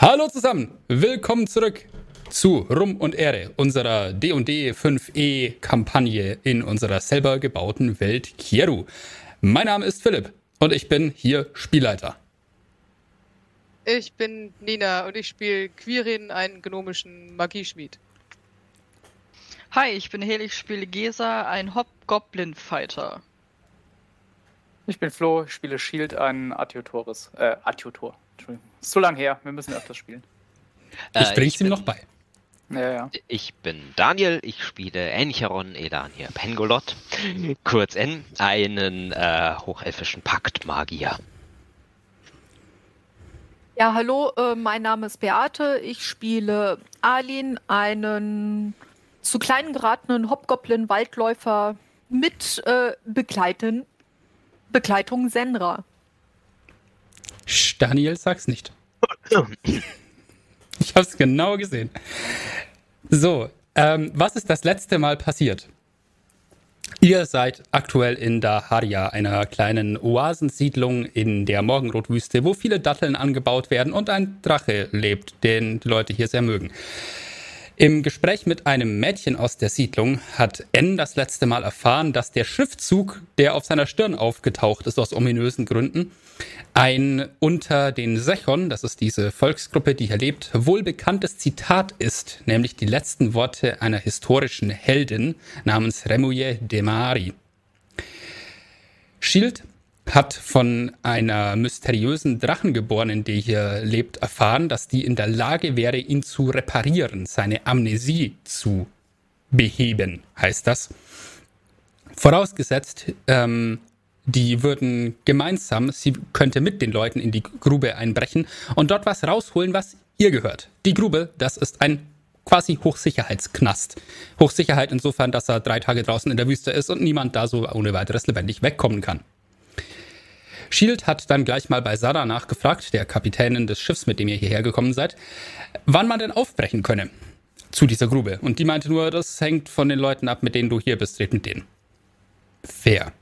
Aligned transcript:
Hallo 0.00 0.28
zusammen, 0.28 0.78
willkommen 0.86 1.48
zurück 1.48 1.84
zu 2.30 2.58
Rum 2.70 2.98
und 2.98 3.16
Ehre, 3.16 3.50
unserer 3.56 4.12
D&D 4.12 4.70
5e 4.70 5.58
Kampagne 5.58 6.38
in 6.44 6.62
unserer 6.62 7.00
selber 7.00 7.40
gebauten 7.40 7.98
Welt 7.98 8.38
Kieru. 8.38 8.84
Mein 9.40 9.66
Name 9.66 9.84
ist 9.86 10.00
Philipp 10.00 10.32
und 10.60 10.72
ich 10.72 10.88
bin 10.88 11.10
hier 11.16 11.50
Spielleiter. 11.52 12.14
Ich 13.84 14.12
bin 14.12 14.54
Nina 14.60 15.04
und 15.04 15.16
ich 15.16 15.26
spiele 15.26 15.68
Quirin, 15.68 16.30
einen 16.30 16.62
gnomischen 16.62 17.34
Magieschmied. 17.34 17.98
Hi, 19.72 19.90
ich 19.90 20.10
bin 20.10 20.22
Heli, 20.22 20.44
ich 20.44 20.54
spiele 20.54 20.86
Gesa, 20.86 21.42
ein 21.50 21.74
Hobgoblin-Fighter. 21.74 23.20
Ich 24.86 25.00
bin 25.00 25.10
Flo, 25.10 25.42
ich 25.42 25.52
spiele 25.52 25.76
Shield, 25.76 26.14
ein 26.14 26.52
Adjutores. 26.52 27.32
Äh, 27.36 27.56
Adjutor. 27.64 28.16
Entschuldigung. 28.36 28.67
Ist 28.80 28.90
zu 28.90 29.00
lang 29.00 29.16
her, 29.16 29.38
wir 29.42 29.52
müssen 29.52 29.74
öfters 29.74 29.96
spielen. 29.96 30.22
Ich 31.14 31.30
Äh, 31.30 31.34
bring's 31.34 31.54
ihm 31.60 31.64
bin- 31.64 31.68
noch 31.70 31.82
bei. 31.82 32.00
Ja, 32.70 32.92
ja. 32.92 33.10
Ich 33.28 33.54
bin 33.54 33.80
Daniel, 33.96 34.40
ich 34.42 34.62
spiele 34.62 35.08
Encheron 35.10 35.74
Edanir 35.74 36.28
Pengolot, 36.34 36.96
kurz 37.64 37.96
N, 37.96 38.24
einen 38.38 39.12
äh, 39.12 39.54
hochelfischen 39.64 40.20
Paktmagier. 40.20 41.18
Ja, 43.76 43.94
hallo, 43.94 44.32
äh, 44.36 44.54
mein 44.54 44.82
Name 44.82 45.06
ist 45.06 45.18
Beate. 45.20 45.78
Ich 45.82 46.04
spiele 46.04 46.78
Alin, 47.00 47.58
einen 47.68 48.74
zu 49.22 49.38
klein 49.38 49.72
geratenen 49.72 50.28
Hobgoblin-Waldläufer 50.28 51.76
mit 52.10 52.62
äh, 52.66 52.92
Begleiten, 53.06 53.86
Begleitung 54.70 55.28
Senra. 55.30 55.84
Daniel, 57.78 58.16
sag's 58.16 58.48
nicht. 58.48 58.72
Ich 60.80 60.94
hab's 60.94 61.16
genau 61.16 61.56
gesehen. 61.56 61.90
So, 63.10 63.50
ähm, 63.74 64.12
was 64.14 64.36
ist 64.36 64.48
das 64.48 64.62
letzte 64.62 65.00
Mal 65.00 65.16
passiert? 65.16 65.68
Ihr 67.00 67.26
seid 67.26 67.62
aktuell 67.70 68.14
in 68.14 68.40
Daharia, 68.40 69.08
einer 69.08 69.46
kleinen 69.46 69.96
Oasensiedlung 69.96 71.04
in 71.04 71.46
der 71.46 71.62
Morgenrotwüste, 71.62 72.44
wo 72.44 72.54
viele 72.54 72.80
Datteln 72.80 73.14
angebaut 73.14 73.70
werden 73.70 73.92
und 73.92 74.10
ein 74.10 74.38
Drache 74.42 74.88
lebt, 74.92 75.34
den 75.44 75.80
die 75.80 75.88
Leute 75.88 76.12
hier 76.12 76.28
sehr 76.28 76.42
mögen. 76.42 76.70
Im 77.80 78.02
Gespräch 78.02 78.44
mit 78.44 78.66
einem 78.66 78.98
Mädchen 78.98 79.36
aus 79.36 79.56
der 79.56 79.68
Siedlung 79.68 80.18
hat 80.36 80.66
N 80.72 80.96
das 80.96 81.14
letzte 81.14 81.46
Mal 81.46 81.62
erfahren, 81.62 82.12
dass 82.12 82.32
der 82.32 82.42
Schriftzug, 82.42 83.22
der 83.38 83.54
auf 83.54 83.66
seiner 83.66 83.86
Stirn 83.86 84.16
aufgetaucht 84.16 84.88
ist 84.88 84.98
aus 84.98 85.12
ominösen 85.12 85.64
Gründen, 85.64 86.10
ein 86.74 87.28
unter 87.38 87.92
den 87.92 88.18
Sechon, 88.18 88.68
das 88.68 88.82
ist 88.82 89.00
diese 89.00 89.30
Volksgruppe, 89.30 89.94
die 89.94 90.06
hier 90.06 90.18
lebt, 90.18 90.50
wohlbekanntes 90.54 91.38
Zitat 91.38 91.94
ist, 92.00 92.42
nämlich 92.46 92.74
die 92.74 92.84
letzten 92.84 93.32
Worte 93.32 93.80
einer 93.80 93.98
historischen 93.98 94.70
Heldin 94.70 95.36
namens 95.62 96.08
Remuye 96.08 96.58
de 96.60 96.82
Mari. 96.82 97.32
Schild 99.20 99.62
hat 100.14 100.34
von 100.34 100.92
einer 101.02 101.56
mysteriösen 101.56 102.38
Drachengeborenen, 102.38 103.24
die 103.24 103.40
hier 103.40 103.80
lebt, 103.82 104.18
erfahren, 104.18 104.68
dass 104.68 104.88
die 104.88 105.04
in 105.04 105.16
der 105.16 105.26
Lage 105.26 105.76
wäre, 105.76 105.96
ihn 105.96 106.22
zu 106.22 106.50
reparieren, 106.50 107.26
seine 107.26 107.66
Amnesie 107.66 108.34
zu 108.44 108.86
beheben, 109.50 110.22
heißt 110.38 110.66
das. 110.66 110.90
Vorausgesetzt, 112.16 113.12
ähm, 113.26 113.78
die 114.26 114.62
würden 114.62 115.16
gemeinsam, 115.24 115.90
sie 115.90 116.12
könnte 116.32 116.60
mit 116.60 116.82
den 116.82 116.92
Leuten 116.92 117.20
in 117.20 117.30
die 117.30 117.42
Grube 117.42 117.96
einbrechen 117.96 118.46
und 118.74 118.90
dort 118.90 119.06
was 119.06 119.24
rausholen, 119.24 119.72
was 119.72 119.96
ihr 120.18 120.30
gehört. 120.30 120.68
Die 120.84 120.94
Grube, 120.94 121.30
das 121.38 121.56
ist 121.56 121.80
ein 121.80 122.06
quasi 122.44 122.78
Hochsicherheitsknast. 122.82 124.00
Hochsicherheit 124.40 124.90
insofern, 124.90 125.32
dass 125.32 125.48
er 125.48 125.60
drei 125.60 125.80
Tage 125.80 126.02
draußen 126.02 126.30
in 126.30 126.36
der 126.36 126.48
Wüste 126.48 126.70
ist 126.70 126.90
und 126.90 127.00
niemand 127.00 127.36
da 127.36 127.46
so 127.46 127.68
ohne 127.70 127.92
weiteres 127.92 128.26
lebendig 128.26 128.62
wegkommen 128.62 129.00
kann. 129.00 129.20
Shield 130.70 131.06
hat 131.06 131.30
dann 131.30 131.44
gleich 131.44 131.68
mal 131.68 131.82
bei 131.82 131.96
Sada 131.96 132.26
nachgefragt, 132.26 132.92
der 132.92 133.04
Kapitänin 133.04 133.66
des 133.66 133.80
Schiffs, 133.80 134.06
mit 134.06 134.18
dem 134.18 134.28
ihr 134.28 134.36
hierher 134.36 134.62
gekommen 134.62 134.92
seid, 134.92 135.16
wann 135.86 136.08
man 136.08 136.18
denn 136.18 136.30
aufbrechen 136.30 136.82
könne 136.82 137.10
zu 137.70 137.86
dieser 137.86 138.08
Grube. 138.08 138.38
Und 138.40 138.58
die 138.58 138.64
meinte 138.64 138.88
nur, 138.88 139.10
das 139.10 139.40
hängt 139.40 139.68
von 139.68 139.88
den 139.88 139.98
Leuten 139.98 140.28
ab, 140.28 140.42
mit 140.42 140.54
denen 140.54 140.68
du 140.68 140.80
hier 140.80 140.96
bist, 140.96 141.20
red 141.20 141.32
mit 141.32 141.46
denen. 141.46 141.64
Fair. 142.64 143.12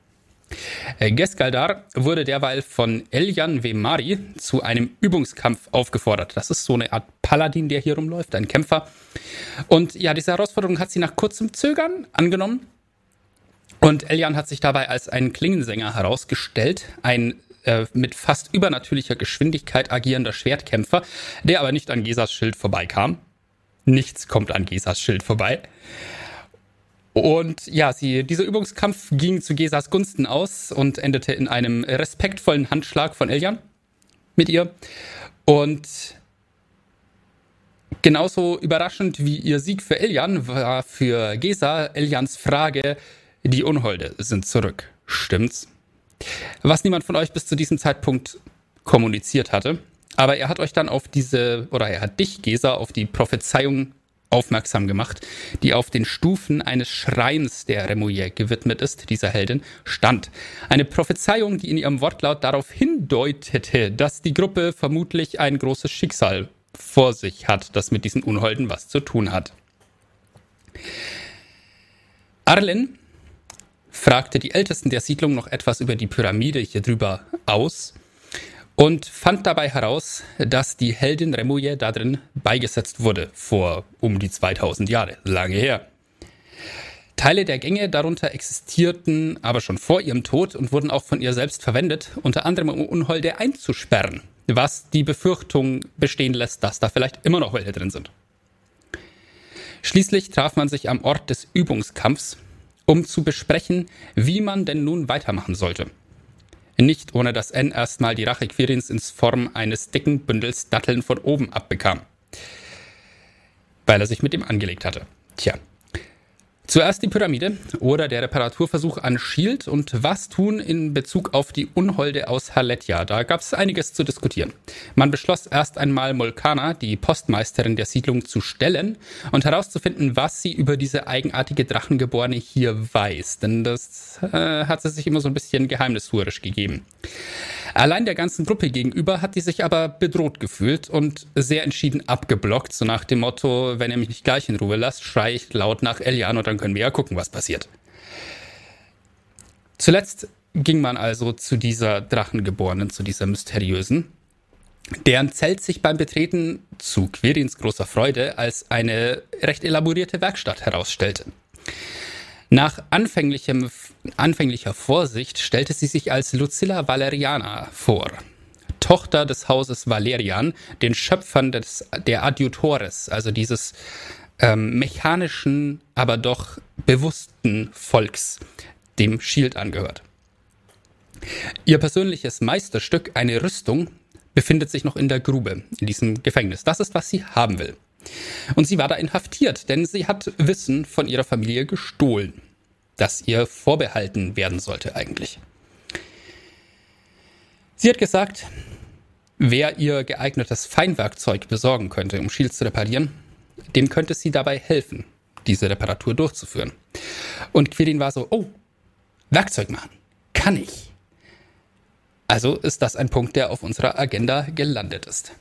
Äh, 0.99 1.11
Geskaldar 1.11 1.85
wurde 1.95 2.25
derweil 2.25 2.63
von 2.63 3.05
Eljan 3.11 3.65
Vemari 3.65 4.19
zu 4.39 4.63
einem 4.63 4.91
Übungskampf 5.01 5.69
aufgefordert. 5.73 6.37
Das 6.37 6.51
ist 6.51 6.65
so 6.65 6.75
eine 6.75 6.93
Art 6.93 7.05
Paladin, 7.21 7.69
der 7.69 7.81
hier 7.81 7.97
rumläuft, 7.97 8.35
ein 8.35 8.47
Kämpfer. 8.47 8.89
Und 9.69 9.95
ja, 9.95 10.15
diese 10.15 10.31
Herausforderung 10.33 10.79
hat 10.79 10.91
sie 10.91 11.01
nach 11.01 11.17
kurzem 11.17 11.53
Zögern 11.53 12.07
angenommen. 12.13 12.67
Und 13.81 14.11
Eljan 14.11 14.37
hat 14.37 14.49
sich 14.49 14.61
dabei 14.61 14.89
als 14.89 15.09
einen 15.09 15.33
Klingensänger 15.33 15.95
herausgestellt, 15.95 16.87
ein 17.03 17.41
äh, 17.65 17.87
mit 17.93 18.15
fast 18.15 18.55
übernatürlicher 18.55 19.17
Geschwindigkeit 19.17 19.91
agierender 19.91 20.33
Schwertkämpfer, 20.33 21.03
der 21.43 21.61
aber 21.61 21.73
nicht 21.73 21.91
an 21.91 22.05
Gesas 22.05 22.33
Schild 22.33 22.57
vorbeikam. 22.57 23.19
Nichts 23.85 24.29
kommt 24.29 24.53
an 24.53 24.65
Gesas 24.65 25.01
Schild 25.01 25.23
vorbei. 25.23 25.63
Und 27.13 27.67
ja, 27.67 27.93
sie, 27.93 28.25
dieser 28.25 28.45
Übungskampf 28.45 29.09
ging 29.11 29.41
zu 29.41 29.55
Gesas 29.55 29.91
Gunsten 29.91 30.27
aus 30.27 30.71
und 30.71 30.99
endete 30.99 31.33
in 31.33 31.49
einem 31.49 31.83
respektvollen 31.83 32.71
Handschlag 32.71 33.15
von 33.15 33.31
Eljan 33.31 33.59
mit 34.37 34.49
ihr. 34.49 34.71
Und 35.45 35.89
genauso 38.03 38.59
überraschend 38.61 39.25
wie 39.25 39.39
ihr 39.39 39.61
Sieg 39.61 39.83
für 39.83 39.99
Eljan 39.99 40.47
war 40.47 40.83
für 40.83 41.37
Gesa 41.39 41.87
Eljans 41.87 42.37
Frage, 42.37 42.97
die 43.49 43.65
Unholde 43.65 44.15
sind 44.19 44.47
zurück. 44.47 44.91
Stimmt's? 45.07 45.69
Was 46.63 46.85
niemand 46.85 47.05
von 47.05 47.17
euch 47.17 47.33
bis 47.33 47.47
zu 47.47 47.57
diesem 47.57 47.79
Zeitpunkt 47.79 48.39
kommuniziert 48.85 49.53
hatte. 49.53 49.79
Aber 50.17 50.39
er 50.39 50.49
hat 50.49 50.61
euch 50.61 50.73
dann 50.73 50.89
auf 50.89 51.09
diese, 51.09 51.69
oder 51.71 51.89
er 51.89 52.01
hat 52.01 52.19
dich, 52.19 52.41
Gesa, 52.41 52.73
auf 52.73 52.93
die 52.93 53.05
Prophezeiung 53.05 53.93
aufmerksam 54.31 54.87
gemacht, 54.87 55.27
die 55.63 55.75
auf 55.75 55.91
den 55.91 56.05
Stufen 56.05 56.63
eines 56.63 56.89
Schreins 56.89 57.65
der 57.65 57.89
Remuye 57.89 58.31
gewidmet 58.31 58.81
ist, 58.81 59.11
dieser 59.11 59.29
Heldin, 59.29 59.63
stand. 59.85 60.31
Eine 60.69 60.85
Prophezeiung, 60.85 61.59
die 61.59 61.71
in 61.71 61.77
ihrem 61.77 62.01
Wortlaut 62.01 62.43
darauf 62.43 62.71
hindeutete, 62.71 63.93
dass 63.93 64.23
die 64.23 64.35
Gruppe 64.35 64.73
vermutlich 64.73 65.39
ein 65.39 65.59
großes 65.59 65.91
Schicksal 65.91 66.49
vor 66.75 67.13
sich 67.13 67.47
hat, 67.47 67.77
das 67.77 67.91
mit 67.91 68.05
diesen 68.05 68.23
Unholden 68.23 68.69
was 68.69 68.89
zu 68.89 69.01
tun 69.01 69.33
hat. 69.33 69.53
Arlen 72.45 72.99
fragte 73.97 74.39
die 74.39 74.53
Ältesten 74.53 74.91
der 74.91 75.01
Siedlung 75.01 75.35
noch 75.35 75.47
etwas 75.47 75.81
über 75.81 75.97
die 75.97 76.07
Pyramide 76.07 76.61
hier 76.61 76.83
drüber 76.83 77.23
aus 77.47 77.95
und 78.77 79.07
fand 79.07 79.47
dabei 79.47 79.69
heraus, 79.69 80.23
dass 80.39 80.77
die 80.77 80.93
Heldin 80.93 81.35
Remuye 81.35 81.77
da 81.77 81.93
drin 81.93 82.19
beigesetzt 82.35 83.01
wurde, 83.01 83.31
vor 83.33 83.85
um 84.01 84.19
die 84.19 84.31
2000 84.31 84.89
Jahre, 84.89 85.17
lange 85.25 85.57
her. 85.57 85.89
Teile 87.17 87.47
der 87.47 87.59
Gänge 87.59 87.89
darunter 87.89 88.35
existierten 88.35 89.39
aber 89.43 89.63
schon 89.63 89.79
vor 89.79 90.03
ihrem 90.03 90.23
Tod 90.23 90.55
und 90.55 90.71
wurden 90.71 90.91
auch 90.91 91.03
von 91.03 91.23
ihr 91.23 91.33
selbst 91.33 91.63
verwendet, 91.63 92.11
unter 92.23 92.45
anderem 92.45 92.69
um 92.69 92.87
Unholde 92.87 93.39
einzusperren, 93.39 94.21
was 94.47 94.91
die 94.91 95.03
Befürchtung 95.03 95.81
bestehen 95.97 96.35
lässt, 96.35 96.63
dass 96.63 96.79
da 96.79 96.91
vielleicht 96.91 97.25
immer 97.25 97.41
noch 97.41 97.55
welche 97.55 97.73
drin 97.73 97.91
sind. 97.91 98.11
Schließlich 99.81 100.31
traf 100.31 100.57
man 100.57 100.69
sich 100.69 100.91
am 100.91 101.03
Ort 101.03 101.31
des 101.31 101.49
Übungskampfs, 101.55 102.37
um 102.87 103.05
zu 103.05 103.23
besprechen, 103.23 103.87
wie 104.15 104.41
man 104.41 104.65
denn 104.65 104.85
nun 104.85 105.09
weitermachen 105.09 105.55
sollte. 105.55 105.91
Nicht 106.79 107.15
ohne 107.15 107.33
dass 107.33 107.51
N 107.51 107.71
erstmal 107.71 108.15
die 108.15 108.25
Rache 108.25 108.47
Quirins 108.47 108.91
ins 108.91 109.11
Form 109.11 109.51
eines 109.55 109.91
dicken 109.91 110.21
Bündels 110.21 110.69
Datteln 110.69 111.03
von 111.03 111.19
oben 111.19 111.53
abbekam. 111.53 112.01
Weil 113.87 114.01
er 114.01 114.07
sich 114.07 114.23
mit 114.23 114.35
ihm 114.35 114.43
angelegt 114.43 114.85
hatte. 114.85 115.07
Tja. 115.37 115.55
Zuerst 116.67 117.01
die 117.03 117.09
Pyramide 117.09 117.59
oder 117.79 118.09
der 118.09 118.23
Reparaturversuch 118.23 118.99
an 118.99 119.19
Shield 119.19 119.69
und 119.69 120.03
was 120.03 120.29
tun 120.29 120.59
in 120.59 120.95
Bezug 120.95 121.33
auf 121.33 121.53
die 121.53 121.69
Unholde 121.73 122.27
aus 122.27 122.57
Haletja. 122.57 123.05
Da 123.05 123.23
gab 123.23 123.41
es 123.41 123.55
einiges 123.55 123.93
zu 123.93 124.03
diskutieren. 124.03 124.53
Man 124.97 125.13
beschloss 125.13 125.47
erst 125.47 125.79
einmal 125.79 126.13
Molkana, 126.13 126.75
die 126.75 126.97
Postmeisterin 126.97 127.77
der 127.77 127.87
Siedlung, 127.87 128.25
zu 128.25 128.41
stellen 128.41 128.99
und 129.31 129.45
herauszufinden, 129.45 130.17
was 130.17 130.43
sie 130.43 130.53
über 130.53 130.77
diese 130.77 131.07
eigenartige 131.07 131.65
Drachengeborene 131.65 132.37
hier 132.37 132.93
weiß. 132.93 133.39
Denn 133.39 133.63
das 133.63 134.19
äh, 134.23 134.65
hat 134.65 134.83
sie 134.83 134.91
sich 134.91 135.07
immer 135.07 135.21
so 135.21 135.29
ein 135.29 135.35
bisschen 135.35 135.69
geheimnishuerisch 135.69 136.43
gegeben. 136.43 136.85
Allein 137.77 138.07
der 138.07 138.15
ganzen 138.15 138.47
Gruppe 138.47 138.71
gegenüber 138.71 139.21
hat 139.21 139.35
die 139.35 139.43
sich 139.43 139.63
aber 139.63 139.91
bedroht 139.91 140.41
gefühlt 140.41 140.89
und 140.89 141.27
sehr 141.35 141.63
entschieden 141.63 142.09
abgeblockt, 142.09 142.73
so 142.73 142.87
nach 142.87 143.05
dem 143.05 143.21
Motto, 143.21 143.79
wenn 143.79 143.91
ihr 143.91 143.99
mich 143.99 144.09
nicht 144.09 144.25
gleich 144.25 144.49
in 144.49 144.57
Ruhe 144.57 144.77
lasst, 144.77 145.05
schrei 145.05 145.35
ich 145.35 145.53
laut 145.53 145.83
nach 145.83 146.01
Elian 146.01 146.39
und 146.39 146.47
dann 146.47 146.57
können 146.57 146.75
wir 146.75 146.81
ja 146.81 146.91
gucken, 146.91 147.19
was 147.19 147.29
passiert. 147.29 147.69
Zuletzt 149.77 150.27
ging 150.55 150.81
man 150.81 150.97
also 150.97 151.33
zu 151.33 151.59
dieser 151.59 152.01
Drachengeborenen, 152.01 152.89
zu 152.89 153.03
dieser 153.03 153.27
mysteriösen. 153.27 154.07
deren 155.05 155.33
Zelt 155.33 155.61
sich 155.63 155.83
beim 155.83 155.99
Betreten 155.99 156.61
zu 156.79 157.09
Quirins 157.09 157.59
großer 157.59 157.85
Freude 157.85 158.39
als 158.39 158.71
eine 158.71 159.23
recht 159.43 159.65
elaborierte 159.65 160.23
Werkstatt 160.23 160.63
herausstellte. 160.65 161.27
Nach 162.49 162.79
anfänglichem, 162.91 163.71
anfänglicher 164.17 164.73
Vorsicht 164.73 165.39
stellte 165.39 165.73
sie 165.73 165.87
sich 165.87 166.13
als 166.13 166.33
Lucilla 166.33 166.87
Valeriana 166.87 167.69
vor, 167.73 168.11
Tochter 168.79 169.27
des 169.27 169.49
Hauses 169.49 169.89
Valerian, 169.89 170.55
den 170.81 170.95
Schöpfern 170.95 171.51
des, 171.51 171.89
der 172.07 172.25
Adjutores, 172.25 173.09
also 173.09 173.33
dieses 173.33 173.73
ähm, 174.39 174.79
mechanischen, 174.79 175.81
aber 175.97 176.17
doch 176.17 176.59
bewussten 176.85 177.71
Volks, 177.73 178.39
dem 178.99 179.21
Shield 179.21 179.57
angehört. 179.57 180.03
Ihr 181.65 181.79
persönliches 181.79 182.41
Meisterstück, 182.41 183.11
eine 183.15 183.43
Rüstung, 183.43 183.91
befindet 184.35 184.71
sich 184.71 184.85
noch 184.85 184.97
in 184.97 185.09
der 185.09 185.19
Grube, 185.19 185.63
in 185.81 185.87
diesem 185.87 186.23
Gefängnis. 186.23 186.63
Das 186.63 186.79
ist, 186.79 186.95
was 186.95 187.09
sie 187.09 187.25
haben 187.25 187.59
will. 187.59 187.77
Und 188.55 188.67
sie 188.67 188.79
war 188.79 188.89
da 188.89 188.95
inhaftiert, 188.95 189.69
denn 189.69 189.87
sie 189.87 190.07
hat 190.07 190.33
Wissen 190.39 190.85
von 190.85 191.09
ihrer 191.09 191.25
Familie 191.25 191.67
gestohlen, 191.67 192.41
das 192.97 193.23
ihr 193.27 193.47
vorbehalten 193.47 194.37
werden 194.37 194.61
sollte 194.61 194.97
eigentlich. 194.97 195.39
Sie 197.77 197.91
hat 197.91 197.99
gesagt, 197.99 198.47
wer 199.39 199.79
ihr 199.79 200.05
geeignetes 200.05 200.67
Feinwerkzeug 200.67 201.49
besorgen 201.49 201.91
könnte, 201.91 202.21
um 202.21 202.31
Shields 202.31 202.59
zu 202.59 202.65
reparieren, 202.65 203.13
dem 203.75 203.89
könnte 203.89 204.15
sie 204.15 204.31
dabei 204.31 204.59
helfen, 204.59 205.05
diese 205.47 205.69
Reparatur 205.69 206.15
durchzuführen. 206.15 206.73
Und 207.53 207.71
Quirin 207.71 208.01
war 208.01 208.13
so, 208.13 208.27
oh, 208.31 208.47
Werkzeug 209.31 209.71
machen, 209.71 209.91
kann 210.33 210.57
ich. 210.57 210.91
Also 212.29 212.57
ist 212.57 212.83
das 212.83 212.97
ein 212.97 213.09
Punkt, 213.09 213.37
der 213.37 213.51
auf 213.51 213.63
unserer 213.63 213.99
Agenda 213.99 214.43
gelandet 214.55 215.07
ist. 215.07 215.33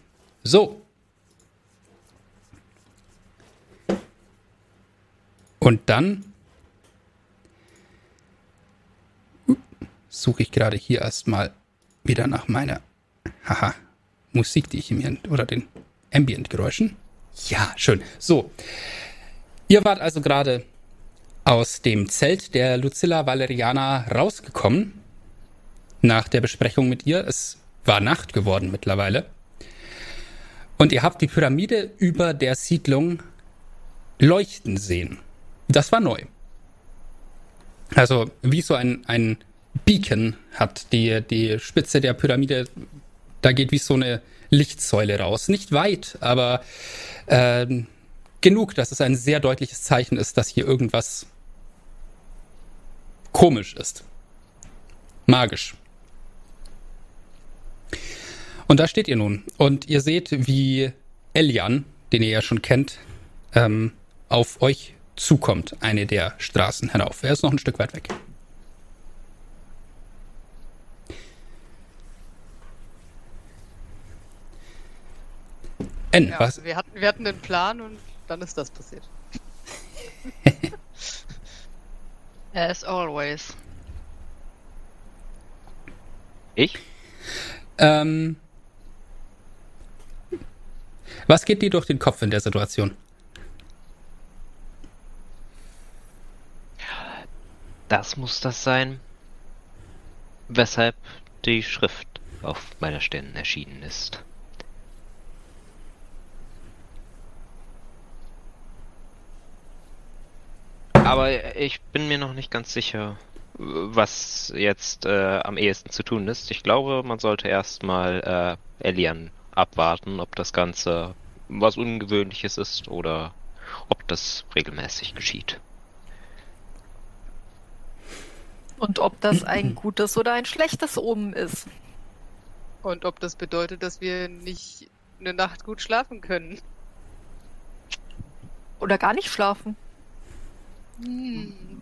So. 0.44 0.82
Und 5.66 5.82
dann 5.88 6.24
suche 10.10 10.44
ich 10.44 10.52
gerade 10.52 10.78
hier 10.78 11.02
erstmal 11.02 11.54
wieder 12.04 12.28
nach 12.28 12.48
meiner 12.48 12.82
haha, 13.44 13.74
Musik, 14.32 14.70
die 14.70 14.78
ich 14.78 14.92
im 14.92 15.18
oder 15.28 15.48
den 15.48 15.68
Ambient-Geräuschen. 16.14 16.96
Ja, 17.48 17.74
schön. 17.78 18.04
So. 18.20 18.52
Ihr 19.68 19.84
wart 19.84 20.02
also 20.02 20.22
gerade 20.22 20.64
aus 21.46 21.82
dem 21.82 22.10
Zelt 22.10 22.54
der 22.54 22.78
Lucilla 22.78 23.26
Valeriana 23.26 24.06
rausgekommen. 24.10 24.94
Nach 26.04 26.28
der 26.28 26.42
Besprechung 26.42 26.90
mit 26.90 27.08
ihr. 27.08 27.26
Es 27.26 27.58
war 27.86 28.02
Nacht 28.02 28.34
geworden 28.34 28.70
mittlerweile. 28.70 29.26
Und 30.78 30.92
ihr 30.92 31.02
habt 31.02 31.24
die 31.24 31.28
Pyramide 31.28 31.90
über 31.98 32.36
der 32.36 32.54
Siedlung 32.54 33.24
leuchten 34.20 34.78
sehen. 34.78 35.25
Das 35.68 35.92
war 35.92 36.00
neu. 36.00 36.20
Also 37.94 38.30
wie 38.42 38.62
so 38.62 38.76
ein, 38.76 39.04
ein 39.08 39.38
Beacon 39.86 40.36
hat 40.54 40.92
die, 40.92 41.22
die 41.22 41.60
Spitze 41.60 42.02
der 42.02 42.14
Pyramide, 42.14 42.66
da 43.42 43.52
geht 43.52 43.72
wie 43.72 43.78
so 43.78 43.94
eine 43.96 44.22
Lichtsäule 44.50 45.20
raus. 45.20 45.48
Nicht 45.48 45.72
weit, 45.72 46.18
aber 46.22 46.62
äh, 47.28 47.84
genug, 48.42 48.76
dass 48.76 48.92
es 48.92 49.02
ein 49.02 49.16
sehr 49.16 49.40
deutliches 49.40 49.84
Zeichen 49.84 50.18
ist, 50.18 50.38
dass 50.38 50.48
hier 50.48 50.66
irgendwas 50.66 51.28
komisch 53.32 53.76
ist. 53.76 54.04
Magisch. 55.26 55.76
Und 58.68 58.80
da 58.80 58.88
steht 58.88 59.08
ihr 59.08 59.16
nun. 59.16 59.44
Und 59.58 59.88
ihr 59.90 60.02
seht, 60.02 60.48
wie 60.48 60.92
Elian, 61.34 61.86
den 62.12 62.24
ihr 62.24 62.30
ja 62.30 62.42
schon 62.42 62.62
kennt, 62.62 63.00
ähm, 63.54 63.92
auf 64.30 64.62
euch 64.62 64.94
zukommt, 65.16 65.76
eine 65.82 66.06
der 66.06 66.36
Straßen 66.38 66.90
herauf. 66.90 67.24
Er 67.24 67.34
ist 67.34 67.44
noch 67.44 67.52
ein 67.52 67.60
Stück 67.60 67.80
weit 67.80 67.94
weg. 67.96 68.10
N, 76.12 76.30
Ja, 76.30 76.40
was? 76.40 76.64
wir, 76.64 76.76
hatten, 76.76 76.92
wir 76.94 77.08
hatten 77.08 77.24
den 77.26 77.38
Plan 77.40 77.82
und 77.82 77.98
dann 78.28 78.42
ist 78.42 78.58
das 78.58 78.72
passiert. 78.72 79.04
As 82.54 82.84
always. 82.84 83.54
Ich? 86.56 86.80
Ähm, 87.78 88.38
was 91.28 91.44
geht 91.44 91.62
dir 91.62 91.70
durch 91.70 91.86
den 91.86 92.00
Kopf 92.00 92.22
in 92.22 92.32
der 92.32 92.40
Situation? 92.40 92.96
Das 97.96 98.18
muss 98.18 98.42
das 98.42 98.62
sein, 98.62 99.00
weshalb 100.50 100.98
die 101.46 101.64
Schrift 101.64 102.20
auf 102.42 102.76
meiner 102.82 103.00
Stirn 103.00 103.34
erschienen 103.38 103.84
ist. 103.84 104.22
Aber 111.06 111.56
ich 111.56 111.80
bin 111.94 112.10
mir 112.10 112.18
noch 112.18 112.34
nicht 112.34 112.52
ganz 112.52 112.74
sicher, 112.74 113.18
was 113.54 114.52
jetzt 114.54 115.06
äh, 115.06 115.40
am 115.46 115.56
ehesten 115.56 115.90
zu 115.90 116.04
tun 116.04 116.28
ist. 116.28 116.52
Ich 116.52 116.64
glaube, 116.64 117.02
man 117.08 117.20
sollte 117.20 117.48
erstmal 117.48 118.60
äh, 118.82 118.86
Elian 118.86 119.32
abwarten, 119.52 120.20
ob 120.20 120.36
das 120.36 120.52
Ganze 120.52 121.16
was 121.48 121.78
Ungewöhnliches 121.78 122.58
ist 122.58 122.90
oder 122.90 123.34
ob 123.88 124.06
das 124.10 124.44
regelmäßig 124.54 125.16
geschieht. 125.16 125.62
Und 128.78 129.00
ob 129.00 129.20
das 129.22 129.44
ein 129.46 129.76
gutes 129.76 130.18
oder 130.18 130.34
ein 130.34 130.46
schlechtes 130.46 130.98
Omen 130.98 131.34
ist. 131.34 131.68
Und 132.82 133.06
ob 133.06 133.20
das 133.20 133.36
bedeutet, 133.36 133.82
dass 133.82 134.02
wir 134.02 134.30
nicht 134.30 134.90
eine 135.20 135.34
Nacht 135.34 135.64
gut 135.64 135.82
schlafen 135.82 136.22
können. 136.22 136.60
Oder 138.80 138.98
gar 138.98 139.14
nicht 139.14 139.30
schlafen. 139.30 139.76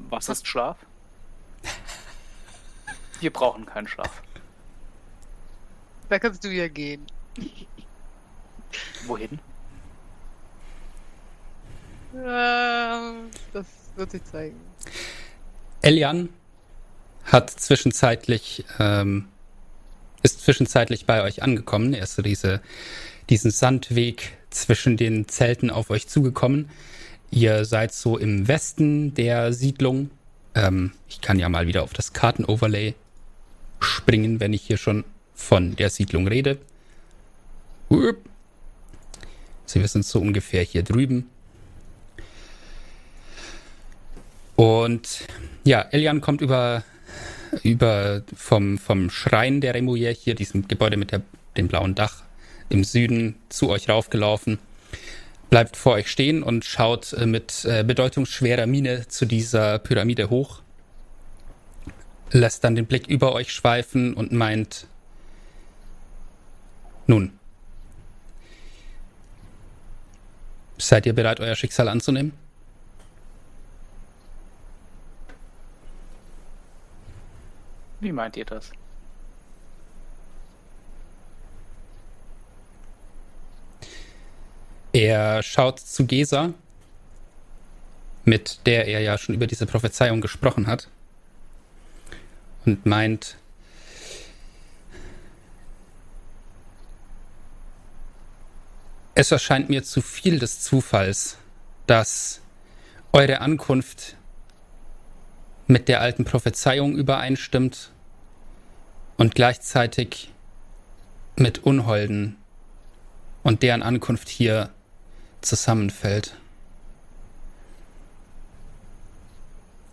Was 0.10 0.30
ist 0.30 0.48
Schlaf? 0.48 0.78
Wir 3.20 3.32
brauchen 3.32 3.66
keinen 3.66 3.88
Schlaf. 3.88 4.22
Da 6.10 6.20
kannst 6.20 6.44
du 6.44 6.50
ja 6.50 6.68
gehen. 6.68 7.06
Wohin? 9.06 9.40
Das 12.14 13.66
wird 13.96 14.12
sich 14.12 14.24
zeigen. 14.24 14.60
Elian 15.82 16.30
hat 17.26 17.50
zwischenzeitlich, 17.50 18.66
ähm, 18.80 19.26
ist 20.22 20.42
zwischenzeitlich 20.42 21.06
bei 21.06 21.24
euch 21.24 21.44
angekommen. 21.44 21.94
Er 21.94 22.04
ist 22.04 22.16
so 22.16 22.22
diese, 22.22 22.62
diesen 23.30 23.52
Sandweg 23.52 24.38
zwischen 24.50 24.98
den 24.98 25.28
Zelten 25.28 25.70
auf 25.70 25.90
euch 25.90 26.08
zugekommen. 26.08 26.70
Ihr 27.32 27.66
seid 27.66 27.94
so 27.94 28.18
im 28.18 28.48
Westen 28.48 29.14
der 29.16 29.54
Siedlung. 29.54 30.12
Ähm, 30.56 30.92
ich 31.08 31.22
kann 31.22 31.40
ja 31.40 31.50
mal 31.50 31.68
wieder 31.68 31.84
auf 31.84 31.94
das 31.94 32.14
Kartenoverlay 32.14 32.94
springen, 33.80 34.40
wenn 34.40 34.54
ich 34.54 34.62
hier 34.62 34.78
schon 34.78 35.04
von 35.34 35.76
der 35.76 35.90
Siedlung 35.90 36.28
rede. 36.28 36.60
Sie 39.66 39.82
wissen 39.82 40.04
so 40.04 40.20
ungefähr 40.20 40.64
hier 40.64 40.84
drüben. 40.84 41.30
Und 44.56 45.28
ja, 45.64 45.82
Elian 45.92 46.22
kommt 46.22 46.42
über, 46.42 46.84
über 47.64 48.24
vom, 48.36 48.78
vom 48.78 49.10
Schrein 49.10 49.62
der 49.62 49.76
Remouillet 49.76 50.18
hier, 50.18 50.36
diesem 50.36 50.68
Gebäude 50.68 50.98
mit 50.98 51.12
der, 51.12 51.22
dem 51.58 51.68
blauen 51.68 51.96
Dach 51.96 52.24
im 52.70 52.84
Süden, 52.84 53.36
zu 53.50 53.70
euch 53.70 53.90
raufgelaufen. 53.90 54.60
Bleibt 55.50 55.78
vor 55.78 55.94
euch 55.94 56.10
stehen 56.10 56.42
und 56.42 56.66
schaut 56.66 57.14
äh, 57.14 57.26
mit 57.26 57.66
äh, 57.66 57.84
bedeutungsschwerer 57.84 58.66
Miene 58.66 59.08
zu 59.08 59.26
dieser 59.26 59.80
Pyramide 59.80 60.30
hoch. 60.30 60.62
Lässt 62.32 62.64
dann 62.64 62.76
den 62.76 62.88
Blick 62.88 63.08
über 63.08 63.34
euch 63.34 63.52
schweifen 63.54 64.16
und 64.16 64.32
meint, 64.32 64.88
nun, 67.06 67.34
seid 70.78 71.06
ihr 71.06 71.14
bereit, 71.14 71.40
euer 71.40 71.56
Schicksal 71.56 71.88
anzunehmen? 71.88 72.32
Wie 78.04 78.12
meint 78.12 78.36
ihr 78.36 78.44
das? 78.44 78.70
Er 84.92 85.42
schaut 85.42 85.80
zu 85.80 86.06
Gesa, 86.06 86.54
mit 88.26 88.60
der 88.66 88.88
er 88.88 89.00
ja 89.00 89.18
schon 89.18 89.36
über 89.36 89.48
diese 89.48 89.66
Prophezeiung 89.66 90.20
gesprochen 90.20 90.68
hat, 90.68 90.90
und 92.66 92.86
meint, 92.86 93.38
Es 99.16 99.32
erscheint 99.32 99.70
mir 99.70 99.84
zu 99.84 100.02
viel 100.02 100.40
des 100.40 100.60
Zufalls, 100.60 101.38
dass 101.86 102.42
eure 103.14 103.42
Ankunft 103.42 104.18
mit 105.68 105.88
der 105.88 106.02
alten 106.02 106.26
Prophezeiung 106.26 106.96
übereinstimmt 106.96 107.93
und 109.18 109.36
gleichzeitig 109.36 110.32
mit 111.36 111.60
Unholden 111.60 112.38
und 113.44 113.64
deren 113.64 113.84
Ankunft 113.84 114.30
hier 114.30 114.70
zusammenfällt. 115.42 116.36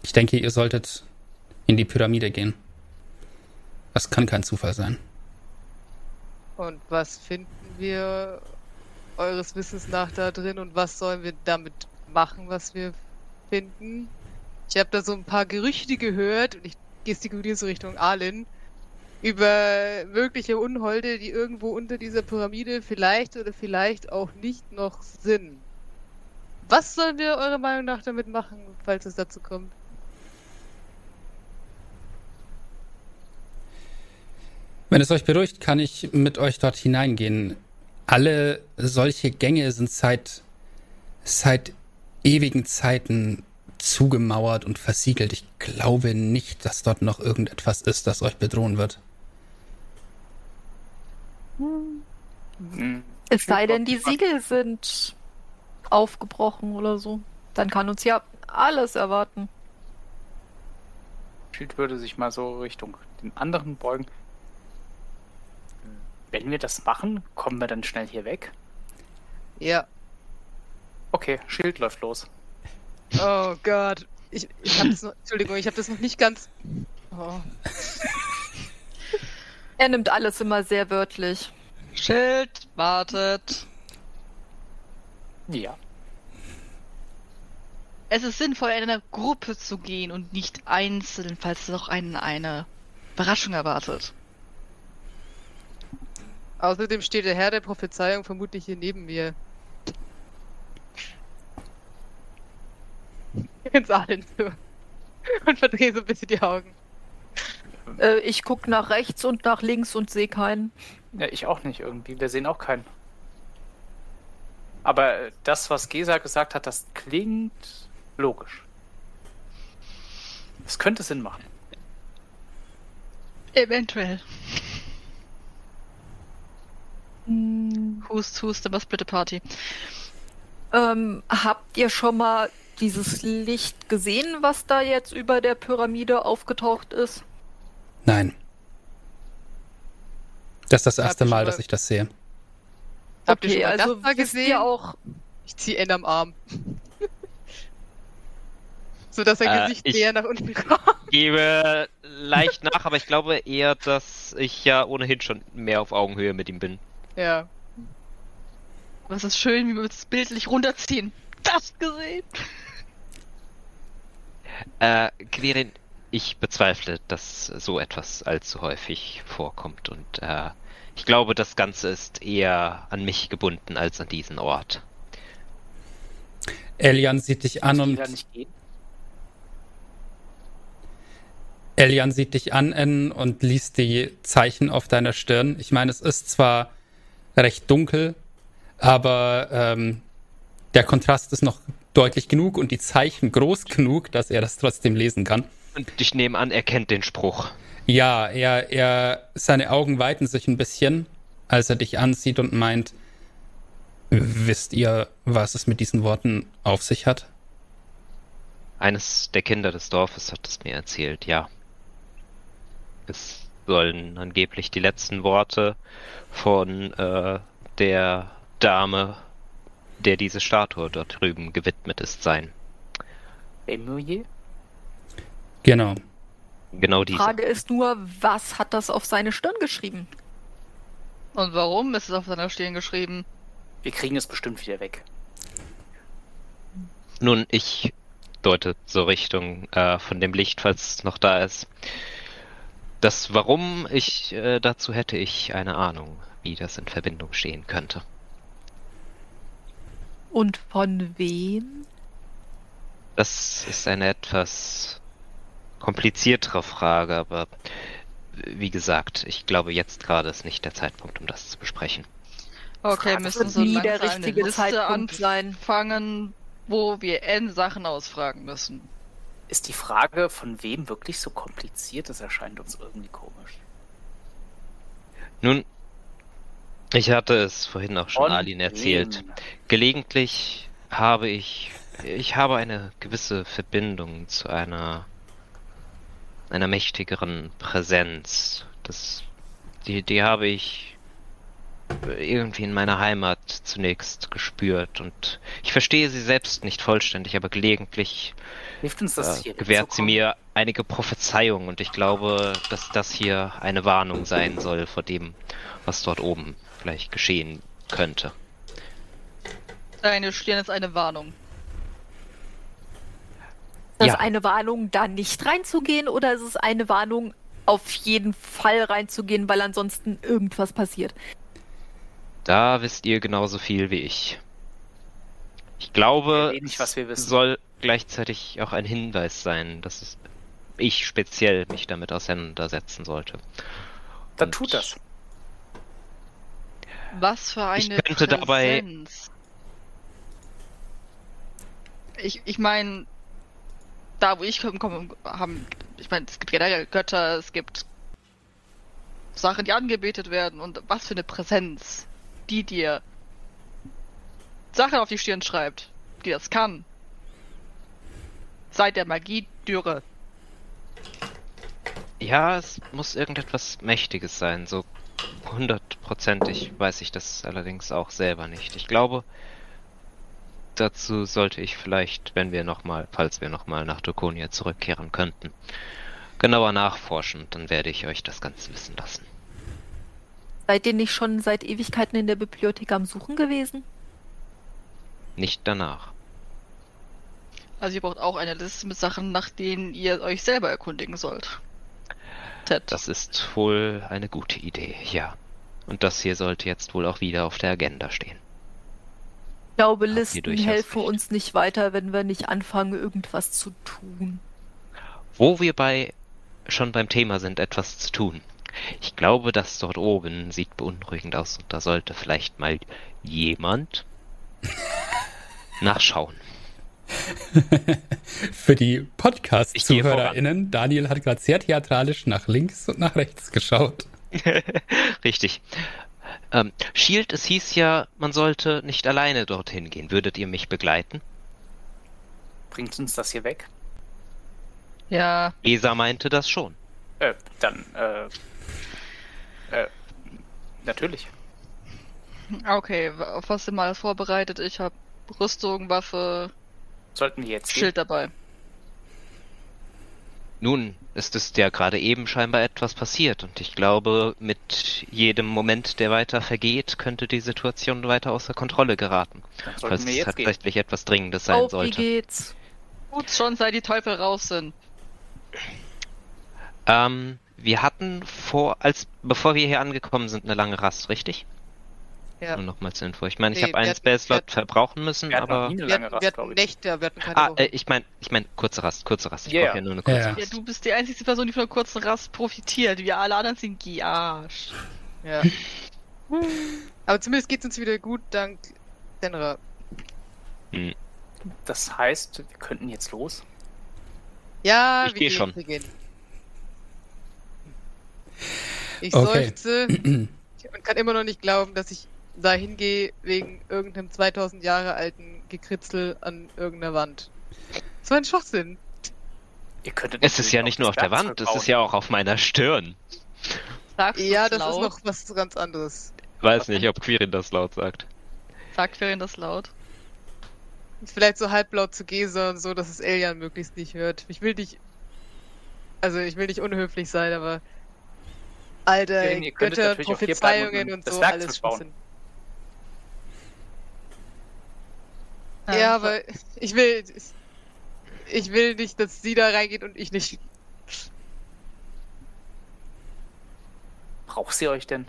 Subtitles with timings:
[0.03, 1.05] Ich denke, ihr solltet
[1.67, 2.55] in die Pyramide gehen.
[3.93, 4.99] Das kann kein Zufall sein.
[6.57, 7.47] Und was finden
[7.79, 8.41] wir
[9.17, 11.73] eures Wissens nach da drin und was sollen wir damit
[12.13, 12.93] machen, was wir
[13.51, 14.09] finden?
[14.69, 16.75] Ich habe da so ein paar Gerüchte gehört und ich
[17.05, 18.47] gestikuliere so Richtung Arlen
[19.23, 25.59] über mögliche Unholde, die irgendwo unter dieser Pyramide vielleicht oder vielleicht auch nicht noch sind.
[26.69, 29.73] Was sollen wir eurer Meinung nach damit machen, falls es dazu kommt?
[34.89, 37.57] Wenn es euch beruhigt, kann ich mit euch dort hineingehen.
[38.07, 40.43] Alle solche Gänge sind seit,
[41.23, 41.73] seit
[42.25, 43.45] ewigen Zeiten
[43.79, 45.33] zugemauert und versiegelt.
[45.33, 48.99] Ich glaube nicht, dass dort noch irgendetwas ist, das euch bedrohen wird.
[51.61, 53.05] Hm.
[53.29, 55.15] Es sei denn, die Siegel sind
[55.89, 57.21] aufgebrochen oder so.
[57.55, 59.49] Dann kann uns ja alles erwarten.
[61.53, 64.07] Schild würde sich mal so Richtung den anderen beugen.
[66.31, 68.53] Wenn wir das machen, kommen wir dann schnell hier weg.
[69.59, 69.87] Ja.
[71.13, 72.27] Okay, Schild läuft los.
[73.21, 74.07] Oh Gott.
[74.31, 76.49] Ich, ich habe das noch, Entschuldigung, ich habe das noch nicht ganz.
[77.11, 77.41] Oh.
[79.81, 81.51] Er nimmt alles immer sehr wörtlich.
[81.95, 83.67] Schild, wartet.
[85.49, 85.75] Ja.
[88.11, 92.67] Es ist sinnvoll, in einer Gruppe zu gehen und nicht einzeln, falls noch einen eine
[93.15, 94.13] Überraschung erwartet.
[96.59, 99.35] Außerdem steht der Herr der Prophezeiung vermutlich hier neben mir.
[103.73, 104.53] Ins Allen zu.
[105.47, 106.75] Und verdrehe so ein bisschen die Augen.
[107.99, 110.73] Äh, ich guck nach rechts und nach links und sehe keinen.
[111.13, 111.27] ja.
[111.31, 112.19] Ich auch nicht irgendwie.
[112.21, 112.85] Wir sehen auch keinen.
[114.83, 118.65] Aber äh, das, was Gesa gesagt hat, das klingt logisch.
[120.65, 121.45] Das könnte Sinn machen.
[123.53, 124.21] Eventuell.
[127.27, 129.41] Hm, Hust, hust, aber bitte Party.
[130.73, 136.93] ähm, habt ihr schon mal dieses Licht gesehen, was da jetzt über der Pyramide aufgetaucht
[136.93, 137.25] ist?
[138.05, 138.35] Nein.
[140.69, 142.09] Das ist das Hab erste Mal, dass ich das sehe.
[143.27, 144.57] Habt ihr schon mal also das mal gesehen?
[144.57, 144.95] auch,
[145.47, 146.35] Ich ziehe N am Arm.
[149.11, 150.81] so dass sein Äh, Gesicht ich- näher nach unten kommt.
[151.11, 156.35] Gebe leicht nach, aber ich glaube eher, dass ich ja ohnehin schon mehr auf Augenhöhe
[156.35, 156.79] mit ihm bin.
[157.17, 157.49] Ja.
[159.09, 161.13] Es ist schön, wie wir es bildlich runterziehen.
[161.43, 162.23] Das gesehen?
[164.79, 165.73] Äh, Quirin,
[166.11, 170.51] ich bezweifle, dass so etwas allzu häufig vorkommt und äh,
[170.97, 174.83] ich glaube, das Ganze ist eher an mich gebunden als an diesen Ort.
[176.79, 177.99] Elian sieht dich an und?
[181.77, 185.57] Elian sieht dich an N, und liest die Zeichen auf deiner Stirn.
[185.59, 186.71] Ich meine, es ist zwar
[187.37, 188.15] recht dunkel,
[188.77, 190.03] aber ähm,
[190.75, 191.61] der Kontrast ist noch
[191.95, 195.45] deutlich genug und die Zeichen groß genug, dass er das trotzdem lesen kann.
[195.75, 197.51] Und ich nehme an, er kennt den Spruch.
[197.87, 201.07] Ja, er, er, seine Augen weiten sich ein bisschen,
[201.49, 202.93] als er dich ansieht und meint,
[204.11, 207.27] wisst ihr, was es mit diesen Worten auf sich hat?
[208.79, 211.49] Eines der Kinder des Dorfes hat es mir erzählt, ja.
[213.07, 215.77] Es sollen angeblich die letzten Worte
[216.31, 217.39] von äh,
[217.79, 219.17] der Dame,
[219.99, 222.53] der diese Statue dort drüben gewidmet ist, sein.
[223.67, 224.25] Emilie?
[225.71, 225.95] Genau.
[226.73, 227.19] Genau diese.
[227.19, 230.09] Frage ist nur, was hat das auf seine Stirn geschrieben?
[231.35, 233.25] Und warum ist es auf seiner Stirn geschrieben?
[233.85, 235.05] Wir kriegen es bestimmt wieder weg.
[237.21, 237.93] Nun, ich
[238.43, 241.69] deute so Richtung äh, von dem Licht, falls es noch da ist.
[243.01, 248.03] Das Warum ich äh, dazu hätte ich eine Ahnung, wie das in Verbindung stehen könnte.
[250.33, 251.87] Und von wem?
[253.15, 255.00] Das ist eine etwas
[255.81, 257.49] kompliziertere Frage, aber
[258.35, 262.07] wie gesagt, ich glaube, jetzt gerade ist nicht der Zeitpunkt, um das zu besprechen.
[262.83, 265.49] Okay, Das müssen so nie der richtige Liste Zeitpunkt sein.
[265.49, 266.35] anfangen,
[266.67, 268.89] wo wir N Sachen ausfragen müssen.
[269.49, 272.09] Ist die Frage von wem wirklich so kompliziert?
[272.09, 273.61] Das erscheint uns irgendwie komisch.
[275.43, 275.65] Nun,
[276.93, 279.25] Ich hatte es vorhin auch schon Von Alin erzählt.
[279.27, 279.33] wem?
[279.69, 281.73] Gelegentlich habe ich,
[282.03, 285.10] ich habe eine gewisse Verbindung zu einer,
[286.51, 288.65] einer mächtigeren Präsenz.
[288.83, 289.23] Das,
[289.87, 290.97] die, die habe ich
[292.19, 298.35] irgendwie in meiner Heimat zunächst gespürt und ich verstehe sie selbst nicht vollständig, aber gelegentlich
[298.81, 303.53] Hilft uns das äh, gewährt sie mir einige Prophezeiungen und ich glaube, dass das hier
[303.61, 305.35] eine Warnung sein soll vor dem,
[305.85, 308.33] was dort oben vielleicht geschehen könnte.
[310.03, 311.33] Deine Stirn ist eine Warnung.
[314.01, 314.21] Ist das Ja.
[314.21, 317.35] eine Warnung, da nicht reinzugehen oder ist es eine Warnung,
[317.67, 321.15] auf jeden Fall reinzugehen, weil ansonsten irgendwas passiert?
[322.45, 324.41] Da wisst ihr genauso viel wie ich.
[325.79, 327.23] Ich glaube, nicht, was wir wissen.
[327.23, 330.17] es soll gleichzeitig auch ein Hinweis sein, dass es
[330.79, 333.35] ich speziell mich damit auseinandersetzen sollte.
[334.39, 334.97] Dann Und tut das.
[337.19, 339.31] Was für Ich eine könnte dabei- Präsenz.
[342.23, 343.07] Ich, ich meine,
[344.21, 345.67] da wo ich komme, haben,
[345.99, 347.85] ich meine, es gibt generell Götter, es gibt
[349.35, 352.07] Sachen, die angebetet werden und was für eine Präsenz,
[352.49, 353.03] die dir
[354.73, 355.91] Sachen auf die Stirn schreibt,
[356.25, 356.85] die das kann.
[358.71, 360.03] Seit der Magie Dürre.
[362.21, 364.67] Ja, es muss irgendetwas Mächtiges sein.
[364.67, 364.85] So
[365.45, 368.77] hundertprozentig weiß ich das allerdings auch selber nicht.
[368.77, 369.25] Ich glaube,
[370.75, 375.53] dazu sollte ich vielleicht, wenn wir nochmal, falls wir nochmal nach Dokonia zurückkehren könnten,
[376.39, 377.47] genauer nachforschen.
[377.51, 379.25] Dann werde ich euch das Ganze wissen lassen.
[380.67, 383.83] Seid ihr nicht schon seit Ewigkeiten in der Bibliothek am Suchen gewesen?
[385.37, 386.13] Nicht danach.
[387.81, 391.61] Also ihr braucht auch eine Liste mit Sachen, nach denen ihr euch selber erkundigen sollt.
[392.67, 392.85] Ted.
[392.87, 395.35] Das ist wohl eine gute Idee, ja.
[395.87, 398.39] Und das hier sollte jetzt wohl auch wieder auf der Agenda stehen.
[399.81, 404.39] Ich glaube, Listen helfen uns nicht weiter, wenn wir nicht anfangen, irgendwas zu tun.
[405.39, 406.13] Wo wir bei
[406.69, 408.43] schon beim Thema sind, etwas zu tun.
[409.01, 412.79] Ich glaube, das dort oben sieht beunruhigend aus und da sollte vielleicht mal
[413.23, 414.05] jemand
[415.81, 416.37] nachschauen.
[418.53, 424.05] Für die Podcast-ZuhörerInnen, Daniel hat gerade sehr theatralisch nach links und nach rechts geschaut.
[425.25, 425.63] Richtig.
[426.53, 430.11] Ähm, Shield, es hieß ja, man sollte nicht alleine dorthin gehen.
[430.11, 431.21] Würdet ihr mich begleiten?
[432.71, 433.69] Bringt uns das hier weg?
[435.09, 436.75] Ja, Esa meinte das schon.
[437.19, 438.27] Äh, dann, äh,
[439.77, 439.89] äh,
[440.85, 441.27] natürlich.
[442.69, 444.59] okay, auf was sind mal vorbereitet?
[444.61, 444.95] Ich habe
[445.41, 446.51] Rüstung, Waffe,
[447.15, 447.81] Sollten wir jetzt gehen?
[447.81, 448.31] Schild dabei.
[450.61, 455.99] Nun, es ist ja gerade eben scheinbar etwas passiert und ich glaube, mit jedem Moment,
[455.99, 459.43] der weiter vergeht, könnte die Situation weiter außer Kontrolle geraten.
[459.81, 460.25] Falls es gehen.
[460.25, 462.03] tatsächlich etwas Dringendes sein Auf, wie sollte.
[462.03, 462.55] geht's?
[463.11, 464.75] Gut schon, seit die Teufel raus sind.
[466.87, 471.47] Ähm, wir hatten vor, als bevor wir hier angekommen sind, eine lange Rast, richtig?
[472.41, 472.57] Ja.
[472.57, 473.27] Nur nochmal zur Info.
[473.27, 475.71] Ich meine, ich Nee, habe wir einen wir verbrauchen müssen, Wir aber.
[475.71, 476.59] Wir hatten, Rast, wir hatten glaube ich.
[476.59, 479.47] Nächte, wir hatten keine Ah, äh, ich meine, ich meine, kurze Rast, kurze Rast.
[479.47, 479.83] Ich Ja, brauche ja.
[479.83, 480.27] nur eine kurze Ja.
[480.31, 480.39] Rast.
[480.39, 482.99] Ja, du bist die einzige Person, die von einer kurzen Rast profitiert.
[482.99, 484.73] Wir alle anderen sind gearscht.
[485.23, 485.43] Ja.
[487.07, 488.59] Aber zumindest geht's uns wieder gut, dank
[489.21, 489.59] Senra.
[491.67, 493.43] Das heißt, wir könnten jetzt los.
[494.63, 495.57] Ja, Ich wir gehen, schon.
[495.57, 495.85] Wir gehen.
[499.01, 499.47] Ich Okay.
[499.47, 502.07] seufze und kann immer noch nicht glauben, dass ich
[502.43, 507.31] dahin gehe wegen irgendeinem 2000 Jahre alten Gekritzel an irgendeiner Wand.
[508.03, 508.79] So ein Schwachsinn.
[509.83, 512.11] Ihr könntet Es ist ja nicht nur auf der Wand, es ist ja auch auf
[512.11, 512.95] meiner Stirn.
[513.97, 514.83] Sagst Ja, das ist laut?
[514.83, 516.13] noch was ganz anderes.
[516.41, 518.07] Weiß nicht, ob Quirin das laut sagt.
[518.77, 519.71] Sagt Ferin das laut?
[521.05, 524.25] Vielleicht so halblaut zu Gesa und so, dass es Elian möglichst nicht hört.
[524.29, 524.79] Ich will nicht.
[526.03, 527.61] Also, ich will nicht unhöflich sein, aber.
[528.85, 531.73] Alter, könntet Götter, Prophezeiungen und so, alles bauen.
[531.73, 531.93] Schwachsinn.
[535.67, 536.21] Ja, aber
[536.57, 537.05] ich will.
[538.33, 540.39] Ich will nicht, dass sie da reingeht und ich nicht.
[544.27, 545.07] Braucht sie euch denn?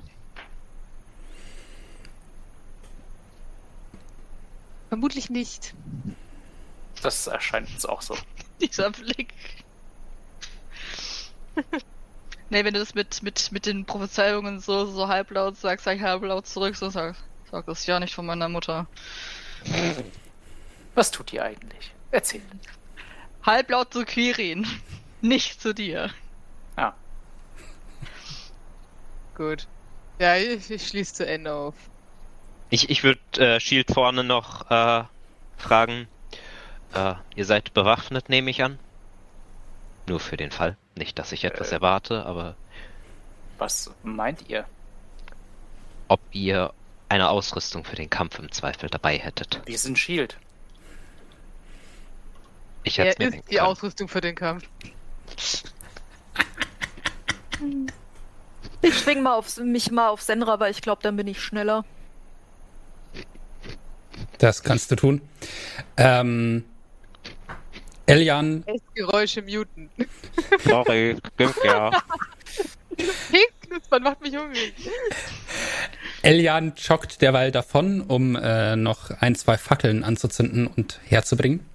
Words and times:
Vermutlich 4.89 5.29
nicht. 5.29 5.73
Das 7.01 7.27
erscheint 7.27 7.69
uns 7.69 7.85
auch 7.85 8.01
so. 8.01 8.17
Dieser 8.61 8.91
Blick. 8.91 9.33
nee, 12.49 12.65
wenn 12.65 12.73
du 12.73 12.79
das 12.79 12.93
mit, 12.93 13.23
mit, 13.23 13.51
mit 13.51 13.65
den 13.65 13.85
Prophezeiungen 13.85 14.59
so, 14.59 14.85
so 14.87 15.07
halblaut 15.07 15.57
sagst, 15.57 15.85
sag 15.85 15.97
ich 15.97 16.01
halblaut 16.01 16.47
zurück, 16.47 16.75
so 16.75 16.89
sag, 16.89 17.15
sag 17.51 17.65
das 17.67 17.85
ja 17.85 17.99
nicht 17.99 18.13
von 18.13 18.25
meiner 18.25 18.49
Mutter. 18.49 18.87
Was 20.95 21.11
tut 21.11 21.31
ihr 21.33 21.43
eigentlich? 21.43 21.93
Erzählt. 22.11 22.43
Halblaut 23.43 23.93
zu 23.93 24.05
Quirin, 24.05 24.67
nicht 25.21 25.61
zu 25.61 25.73
dir. 25.73 26.09
Ah, 26.75 26.93
Gut. 29.35 29.67
Ja, 30.19 30.35
ich, 30.35 30.69
ich 30.69 30.87
schließe 30.87 31.13
zu 31.15 31.25
Ende 31.27 31.53
auf. 31.53 31.73
Ich, 32.69 32.89
ich 32.89 33.03
würde 33.03 33.19
äh, 33.37 33.59
Shield 33.59 33.89
vorne 33.91 34.23
noch 34.23 34.69
äh, 34.69 35.03
fragen. 35.57 36.07
Äh, 36.93 37.15
ihr 37.35 37.45
seid 37.45 37.73
bewaffnet, 37.73 38.29
nehme 38.29 38.51
ich 38.51 38.63
an. 38.63 38.77
Nur 40.07 40.19
für 40.19 40.37
den 40.37 40.51
Fall. 40.51 40.77
Nicht, 40.95 41.17
dass 41.17 41.31
ich 41.31 41.43
etwas 41.45 41.71
Äh. 41.71 41.75
erwarte, 41.75 42.25
aber 42.25 42.55
Was 43.57 43.91
meint 44.03 44.47
ihr? 44.49 44.65
ob 46.07 46.19
ihr 46.33 46.73
eine 47.07 47.29
Ausrüstung 47.29 47.85
für 47.85 47.95
den 47.95 48.09
Kampf 48.09 48.37
im 48.37 48.51
Zweifel 48.51 48.89
dabei 48.89 49.17
hättet. 49.17 49.61
Wir 49.65 49.77
sind 49.77 49.97
Shield. 49.97 50.37
Ich 52.83 52.97
hätte 52.97 53.23
Er 53.23 53.29
ist 53.29 53.49
die 53.49 53.55
können. 53.55 53.67
Ausrüstung 53.67 54.07
für 54.07 54.21
den 54.21 54.35
Kampf. 54.35 54.63
Ich 58.83 58.97
schwing 58.97 59.21
mal 59.21 59.35
auf, 59.35 59.57
mich 59.57 59.91
mal 59.91 60.09
auf 60.09 60.21
Senra, 60.23 60.59
weil 60.59 60.71
ich 60.71 60.81
glaube, 60.81 61.03
dann 61.03 61.15
bin 61.15 61.27
ich 61.27 61.39
schneller. 61.39 61.85
Das 64.39 64.63
kannst 64.63 64.89
du 64.89 64.95
tun. 64.95 65.21
Ähm, 65.97 66.63
Elian, 68.07 68.65
Geräusche 68.95 69.43
muten. 69.43 69.89
Sorry, 70.63 71.15
stimmt 71.35 71.55
ja. 71.63 71.91
Man 73.89 74.03
macht 74.03 74.21
mich 74.21 74.35
hungrig. 74.35 74.73
Elian 76.23 76.73
joggt 76.75 77.21
derweil 77.21 77.51
davon, 77.51 78.01
um 78.01 78.35
äh, 78.35 78.75
noch 78.75 79.11
ein, 79.11 79.35
zwei 79.35 79.57
Fackeln 79.57 80.03
anzuzünden 80.03 80.67
und 80.67 80.99
herzubringen. 81.05 81.65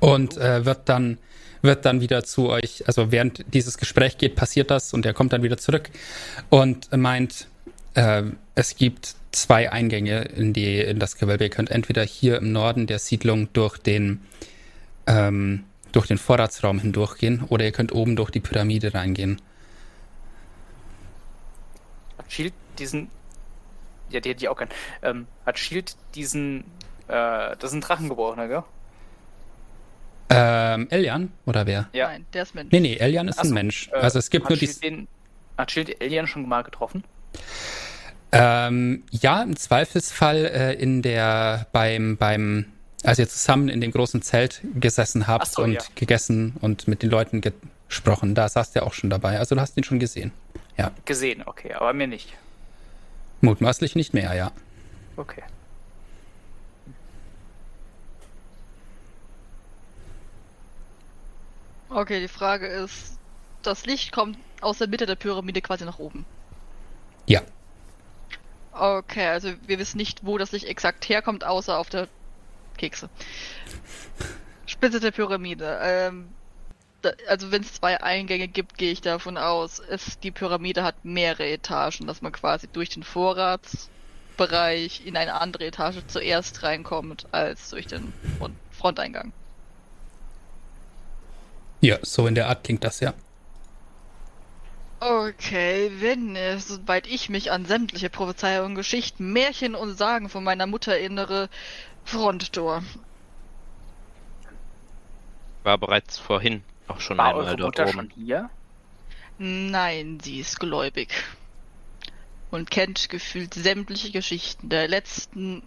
Und 0.00 0.36
äh, 0.36 0.64
wird 0.64 0.88
dann 0.88 1.18
wird 1.62 1.84
dann 1.84 2.00
wieder 2.00 2.22
zu 2.22 2.48
euch, 2.48 2.86
also 2.86 3.10
während 3.10 3.44
dieses 3.52 3.76
Gespräch 3.78 4.18
geht, 4.18 4.36
passiert 4.36 4.70
das 4.70 4.94
und 4.94 5.04
er 5.04 5.14
kommt 5.14 5.32
dann 5.32 5.42
wieder 5.42 5.56
zurück 5.56 5.90
und 6.48 6.94
meint, 6.96 7.48
äh, 7.94 8.22
es 8.54 8.76
gibt 8.76 9.16
zwei 9.32 9.70
Eingänge 9.70 10.22
in 10.22 10.52
die 10.52 10.80
in 10.80 10.98
das 10.98 11.16
Gewölbe. 11.16 11.44
Ihr 11.44 11.50
könnt 11.50 11.70
entweder 11.70 12.02
hier 12.04 12.38
im 12.38 12.52
Norden 12.52 12.86
der 12.86 12.98
Siedlung 12.98 13.52
durch 13.52 13.78
den 13.78 14.22
ähm, 15.06 15.64
durch 15.92 16.06
den 16.06 16.18
Vorratsraum 16.18 16.78
hindurchgehen 16.78 17.44
oder 17.48 17.64
ihr 17.64 17.72
könnt 17.72 17.92
oben 17.92 18.16
durch 18.16 18.30
die 18.30 18.40
Pyramide 18.40 18.94
reingehen. 18.94 19.40
Hat 22.18 22.32
Shield 22.32 22.54
diesen. 22.78 23.10
Ja, 24.10 24.20
die 24.20 24.30
hätte 24.30 24.44
ich 24.44 24.48
auch 24.48 24.56
gern. 24.56 24.70
Ähm, 25.02 25.26
hat 25.44 25.58
Shield 25.58 25.96
diesen. 26.14 26.64
Äh, 27.08 27.56
das 27.56 27.70
ist 27.70 27.72
ein 27.72 27.80
Drachengeborener, 27.80 28.48
gell? 28.48 28.64
Ähm, 30.28 30.88
Elian 30.90 31.32
oder 31.44 31.66
wer? 31.66 31.88
Ja. 31.92 32.08
Nein, 32.08 32.26
der 32.32 32.42
ist 32.42 32.54
Mensch. 32.54 32.72
Nee, 32.72 32.80
nee, 32.80 32.96
Elian 32.96 33.28
ist 33.28 33.38
Ach 33.38 33.44
ein 33.44 33.52
Mensch. 33.52 33.88
Äh, 33.92 33.96
also 33.96 34.18
es 34.18 34.30
gibt 34.30 34.46
hat 34.46 34.50
nur 34.50 34.58
die. 34.58 34.66
den, 34.66 35.08
Hat 35.56 35.70
Shield 35.70 36.00
Alien 36.02 36.26
schon 36.26 36.48
mal 36.48 36.62
getroffen? 36.62 37.04
Ähm, 38.32 39.04
ja, 39.10 39.42
im 39.42 39.56
Zweifelsfall 39.56 40.46
äh, 40.46 40.74
in 40.74 41.02
der 41.02 41.66
beim 41.72 42.16
beim 42.16 42.66
als 43.04 43.18
ihr 43.20 43.28
zusammen 43.28 43.68
in 43.68 43.80
dem 43.80 43.92
großen 43.92 44.20
Zelt 44.22 44.62
gesessen 44.74 45.28
habt 45.28 45.46
so, 45.46 45.62
und 45.62 45.74
ja. 45.74 45.80
gegessen 45.94 46.54
und 46.60 46.88
mit 46.88 47.02
den 47.02 47.10
Leuten 47.10 47.40
gesprochen, 47.40 48.34
da 48.34 48.48
saß 48.48 48.72
der 48.72 48.84
auch 48.84 48.94
schon 48.94 49.10
dabei. 49.10 49.38
Also 49.38 49.54
du 49.54 49.60
hast 49.60 49.76
ihn 49.76 49.84
schon 49.84 50.00
gesehen. 50.00 50.32
Ja, 50.76 50.90
Gesehen, 51.04 51.42
okay, 51.46 51.72
aber 51.72 51.92
mir 51.92 52.06
nicht. 52.06 52.34
mutmaßlich 53.40 53.94
nicht 53.94 54.12
mehr, 54.12 54.34
ja. 54.34 54.52
Okay. 55.16 55.42
Okay, 61.96 62.20
die 62.20 62.28
Frage 62.28 62.66
ist, 62.66 63.18
das 63.62 63.86
Licht 63.86 64.12
kommt 64.12 64.36
aus 64.60 64.76
der 64.76 64.86
Mitte 64.86 65.06
der 65.06 65.14
Pyramide 65.14 65.62
quasi 65.62 65.86
nach 65.86 65.98
oben. 65.98 66.26
Ja. 67.24 67.40
Okay, 68.72 69.28
also 69.28 69.54
wir 69.66 69.78
wissen 69.78 69.96
nicht, 69.96 70.20
wo 70.22 70.36
das 70.36 70.52
Licht 70.52 70.66
exakt 70.66 71.08
herkommt, 71.08 71.42
außer 71.42 71.78
auf 71.78 71.88
der 71.88 72.08
Kekse. 72.76 73.08
Spitze 74.66 75.00
der 75.00 75.10
Pyramide. 75.10 75.80
Ähm, 75.82 76.28
da, 77.00 77.12
also 77.28 77.50
wenn 77.50 77.62
es 77.62 77.72
zwei 77.72 77.98
Eingänge 78.02 78.48
gibt, 78.48 78.76
gehe 78.76 78.92
ich 78.92 79.00
davon 79.00 79.38
aus, 79.38 79.78
es, 79.78 80.18
die 80.18 80.32
Pyramide 80.32 80.84
hat 80.84 81.02
mehrere 81.02 81.48
Etagen, 81.48 82.06
dass 82.06 82.20
man 82.20 82.32
quasi 82.32 82.68
durch 82.68 82.90
den 82.90 83.04
Vorratsbereich 83.04 85.06
in 85.06 85.16
eine 85.16 85.40
andere 85.40 85.64
Etage 85.64 86.02
zuerst 86.08 86.62
reinkommt, 86.62 87.26
als 87.32 87.70
durch 87.70 87.86
den 87.86 88.12
Front 88.36 88.54
Fronteingang. 88.70 89.32
Ja, 91.80 91.98
so 92.02 92.26
in 92.26 92.34
der 92.34 92.48
Art 92.48 92.64
klingt 92.64 92.84
das 92.84 93.00
ja. 93.00 93.14
Okay, 94.98 95.92
wenn 95.98 96.34
es, 96.36 96.68
soweit 96.68 97.06
ich 97.06 97.28
mich 97.28 97.52
an 97.52 97.66
sämtliche 97.66 98.08
Prophezeiungen, 98.08 98.74
Geschichten, 98.74 99.32
Märchen 99.32 99.74
und 99.74 99.96
Sagen 99.96 100.28
von 100.30 100.42
meiner 100.42 100.66
Mutter 100.66 100.92
erinnere, 100.92 101.50
Fronttor. 102.04 102.82
War 105.64 105.78
bereits 105.78 106.18
vorhin 106.18 106.62
auch 106.88 107.00
schon 107.00 107.18
War 107.18 107.28
einmal 107.28 107.44
eure 107.44 107.56
dort 107.56 107.78
Mutter 107.78 107.82
oben. 107.90 107.92
schon 107.92 108.10
hier? 108.10 108.50
Nein, 109.38 110.18
sie 110.22 110.40
ist 110.40 110.58
gläubig. 110.58 111.12
Und 112.50 112.70
kennt 112.70 113.10
gefühlt 113.10 113.52
sämtliche 113.52 114.12
Geschichten 114.12 114.70
der 114.70 114.88
letzten 114.88 115.62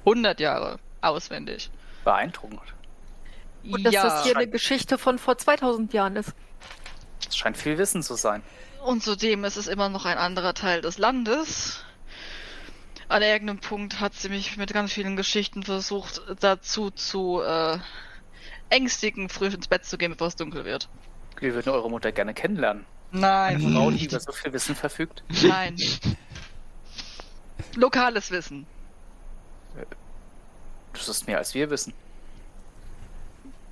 100 0.00 0.40
Jahre 0.40 0.80
auswendig. 1.02 1.70
Beeindruckend. 2.04 2.60
Und 3.70 3.84
dass 3.84 3.94
ja, 3.94 4.02
das 4.02 4.24
hier 4.24 4.36
eine 4.36 4.48
Geschichte 4.48 4.98
von 4.98 5.18
vor 5.18 5.38
2000 5.38 5.92
Jahren 5.92 6.16
ist. 6.16 6.32
Das 7.24 7.36
scheint 7.36 7.56
viel 7.56 7.78
Wissen 7.78 8.02
zu 8.02 8.14
sein. 8.14 8.42
und 8.84 9.02
zudem 9.02 9.44
ist 9.44 9.56
es 9.56 9.68
immer 9.68 9.88
noch 9.88 10.04
ein 10.04 10.18
anderer 10.18 10.54
Teil 10.54 10.80
des 10.80 10.98
Landes. 10.98 11.84
An 13.08 13.22
irgendeinem 13.22 13.60
Punkt 13.60 14.00
hat 14.00 14.14
sie 14.14 14.28
mich 14.30 14.56
mit 14.56 14.72
ganz 14.72 14.92
vielen 14.92 15.16
Geschichten 15.16 15.62
versucht, 15.62 16.22
dazu 16.40 16.90
zu 16.90 17.40
äh, 17.42 17.78
ängstigen, 18.70 19.28
früh 19.28 19.46
ins 19.46 19.68
Bett 19.68 19.84
zu 19.84 19.98
gehen, 19.98 20.12
bevor 20.12 20.28
es 20.28 20.36
dunkel 20.36 20.64
wird. 20.64 20.88
Wir 21.38 21.54
würden 21.54 21.70
eure 21.70 21.90
Mutter 21.90 22.10
gerne 22.10 22.32
kennenlernen. 22.34 22.86
Nein, 23.10 23.56
Eine 23.56 23.74
Frau, 23.74 23.90
die 23.90 24.06
über 24.06 24.18
so 24.20 24.32
viel 24.32 24.52
Wissen 24.54 24.74
verfügt. 24.74 25.22
nein. 25.42 25.76
Lokales 27.76 28.30
Wissen. 28.30 28.66
Das 30.92 31.08
ist 31.08 31.26
mehr 31.26 31.38
als 31.38 31.54
wir 31.54 31.70
wissen. 31.70 31.94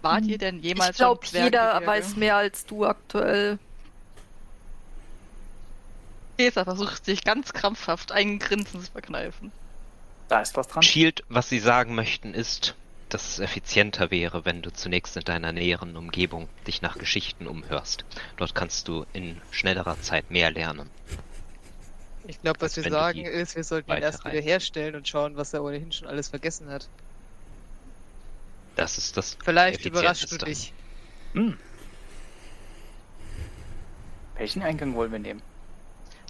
Wart 0.02 0.24
ihr 0.24 0.38
denn 0.38 0.60
jemals 0.60 0.90
ich 0.90 0.96
glaube, 0.96 1.26
jeder 1.30 1.84
weiß 1.84 2.16
mehr 2.16 2.36
als 2.36 2.66
du 2.66 2.86
aktuell. 2.86 3.58
Cäsar 6.38 6.64
versucht 6.64 7.04
sich 7.04 7.22
ganz 7.22 7.52
krampfhaft 7.52 8.12
ein 8.12 8.38
Grinsen 8.38 8.80
zu 8.80 8.90
verkneifen. 8.90 9.52
Da 10.28 10.40
ist 10.40 10.56
was 10.56 10.68
dran. 10.68 10.82
Shield, 10.82 11.22
was 11.28 11.48
sie 11.48 11.58
sagen 11.58 11.94
möchten, 11.94 12.32
ist, 12.32 12.74
dass 13.10 13.28
es 13.28 13.38
effizienter 13.40 14.10
wäre, 14.10 14.44
wenn 14.44 14.62
du 14.62 14.72
zunächst 14.72 15.16
in 15.16 15.24
deiner 15.24 15.52
näheren 15.52 15.96
Umgebung 15.96 16.48
dich 16.66 16.80
nach 16.80 16.96
Geschichten 16.96 17.46
umhörst. 17.46 18.04
Dort 18.36 18.54
kannst 18.54 18.88
du 18.88 19.04
in 19.12 19.40
schnellerer 19.50 20.00
Zeit 20.00 20.30
mehr 20.30 20.50
lernen. 20.50 20.88
Ich 22.26 22.40
glaube, 22.40 22.60
was 22.60 22.76
wir 22.76 22.88
sagen 22.88 23.24
ist, 23.24 23.56
wir 23.56 23.64
sollten 23.64 23.90
ihn 23.90 24.02
erst 24.02 24.24
wieder 24.24 24.40
herstellen 24.40 24.94
und 24.94 25.08
schauen, 25.08 25.36
was 25.36 25.52
er 25.52 25.64
ohnehin 25.64 25.90
schon 25.90 26.06
alles 26.06 26.28
vergessen 26.28 26.70
hat. 26.70 26.88
Das 28.80 28.96
ist 28.96 29.18
das 29.18 29.36
Vielleicht 29.44 29.84
überraschst 29.84 30.32
du 30.32 30.38
dich. 30.38 30.72
Hm. 31.34 31.58
Welchen 34.36 34.62
Eingang 34.62 34.94
wollen 34.94 35.12
wir 35.12 35.18
nehmen? 35.18 35.42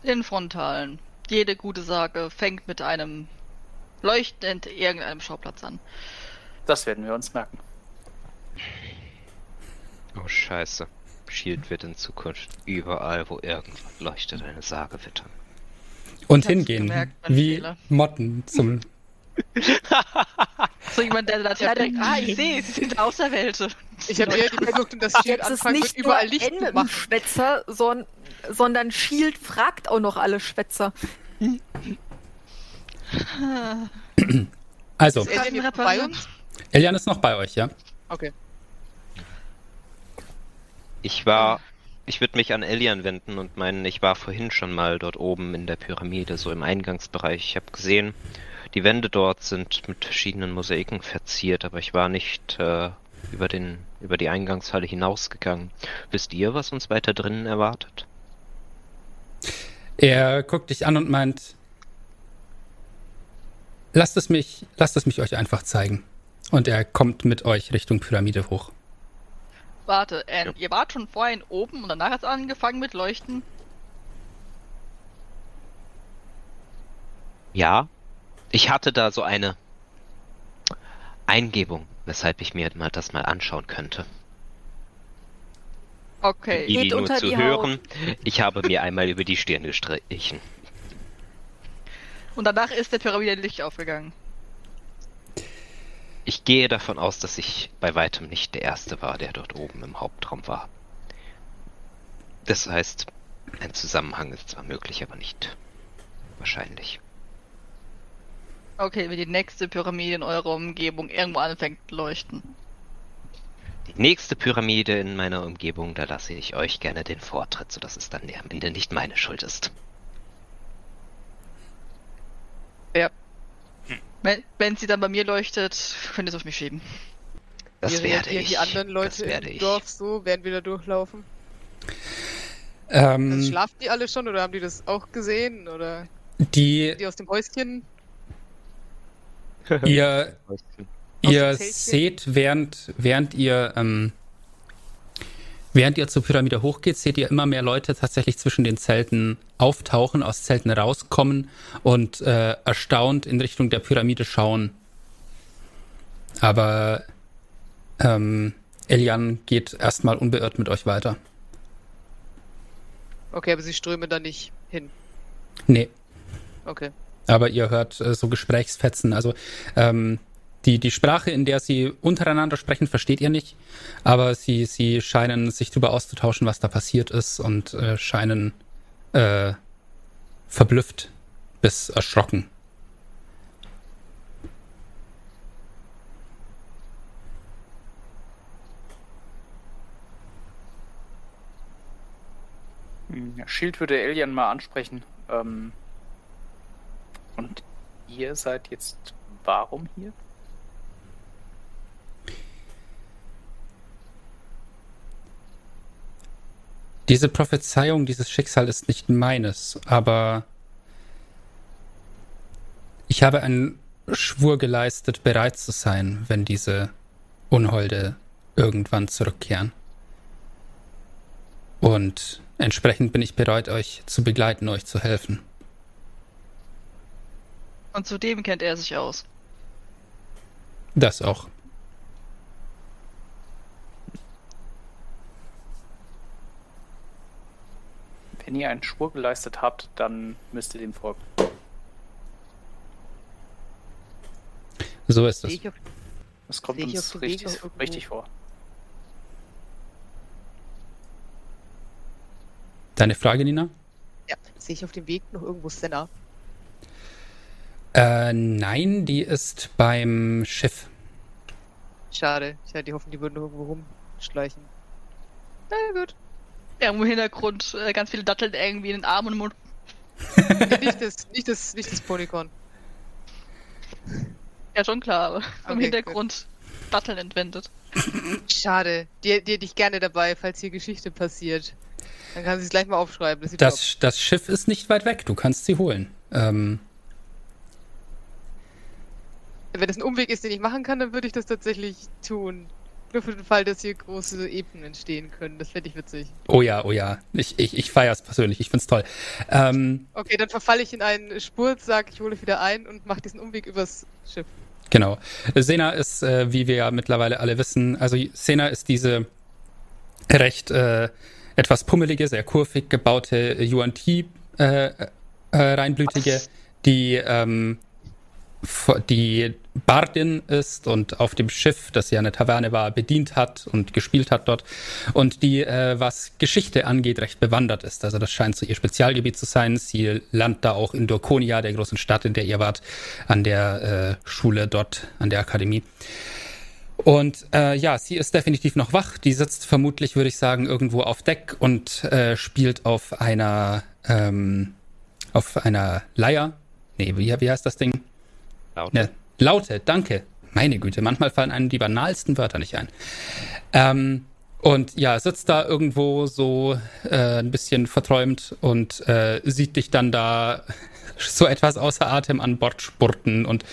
Den 0.02 0.24
Frontalen. 0.24 0.98
Jede 1.28 1.54
gute 1.54 1.84
Sage 1.84 2.28
fängt 2.28 2.66
mit 2.66 2.82
einem 2.82 3.28
leuchtend 4.02 4.66
irgendeinem 4.66 5.20
Schauplatz 5.20 5.62
an. 5.62 5.78
Das 6.66 6.86
werden 6.86 7.04
wir 7.04 7.14
uns 7.14 7.32
merken. 7.34 7.56
Oh 10.16 10.26
scheiße. 10.26 10.88
Shield 11.28 11.70
wird 11.70 11.84
in 11.84 11.94
Zukunft 11.94 12.50
überall, 12.66 13.30
wo 13.30 13.38
irgendwas 13.40 14.00
leuchtet, 14.00 14.42
eine 14.42 14.62
Sage 14.62 14.98
wittern. 15.04 15.30
Und 16.26 16.46
hingehen, 16.46 16.88
gemerkt, 16.88 17.12
wie 17.28 17.54
Fehler. 17.54 17.76
Motten 17.88 18.42
zum 18.48 18.80
So 20.92 21.02
jemand, 21.02 21.28
der 21.28 21.42
da 21.42 21.54
Ja, 21.54 21.74
denkt, 21.74 21.98
ah, 22.02 22.18
ich 22.18 22.34
sehe, 22.36 22.62
sie 22.62 22.72
sind 22.72 22.98
Auserwählte. 22.98 23.68
Ich 24.08 24.20
habe 24.20 24.36
eher 24.36 24.50
die 24.50 24.56
Befürchtung, 24.56 24.98
dass 24.98 25.12
Shield 25.22 25.40
anfangen 25.42 25.74
wird, 25.76 25.84
nicht 25.84 25.96
überall 25.96 26.24
nur 26.24 26.32
Licht 26.32 26.52
zu 26.58 26.72
machen. 26.72 26.88
Schwätzer, 26.88 27.64
son 27.66 28.06
sondern 28.48 28.90
Shield 28.90 29.38
fragt 29.38 29.88
auch 29.88 30.00
noch 30.00 30.16
alle 30.16 30.40
Schwätzer. 30.40 30.92
Also, 34.98 35.22
Ist 35.22 35.52
noch 35.52 35.72
bei 35.72 36.04
uns? 36.04 36.28
Elian 36.72 36.94
ist 36.94 37.06
noch 37.06 37.16
bei 37.16 37.34
euch, 37.34 37.54
ja? 37.54 37.70
Okay. 38.10 38.32
Ich 41.02 41.24
war. 41.24 41.60
Ich 42.04 42.20
würde 42.20 42.36
mich 42.36 42.52
an 42.52 42.62
Elian 42.62 43.02
wenden 43.02 43.38
und 43.38 43.56
meinen, 43.56 43.84
ich 43.84 44.02
war 44.02 44.14
vorhin 44.14 44.50
schon 44.50 44.72
mal 44.72 44.98
dort 44.98 45.16
oben 45.16 45.54
in 45.54 45.66
der 45.66 45.76
Pyramide, 45.76 46.36
so 46.36 46.50
im 46.50 46.62
Eingangsbereich. 46.62 47.42
Ich 47.44 47.56
habe 47.56 47.70
gesehen, 47.72 48.14
die 48.74 48.84
Wände 48.84 49.10
dort 49.10 49.42
sind 49.42 49.88
mit 49.88 50.04
verschiedenen 50.04 50.52
Mosaiken 50.52 51.02
verziert, 51.02 51.64
aber 51.64 51.78
ich 51.78 51.92
war 51.92 52.08
nicht 52.08 52.58
äh, 52.58 52.90
über, 53.32 53.48
den, 53.48 53.78
über 54.00 54.16
die 54.16 54.28
Eingangshalle 54.28 54.86
hinausgegangen. 54.86 55.70
Wisst 56.10 56.32
ihr, 56.32 56.54
was 56.54 56.72
uns 56.72 56.90
weiter 56.90 57.12
drinnen 57.12 57.46
erwartet? 57.46 58.06
Er 59.96 60.42
guckt 60.42 60.70
dich 60.70 60.86
an 60.86 60.96
und 60.96 61.10
meint, 61.10 61.54
lasst 63.92 64.16
es 64.16 64.28
mich, 64.28 64.64
lasst 64.76 64.96
es 64.96 65.06
mich 65.06 65.20
euch 65.20 65.36
einfach 65.36 65.62
zeigen. 65.62 66.04
Und 66.50 66.68
er 66.68 66.84
kommt 66.84 67.24
mit 67.24 67.44
euch 67.44 67.72
Richtung 67.72 68.00
Pyramide 68.00 68.50
hoch. 68.50 68.72
Warte, 69.86 70.26
äh, 70.28 70.52
ihr 70.56 70.70
wart 70.70 70.92
schon 70.92 71.08
vorhin 71.08 71.42
oben 71.48 71.82
und 71.82 71.88
danach 71.88 72.10
hat 72.10 72.22
es 72.22 72.24
angefangen 72.24 72.78
mit 72.78 72.94
Leuchten. 72.94 73.42
Ja, 77.52 77.88
ich 78.50 78.70
hatte 78.70 78.92
da 78.92 79.10
so 79.10 79.22
eine 79.22 79.56
Eingebung, 81.26 81.86
weshalb 82.06 82.40
ich 82.40 82.54
mir 82.54 82.70
mal 82.74 82.90
das 82.90 83.12
mal 83.12 83.22
anschauen 83.22 83.66
könnte. 83.66 84.04
Okay. 86.22 86.66
Die, 86.66 86.76
die 86.76 86.88
nur 86.90 87.06
zu 87.06 87.28
die 87.30 87.36
hören, 87.36 87.80
ich 88.24 88.40
habe 88.40 88.66
mir 88.66 88.82
einmal 88.82 89.08
über 89.08 89.24
die 89.24 89.36
Stirn 89.36 89.62
gestrichen. 89.62 90.40
Und 92.36 92.44
danach 92.44 92.70
ist 92.70 92.92
der 92.92 92.98
Pyramide 92.98 93.34
Licht 93.40 93.62
aufgegangen. 93.62 94.12
Ich 96.24 96.44
gehe 96.44 96.68
davon 96.68 96.98
aus, 96.98 97.18
dass 97.18 97.38
ich 97.38 97.70
bei 97.80 97.94
weitem 97.94 98.28
nicht 98.28 98.54
der 98.54 98.62
Erste 98.62 99.00
war, 99.02 99.18
der 99.18 99.32
dort 99.32 99.54
oben 99.56 99.82
im 99.82 100.00
Hauptraum 100.00 100.46
war. 100.46 100.68
Das 102.44 102.66
heißt, 102.66 103.06
ein 103.60 103.74
Zusammenhang 103.74 104.32
ist 104.32 104.50
zwar 104.50 104.62
möglich, 104.62 105.02
aber 105.02 105.16
nicht 105.16 105.56
wahrscheinlich. 106.38 107.00
Okay, 108.80 109.10
wenn 109.10 109.16
die 109.16 109.26
nächste 109.26 109.68
Pyramide 109.68 110.14
in 110.14 110.22
eurer 110.22 110.54
Umgebung 110.54 111.10
irgendwo 111.10 111.40
anfängt 111.40 111.78
zu 111.88 111.96
leuchten. 111.96 112.42
Die 113.88 114.00
nächste 114.00 114.36
Pyramide 114.36 114.98
in 114.98 115.16
meiner 115.16 115.44
Umgebung, 115.44 115.94
da 115.94 116.04
lasse 116.04 116.32
ich 116.32 116.56
euch 116.56 116.80
gerne 116.80 117.04
den 117.04 117.20
Vortritt, 117.20 117.70
sodass 117.70 117.96
es 117.96 118.08
dann 118.08 118.22
am 118.22 118.50
Ende 118.50 118.70
nicht 118.70 118.92
meine 118.92 119.16
Schuld 119.16 119.42
ist. 119.42 119.70
Wenn, 124.22 124.44
wenn 124.58 124.76
sie 124.76 124.86
dann 124.86 125.00
bei 125.00 125.08
mir 125.08 125.24
leuchtet, 125.24 125.94
könnt 126.14 126.28
ihr 126.28 126.30
es 126.30 126.34
auf 126.34 126.44
mich 126.44 126.56
schieben. 126.56 126.80
Das 127.80 128.02
Wie 128.02 128.08
werde 128.08 128.30
ich. 128.30 128.48
die 128.48 128.58
anderen 128.58 128.88
das 128.88 128.94
Leute 128.94 129.26
werde 129.26 129.48
im 129.48 129.54
ich. 129.54 129.60
Dorf 129.60 129.88
so, 129.88 130.24
wir 130.24 130.52
da 130.52 130.60
durchlaufen? 130.60 131.24
Also 132.88 133.14
Ähm, 133.14 133.42
schlafen 133.42 133.76
die 133.80 133.88
alle 133.88 134.08
schon 134.08 134.28
oder 134.28 134.42
haben 134.42 134.52
die 134.52 134.60
das 134.60 134.86
auch 134.86 135.10
gesehen? 135.12 135.68
Oder 135.68 136.06
die, 136.38 136.94
die 136.98 137.06
aus 137.06 137.16
dem 137.16 137.28
Häuschen? 137.28 137.84
Ihr, 139.84 140.36
ihr 141.22 141.54
seht, 141.54 142.34
während, 142.34 142.92
während 142.96 143.34
ihr, 143.34 143.72
ähm, 143.76 144.12
während 145.72 145.98
ihr 145.98 146.08
zur 146.08 146.22
Pyramide 146.22 146.62
hochgeht, 146.62 146.96
seht 146.96 147.18
ihr 147.18 147.30
immer 147.30 147.46
mehr 147.46 147.62
Leute 147.62 147.94
tatsächlich 147.94 148.38
zwischen 148.38 148.64
den 148.64 148.76
Zelten 148.76 149.38
auftauchen, 149.58 150.22
aus 150.22 150.42
Zelten 150.42 150.70
rauskommen 150.70 151.48
und 151.82 152.20
äh, 152.20 152.56
erstaunt 152.64 153.26
in 153.26 153.40
Richtung 153.40 153.70
der 153.70 153.80
Pyramide 153.80 154.24
schauen. 154.24 154.70
Aber 156.40 157.04
ähm, 157.98 158.54
Elian 158.88 159.40
geht 159.46 159.74
erstmal 159.74 160.16
unbeirrt 160.16 160.58
mit 160.58 160.68
euch 160.68 160.86
weiter. 160.86 161.16
Okay, 163.32 163.52
aber 163.52 163.62
sie 163.62 163.74
strömen 163.74 164.10
da 164.10 164.18
nicht 164.18 164.52
hin. 164.70 164.90
Nee, 165.66 165.88
Okay. 166.64 166.90
Aber 167.30 167.48
ihr 167.50 167.70
hört 167.70 168.00
äh, 168.00 168.14
so 168.14 168.28
Gesprächsfetzen. 168.28 169.12
Also 169.12 169.34
ähm, 169.76 170.18
die, 170.66 170.78
die 170.78 170.90
Sprache, 170.90 171.30
in 171.30 171.44
der 171.44 171.60
sie 171.60 171.92
untereinander 172.02 172.56
sprechen, 172.56 172.86
versteht 172.86 173.20
ihr 173.20 173.30
nicht, 173.30 173.56
aber 174.04 174.34
sie, 174.34 174.66
sie 174.66 175.00
scheinen 175.00 175.50
sich 175.50 175.70
darüber 175.70 175.90
auszutauschen, 175.90 176.46
was 176.46 176.60
da 176.60 176.68
passiert 176.68 177.10
ist 177.10 177.40
und 177.40 177.72
äh, 177.74 177.96
scheinen 177.96 178.52
äh, 179.12 179.54
verblüfft 180.48 181.10
bis 181.62 181.88
erschrocken. 181.88 182.48
Hm, 193.08 193.42
Schild 193.46 193.80
würde 193.80 194.00
Elian 194.00 194.32
mal 194.32 194.50
ansprechen. 194.50 195.02
Ähm, 195.30 195.72
und 197.36 197.62
ihr 198.08 198.34
seid 198.36 198.68
jetzt 198.70 199.14
warum 199.44 199.88
hier? 199.96 200.12
Diese 207.08 207.28
Prophezeiung, 207.28 208.06
dieses 208.06 208.30
Schicksal 208.30 208.68
ist 208.68 208.86
nicht 208.86 209.08
meines, 209.08 209.80
aber 209.84 210.44
ich 213.08 213.24
habe 213.24 213.42
einen 213.42 213.80
Schwur 214.12 214.58
geleistet, 214.58 215.24
bereit 215.24 215.56
zu 215.56 215.72
sein, 215.72 216.24
wenn 216.28 216.44
diese 216.44 216.90
Unholde 217.48 218.14
irgendwann 218.54 219.08
zurückkehren. 219.08 219.72
Und 221.80 222.40
entsprechend 222.58 223.12
bin 223.12 223.22
ich 223.22 223.34
bereit, 223.34 223.68
euch 223.68 224.04
zu 224.06 224.22
begleiten, 224.22 224.68
euch 224.68 224.86
zu 224.86 225.00
helfen. 225.00 225.40
Und 227.92 228.06
zudem 228.06 228.42
kennt 228.42 228.62
er 228.62 228.76
sich 228.76 228.96
aus. 228.96 229.24
Das 230.94 231.22
auch. 231.22 231.48
Wenn 238.44 238.54
ihr 238.56 238.68
einen 238.68 238.82
Schwur 238.82 239.12
geleistet 239.12 239.62
habt, 239.62 239.88
dann 239.94 240.36
müsst 240.52 240.74
ihr 240.74 240.80
dem 240.80 240.92
folgen. 240.92 241.20
So 245.06 245.26
ist 245.26 245.44
es. 245.44 245.60
auf 245.66 245.74
Das 246.48 246.62
kommt 246.62 246.80
uns 246.82 247.20
richtig, 247.20 247.58
richtig 247.78 248.08
vor. 248.08 248.26
Deine 252.96 253.14
Frage, 253.14 253.44
Nina? 253.44 253.68
Ja, 254.28 254.36
sehe 254.58 254.74
ich 254.74 254.84
auf 254.84 254.92
dem 254.92 255.06
Weg 255.06 255.22
noch 255.32 255.42
irgendwo 255.42 255.68
Senna? 255.68 256.08
Äh, 257.94 258.32
nein, 258.32 259.04
die 259.04 259.22
ist 259.22 259.70
beim 259.76 260.44
Schiff. 260.44 260.88
Schade. 262.12 262.56
Ich 262.66 262.74
hatte 262.74 262.84
die 262.84 262.92
hoffen, 262.92 263.10
die 263.10 263.20
würden 263.20 263.36
irgendwo 263.36 263.78
rumschleichen. 264.18 264.62
Na 265.70 266.00
gut. 266.00 266.14
Irgendwo 266.78 267.04
im 267.04 267.10
Hintergrund 267.10 267.76
äh, 267.84 267.92
ganz 267.92 268.10
viele 268.10 268.24
Datteln 268.24 268.54
irgendwie 268.54 268.90
in 268.90 268.98
den 268.98 269.04
Arm 269.04 269.26
und 269.26 269.32
im 269.32 269.38
Mund. 269.38 269.54
Nee, 270.36 270.76
nicht 270.80 271.00
das, 271.00 271.28
nicht 271.30 271.48
das, 271.48 271.74
nicht 271.74 271.90
das 271.90 272.00
Ponycorn. 272.00 272.48
Ja, 274.76 274.84
schon 274.84 275.00
klar, 275.00 275.28
aber 275.28 275.36
im 275.38 275.44
Okay, 275.76 275.82
Hintergrund 275.82 276.46
Datteln 276.90 277.18
entwendet. 277.18 277.70
Schade. 278.48 279.06
Die, 279.24 279.42
die 279.42 279.52
hätte 279.52 279.64
ich 279.64 279.74
gerne 279.74 280.00
dabei, 280.00 280.36
falls 280.36 280.60
hier 280.60 280.70
Geschichte 280.70 281.10
passiert. 281.10 281.74
Dann 282.34 282.44
kann 282.44 282.58
sie 282.58 282.64
es 282.64 282.70
gleich 282.70 282.86
mal 282.86 282.96
aufschreiben. 282.96 283.42
Das. 283.42 283.56
Das, 283.56 283.96
das 283.98 284.20
Schiff 284.20 284.48
ist 284.48 284.68
nicht 284.68 284.88
weit 284.88 285.04
weg, 285.04 285.26
du 285.26 285.34
kannst 285.34 285.64
sie 285.64 285.76
holen. 285.76 286.10
Ähm, 286.32 286.78
Wenn 289.72 289.86
das 289.86 289.96
ein 289.96 290.02
Umweg 290.02 290.30
ist, 290.30 290.44
den 290.44 290.50
ich 290.50 290.60
machen 290.60 290.82
kann, 290.82 290.98
dann 290.98 291.12
würde 291.12 291.26
ich 291.26 291.32
das 291.32 291.46
tatsächlich 291.46 291.96
tun. 292.26 292.66
Nur 293.12 293.22
für 293.22 293.32
den 293.32 293.44
Fall, 293.44 293.64
dass 293.64 293.80
hier 293.80 293.94
große 293.94 294.48
Ebenen 294.48 294.84
entstehen 294.84 295.30
können. 295.36 295.58
Das 295.58 295.70
fände 295.70 295.88
ich 295.88 295.96
witzig. 295.96 296.28
oh 296.46 296.62
ja, 296.62 296.84
oh 296.84 296.92
ja. 296.92 297.18
Ich, 297.32 297.58
ich, 297.58 297.76
ich 297.76 297.90
feiere 297.90 298.12
es 298.12 298.22
persönlich, 298.22 298.60
ich 298.60 298.70
find's 298.70 298.86
toll. 298.86 299.02
Ähm, 299.48 300.06
Okay, 300.14 300.36
dann 300.36 300.48
verfalle 300.48 300.82
ich 300.82 300.92
in 300.92 301.02
einen 301.02 301.40
Spurt, 301.40 301.80
sag, 301.80 302.12
ich 302.12 302.20
hole 302.20 302.40
wieder 302.40 302.60
ein 302.60 302.86
und 302.86 303.06
mache 303.06 303.20
diesen 303.20 303.40
Umweg 303.40 303.66
übers 303.66 304.06
Schiff. 304.32 304.46
Genau. 304.90 305.18
Sena 305.54 305.90
ist, 305.90 306.22
äh, 306.22 306.52
wie 306.52 306.66
wir 306.66 306.76
ja 306.76 306.90
mittlerweile 306.90 307.40
alle 307.40 307.58
wissen, 307.58 307.96
also 307.96 308.16
Sena 308.32 308.68
ist 308.68 308.88
diese 308.88 309.26
recht 310.30 310.70
äh, 310.70 311.08
etwas 311.56 311.84
pummelige, 311.84 312.28
sehr 312.28 312.42
kurvig 312.42 312.88
gebaute 312.88 313.56
Yuan 313.60 313.94
Ti 313.94 314.26
äh, 314.58 314.86
äh, 314.86 315.56
reinblütige, 315.56 316.40
die 316.84 317.14
ähm, 317.16 317.78
die 319.08 319.54
Bardin 319.86 320.42
ist 320.46 320.86
und 320.86 321.20
auf 321.20 321.34
dem 321.34 321.48
Schiff, 321.48 321.90
das 321.90 322.10
ja 322.10 322.18
eine 322.18 322.32
Taverne 322.32 322.72
war, 322.72 322.90
bedient 322.90 323.36
hat 323.36 323.66
und 323.66 323.92
gespielt 323.92 324.30
hat 324.30 324.48
dort 324.48 324.64
und 325.12 325.42
die, 325.42 325.62
äh, 325.62 325.98
was 325.98 326.32
Geschichte 326.38 326.86
angeht, 326.86 327.20
recht 327.20 327.40
bewandert 327.40 327.84
ist. 327.84 328.04
Also 328.04 328.18
das 328.18 328.30
scheint 328.30 328.56
so 328.56 328.66
ihr 328.66 328.74
Spezialgebiet 328.74 329.36
zu 329.36 329.46
sein. 329.46 329.76
Sie 329.76 330.20
lernt 330.32 330.64
da 330.64 330.72
auch 330.72 330.94
in 330.94 331.06
Dorkonia, 331.06 331.62
der 331.62 331.72
großen 331.72 331.98
Stadt, 331.98 332.24
in 332.24 332.32
der 332.32 332.44
ihr 332.44 332.58
wart, 332.58 332.82
an 333.26 333.44
der 333.44 334.18
äh, 334.22 334.28
Schule 334.28 334.68
dort, 334.68 335.08
an 335.18 335.30
der 335.30 335.40
Akademie. 335.40 335.82
Und 336.96 337.46
äh, 337.54 337.76
ja, 337.76 337.98
sie 337.98 338.16
ist 338.16 338.34
definitiv 338.34 338.76
noch 338.76 338.92
wach. 338.92 339.16
Die 339.16 339.32
sitzt 339.32 339.66
vermutlich, 339.66 340.16
würde 340.16 340.28
ich 340.28 340.36
sagen, 340.36 340.66
irgendwo 340.66 341.00
auf 341.00 341.22
Deck 341.22 341.56
und 341.58 342.04
äh, 342.04 342.36
spielt 342.36 342.84
auf 342.84 343.20
einer 343.20 343.82
ähm, 344.06 344.74
auf 345.32 345.64
einer 345.64 346.02
Leier. 346.14 346.52
Nee, 346.98 347.14
wie, 347.16 347.34
wie 347.40 347.50
heißt 347.50 347.64
das 347.64 347.76
Ding? 347.76 348.00
Laut. 348.74 348.92
Ne, 348.92 349.08
Laute, 349.40 349.80
danke. 349.84 350.22
Meine 350.52 350.78
Güte, 350.78 351.02
manchmal 351.02 351.30
fallen 351.30 351.50
einem 351.50 351.68
die 351.68 351.78
banalsten 351.78 352.38
Wörter 352.38 352.58
nicht 352.58 352.76
ein. 352.76 352.88
Ähm, 353.72 354.26
Und 354.62 354.98
ja, 354.98 355.18
sitzt 355.18 355.48
da 355.48 355.64
irgendwo 355.64 356.26
so 356.26 356.78
äh, 357.04 357.38
ein 357.38 357.50
bisschen 357.50 357.86
verträumt 357.86 358.54
und 358.60 359.06
äh, 359.08 359.40
sieht 359.44 359.76
dich 359.76 359.90
dann 359.90 360.12
da 360.12 360.64
so 361.18 361.46
etwas 361.46 361.78
außer 361.78 362.06
Atem 362.06 362.40
an 362.40 362.58
Bord 362.58 362.82
spurten 362.82 363.46
und 363.46 363.64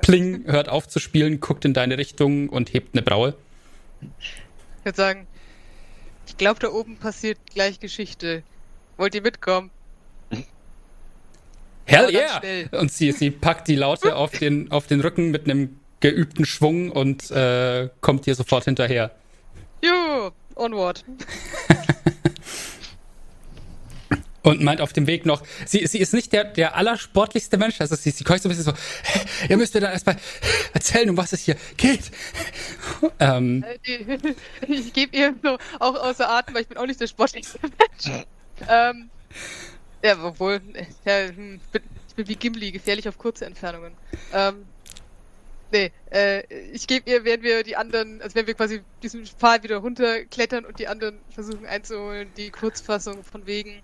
Pling 0.00 0.44
hört 0.46 0.70
auf 0.70 0.88
zu 0.88 1.00
spielen, 1.00 1.40
guckt 1.40 1.66
in 1.66 1.74
deine 1.74 1.98
Richtung 1.98 2.48
und 2.48 2.72
hebt 2.72 2.94
eine 2.94 3.02
Braue. 3.02 3.34
Ich 4.78 4.84
würde 4.86 4.96
sagen, 4.96 5.26
ich 6.26 6.38
glaube, 6.38 6.60
da 6.60 6.68
oben 6.70 6.96
passiert 6.96 7.38
gleich 7.52 7.78
Geschichte. 7.78 8.42
Wollt 8.96 9.14
ihr 9.14 9.22
mitkommen? 9.22 9.70
Hell 11.86 12.10
yeah! 12.12 12.38
schnell. 12.40 12.68
Und 12.72 12.92
sie, 12.92 13.12
sie 13.12 13.30
packt 13.30 13.68
die 13.68 13.76
Laute 13.76 14.16
auf 14.16 14.30
den, 14.32 14.70
auf 14.70 14.86
den 14.86 15.00
Rücken 15.00 15.30
mit 15.30 15.44
einem 15.48 15.78
geübten 16.00 16.44
Schwung 16.44 16.90
und 16.90 17.30
äh, 17.30 17.88
kommt 18.00 18.26
dir 18.26 18.34
sofort 18.34 18.64
hinterher. 18.64 19.12
Juhu, 19.84 20.30
onward. 20.56 21.04
Und 24.44 24.60
meint 24.60 24.80
auf 24.80 24.92
dem 24.92 25.06
Weg 25.06 25.24
noch, 25.24 25.44
sie, 25.66 25.86
sie 25.86 25.98
ist 25.98 26.12
nicht 26.12 26.32
der, 26.32 26.42
der 26.42 26.74
allersportlichste 26.74 27.56
Mensch, 27.58 27.80
also 27.80 27.94
sie, 27.94 28.10
sie 28.10 28.24
keucht 28.24 28.42
so 28.42 28.48
ein 28.48 28.56
bisschen 28.56 28.64
so, 28.64 28.72
ihr 29.48 29.56
müsst 29.56 29.72
mir 29.72 29.80
dann 29.80 29.92
erstmal 29.92 30.16
erzählen, 30.74 31.08
um 31.10 31.16
was 31.16 31.32
es 31.32 31.42
hier 31.42 31.54
geht. 31.76 32.10
Ähm, 33.20 33.64
Äh, 33.86 34.34
Ich 34.66 34.92
gebe 34.92 35.16
ihr 35.16 35.36
so 35.44 35.58
auch 35.78 35.94
außer 35.94 36.28
Atem, 36.28 36.56
weil 36.56 36.62
ich 36.62 36.68
bin 36.68 36.76
auch 36.76 36.86
nicht 36.86 37.00
der 37.00 37.06
sportlichste 37.06 37.60
Mensch. 37.62 38.24
ähm, 38.68 39.10
ja, 40.02 40.24
obwohl, 40.24 40.60
äh, 40.74 40.86
ja, 41.04 41.28
hm, 41.34 41.56
ich 41.56 41.70
bin, 41.70 41.82
ich 42.08 42.14
bin 42.14 42.28
wie 42.28 42.36
Gimli, 42.36 42.72
gefährlich 42.72 43.08
auf 43.08 43.18
kurze 43.18 43.46
Entfernungen. 43.46 43.94
Ähm, 44.32 44.66
nee, 45.70 45.92
äh, 46.10 46.44
ich 46.72 46.86
gebe 46.86 47.08
ihr, 47.10 47.24
während 47.24 47.42
wir 47.42 47.62
die 47.62 47.76
anderen, 47.76 48.20
also 48.22 48.34
wenn 48.34 48.46
wir 48.46 48.54
quasi 48.54 48.82
diesen 49.02 49.26
Pfad 49.26 49.62
wieder 49.62 49.78
runterklettern 49.78 50.64
und 50.64 50.78
die 50.78 50.88
anderen 50.88 51.18
versuchen 51.30 51.66
einzuholen, 51.66 52.32
die 52.36 52.50
Kurzfassung 52.50 53.24
von 53.24 53.46
wegen. 53.46 53.82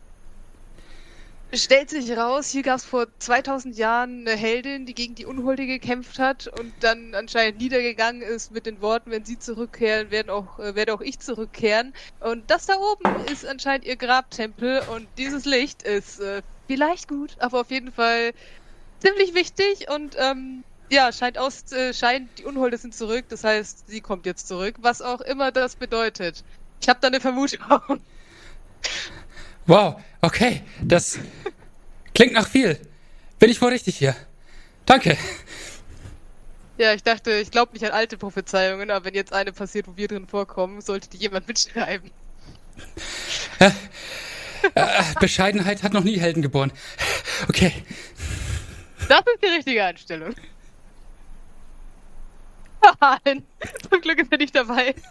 Stellt 1.54 1.88
sich 1.88 2.11
raus, 2.14 2.50
hier 2.50 2.62
gab 2.62 2.76
es 2.76 2.84
vor 2.84 3.06
2000 3.20 3.74
Jahren 3.78 4.26
eine 4.28 4.37
Heldin, 4.37 4.84
die 4.84 4.94
gegen 4.94 5.14
die 5.14 5.24
Unholde 5.24 5.66
gekämpft 5.66 6.18
hat 6.18 6.46
und 6.46 6.74
dann 6.80 7.14
anscheinend 7.14 7.58
niedergegangen 7.58 8.20
ist 8.20 8.50
mit 8.50 8.66
den 8.66 8.82
Worten, 8.82 9.11
wenn 9.11 9.24
sie 9.24 9.38
zurückkehren, 9.38 10.11
werden 10.11 10.28
auch, 10.28 10.58
äh, 10.58 10.74
werde 10.74 10.92
auch 10.92 11.00
ich 11.00 11.20
zurückkehren. 11.20 11.94
Und 12.20 12.50
das 12.50 12.66
da 12.66 12.74
oben 12.76 13.16
ist 13.16 13.46
anscheinend 13.46 13.87
ihr 13.87 13.96
Grabtempel 13.96 14.82
und 14.94 15.08
dieses 15.16 15.46
Licht 15.46 15.82
ist 15.84 16.20
äh, 16.20 16.42
vielleicht 16.70 17.08
gut, 17.08 17.34
aber 17.38 17.62
auf 17.62 17.70
jeden 17.70 17.92
Fall 17.92 18.32
ziemlich 19.00 19.34
wichtig 19.34 19.90
und 19.90 20.16
ähm, 20.18 20.64
ja, 20.90 21.12
scheint 21.12 21.38
aus, 21.38 21.72
äh, 21.72 21.94
scheint, 21.94 22.38
die 22.38 22.44
Unholde 22.44 22.78
sind 22.78 22.94
zurück, 22.94 23.26
das 23.30 23.44
heißt, 23.44 23.87
sie 23.88 24.02
kommt 24.02 24.26
jetzt 24.26 24.48
zurück, 24.48 24.76
was 24.80 25.00
auch 25.02 25.22
immer 25.22 25.50
das 25.52 25.76
bedeutet. 25.76 26.44
Ich 26.82 26.88
habe 26.90 27.00
da 27.00 27.08
eine 27.08 27.20
Vermutung. 27.20 27.61
Wow, 29.68 30.00
okay, 30.20 30.62
das 30.83 31.18
klingt 32.14 32.33
nach 32.33 32.48
viel. 32.48 32.78
Bin 33.38 33.50
ich 33.50 33.62
wohl 33.62 33.70
richtig 33.70 33.96
hier? 33.96 34.16
Danke. 34.85 35.16
Ja, 36.76 36.94
ich 36.94 37.02
dachte, 37.02 37.33
ich 37.33 37.50
glaube 37.50 37.72
nicht 37.72 37.85
an 37.85 37.92
alte 37.92 38.16
Prophezeiungen, 38.16 38.90
aber 38.90 39.04
wenn 39.04 39.14
jetzt 39.14 39.33
eine 39.33 39.52
passiert, 39.52 39.87
wo 39.87 39.96
wir 39.96 40.09
drin 40.09 40.26
vorkommen, 40.26 40.81
sollte 40.81 41.09
die 41.11 41.18
jemand 41.18 41.46
mitschreiben. 41.46 42.11
Äh, 44.74 45.02
Bescheidenheit 45.20 45.83
hat 45.83 45.92
noch 45.92 46.04
nie 46.04 46.18
Helden 46.18 46.42
geboren. 46.42 46.72
Okay, 47.48 47.72
Das 49.09 49.20
ist 49.20 49.42
die 49.42 49.46
richtige 49.46 49.85
Einstellung. 49.85 50.35
Nein, 53.00 53.44
zum 53.90 54.00
Glück 54.00 54.18
ist 54.18 54.33
er 54.33 54.38
nicht 54.38 54.54
dabei. 54.54 54.94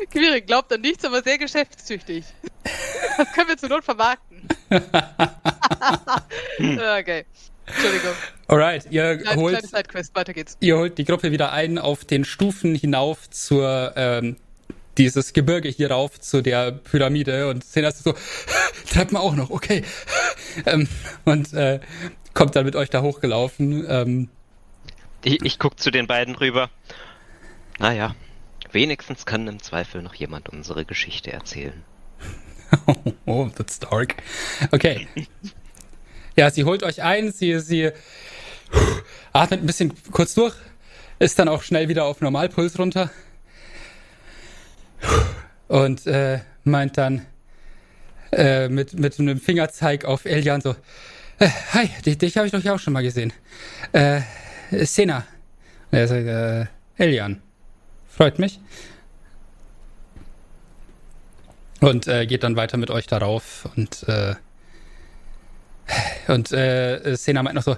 Quirin 0.10 0.44
glaubt 0.46 0.72
an 0.72 0.80
nichts, 0.80 1.04
aber 1.04 1.22
sehr 1.22 1.38
geschäftstüchtig. 1.38 2.24
Das 3.16 3.32
können 3.32 3.48
wir 3.48 3.56
zur 3.56 3.68
Not 3.68 3.84
vermarkten. 3.84 4.48
okay. 6.58 7.24
Entschuldigung. 7.66 8.14
alright, 8.48 8.86
ihr 8.90 9.18
Kleine, 9.18 9.40
holt 9.40 9.72
weiter 9.72 10.32
geht's. 10.32 10.56
Ihr 10.60 10.76
holt 10.76 10.98
die 10.98 11.04
Gruppe 11.04 11.30
wieder 11.30 11.52
ein 11.52 11.78
auf 11.78 12.04
den 12.04 12.24
Stufen 12.24 12.74
hinauf 12.74 13.30
zur 13.30 13.92
ähm, 13.94 14.36
dieses 14.98 15.32
Gebirge 15.32 15.68
hier 15.68 15.90
rauf 15.90 16.18
zu 16.18 16.42
der 16.42 16.72
Pyramide 16.72 17.48
und 17.48 17.64
sehen 17.64 17.84
das 17.84 18.00
so 18.02 18.14
Treppen 18.90 19.16
auch 19.16 19.36
noch, 19.36 19.50
okay. 19.50 19.84
ähm, 20.66 20.88
und 21.24 21.52
äh, 21.52 21.80
kommt 22.34 22.56
dann 22.56 22.64
mit 22.64 22.74
euch 22.74 22.90
da 22.90 23.02
hochgelaufen. 23.02 23.86
Ähm, 23.88 24.28
Ich, 25.22 25.42
ich 25.44 25.58
guck 25.58 25.78
zu 25.78 25.90
den 25.90 26.06
beiden 26.06 26.34
rüber. 26.34 26.70
Naja, 27.78 28.14
wenigstens 28.72 29.26
kann 29.26 29.46
im 29.48 29.62
Zweifel 29.62 30.02
noch 30.02 30.14
jemand 30.14 30.48
unsere 30.48 30.84
Geschichte 30.84 31.32
erzählen. 31.32 31.82
oh, 33.26 33.48
that's 33.54 33.78
dark. 33.78 34.16
Okay. 34.70 35.08
Ja, 36.36 36.50
sie 36.50 36.64
holt 36.64 36.82
euch 36.82 37.02
ein, 37.02 37.32
sie, 37.32 37.58
sie 37.60 37.90
atmet 39.32 39.60
ein 39.60 39.66
bisschen 39.66 39.92
kurz 40.12 40.34
durch, 40.34 40.54
ist 41.18 41.38
dann 41.38 41.48
auch 41.48 41.62
schnell 41.62 41.88
wieder 41.88 42.04
auf 42.04 42.20
Normalpuls 42.20 42.78
runter 42.78 43.10
und 45.68 46.06
äh, 46.06 46.40
meint 46.64 46.98
dann 46.98 47.26
äh, 48.32 48.68
mit, 48.68 48.98
mit 48.98 49.18
einem 49.18 49.40
Fingerzeig 49.40 50.04
auf 50.04 50.24
Elian 50.24 50.60
so, 50.60 50.76
äh, 51.38 51.48
hi, 51.72 51.88
dich, 52.04 52.18
dich 52.18 52.36
habe 52.36 52.46
ich 52.46 52.52
doch 52.52 52.62
ja 52.62 52.74
auch 52.74 52.78
schon 52.78 52.92
mal 52.92 53.02
gesehen. 53.02 53.32
Äh, 53.92 54.20
Sena. 54.70 55.26
Er 55.90 56.06
sagt, 56.06 56.26
äh, 56.26 56.66
Elian. 56.96 57.42
Freut 58.10 58.38
mich. 58.38 58.60
Und 61.80 62.06
äh, 62.06 62.26
geht 62.26 62.42
dann 62.42 62.56
weiter 62.56 62.76
mit 62.76 62.90
euch 62.90 63.06
darauf 63.06 63.66
und 63.74 64.06
äh, 64.06 64.34
und 66.28 66.52
äh, 66.52 67.16
Sena 67.16 67.42
meint 67.42 67.56
noch 67.56 67.62
so, 67.62 67.76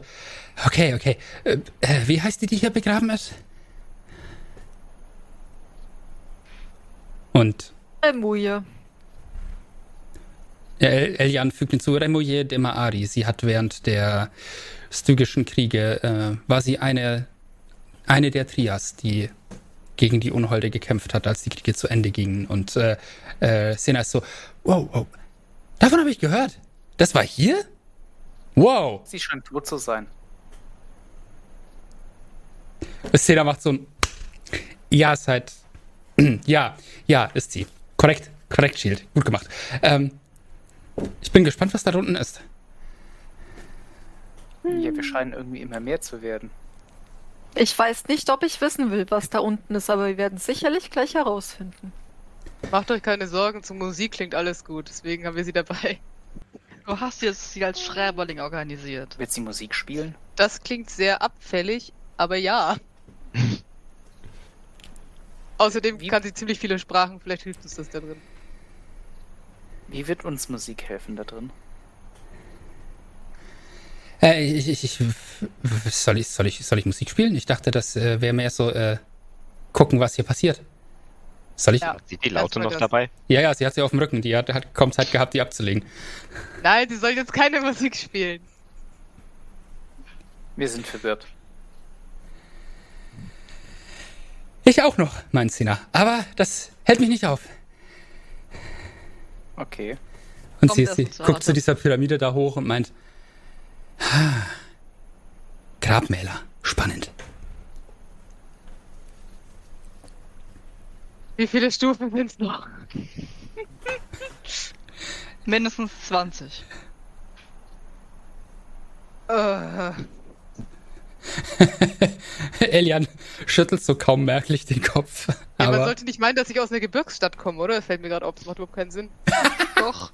okay, 0.66 0.94
okay, 0.94 1.16
äh, 1.44 1.58
äh, 1.80 2.00
wie 2.06 2.20
heißt 2.20 2.42
die, 2.42 2.46
die 2.46 2.56
hier 2.56 2.70
begraben 2.70 3.10
ist? 3.10 3.32
Und 7.32 7.72
Muje. 8.14 8.64
El 10.78 11.14
Elian 11.16 11.52
fügt 11.52 11.70
hinzu, 11.70 11.94
Remoye 11.94 12.44
de 12.44 12.58
Maari. 12.58 13.06
Sie 13.06 13.24
hat 13.24 13.44
während 13.44 13.86
der 13.86 14.30
stygischen 14.90 15.44
Kriege, 15.44 16.02
äh, 16.02 16.36
war 16.48 16.60
sie 16.60 16.78
eine, 16.78 17.28
eine 18.06 18.30
der 18.30 18.46
Trias, 18.46 18.96
die 18.96 19.30
gegen 19.96 20.20
die 20.20 20.30
Unholde 20.30 20.70
gekämpft 20.70 21.14
hat, 21.14 21.26
als 21.26 21.42
die 21.42 21.50
Kriege 21.50 21.74
zu 21.74 21.88
Ende 21.88 22.10
gingen. 22.10 22.46
Und 22.46 22.76
äh, 22.76 22.96
äh, 23.40 23.76
Sena 23.76 24.00
ist 24.00 24.10
so, 24.10 24.22
wow, 24.64 24.88
wow, 24.92 25.06
davon 25.78 26.00
habe 26.00 26.10
ich 26.10 26.18
gehört. 26.18 26.58
Das 26.96 27.14
war 27.14 27.22
hier? 27.22 27.64
Wow. 28.54 29.00
Sie 29.04 29.18
scheint 29.18 29.44
tot 29.44 29.66
zu 29.66 29.78
sein. 29.78 30.06
Sena 33.12 33.44
macht 33.44 33.62
so 33.62 33.70
ein, 33.70 33.86
ja, 34.90 35.12
ist 35.12 35.28
halt, 35.28 35.52
ja, 36.46 36.76
ja, 37.06 37.24
ist 37.34 37.52
sie. 37.52 37.66
Korrekt, 37.96 38.30
korrekt, 38.48 38.78
Shield. 38.78 39.04
Gut 39.14 39.24
gemacht. 39.24 39.48
Ähm, 39.82 40.12
ich 41.20 41.32
bin 41.32 41.44
gespannt, 41.44 41.72
was 41.74 41.84
da 41.84 41.96
unten 41.96 42.16
ist. 42.16 42.40
Ja, 44.64 44.94
wir 44.94 45.02
scheinen 45.02 45.32
irgendwie 45.32 45.60
immer 45.60 45.80
mehr 45.80 46.00
zu 46.00 46.22
werden. 46.22 46.50
Ich 47.54 47.78
weiß 47.78 48.08
nicht, 48.08 48.30
ob 48.30 48.42
ich 48.42 48.60
wissen 48.60 48.90
will, 48.90 49.06
was 49.10 49.28
da 49.30 49.40
unten 49.40 49.74
ist, 49.74 49.90
aber 49.90 50.06
wir 50.06 50.16
werden 50.16 50.38
sicherlich 50.38 50.90
gleich 50.90 51.14
herausfinden. 51.14 51.92
Macht 52.70 52.90
euch 52.90 53.02
keine 53.02 53.26
Sorgen, 53.28 53.62
zur 53.62 53.76
Musik 53.76 54.12
klingt 54.12 54.34
alles 54.34 54.64
gut, 54.64 54.88
deswegen 54.88 55.26
haben 55.26 55.36
wir 55.36 55.44
sie 55.44 55.52
dabei. 55.52 56.00
Du 56.86 56.98
hast 56.98 57.22
jetzt 57.22 57.52
sie 57.52 57.64
als 57.64 57.82
Schreiberling 57.82 58.40
organisiert. 58.40 59.18
Wird 59.18 59.30
sie 59.30 59.40
Musik 59.40 59.74
spielen? 59.74 60.14
Das 60.36 60.62
klingt 60.62 60.90
sehr 60.90 61.22
abfällig, 61.22 61.92
aber 62.16 62.36
ja. 62.36 62.76
Außerdem 65.58 66.00
Wie- 66.00 66.08
kann 66.08 66.22
sie 66.22 66.32
ziemlich 66.34 66.58
viele 66.58 66.78
Sprachen, 66.78 67.20
vielleicht 67.20 67.42
hilft 67.42 67.62
uns 67.62 67.74
das 67.76 67.90
da 67.90 68.00
drin. 68.00 68.20
Wie 69.88 70.08
wird 70.08 70.24
uns 70.24 70.48
Musik 70.48 70.84
helfen 70.84 71.16
da 71.16 71.24
drin? 71.24 71.50
Äh, 74.22 74.44
ich, 74.44 74.68
ich, 74.68 74.84
ich, 74.84 74.98
soll, 75.94 76.18
ich, 76.18 76.28
soll, 76.28 76.46
ich, 76.46 76.64
soll 76.64 76.78
ich 76.78 76.86
Musik 76.86 77.10
spielen? 77.10 77.34
Ich 77.34 77.46
dachte, 77.46 77.70
das 77.70 77.96
äh, 77.96 78.20
wäre 78.20 78.32
mehr 78.32 78.50
so 78.50 78.70
äh, 78.70 78.98
gucken, 79.72 79.98
was 80.00 80.14
hier 80.14 80.24
passiert. 80.24 80.60
Soll 81.56 81.74
ich? 81.74 81.82
Ja. 81.82 81.94
Ja, 81.94 81.96
Sieht 82.06 82.24
die 82.24 82.28
Laute 82.28 82.60
noch 82.60 82.70
das. 82.70 82.80
dabei? 82.80 83.10
ja, 83.28 83.52
sie 83.54 83.66
hat 83.66 83.74
sie 83.74 83.82
auf 83.82 83.90
dem 83.90 83.98
Rücken. 83.98 84.22
Die 84.22 84.36
hat, 84.36 84.48
hat 84.52 84.72
kaum 84.74 84.92
Zeit 84.92 85.10
gehabt, 85.12 85.34
die 85.34 85.40
abzulegen. 85.40 85.84
Nein, 86.62 86.88
sie 86.88 86.96
soll 86.96 87.10
jetzt 87.10 87.32
keine 87.32 87.60
Musik 87.60 87.96
spielen. 87.96 88.40
Wir 90.56 90.68
sind 90.68 90.86
verwirrt. 90.86 91.26
Ich 94.64 94.82
auch 94.82 94.96
noch, 94.96 95.14
meint 95.32 95.50
Sina. 95.52 95.80
Aber 95.92 96.24
das 96.36 96.70
hält 96.84 97.00
mich 97.00 97.08
nicht 97.08 97.26
auf. 97.26 97.40
Okay. 99.56 99.96
Und 100.60 100.68
Kommt 100.68 100.74
sie, 100.74 100.86
sie 100.86 101.04
guckt 101.24 101.42
zu 101.42 101.52
dieser 101.52 101.74
Pyramide 101.74 102.18
da 102.18 102.32
hoch 102.32 102.56
und 102.56 102.66
meint, 102.66 102.88
"Ah, 102.90 103.01
Grabmäler. 105.80 106.40
Spannend. 106.62 107.10
Wie 111.36 111.46
viele 111.46 111.72
Stufen 111.72 112.10
sind 112.10 112.30
es 112.30 112.38
noch? 112.38 112.68
Mindestens 115.44 115.90
20. 116.06 116.64
Uh. 119.28 119.32
Äh. 119.32 119.92
Elian 122.60 123.06
schüttelt 123.46 123.82
so 123.82 123.94
kaum 123.94 124.24
merklich 124.24 124.66
den 124.66 124.82
Kopf. 124.82 125.28
Ja, 125.58 125.70
man 125.70 125.84
sollte 125.84 126.04
nicht 126.04 126.20
meinen, 126.20 126.36
dass 126.36 126.50
ich 126.50 126.60
aus 126.60 126.70
einer 126.70 126.80
Gebirgsstadt 126.80 127.38
komme, 127.38 127.58
oder? 127.60 127.76
Das 127.76 127.86
fällt 127.86 128.02
mir 128.02 128.08
gerade 128.08 128.26
auf, 128.26 128.34
das 128.34 128.44
macht 128.44 128.58
überhaupt 128.58 128.74
keinen 128.74 128.90
Sinn. 128.90 129.08
Doch. 129.76 130.12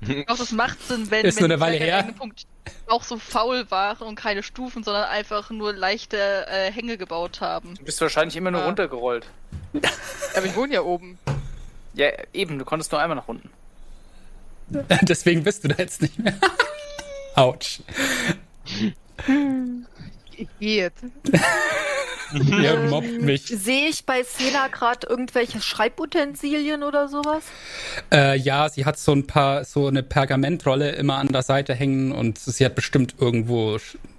Doch, 0.28 0.38
das 0.38 0.52
macht 0.52 0.82
Sinn, 0.86 1.10
wenn, 1.10 1.24
Ist 1.24 1.36
wenn 1.36 1.48
nur 1.48 1.56
eine 1.56 1.60
Weile 1.60 2.12
Punkt 2.12 2.46
auch 2.86 3.02
so 3.02 3.18
faul 3.18 3.70
waren 3.70 4.06
und 4.06 4.14
keine 4.16 4.42
Stufen, 4.42 4.82
sondern 4.82 5.04
einfach 5.04 5.50
nur 5.50 5.72
leichte 5.72 6.46
äh, 6.48 6.70
Hänge 6.70 6.96
gebaut 6.98 7.40
haben. 7.40 7.74
Du 7.76 7.84
bist 7.84 8.00
wahrscheinlich 8.00 8.36
immer 8.36 8.50
nur 8.50 8.62
Ah. 8.62 8.66
runtergerollt. 8.66 9.26
Aber 10.36 10.46
ich 10.46 10.54
wohne 10.56 10.74
ja 10.74 10.82
oben. 10.82 11.18
Ja, 11.94 12.10
eben, 12.32 12.58
du 12.58 12.64
konntest 12.64 12.92
nur 12.92 13.00
einmal 13.00 13.16
nach 13.16 13.28
unten. 13.28 13.50
deswegen 15.02 15.44
bist 15.44 15.64
du 15.64 15.68
da 15.68 15.76
jetzt 15.78 16.02
nicht 16.02 16.18
mehr. 16.18 16.34
Autsch. 17.34 17.80
Ich 20.36 20.48
gehe 20.60 20.76
jetzt. 20.84 21.04
Ihr 22.34 22.76
mobbt 22.90 23.20
mich. 23.22 23.46
Sehe 23.46 23.88
ich 23.88 24.04
bei 24.04 24.22
Sela 24.22 24.68
gerade 24.68 25.06
irgendwelche 25.06 25.60
Schreibutensilien 25.60 26.82
oder 26.82 27.08
sowas? 27.08 27.44
Äh, 28.12 28.36
ja, 28.38 28.68
sie 28.68 28.84
hat 28.84 28.98
so 28.98 29.12
ein 29.12 29.26
paar, 29.26 29.64
so 29.64 29.86
eine 29.86 30.02
Pergamentrolle 30.02 30.90
immer 30.92 31.16
an 31.16 31.28
der 31.28 31.42
Seite 31.42 31.74
hängen 31.74 32.12
und 32.12 32.38
sie 32.38 32.64
hat 32.64 32.74
bestimmt 32.74 33.14
irgendwo 33.20 33.78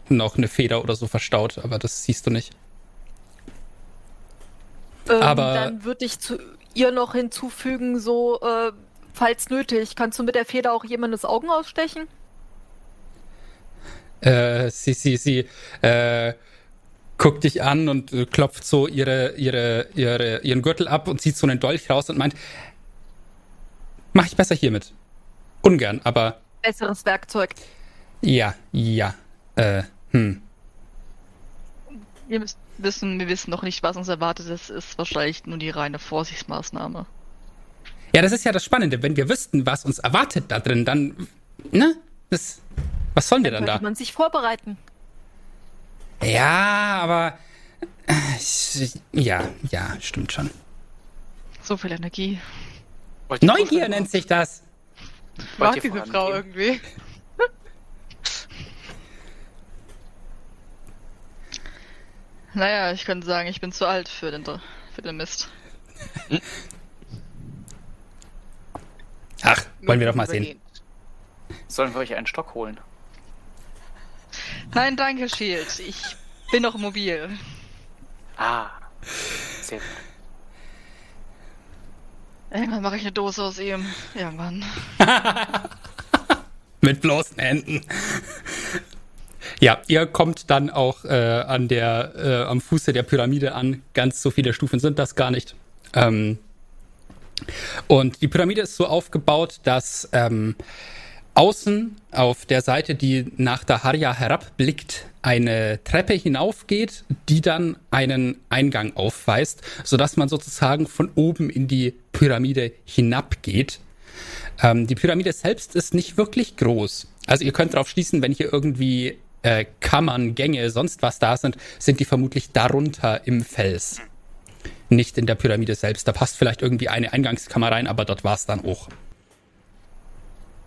noch 0.09 0.37
eine 0.37 0.47
Feder 0.47 0.81
oder 0.83 0.95
so 0.95 1.05
verstaut, 1.07 1.57
aber 1.59 1.79
das 1.79 2.03
siehst 2.03 2.25
du 2.25 2.31
nicht. 2.31 2.53
Ähm, 5.09 5.21
Aber- 5.21 5.53
dann 5.53 5.83
würde 5.83 6.05
ich 6.05 6.19
zu 6.19 6.37
ihr 6.73 6.91
noch 6.91 7.13
hinzufügen, 7.13 7.99
so, 7.99 8.39
äh, 8.41 8.71
falls 9.13 9.49
nötig, 9.49 9.95
kannst 9.95 10.17
du 10.19 10.23
mit 10.23 10.35
der 10.35 10.45
Feder 10.45 10.73
auch 10.73 10.85
jemandes 10.85 11.25
Augen 11.25 11.49
ausstechen? 11.49 12.07
Äh, 14.21 14.69
sie, 14.69 14.93
sie, 14.93 15.17
sie, 15.17 15.47
äh, 15.81 16.33
guckt 17.17 17.43
dich 17.43 17.63
an 17.63 17.89
und 17.89 18.31
klopft 18.31 18.63
so 18.63 18.87
ihre, 18.87 19.35
ihre, 19.37 19.87
ihre, 19.95 20.41
ihren 20.41 20.61
Gürtel 20.61 20.87
ab 20.87 21.07
und 21.07 21.19
zieht 21.19 21.35
so 21.35 21.47
einen 21.47 21.59
Dolch 21.59 21.89
raus 21.89 22.09
und 22.09 22.17
meint, 22.17 22.35
mach 24.13 24.25
ich 24.25 24.35
besser 24.35 24.55
hiermit. 24.55 24.93
Ungern, 25.61 26.01
aber 26.03 26.41
Besseres 26.61 27.05
Werkzeug. 27.05 27.55
ja, 28.21 28.53
ja, 28.71 29.15
äh, 29.55 29.83
hm. 30.11 30.41
Wir 32.27 32.39
müssen 32.39 32.57
wissen, 32.77 33.19
wir 33.19 33.27
wissen 33.27 33.51
noch 33.51 33.63
nicht, 33.63 33.83
was 33.83 33.97
uns 33.97 34.07
erwartet. 34.07 34.49
Das 34.49 34.69
ist 34.69 34.97
wahrscheinlich 34.97 35.45
nur 35.45 35.57
die 35.57 35.69
reine 35.69 35.99
Vorsichtsmaßnahme. 35.99 37.05
Ja, 38.13 38.21
das 38.21 38.31
ist 38.31 38.45
ja 38.45 38.51
das 38.51 38.63
Spannende. 38.63 39.01
Wenn 39.01 39.15
wir 39.17 39.29
wüssten, 39.29 39.65
was 39.65 39.85
uns 39.85 39.99
erwartet 39.99 40.45
da 40.49 40.59
drin, 40.59 40.85
dann, 40.85 41.27
ne? 41.71 41.95
Das, 42.29 42.61
was 43.17 43.27
sollen 43.27 43.43
wir 43.43 43.49
dann 43.49 43.65
Könnte 43.65 43.79
da? 43.79 43.83
man 43.83 43.95
sich 43.95 44.13
vorbereiten. 44.13 44.77
Ja, 46.21 46.99
aber, 47.01 47.39
äh, 48.05 48.87
ja, 49.11 49.49
ja, 49.71 49.97
stimmt 49.99 50.31
schon. 50.31 50.51
So 51.63 51.77
viel 51.77 51.93
Energie. 51.93 52.39
Neugier 53.41 53.89
nennt 53.89 54.11
sich 54.11 54.27
das. 54.27 54.61
Ich 55.35 55.57
mag 55.57 55.73
diese 55.73 55.89
vorangehen? 55.89 56.13
Frau 56.13 56.31
irgendwie. 56.31 56.79
Naja, 62.53 62.91
ich 62.91 63.05
könnte 63.05 63.27
sagen, 63.27 63.47
ich 63.49 63.61
bin 63.61 63.71
zu 63.71 63.85
alt 63.85 64.09
für 64.09 64.31
den, 64.31 64.43
für 64.43 65.01
den 65.03 65.17
Mist. 65.17 65.47
Ach, 69.43 69.63
wollen 69.83 69.99
wir 69.99 70.07
doch 70.07 70.15
mal 70.15 70.25
sehen. 70.25 70.59
Sollen 71.67 71.93
wir 71.93 71.99
euch 71.99 72.15
einen 72.15 72.25
Stock 72.25 72.55
holen? 72.55 72.79
Nein, 74.73 74.95
danke, 74.97 75.29
Shield. 75.29 75.79
Ich 75.79 76.01
bin 76.51 76.63
noch 76.63 76.77
mobil. 76.77 77.29
Ah. 78.37 78.69
Sehr 79.61 79.79
gut. 79.79 79.87
Irgendwann 82.51 82.81
mache 82.81 82.95
ich 82.95 83.01
eine 83.01 83.11
Dose 83.11 83.43
aus 83.43 83.59
ihm. 83.59 83.85
Irgendwann. 84.15 84.63
Mit 86.81 87.01
bloßen 87.01 87.37
Händen. 87.37 87.81
Ja, 89.59 89.81
ihr 89.87 90.05
kommt 90.05 90.49
dann 90.49 90.69
auch 90.69 91.03
äh, 91.03 91.41
an 91.47 91.67
der, 91.67 92.13
äh, 92.15 92.43
am 92.43 92.61
Fuße 92.61 92.93
der 92.93 93.03
Pyramide 93.03 93.53
an. 93.55 93.81
Ganz 93.93 94.21
so 94.21 94.31
viele 94.31 94.53
Stufen 94.53 94.79
sind 94.79 94.99
das 94.99 95.15
gar 95.15 95.31
nicht. 95.31 95.55
Ähm, 95.93 96.37
und 97.87 98.21
die 98.21 98.27
Pyramide 98.27 98.61
ist 98.61 98.75
so 98.75 98.87
aufgebaut, 98.87 99.59
dass 99.63 100.07
ähm, 100.11 100.55
außen 101.37 101.95
auf 102.11 102.47
der 102.47 102.61
Seite, 102.61 102.95
die 102.95 103.31
nach 103.37 103.63
Daharia 103.63 104.11
herabblickt, 104.11 105.05
eine 105.21 105.79
Treppe 105.83 106.13
hinaufgeht, 106.13 107.03
die 107.29 107.41
dann 107.41 107.77
einen 107.91 108.37
Eingang 108.49 108.95
aufweist, 108.95 109.61
sodass 109.83 110.17
man 110.17 110.29
sozusagen 110.29 110.87
von 110.87 111.11
oben 111.13 111.51
in 111.51 111.67
die 111.67 111.93
Pyramide 112.11 112.71
hinabgeht. 112.85 113.79
Ähm, 114.63 114.87
die 114.87 114.95
Pyramide 114.95 115.31
selbst 115.31 115.75
ist 115.75 115.93
nicht 115.93 116.17
wirklich 116.17 116.57
groß. 116.57 117.07
Also 117.27 117.43
ihr 117.45 117.53
könnt 117.53 117.75
darauf 117.75 117.87
schließen, 117.87 118.23
wenn 118.23 118.31
hier 118.31 118.51
irgendwie 118.51 119.17
äh, 119.43 119.65
Kammern, 119.79 120.33
Gänge, 120.33 120.71
sonst 120.71 121.03
was 121.03 121.19
da 121.19 121.37
sind, 121.37 121.57
sind 121.77 121.99
die 121.99 122.05
vermutlich 122.05 122.51
darunter 122.51 123.27
im 123.27 123.43
Fels. 123.43 124.01
Nicht 124.89 125.19
in 125.19 125.27
der 125.27 125.35
Pyramide 125.35 125.75
selbst. 125.75 126.07
Da 126.07 126.13
passt 126.13 126.35
vielleicht 126.35 126.63
irgendwie 126.63 126.89
eine 126.89 127.13
Eingangskammer 127.13 127.71
rein, 127.71 127.85
aber 127.85 128.05
dort 128.05 128.23
war 128.23 128.33
es 128.33 128.47
dann 128.47 128.65
auch. 128.65 128.89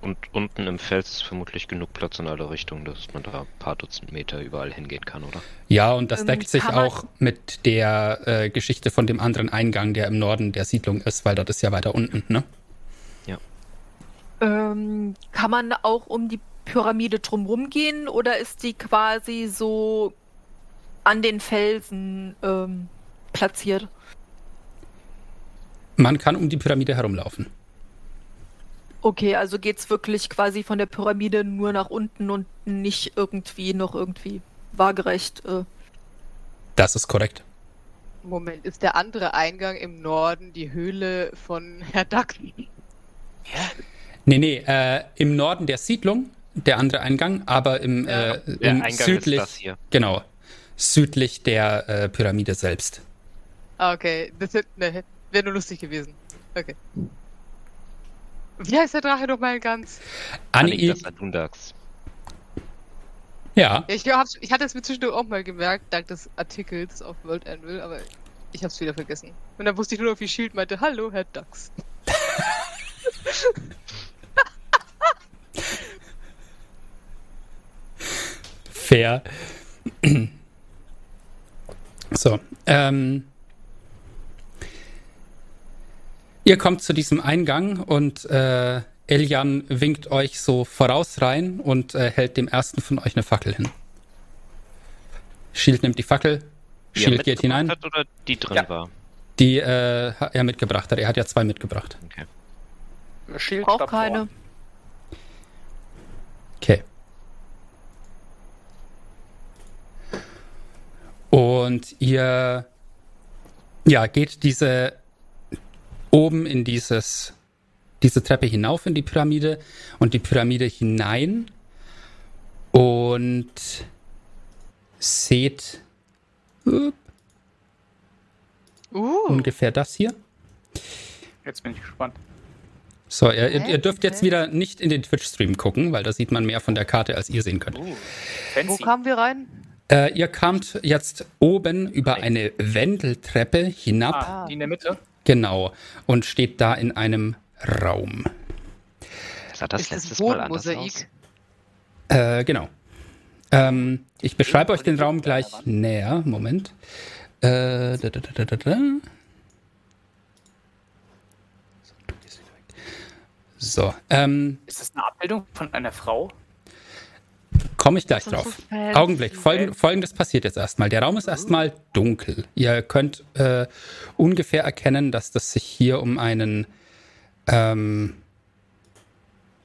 Und 0.03 0.17
unten 0.33 0.67
im 0.67 0.79
Fels 0.79 1.11
ist 1.11 1.23
vermutlich 1.23 1.69
genug 1.69 1.93
Platz 1.93 2.19
in 2.19 2.27
alle 2.27 2.49
Richtungen, 2.49 2.87
dass 2.87 3.13
man 3.13 3.23
da 3.23 3.41
ein 3.41 3.47
paar 3.59 3.77
Dutzend 3.77 4.13
Meter 4.13 4.41
überall 4.41 4.73
hingehen 4.73 5.05
kann, 5.05 5.25
oder? 5.25 5.43
Ja, 5.69 5.93
und 5.93 6.11
das 6.11 6.21
Ähm, 6.21 6.27
deckt 6.27 6.49
sich 6.49 6.65
auch 6.65 7.05
mit 7.19 7.67
der 7.67 8.21
äh, 8.27 8.51
Geschichte 8.51 8.91
von 8.91 9.07
dem 9.07 9.21
anderen 9.21 9.51
Eingang, 9.51 9.93
der 9.93 10.07
im 10.07 10.19
Norden 10.19 10.53
der 10.53 10.65
Siedlung 10.65 11.03
ist, 11.03 11.25
weil 11.25 11.35
dort 11.35 11.51
ist 11.51 11.61
ja 11.61 11.71
weiter 11.71 11.95
unten, 11.95 12.25
ne? 12.29 12.45
Ähm, 14.41 15.15
kann 15.33 15.51
man 15.51 15.73
auch 15.73 16.07
um 16.07 16.29
die 16.29 16.41
Pyramide 16.65 17.19
drumherum 17.19 17.69
gehen 17.69 18.09
oder 18.09 18.39
ist 18.39 18.63
die 18.63 18.73
quasi 18.73 19.49
so 19.49 20.15
an 21.05 21.23
den 21.23 21.41
Felsen 21.41 22.35
ähm, 22.43 22.89
platziert? 23.33 23.89
Man 25.97 26.17
kann 26.19 26.37
um 26.37 26.49
die 26.49 26.57
Pyramide 26.57 26.95
herumlaufen. 26.95 27.47
Okay, 29.03 29.35
also 29.37 29.59
geht's 29.59 29.89
wirklich 29.89 30.29
quasi 30.29 30.63
von 30.63 30.79
der 30.79 30.87
Pyramide 30.87 31.43
nur 31.45 31.73
nach 31.73 31.89
unten 31.89 32.31
und 32.31 32.47
nicht 32.67 33.13
irgendwie 33.17 33.73
noch 33.73 33.95
irgendwie 33.95 34.43
waagerecht. 34.73 35.45
Äh. 35.47 35.65
Das 36.77 36.95
ist 36.97 37.09
korrekt. 37.09 37.43
Moment, 38.23 38.67
ist 38.67 38.83
der 38.83 38.97
andere 38.97 39.33
Eingang 39.33 39.77
im 39.77 40.03
Norden 40.03 40.53
die 40.53 40.73
Höhle 40.73 41.31
von 41.47 41.83
Herr 41.93 42.05
Duck? 42.05 42.35
Nee, 44.27 44.39
nee, 44.39 44.63
äh, 44.67 45.03
im 45.17 45.35
Norden 45.37 45.65
der 45.67 45.79
Siedlung, 45.79 46.31
der 46.55 46.79
andere 46.79 47.01
Eingang, 47.01 47.43
aber 47.47 47.81
im, 47.81 48.07
Ja. 48.07 48.35
äh, 48.35 48.41
Der 48.59 48.71
im 48.73 48.83
Eingang 48.83 48.93
südlich, 49.07 49.37
ist 49.41 49.43
das 49.43 49.57
hier. 49.57 49.79
genau, 49.91 50.23
südlich 50.77 51.43
der 51.43 51.89
äh, 51.89 52.09
Pyramide 52.11 52.55
selbst. 52.55 53.01
Ah, 53.79 53.95
okay. 53.95 54.31
Das 54.39 54.53
wäre 54.53 54.65
ne, 54.77 55.05
wär 55.31 55.43
nur 55.43 55.55
lustig 55.55 55.81
gewesen. 55.81 56.13
Okay. 56.55 56.77
Wie 58.63 58.79
heißt 58.79 58.95
der 58.95 59.01
Drache 59.01 59.27
nochmal 59.27 59.59
ganz? 59.59 60.01
Ani, 60.53 60.73
Anitas 60.73 61.05
Adundax. 61.05 61.75
ja, 63.55 63.63
Ja, 63.63 63.85
ich, 63.89 64.05
glaub, 64.05 64.25
ich 64.41 64.53
hatte 64.53 64.65
es 64.65 64.75
mir 64.75 64.83
zwischendurch 64.83 65.15
auch 65.15 65.27
mal 65.27 65.43
gemerkt, 65.43 65.87
dank 65.91 66.09
des 66.09 66.29
Artikels 66.37 67.01
auf 67.03 67.17
World 67.25 67.49
Anvil, 67.49 67.81
aber 67.81 68.01
ich 68.53 68.63
hab's 68.63 68.81
wieder 68.81 68.95
vergessen. 68.95 69.33
Und 69.59 69.65
dann 69.65 69.77
wusste 69.77 69.95
ich 69.95 70.01
nur 70.01 70.11
noch, 70.11 70.21
wie 70.21 70.29
Shield 70.29 70.55
meinte, 70.55 70.81
hallo, 70.81 71.11
Herr 71.11 71.25
Dux. 71.25 71.73
fair. 78.91 79.23
so, 82.11 82.41
ähm, 82.67 83.30
ihr 86.51 86.59
kommt 86.59 86.83
zu 86.83 86.93
diesem 86.93 87.21
Eingang 87.21 87.79
und 87.79 88.25
äh, 88.25 88.81
Elian 89.07 89.63
winkt 89.69 90.11
euch 90.11 90.41
so 90.41 90.65
voraus 90.65 91.23
rein 91.23 91.61
und 91.61 91.95
äh, 91.95 92.11
hält 92.11 92.37
dem 92.37 92.49
ersten 92.49 92.81
von 92.81 92.99
euch 92.99 93.15
eine 93.15 93.23
Fackel 93.23 93.55
hin. 93.55 93.69
Shield 95.53 95.85
nimmt 95.85 95.97
die 95.97 96.03
Fackel, 96.03 96.39
Die 96.41 96.45
er 96.99 97.03
Shield 97.03 97.23
geht 97.25 97.41
mitgebracht 97.41 97.41
hinein. 97.41 97.71
Hat 97.71 97.85
oder 97.85 98.05
die 98.27 98.37
drin 98.37 98.57
Ja. 98.57 98.69
war? 98.69 98.89
Die 99.39 99.59
äh, 99.61 100.13
hat 100.15 100.35
er 100.35 100.43
mitgebracht 100.43 100.91
hat. 100.91 100.99
Er 100.99 101.07
hat 101.07 101.17
ja 101.17 101.25
zwei 101.25 101.45
mitgebracht. 101.45 101.97
Okay. 102.07 102.25
Shield 103.39 103.65
Braucht 103.65 103.87
keine. 103.89 104.29
Okay. 106.57 106.83
Und 111.31 111.95
ihr 112.01 112.67
ja, 113.87 114.07
geht 114.09 114.43
diese 114.43 115.00
oben 116.11 116.47
in 116.47 116.65
dieses, 116.65 117.35
diese 118.03 118.23
Treppe 118.23 118.47
hinauf 118.47 118.87
in 118.87 118.95
die 118.95 119.03
Pyramide 119.03 119.59
und 119.99 120.15
die 120.15 120.19
Pyramide 120.19 120.67
hinein 120.67 121.51
und 122.73 123.51
seht 124.99 125.81
uh, 126.67 126.93
ungefähr 128.91 129.71
das 129.71 129.95
hier. 129.95 130.15
Jetzt 131.45 131.63
bin 131.63 131.73
ich 131.73 131.81
gespannt. 131.81 132.15
So, 133.09 133.33
ihr, 133.33 133.67
ihr, 133.67 133.79
dürft 133.79 134.05
jetzt 134.05 134.23
wieder 134.23 134.47
nicht 134.47 134.81
in 134.81 134.89
den 134.89 135.03
Twitch-Stream 135.03 135.57
gucken, 135.57 135.91
weil 135.91 136.05
da 136.05 136.13
sieht 136.13 136.31
man 136.31 136.47
mehr 136.47 136.61
von 136.61 136.77
der 136.77 136.85
Karte, 136.85 137.17
als 137.17 137.29
ihr 137.29 137.43
sehen 137.43 137.59
könnt. 137.59 137.77
Uh, 137.77 137.97
Wo 138.67 138.77
kamen 138.77 139.05
wir 139.05 139.19
rein? 139.19 139.49
Äh, 139.91 140.13
ihr 140.17 140.29
kamt 140.29 140.79
jetzt 140.85 141.27
oben 141.41 141.91
über 141.91 142.15
eine 142.15 142.53
Wendeltreppe 142.59 143.65
hinab, 143.65 144.15
Ah, 144.15 144.47
die 144.47 144.53
in 144.53 144.61
der 144.61 144.69
Mitte. 144.69 144.97
Genau, 145.25 145.73
und 146.07 146.25
steht 146.25 146.61
da 146.61 146.75
in 146.75 146.97
einem 146.97 147.37
Raum. 147.83 148.25
Sah 149.55 149.69
das 149.69 149.83
ist 149.83 149.93
das 149.93 150.05
letztes 150.09 150.21
Mal 150.21 150.41
anders 150.41 150.67
aus? 150.67 151.07
Äh, 152.09 152.45
genau. 152.45 152.69
Ähm, 153.53 154.07
ich 154.21 154.37
beschreibe 154.37 154.73
euch 154.73 154.83
den 154.83 154.99
Raum 154.99 155.21
gleich 155.23 155.47
näher. 155.65 156.23
Moment. 156.25 156.73
Äh, 157.41 157.99
da, 157.99 158.11
da, 158.11 158.21
da, 158.21 158.45
da, 158.45 158.57
da. 158.57 158.77
So, 163.59 163.95
ähm, 164.09 164.59
Ist 164.67 164.81
das 164.81 164.93
eine 164.95 165.07
Abbildung 165.07 165.47
von 165.53 165.73
einer 165.75 165.93
Frau? 165.93 166.31
Komme 167.77 167.99
ich 167.99 168.07
gleich 168.07 168.25
drauf. 168.25 168.59
Augenblick. 168.95 169.37
Folgend, 169.37 169.77
Folgendes 169.77 170.13
passiert 170.13 170.45
jetzt 170.45 170.57
erstmal. 170.57 170.89
Der 170.89 171.03
Raum 171.03 171.17
ist 171.17 171.29
erstmal 171.29 171.73
dunkel. 171.93 172.45
Ihr 172.55 172.83
könnt 172.83 173.25
äh, 173.35 173.67
ungefähr 174.17 174.65
erkennen, 174.65 175.13
dass 175.13 175.31
das 175.31 175.53
sich 175.53 175.63
hier 175.63 176.01
um 176.01 176.19
einen. 176.19 176.67
Ähm, 177.47 178.15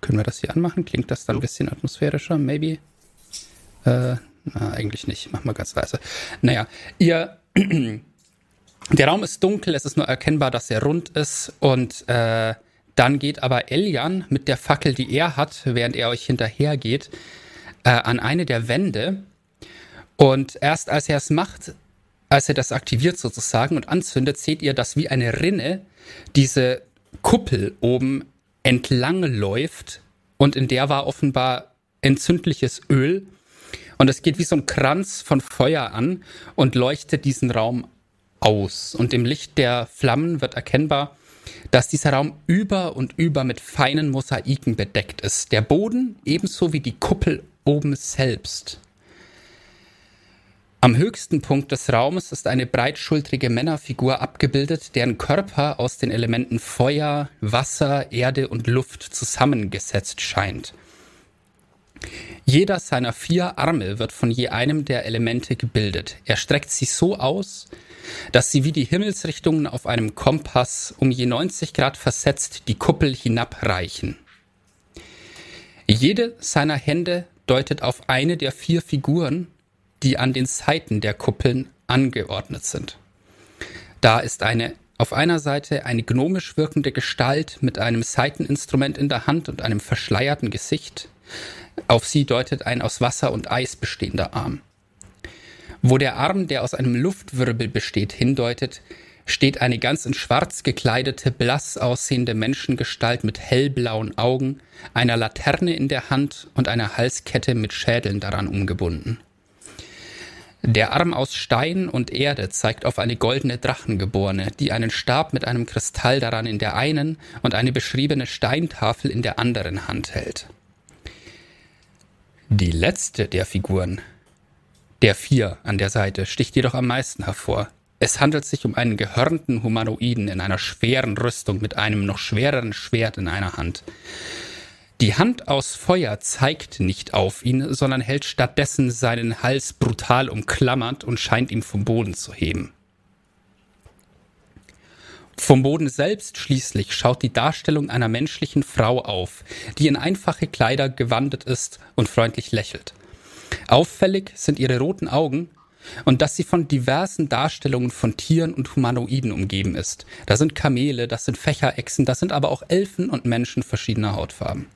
können 0.01 0.19
wir 0.19 0.23
das 0.23 0.39
hier 0.39 0.51
anmachen? 0.51 0.85
Klingt 0.85 1.09
das 1.11 1.25
dann 1.25 1.37
ein 1.37 1.41
bisschen 1.41 1.69
atmosphärischer? 1.69 2.37
Maybe? 2.37 2.77
Äh, 3.85 4.15
na, 4.45 4.71
eigentlich 4.71 5.07
nicht. 5.07 5.31
Machen 5.31 5.45
wir 5.45 5.53
ganz 5.53 5.75
leise. 5.75 5.99
Naja, 6.41 6.67
ihr. 6.97 7.37
Der 8.91 9.07
Raum 9.07 9.23
ist 9.23 9.43
dunkel, 9.43 9.73
es 9.73 9.83
ist 9.83 9.97
nur 9.97 10.05
erkennbar, 10.05 10.51
dass 10.51 10.69
er 10.69 10.83
rund 10.83 11.09
ist 11.09 11.51
und 11.59 12.07
äh, 12.07 12.53
dann 12.95 13.19
geht 13.19 13.43
aber 13.43 13.71
Elian 13.71 14.25
mit 14.29 14.47
der 14.47 14.57
Fackel, 14.57 14.93
die 14.93 15.11
er 15.13 15.35
hat, 15.35 15.61
während 15.65 15.95
er 15.95 16.09
euch 16.09 16.25
hinterhergeht, 16.25 17.09
äh, 17.85 17.91
an 17.91 18.19
eine 18.19 18.45
der 18.45 18.67
Wände. 18.67 19.23
Und 20.17 20.57
erst 20.59 20.89
als 20.89 21.07
er 21.07 21.17
es 21.17 21.29
macht, 21.29 21.73
als 22.27 22.49
er 22.49 22.55
das 22.55 22.73
aktiviert 22.73 23.17
sozusagen 23.17 23.77
und 23.77 23.87
anzündet, 23.87 24.37
seht 24.37 24.61
ihr, 24.61 24.73
dass 24.73 24.97
wie 24.97 25.07
eine 25.07 25.39
Rinne 25.41 25.81
diese 26.35 26.81
Kuppel 27.21 27.75
oben 27.79 28.25
entlang 28.63 29.23
läuft 29.23 30.01
und 30.37 30.55
in 30.55 30.67
der 30.67 30.89
war 30.89 31.07
offenbar 31.07 31.75
entzündliches 32.01 32.81
Öl 32.89 33.25
und 33.97 34.09
es 34.09 34.21
geht 34.21 34.37
wie 34.37 34.43
so 34.43 34.55
ein 34.55 34.65
Kranz 34.65 35.21
von 35.21 35.39
Feuer 35.39 35.93
an 35.93 36.23
und 36.55 36.75
leuchtet 36.75 37.25
diesen 37.25 37.51
Raum 37.51 37.87
aus. 38.39 38.95
Und 38.95 39.13
im 39.13 39.25
Licht 39.25 39.57
der 39.57 39.87
Flammen 39.87 40.41
wird 40.41 40.55
erkennbar, 40.55 41.15
dass 41.71 41.87
dieser 41.87 42.13
Raum 42.13 42.33
über 42.47 42.95
und 42.95 43.13
über 43.17 43.43
mit 43.43 43.59
feinen 43.59 44.09
Mosaiken 44.09 44.75
bedeckt 44.75 45.21
ist. 45.21 45.51
Der 45.51 45.61
Boden 45.61 46.17
ebenso 46.25 46.73
wie 46.73 46.79
die 46.79 46.97
Kuppel 46.99 47.43
oben 47.65 47.95
selbst. 47.95 48.79
Am 50.81 50.95
höchsten 50.95 51.41
Punkt 51.41 51.71
des 51.71 51.91
Raumes 51.91 52.31
ist 52.31 52.45
eine 52.45 52.67
breitschultrige 52.67 53.49
Männerfigur 53.49 54.21
abgebildet, 54.21 54.95
deren 54.95 55.17
Körper 55.17 55.79
aus 55.79 55.97
den 55.97 56.11
Elementen 56.11 56.59
Feuer, 56.59 57.29
Wasser, 57.41 58.11
Erde 58.11 58.49
und 58.49 58.67
Luft 58.67 59.01
zusammengesetzt 59.01 60.21
scheint. 60.21 60.75
Jeder 62.45 62.79
seiner 62.79 63.13
vier 63.13 63.57
Arme 63.57 63.97
wird 63.97 64.11
von 64.11 64.29
je 64.29 64.49
einem 64.49 64.85
der 64.85 65.05
Elemente 65.05 65.55
gebildet. 65.55 66.17
Er 66.25 66.37
streckt 66.37 66.69
sie 66.69 66.85
so 66.85 67.17
aus, 67.17 67.67
dass 68.31 68.51
sie 68.51 68.63
wie 68.63 68.71
die 68.71 68.83
Himmelsrichtungen 68.83 69.65
auf 69.65 69.87
einem 69.87 70.13
Kompass 70.13 70.93
um 70.99 71.09
je 71.09 71.25
90 71.25 71.73
Grad 71.73 71.97
versetzt 71.97 72.67
die 72.67 72.75
Kuppel 72.75 73.15
hinabreichen. 73.15 74.19
Jede 75.87 76.35
seiner 76.39 76.77
Hände 76.77 77.25
deutet 77.47 77.81
auf 77.81 78.09
eine 78.09 78.37
der 78.37 78.51
vier 78.51 78.81
Figuren, 78.81 79.47
die 80.03 80.17
an 80.17 80.33
den 80.33 80.45
Seiten 80.45 81.01
der 81.01 81.13
Kuppeln 81.13 81.69
angeordnet 81.87 82.65
sind. 82.65 82.97
Da 84.01 84.19
ist 84.19 84.43
eine 84.43 84.73
auf 84.97 85.11
einer 85.11 85.39
Seite 85.39 85.85
eine 85.85 86.03
gnomisch 86.03 86.55
wirkende 86.55 86.93
Gestalt 86.93 87.57
mit 87.61 87.79
einem 87.79 88.01
Saiteninstrument 88.01 88.97
in 88.97 89.09
der 89.09 89.27
Hand 89.27 89.49
und 89.49 89.61
einem 89.61 89.81
verschleierten 89.81 90.51
Gesicht. 90.51 91.09
Auf 91.89 92.05
sie 92.05 92.25
deutet 92.25 92.65
ein 92.65 92.81
aus 92.81 93.01
Wasser 93.01 93.33
und 93.33 93.51
Eis 93.51 93.75
bestehender 93.75 94.33
Arm. 94.33 94.61
Wo 95.81 95.97
der 95.97 96.15
Arm, 96.15 96.47
der 96.47 96.63
aus 96.63 96.73
einem 96.73 96.95
Luftwirbel 96.95 97.67
besteht, 97.67 98.13
hindeutet, 98.13 98.81
steht 99.25 99.61
eine 99.61 99.79
ganz 99.79 100.05
in 100.05 100.13
schwarz 100.13 100.63
gekleidete, 100.63 101.31
blass 101.31 101.77
aussehende 101.77 102.33
Menschengestalt 102.33 103.23
mit 103.23 103.39
hellblauen 103.39 104.17
Augen, 104.17 104.59
einer 104.93 105.17
Laterne 105.17 105.75
in 105.75 105.87
der 105.87 106.09
Hand 106.09 106.47
und 106.53 106.67
einer 106.67 106.97
Halskette 106.97 107.55
mit 107.55 107.73
Schädeln 107.73 108.19
daran 108.19 108.47
umgebunden. 108.47 109.19
Der 110.67 110.93
Arm 110.93 111.13
aus 111.13 111.35
Stein 111.35 111.89
und 111.89 112.11
Erde 112.11 112.49
zeigt 112.49 112.85
auf 112.85 112.97
eine 112.97 113.15
goldene 113.15 113.59
Drachengeborene, 113.59 114.49
die 114.59 114.71
einen 114.71 114.89
Stab 114.89 115.31
mit 115.31 115.45
einem 115.45 115.67
Kristall 115.67 116.19
daran 116.19 116.47
in 116.47 116.57
der 116.57 116.75
einen 116.75 117.19
und 117.43 117.53
eine 117.53 117.71
beschriebene 117.71 118.25
Steintafel 118.25 119.11
in 119.11 119.21
der 119.21 119.37
anderen 119.37 119.87
Hand 119.87 120.15
hält. 120.15 120.47
Die 122.49 122.71
letzte 122.71 123.27
der 123.27 123.45
Figuren, 123.45 124.01
der 125.03 125.13
vier 125.13 125.57
an 125.63 125.77
der 125.77 125.91
Seite, 125.91 126.25
sticht 126.25 126.55
jedoch 126.55 126.73
am 126.73 126.87
meisten 126.87 127.25
hervor. 127.25 127.69
Es 127.99 128.19
handelt 128.19 128.45
sich 128.45 128.65
um 128.65 128.75
einen 128.75 128.97
gehörnten 128.97 129.63
Humanoiden 129.63 130.27
in 130.27 130.41
einer 130.41 130.57
schweren 130.57 131.17
Rüstung 131.17 131.61
mit 131.61 131.77
einem 131.77 132.05
noch 132.05 132.17
schwereren 132.17 132.73
Schwert 132.73 133.17
in 133.17 133.27
einer 133.27 133.53
Hand. 133.53 133.83
Die 135.01 135.15
Hand 135.15 135.47
aus 135.47 135.75
Feuer 135.75 136.19
zeigt 136.19 136.79
nicht 136.79 137.13
auf 137.13 137.45
ihn, 137.45 137.73
sondern 137.73 138.01
hält 138.01 138.25
stattdessen 138.25 138.91
seinen 138.91 139.43
Hals 139.43 139.73
brutal 139.73 140.29
umklammert 140.29 141.03
und 141.03 141.19
scheint 141.19 141.51
ihn 141.51 141.63
vom 141.63 141.85
Boden 141.85 142.13
zu 142.13 142.33
heben. 142.33 142.73
Vom 145.37 145.63
Boden 145.63 145.89
selbst 145.89 146.37
schließlich 146.37 146.93
schaut 146.93 147.21
die 147.21 147.33
Darstellung 147.33 147.89
einer 147.89 148.07
menschlichen 148.07 148.63
Frau 148.63 149.01
auf, 149.01 149.43
die 149.77 149.87
in 149.87 149.97
einfache 149.97 150.47
Kleider 150.47 150.87
gewandet 150.87 151.43
ist 151.43 151.79
und 151.95 152.07
freundlich 152.07 152.53
lächelt. 152.53 152.93
Auffällig 153.67 154.31
sind 154.35 154.59
ihre 154.59 154.79
roten 154.79 155.09
Augen 155.09 155.49
und 156.05 156.21
dass 156.21 156.35
sie 156.35 156.43
von 156.43 156.67
diversen 156.67 157.29
Darstellungen 157.29 157.91
von 157.91 158.17
Tieren 158.17 158.53
und 158.53 158.75
Humanoiden 158.75 159.31
umgeben 159.31 159.75
ist. 159.75 160.05
Da 160.25 160.37
sind 160.37 160.55
Kamele, 160.55 161.07
das 161.07 161.25
sind 161.25 161.37
Fächerechsen, 161.37 162.05
das 162.05 162.19
sind 162.19 162.31
aber 162.31 162.49
auch 162.49 162.63
Elfen 162.67 163.09
und 163.09 163.25
Menschen 163.25 163.63
verschiedener 163.63 164.15
Hautfarben. 164.15 164.67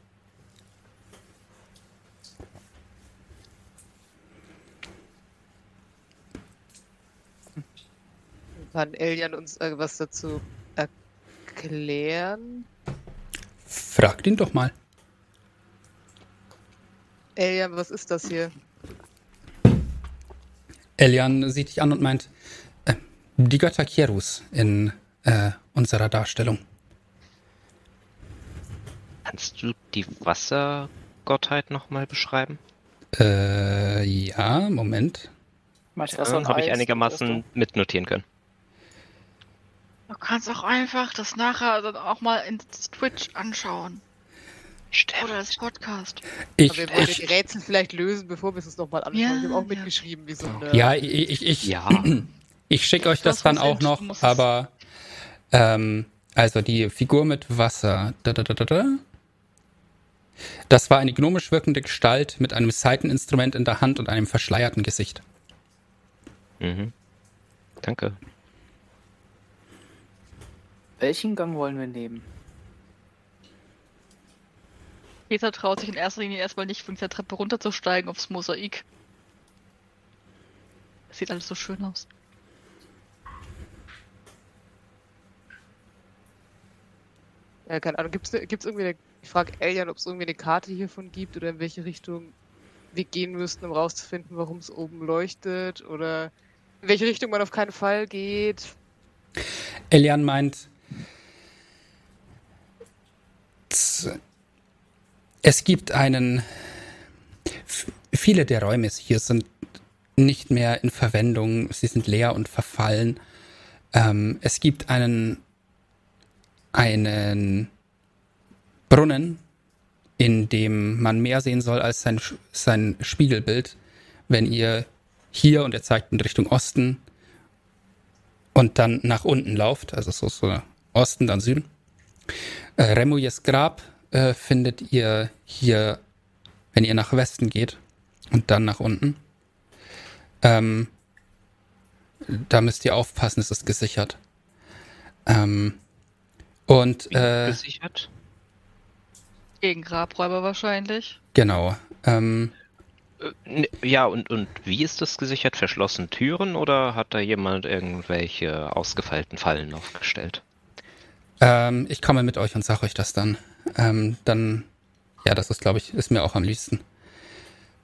Kann 8.73 8.93
Elian 8.93 9.33
uns 9.33 9.57
irgendwas 9.57 9.97
dazu 9.97 10.39
erklären? 10.75 12.65
Fragt 13.65 14.27
ihn 14.27 14.37
doch 14.37 14.53
mal. 14.53 14.71
Elian, 17.35 17.75
was 17.75 17.89
ist 17.91 18.11
das 18.11 18.27
hier? 18.27 18.51
Elian 20.99 21.49
sieht 21.49 21.69
dich 21.69 21.81
an 21.81 21.93
und 21.93 22.01
meint, 22.01 22.29
äh, 22.85 22.95
die 23.37 23.57
Götter 23.57 23.85
Kierus 23.85 24.43
in 24.51 24.91
äh, 25.23 25.51
unserer 25.73 26.09
Darstellung. 26.09 26.59
Kannst 29.23 29.61
du 29.61 29.73
die 29.93 30.05
Wassergottheit 30.19 31.71
nochmal 31.71 32.05
beschreiben? 32.05 32.59
Äh, 33.17 34.03
ja, 34.03 34.69
Moment. 34.69 35.29
Wasser 35.95 36.37
und 36.37 36.47
habe 36.47 36.61
ich 36.61 36.71
einigermaßen 36.71 37.43
mitnotieren 37.53 38.05
können. 38.05 38.23
Du 40.09 40.15
kannst 40.15 40.49
auch 40.49 40.63
einfach 40.63 41.13
das 41.13 41.35
nachher 41.35 41.81
dann 41.81 41.95
auch 41.95 42.21
mal 42.21 42.39
ins 42.39 42.89
Twitch 42.91 43.29
anschauen. 43.35 44.01
Stimmt. 44.91 45.23
Oder 45.25 45.37
das 45.37 45.55
Podcast. 45.55 46.21
Ich, 46.57 46.71
Aber 46.71 46.79
wir 46.79 46.89
wollen 46.95 47.07
die 47.07 47.25
Rätsel 47.25 47.61
vielleicht 47.61 47.93
lösen, 47.93 48.27
bevor 48.27 48.55
wir 48.55 48.59
es 48.59 48.65
uns 48.65 48.77
nochmal 48.77 49.03
anschauen. 49.03 49.21
Ja, 49.21 49.29
wir 49.29 49.49
haben 49.49 49.53
auch 49.53 49.61
ja. 49.61 49.75
mitgeschrieben, 49.75 50.27
wie 50.27 50.33
so 50.33 50.47
eine. 50.47 50.75
ja, 50.75 50.93
ich, 50.95 51.29
ich, 51.29 51.45
ich, 51.45 51.67
Ja, 51.67 51.89
ich 52.69 52.87
schicke 52.87 53.09
euch 53.09 53.21
das 53.21 53.43
dann 53.43 53.57
auch 53.57 53.79
noch, 53.81 54.01
aber 54.23 54.69
ähm, 55.51 56.05
also 56.33 56.61
die 56.61 56.89
Figur 56.89 57.25
mit 57.25 57.45
Wasser. 57.55 58.13
Da, 58.23 58.33
da, 58.33 58.43
da, 58.43 58.53
da, 58.53 58.65
da. 58.65 58.85
Das 60.69 60.89
war 60.89 60.99
eine 60.99 61.13
gnomisch 61.13 61.51
wirkende 61.51 61.81
Gestalt 61.81 62.37
mit 62.39 62.53
einem 62.53 62.71
Saiteninstrument 62.71 63.55
in 63.55 63.65
der 63.65 63.81
Hand 63.81 63.99
und 63.99 64.09
einem 64.09 64.25
verschleierten 64.25 64.83
Gesicht. 64.83 65.21
mhm. 66.59 66.93
Danke. 67.81 68.13
Welchen 70.99 71.35
Gang 71.35 71.55
wollen 71.55 71.79
wir 71.79 71.87
nehmen? 71.87 72.21
Peter 75.29 75.51
traut 75.51 75.79
sich 75.79 75.89
in 75.89 75.95
erster 75.95 76.21
Linie 76.21 76.39
erstmal 76.39 76.65
nicht 76.65 76.81
von 76.81 76.95
dieser 76.95 77.07
Treppe 77.07 77.35
runterzusteigen 77.35 78.09
aufs 78.09 78.31
Mosaik. 78.31 78.83
Es 81.11 81.19
sieht 81.19 81.29
alles 81.29 81.47
so 81.47 81.53
schön 81.53 81.83
aus. 81.83 82.07
Ja, 87.69 87.79
keine 87.79 87.99
Ahnung. 87.99 88.11
Gibt's, 88.11 88.31
gibt's 88.31 88.65
irgendwie 88.65 88.85
eine, 88.85 88.95
ich 89.21 89.29
frage 89.29 89.53
Elian, 89.59 89.89
ob 89.89 89.97
es 89.97 90.07
irgendwie 90.07 90.25
eine 90.25 90.33
Karte 90.33 90.73
hiervon 90.73 91.11
gibt 91.11 91.37
oder 91.37 91.49
in 91.49 91.59
welche 91.59 91.85
Richtung 91.85 92.33
wir 92.93 93.03
gehen 93.03 93.33
müssten, 93.33 93.65
um 93.65 93.71
rauszufinden, 93.71 94.35
warum 94.35 94.57
es 94.57 94.71
oben 94.71 95.05
leuchtet 95.05 95.85
oder 95.85 96.31
in 96.81 96.89
welche 96.89 97.05
Richtung 97.05 97.29
man 97.29 97.43
auf 97.43 97.51
keinen 97.51 97.71
Fall 97.71 98.07
geht. 98.07 98.65
Elian 99.91 100.23
meint, 100.23 100.69
es 105.41 105.63
gibt 105.63 105.91
einen. 105.91 106.43
Viele 108.13 108.45
der 108.45 108.63
Räume 108.63 108.89
hier 108.89 109.19
sind 109.19 109.45
nicht 110.15 110.51
mehr 110.51 110.83
in 110.83 110.89
Verwendung, 110.89 111.71
sie 111.71 111.87
sind 111.87 112.07
leer 112.07 112.35
und 112.35 112.49
verfallen. 112.49 113.19
Ähm, 113.93 114.37
es 114.41 114.59
gibt 114.59 114.89
einen, 114.89 115.37
einen 116.71 117.69
Brunnen, 118.89 119.39
in 120.17 120.49
dem 120.49 121.01
man 121.01 121.21
mehr 121.21 121.41
sehen 121.41 121.61
soll 121.61 121.81
als 121.81 122.01
sein, 122.01 122.19
sein 122.51 122.97
Spiegelbild, 122.99 123.77
wenn 124.27 124.51
ihr 124.51 124.85
hier 125.31 125.63
und 125.63 125.73
er 125.73 125.83
zeigt 125.83 126.11
in 126.11 126.19
Richtung 126.19 126.47
Osten 126.47 126.97
und 128.53 128.77
dann 128.77 128.99
nach 129.03 129.23
unten 129.23 129.55
lauft, 129.55 129.93
also 129.93 130.11
so, 130.11 130.27
so 130.27 130.61
Osten, 130.93 131.27
dann 131.27 131.39
Süden. 131.39 131.65
Äh, 132.75 132.83
Remouilles 132.83 133.43
Grab 133.43 133.81
äh, 134.11 134.33
findet 134.33 134.91
ihr 134.91 135.29
hier, 135.45 135.99
wenn 136.73 136.83
ihr 136.83 136.93
nach 136.93 137.13
Westen 137.13 137.49
geht 137.49 137.77
und 138.31 138.49
dann 138.51 138.65
nach 138.65 138.79
unten. 138.79 139.15
Ähm, 140.41 140.87
da 142.49 142.61
müsst 142.61 142.85
ihr 142.85 142.95
aufpassen, 142.95 143.39
es 143.39 143.51
ist 143.51 143.65
gesichert. 143.65 144.17
Ähm, 145.25 145.73
und 146.65 147.13
äh, 147.13 147.47
gesichert? 147.47 148.09
Gegen 149.61 149.81
Grabräuber 149.81 150.43
wahrscheinlich. 150.43 151.19
genau. 151.33 151.75
Ähm, 152.05 152.51
Äh, 153.19 153.31
n- 153.43 153.67
Ja, 153.81 154.05
und, 154.05 154.29
und 154.29 154.47
wie 154.63 154.83
ist 154.83 155.01
das 155.01 155.17
gesichert? 155.17 155.57
Verschlossene 155.57 156.07
Türen 156.09 156.55
oder 156.55 156.95
hat 156.95 157.07
da 157.09 157.19
jemand 157.19 157.65
irgendwelche 157.65 158.73
ausgefeilten 158.75 159.37
Fallen 159.37 159.73
aufgestellt? 159.73 160.41
Ähm, 161.41 161.85
ich 161.89 162.01
komme 162.01 162.23
mit 162.23 162.37
euch 162.37 162.55
und 162.55 162.63
sage 162.63 162.83
euch 162.83 162.93
das 162.93 163.11
dann. 163.13 163.37
Ähm, 163.77 164.17
dann, 164.25 164.63
ja, 165.25 165.35
das 165.35 165.49
ist, 165.49 165.61
glaube 165.61 165.79
ich, 165.79 165.93
ist 165.93 166.11
mir 166.11 166.23
auch 166.23 166.35
am 166.35 166.43
liebsten. 166.43 166.79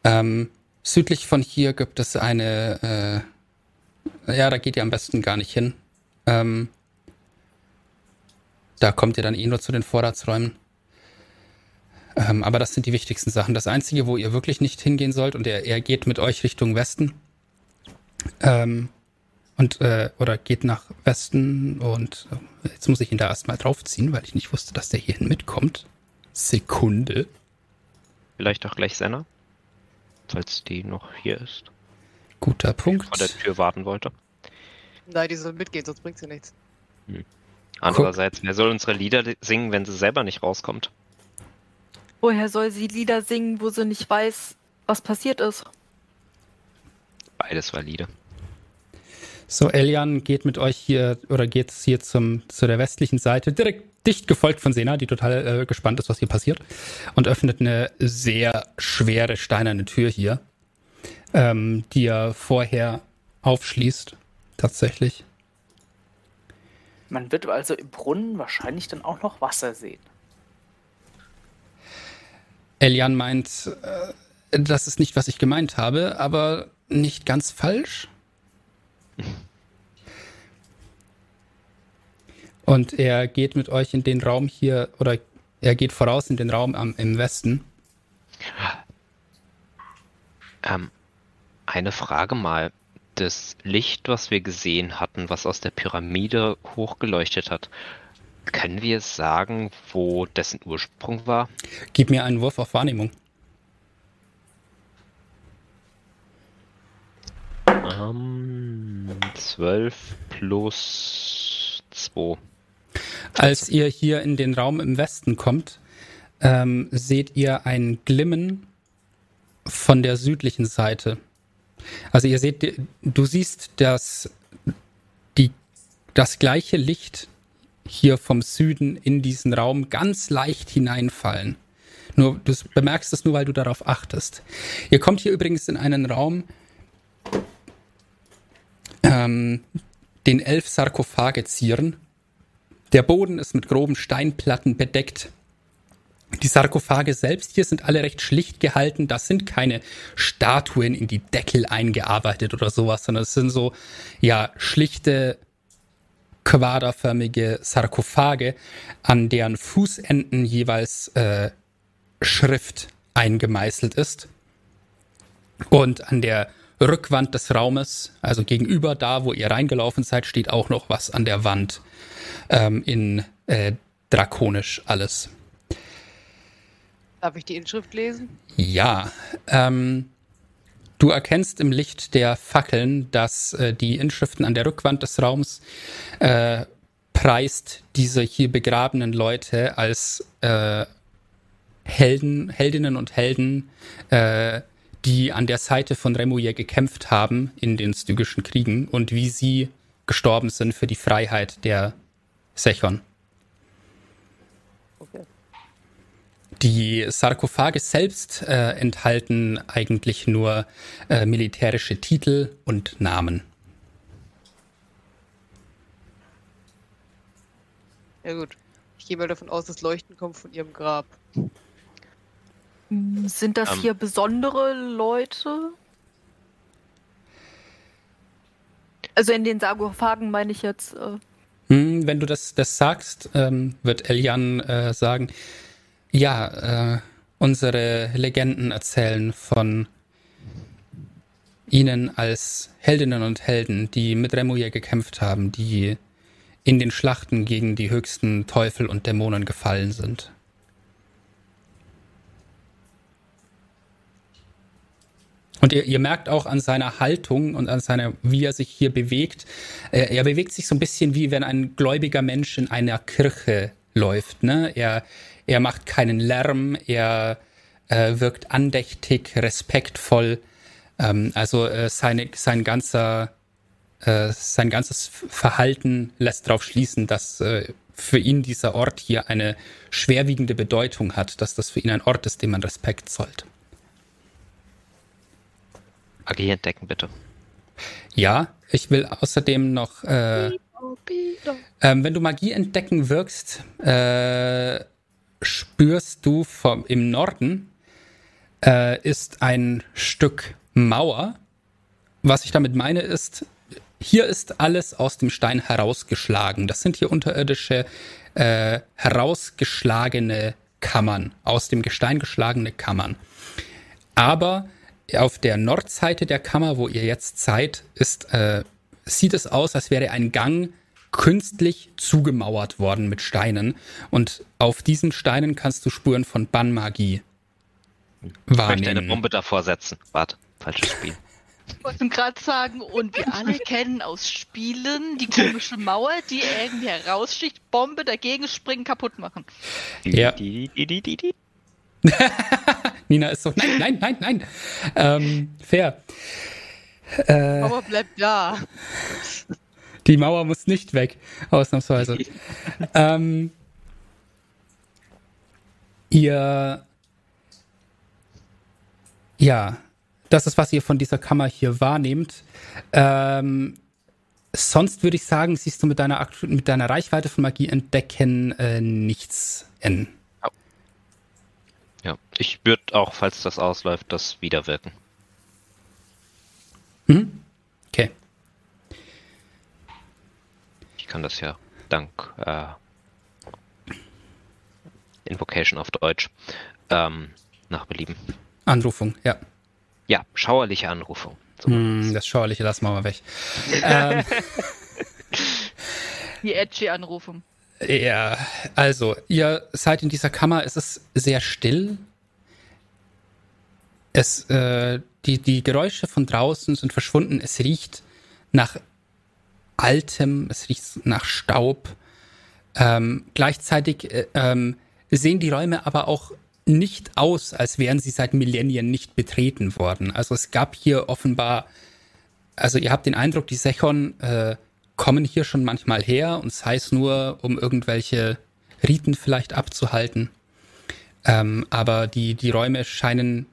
Ähm, 0.03 0.49
südlich 0.83 1.27
von 1.27 1.41
hier 1.41 1.73
gibt 1.73 1.99
es 1.99 2.15
eine, 2.15 3.23
äh, 4.27 4.37
ja, 4.37 4.49
da 4.49 4.57
geht 4.57 4.75
ihr 4.75 4.83
am 4.83 4.89
besten 4.89 5.21
gar 5.21 5.37
nicht 5.37 5.51
hin. 5.51 5.73
Ähm, 6.25 6.69
da 8.79 8.91
kommt 8.91 9.17
ihr 9.17 9.23
dann 9.23 9.35
eh 9.35 9.47
nur 9.47 9.59
zu 9.59 9.71
den 9.71 9.83
Vorratsräumen. 9.83 10.55
Ähm, 12.15 12.43
aber 12.43 12.59
das 12.59 12.73
sind 12.73 12.85
die 12.85 12.93
wichtigsten 12.93 13.29
Sachen. 13.29 13.53
Das 13.53 13.67
Einzige, 13.67 14.07
wo 14.07 14.15
ihr 14.15 14.31
wirklich 14.31 14.61
nicht 14.61 14.81
hingehen 14.81 15.11
sollt, 15.11 15.35
und 15.35 15.47
er, 15.47 15.65
er 15.65 15.81
geht 15.81 16.07
mit 16.07 16.19
euch 16.19 16.43
Richtung 16.43 16.75
Westen. 16.75 17.13
Ähm, 18.41 18.89
und, 19.57 19.81
äh, 19.81 20.09
oder 20.19 20.37
geht 20.37 20.63
nach 20.63 20.83
Westen 21.03 21.79
und 21.79 22.27
äh, 22.63 22.69
jetzt 22.69 22.89
muss 22.89 23.01
ich 23.01 23.11
ihn 23.11 23.17
da 23.17 23.27
erstmal 23.27 23.57
draufziehen, 23.57 24.11
weil 24.11 24.23
ich 24.23 24.35
nicht 24.35 24.51
wusste, 24.51 24.73
dass 24.73 24.89
der 24.89 24.99
hierhin 24.99 25.27
mitkommt. 25.27 25.85
Sekunde. 26.33 27.27
Vielleicht 28.37 28.65
auch 28.65 28.75
gleich 28.75 28.97
Senna? 28.97 29.25
Falls 30.27 30.63
die 30.63 30.83
noch 30.83 31.13
hier 31.21 31.39
ist. 31.39 31.63
Guter 32.39 32.73
Punkt. 32.73 33.07
Vor 33.07 33.17
der 33.17 33.27
Tür 33.27 33.57
warten 33.57 33.85
wollte. 33.85 34.11
Nein, 35.07 35.29
die 35.29 35.35
soll 35.35 35.53
mitgehen, 35.53 35.85
sonst 35.85 36.01
bringt 36.01 36.17
sie 36.17 36.27
nichts. 36.27 36.53
Andererseits, 37.79 38.41
wer 38.43 38.53
soll 38.53 38.69
unsere 38.69 38.93
Lieder 38.93 39.23
singen, 39.41 39.71
wenn 39.71 39.85
sie 39.85 39.95
selber 39.95 40.23
nicht 40.23 40.43
rauskommt? 40.43 40.91
Woher 42.21 42.49
soll 42.49 42.71
sie 42.71 42.87
Lieder 42.87 43.21
singen, 43.21 43.61
wo 43.61 43.69
sie 43.69 43.85
nicht 43.85 44.09
weiß, 44.09 44.55
was 44.87 45.01
passiert 45.01 45.41
ist? 45.41 45.63
Beides 47.37 47.73
valide. 47.73 48.07
So, 49.47 49.69
Elian 49.69 50.23
geht 50.23 50.43
mit 50.45 50.57
euch 50.57 50.75
hier 50.75 51.17
oder 51.29 51.45
geht 51.45 51.71
hier 51.71 51.99
zum, 51.99 52.41
zu 52.49 52.65
der 52.67 52.79
westlichen 52.79 53.19
Seite, 53.19 53.53
direkt 53.53 53.83
dicht 54.07 54.27
gefolgt 54.27 54.61
von 54.61 54.73
Sena, 54.73 54.97
die 54.97 55.07
total 55.07 55.61
äh, 55.61 55.65
gespannt 55.65 55.99
ist, 55.99 56.09
was 56.09 56.19
hier 56.19 56.27
passiert, 56.27 56.59
und 57.15 57.27
öffnet 57.27 57.59
eine 57.59 57.91
sehr 57.99 58.67
schwere 58.77 59.37
steinerne 59.37 59.85
Tür 59.85 60.09
hier, 60.09 60.39
ähm, 61.33 61.83
die 61.93 62.07
er 62.07 62.33
vorher 62.33 63.01
aufschließt, 63.41 64.15
tatsächlich. 64.57 65.23
Man 67.09 67.31
wird 67.31 67.47
also 67.47 67.75
im 67.75 67.89
Brunnen 67.89 68.37
wahrscheinlich 68.37 68.87
dann 68.87 69.03
auch 69.03 69.21
noch 69.21 69.41
Wasser 69.41 69.75
sehen. 69.75 69.99
Elian 72.79 73.15
meint, 73.15 73.71
äh, 73.83 74.59
das 74.59 74.87
ist 74.87 74.99
nicht, 74.99 75.15
was 75.15 75.27
ich 75.27 75.37
gemeint 75.37 75.77
habe, 75.77 76.19
aber 76.19 76.67
nicht 76.87 77.25
ganz 77.25 77.51
falsch. 77.51 78.07
Und 82.65 82.93
er 82.93 83.27
geht 83.27 83.55
mit 83.55 83.69
euch 83.69 83.93
in 83.93 84.03
den 84.03 84.21
Raum 84.21 84.47
hier, 84.47 84.89
oder 84.99 85.17
er 85.61 85.75
geht 85.75 85.93
voraus 85.93 86.29
in 86.29 86.37
den 86.37 86.49
Raum 86.49 86.75
am, 86.75 86.95
im 86.97 87.17
Westen. 87.17 87.63
Ähm, 90.63 90.89
eine 91.65 91.91
Frage 91.91 92.35
mal. 92.35 92.71
Das 93.13 93.55
Licht, 93.63 94.09
was 94.09 94.29
wir 94.29 94.41
gesehen 94.41 94.99
hatten, 94.99 95.29
was 95.29 95.45
aus 95.45 95.61
der 95.61 95.69
Pyramide 95.71 96.57
hochgeleuchtet 96.75 97.49
hat, 97.49 97.69
können 98.51 98.81
wir 98.81 98.99
sagen, 98.99 99.71
wo 99.93 100.25
dessen 100.25 100.59
Ursprung 100.65 101.25
war? 101.25 101.47
Gib 101.93 102.09
mir 102.09 102.25
einen 102.25 102.41
Wurf 102.41 102.59
auf 102.59 102.73
Wahrnehmung. 102.73 103.11
Ähm, 107.67 108.34
12 109.55 109.93
plus 110.29 111.81
2. 111.91 112.37
Als 113.35 113.69
ihr 113.69 113.87
hier 113.87 114.21
in 114.21 114.35
den 114.35 114.53
Raum 114.53 114.81
im 114.81 114.97
Westen 114.97 115.37
kommt, 115.37 115.79
ähm, 116.41 116.89
seht 116.91 117.37
ihr 117.37 117.65
ein 117.65 117.99
Glimmen 118.03 118.67
von 119.65 120.03
der 120.03 120.17
südlichen 120.17 120.65
Seite. 120.65 121.17
Also 122.11 122.27
ihr 122.27 122.39
seht, 122.39 122.81
du 123.01 123.25
siehst 123.25 123.71
das, 123.77 124.29
die, 125.37 125.51
das 126.13 126.37
gleiche 126.37 126.75
Licht 126.75 127.29
hier 127.87 128.17
vom 128.17 128.41
Süden 128.41 128.97
in 128.97 129.21
diesen 129.21 129.53
Raum 129.53 129.89
ganz 129.89 130.29
leicht 130.29 130.69
hineinfallen. 130.69 131.55
Nur, 132.17 132.41
du 132.43 132.53
bemerkst 132.73 133.13
es 133.13 133.23
nur, 133.23 133.33
weil 133.33 133.45
du 133.45 133.53
darauf 133.53 133.87
achtest. 133.87 134.43
Ihr 134.89 134.99
kommt 134.99 135.21
hier 135.21 135.31
übrigens 135.31 135.69
in 135.69 135.77
einen 135.77 136.05
Raum, 136.05 136.43
ähm, 139.05 139.63
den 140.25 140.39
elf 140.39 140.67
Sarkophage 140.67 141.43
zieren. 141.43 141.97
Der 142.93 143.03
Boden 143.03 143.39
ist 143.39 143.53
mit 143.53 143.67
groben 143.67 143.95
Steinplatten 143.95 144.77
bedeckt. 144.77 145.29
Die 146.41 146.47
Sarkophage 146.47 147.13
selbst 147.13 147.55
hier 147.55 147.63
sind 147.63 147.85
alle 147.85 148.03
recht 148.03 148.21
schlicht 148.21 148.59
gehalten. 148.59 149.07
Das 149.07 149.27
sind 149.27 149.45
keine 149.45 149.81
Statuen 150.15 150.93
in 150.93 151.07
die 151.07 151.19
Deckel 151.19 151.65
eingearbeitet 151.65 152.53
oder 152.53 152.69
sowas, 152.69 153.05
sondern 153.05 153.23
es 153.23 153.33
sind 153.33 153.49
so, 153.49 153.73
ja, 154.21 154.51
schlichte, 154.57 155.37
quaderförmige 156.43 157.59
Sarkophage, 157.61 158.55
an 159.03 159.29
deren 159.29 159.57
Fußenden 159.57 160.45
jeweils 160.45 161.09
äh, 161.09 161.51
Schrift 162.21 162.87
eingemeißelt 163.13 163.95
ist. 163.95 164.27
Und 165.69 166.09
an 166.09 166.21
der 166.21 166.49
Rückwand 166.81 167.33
des 167.33 167.53
Raumes, 167.53 168.11
also 168.21 168.43
gegenüber 168.43 168.95
da, 168.95 169.23
wo 169.23 169.33
ihr 169.33 169.49
reingelaufen 169.49 170.03
seid, 170.03 170.25
steht 170.25 170.49
auch 170.49 170.69
noch 170.69 170.89
was 170.89 171.09
an 171.09 171.25
der 171.25 171.43
Wand 171.43 171.81
ähm, 172.49 172.83
in 172.85 173.23
äh, 173.47 173.73
drakonisch 174.09 174.81
alles. 174.85 175.29
Darf 177.21 177.35
ich 177.35 177.45
die 177.45 177.55
Inschrift 177.55 177.93
lesen? 177.93 178.29
Ja, 178.55 179.11
ähm, 179.47 180.09
du 180.99 181.09
erkennst 181.09 181.59
im 181.59 181.71
Licht 181.71 182.13
der 182.13 182.35
Fackeln, 182.35 183.09
dass 183.11 183.53
äh, 183.53 183.73
die 183.73 183.95
Inschriften 183.95 184.45
an 184.45 184.53
der 184.53 184.65
Rückwand 184.65 185.01
des 185.01 185.21
Raums 185.21 185.61
äh, 186.19 186.65
preist 187.13 187.83
diese 187.95 188.21
hier 188.21 188.51
begrabenen 188.51 189.13
Leute 189.13 189.77
als 189.77 190.25
äh, 190.41 190.85
Helden, 191.83 192.49
Heldinnen 192.49 192.95
und 192.95 193.15
Helden, 193.15 193.69
äh, 194.09 194.61
die 195.05 195.31
an 195.31 195.47
der 195.47 195.59
Seite 195.59 195.95
von 195.95 196.15
Remouillet 196.15 196.55
gekämpft 196.55 197.11
haben 197.11 197.51
in 197.55 197.77
den 197.77 197.93
stygischen 197.93 198.43
Kriegen 198.43 198.87
und 198.87 199.11
wie 199.11 199.29
sie 199.29 199.69
gestorben 200.07 200.49
sind 200.49 200.73
für 200.73 200.87
die 200.87 200.95
Freiheit 200.95 201.63
der 201.63 201.93
Sechon. 202.55 203.01
Okay. 204.99 205.21
Die 206.61 207.05
Sarkophage 207.09 207.79
selbst 207.79 208.41
äh, 208.43 208.71
enthalten 208.71 209.59
eigentlich 209.67 210.25
nur 210.25 210.65
äh, 211.09 211.25
militärische 211.25 211.99
Titel 212.01 212.55
und 212.65 212.99
Namen. 212.99 213.43
Ja 218.23 218.33
gut. 218.33 218.57
Ich 218.97 219.05
gehe 219.05 219.17
mal 219.17 219.27
davon 219.27 219.49
aus, 219.49 219.65
das 219.65 219.81
Leuchten 219.81 220.17
kommt 220.17 220.35
von 220.35 220.51
ihrem 220.51 220.73
Grab. 220.73 221.05
Hm, 222.89 223.27
Sind 223.27 223.57
das 223.57 223.73
Ähm. 223.73 223.81
hier 223.81 223.93
besondere 223.93 224.73
Leute? 224.73 225.69
Also 229.15 229.31
in 229.31 229.43
den 229.43 229.59
Sarkophagen 229.59 230.31
meine 230.31 230.51
ich 230.51 230.61
jetzt. 230.61 230.93
Äh, 230.95 231.17
Hm, 231.67 232.05
wenn 232.05 232.19
du 232.19 232.25
das, 232.27 232.53
das 232.53 232.77
sagst, 232.77 233.29
ähm, 233.33 233.75
wird 233.81 234.07
Elian 234.09 234.59
äh, 234.59 234.93
sagen, 234.93 235.29
ja, 236.11 236.93
äh, 236.95 236.99
unsere 237.39 238.11
Legenden 238.13 238.71
erzählen 238.71 239.33
von 239.33 239.87
ihnen 241.67 242.15
als 242.17 242.69
Heldinnen 242.77 243.23
und 243.23 243.41
Helden, 243.41 243.89
die 243.89 244.13
mit 244.13 244.35
Remuye 244.35 244.69
gekämpft 244.69 245.21
haben, 245.21 245.51
die 245.51 245.97
in 246.63 246.77
den 246.77 246.91
Schlachten 246.91 247.45
gegen 247.45 247.75
die 247.75 247.89
höchsten 247.89 248.45
Teufel 248.45 248.85
und 248.85 249.07
Dämonen 249.07 249.43
gefallen 249.45 249.91
sind. 249.91 250.31
Und 255.65 255.73
ihr, 255.73 255.83
ihr 255.85 255.97
merkt 255.97 256.29
auch 256.29 256.45
an 256.45 256.59
seiner 256.59 256.99
Haltung 256.99 257.55
und 257.55 257.69
an 257.69 257.79
seiner, 257.79 258.13
wie 258.21 258.45
er 258.45 258.53
sich 258.53 258.69
hier 258.69 258.93
bewegt, 258.93 259.47
äh, 259.91 260.15
er 260.15 260.23
bewegt 260.23 260.51
sich 260.51 260.67
so 260.67 260.75
ein 260.75 260.79
bisschen 260.79 261.15
wie 261.15 261.31
wenn 261.31 261.43
ein 261.43 261.75
gläubiger 261.75 262.21
Mensch 262.21 262.59
in 262.59 262.69
einer 262.69 262.99
Kirche 262.99 263.71
läuft. 263.95 264.43
Ne? 264.43 264.73
Er, 264.75 265.03
er 265.47 265.59
macht 265.59 265.87
keinen 265.87 266.19
Lärm, 266.19 266.77
er 266.85 267.39
äh, 267.87 268.19
wirkt 268.19 268.51
andächtig, 268.51 269.31
respektvoll. 269.37 270.37
Ähm, 270.99 271.31
also 271.33 271.65
äh, 271.65 271.89
seine, 271.89 272.29
sein 272.35 272.63
ganzer 272.63 273.33
äh, 274.01 274.33
sein 274.33 274.69
ganzes 274.69 275.07
Verhalten 275.07 276.13
lässt 276.19 276.47
darauf 276.47 276.61
schließen, 276.61 277.07
dass 277.07 277.41
äh, 277.41 277.73
für 277.91 278.19
ihn 278.19 278.43
dieser 278.43 278.75
Ort 278.75 278.99
hier 278.99 279.31
eine 279.31 279.55
schwerwiegende 279.89 280.53
Bedeutung 280.53 281.13
hat, 281.15 281.41
dass 281.41 281.55
das 281.55 281.71
für 281.71 281.79
ihn 281.79 281.89
ein 281.89 282.03
Ort 282.03 282.27
ist, 282.27 282.43
dem 282.43 282.51
man 282.51 282.61
Respekt 282.61 283.09
zollt. 283.09 283.47
Magie 286.25 286.49
entdecken, 286.49 286.87
bitte. 286.87 287.09
Ja, 288.13 288.47
ich 288.69 288.89
will 288.89 289.05
außerdem 289.05 289.73
noch, 289.73 290.03
äh, 290.03 290.51
ähm, 291.81 292.03
wenn 292.03 292.13
du 292.13 292.19
Magie 292.21 292.51
entdecken 292.51 293.09
wirkst, 293.09 293.63
äh, 293.79 294.83
spürst 295.41 296.25
du 296.25 296.43
vom, 296.43 296.85
im 296.87 297.11
Norden 297.11 297.69
äh, 298.65 298.99
ist 299.01 299.41
ein 299.41 299.83
Stück 299.93 300.55
Mauer. 300.73 301.35
Was 302.23 302.45
ich 302.45 302.51
damit 302.51 302.75
meine 302.75 303.01
ist, 303.01 303.45
hier 304.01 304.25
ist 304.25 304.59
alles 304.59 304.93
aus 304.93 305.17
dem 305.17 305.29
Stein 305.29 305.59
herausgeschlagen. 305.59 306.67
Das 306.67 306.81
sind 306.81 306.95
hier 306.97 307.11
unterirdische, 307.11 307.85
äh, 308.33 308.79
herausgeschlagene 308.95 310.55
Kammern, 310.79 311.33
aus 311.43 311.69
dem 311.69 311.81
Gestein 311.81 312.19
geschlagene 312.19 312.71
Kammern. 312.71 313.15
Aber 314.15 314.67
auf 315.13 315.39
der 315.39 315.57
Nordseite 315.57 316.25
der 316.25 316.39
Kammer, 316.39 316.77
wo 316.77 316.87
ihr 316.87 317.03
jetzt 317.03 317.39
seid, 317.39 317.83
ist, 317.93 318.33
äh, 318.33 318.63
sieht 319.05 319.33
es 319.33 319.47
aus, 319.47 319.75
als 319.75 319.91
wäre 319.91 320.11
ein 320.11 320.31
Gang 320.31 320.73
künstlich 321.11 321.89
zugemauert 321.95 322.79
worden 322.79 323.07
mit 323.07 323.21
Steinen. 323.21 323.75
Und 324.09 324.43
auf 324.57 324.81
diesen 324.81 325.11
Steinen 325.11 325.55
kannst 325.55 325.85
du 325.85 325.89
Spuren 325.89 326.25
von 326.25 326.47
Bannmagie 326.47 327.21
Ich 328.21 328.31
möchte 328.47 328.63
eine 328.63 328.85
wahrnehmen. 328.85 329.07
Bombe 329.07 329.29
davor 329.29 329.63
setzen. 329.63 329.97
Warte, 330.11 330.35
falsches 330.59 330.91
Spiel. 330.91 331.15
Ich 331.67 331.83
wollte 331.83 332.09
gerade 332.09 332.39
sagen, 332.41 332.81
und 332.81 333.17
wir 333.17 333.33
alle 333.33 333.57
kennen 333.57 334.01
aus 334.01 334.29
Spielen 334.29 335.17
die 335.17 335.27
komische 335.27 335.77
Mauer, 335.77 336.11
die 336.29 336.41
irgendwie 336.61 336.89
heraussticht, 336.89 337.59
Bombe 337.71 338.05
dagegen 338.05 338.47
springen, 338.47 338.83
kaputt 338.83 339.17
machen. 339.17 339.45
Ja. 340.03 340.35
Nina 343.07 343.29
ist 343.29 343.43
so, 343.43 343.53
nein, 343.55 343.77
nein, 343.79 343.97
nein, 343.99 344.17
nein. 344.19 344.43
Ähm, 344.95 345.49
fair. 345.63 346.01
Äh, 347.27 347.61
Aber 347.61 347.81
bleib 347.81 348.07
da. 348.17 348.57
Die 350.07 350.17
Mauer 350.17 350.45
muss 350.45 350.67
nicht 350.67 350.93
weg, 350.93 351.17
ausnahmsweise. 351.49 352.17
ähm, 352.93 353.51
ihr, 356.09 356.85
ja, 359.37 359.77
das 360.29 360.47
ist, 360.47 360.57
was 360.57 360.73
ihr 360.73 360.81
von 360.81 360.97
dieser 360.97 361.17
Kammer 361.17 361.47
hier 361.47 361.79
wahrnehmt. 361.79 362.43
Ähm, 362.93 363.75
sonst 364.55 365.03
würde 365.03 365.15
ich 365.15 365.23
sagen, 365.23 365.55
siehst 365.55 365.81
du 365.81 365.87
mit 365.87 365.99
deiner, 365.99 366.27
mit 366.41 366.67
deiner 366.67 366.89
Reichweite 366.89 367.29
von 367.29 367.41
Magie 367.41 367.69
entdecken 367.69 368.51
äh, 368.59 368.81
nichts 368.81 369.67
in. 369.79 370.07
Ja, 372.05 372.19
ich 372.37 372.59
würde 372.63 372.93
auch, 372.93 373.13
falls 373.13 373.41
das 373.41 373.57
ausläuft, 373.57 374.05
das 374.09 374.39
wieder 374.39 374.67
wirken. 374.67 374.91
Mhm. 377.07 377.41
Okay. 377.87 378.11
Ich 380.99 381.07
kann 381.07 381.23
das 381.23 381.39
ja 381.39 381.57
dank 381.89 382.11
äh, 382.37 382.65
Invocation 385.23 385.79
auf 385.79 385.89
Deutsch 385.89 386.29
ähm, 386.91 387.31
nach 387.69 387.87
Belieben. 387.87 388.15
Anrufung, 388.65 389.15
ja. 389.23 389.37
Ja, 390.07 390.25
schauerliche 390.35 390.89
Anrufung. 390.89 391.35
So. 391.59 391.69
Hm, 391.69 392.13
das 392.13 392.27
Schauerliche 392.27 392.61
lassen 392.61 392.85
wir 392.85 392.91
mal 392.91 393.03
weg. 393.03 393.23
ähm, 393.83 394.23
Die 396.43 396.53
edgy 396.53 396.89
Anrufung. 396.89 397.41
Ja, 397.79 398.37
also, 398.75 399.15
ihr 399.27 399.67
seid 399.73 400.01
in 400.01 400.09
dieser 400.09 400.29
Kammer, 400.29 400.63
es 400.65 400.77
ist 400.77 401.01
sehr 401.13 401.41
still. 401.41 401.97
Es, 404.13 404.49
äh, 404.49 405.01
die, 405.25 405.39
die 405.39 405.63
Geräusche 405.63 406.07
von 406.07 406.25
draußen 406.25 406.75
sind 406.75 406.93
verschwunden. 406.93 407.41
Es 407.41 407.59
riecht 407.59 408.01
nach 408.53 408.77
Altem, 409.75 410.47
es 410.49 410.69
riecht 410.69 411.05
nach 411.05 411.25
Staub. 411.25 411.93
Ähm, 412.75 413.25
gleichzeitig 413.33 414.11
äh, 414.11 414.27
ähm, 414.33 414.77
sehen 415.11 415.39
die 415.39 415.49
Räume 415.49 415.85
aber 415.85 416.07
auch 416.07 416.31
nicht 416.65 417.17
aus, 417.17 417.53
als 417.53 417.77
wären 417.77 417.99
sie 417.99 418.09
seit 418.09 418.33
Millennien 418.33 418.89
nicht 418.89 419.15
betreten 419.15 419.75
worden. 419.77 420.11
Also 420.11 420.33
es 420.33 420.51
gab 420.51 420.75
hier 420.75 421.09
offenbar, 421.09 421.67
also 422.55 422.77
ihr 422.77 422.91
habt 422.91 423.05
den 423.05 423.15
Eindruck, 423.15 423.47
die 423.47 423.55
Sechon 423.55 424.19
äh, 424.21 424.55
kommen 424.95 425.25
hier 425.25 425.43
schon 425.43 425.63
manchmal 425.63 426.01
her 426.01 426.39
und 426.41 426.53
sei 426.53 426.75
es 426.75 426.91
nur, 426.91 427.39
um 427.41 427.57
irgendwelche 427.59 428.37
Riten 428.87 429.13
vielleicht 429.15 429.53
abzuhalten. 429.53 430.29
Ähm, 431.25 431.65
aber 431.69 432.07
die, 432.07 432.35
die 432.35 432.51
Räume 432.51 432.83
scheinen, 432.85 433.47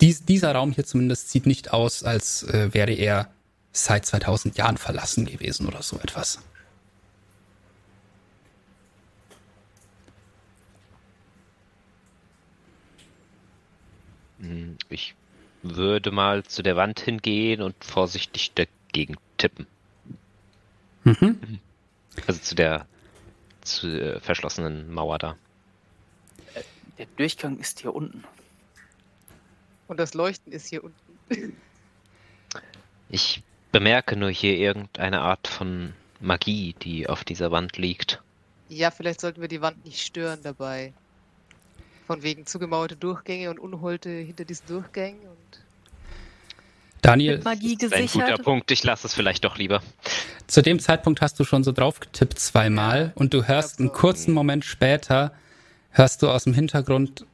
dies, 0.00 0.24
dieser 0.24 0.52
Raum 0.54 0.72
hier 0.72 0.84
zumindest 0.84 1.30
sieht 1.30 1.46
nicht 1.46 1.72
aus, 1.72 2.04
als 2.04 2.44
äh, 2.44 2.72
wäre 2.72 2.92
er 2.92 3.30
seit 3.72 4.06
2000 4.06 4.56
Jahren 4.56 4.76
verlassen 4.78 5.26
gewesen 5.26 5.66
oder 5.66 5.82
so 5.82 5.98
etwas. 5.98 6.40
Hm, 14.40 14.76
Ich 14.90 15.14
würde 15.62 16.10
mal 16.10 16.44
zu 16.44 16.62
der 16.62 16.76
Wand 16.76 17.00
hingehen 17.00 17.62
und 17.62 17.82
vorsichtig 17.84 18.52
dagegen 18.54 19.16
tippen. 19.38 19.66
Mhm. 21.04 21.60
Also 22.26 22.40
zu 22.40 22.54
der 22.54 22.86
zu, 23.62 23.88
äh, 23.88 24.20
verschlossenen 24.20 24.92
Mauer 24.92 25.18
da. 25.18 25.36
Der 26.98 27.06
Durchgang 27.16 27.58
ist 27.58 27.80
hier 27.80 27.94
unten. 27.94 28.24
Und 29.88 29.98
das 29.98 30.14
Leuchten 30.14 30.52
ist 30.52 30.66
hier 30.66 30.84
unten. 30.84 31.56
Ich 33.08 33.42
bemerke 33.72 34.16
nur 34.16 34.30
hier 34.30 34.56
irgendeine 34.56 35.20
Art 35.22 35.48
von 35.48 35.94
Magie, 36.20 36.74
die 36.82 37.08
auf 37.08 37.24
dieser 37.24 37.50
Wand 37.50 37.76
liegt. 37.78 38.22
Ja, 38.68 38.90
vielleicht 38.90 39.20
sollten 39.20 39.40
wir 39.40 39.48
die 39.48 39.60
Wand 39.60 39.84
nicht 39.84 40.00
stören 40.00 40.40
dabei. 40.42 40.92
Von 42.06 42.22
wegen 42.22 42.46
zugemauerte 42.46 42.96
Durchgänge 42.96 43.50
und 43.50 43.58
Unholte 43.58 44.10
hinter 44.10 44.44
diesen 44.44 44.66
Durchgängen 44.66 45.20
und 45.20 45.36
Daniel, 47.02 47.36
Mit 47.36 47.44
Magie 47.44 47.76
Das 47.76 47.86
ist 47.90 47.92
ein 47.94 48.06
guter 48.06 48.18
gesichert. 48.20 48.42
Punkt, 48.44 48.70
ich 48.70 48.84
lasse 48.84 49.06
es 49.06 49.14
vielleicht 49.14 49.44
doch 49.44 49.58
lieber. 49.58 49.82
zu 50.46 50.62
dem 50.62 50.78
Zeitpunkt 50.78 51.20
hast 51.20 51.38
du 51.40 51.44
schon 51.44 51.64
so 51.64 51.72
drauf 51.72 52.00
getippt 52.00 52.38
zweimal 52.38 53.12
und 53.16 53.34
du 53.34 53.44
hörst 53.46 53.78
einen 53.80 53.88
so. 53.88 53.94
kurzen 53.94 54.32
Moment 54.34 54.64
später, 54.64 55.32
hörst 55.90 56.22
du 56.22 56.30
aus 56.30 56.44
dem 56.44 56.54
Hintergrund, 56.54 57.26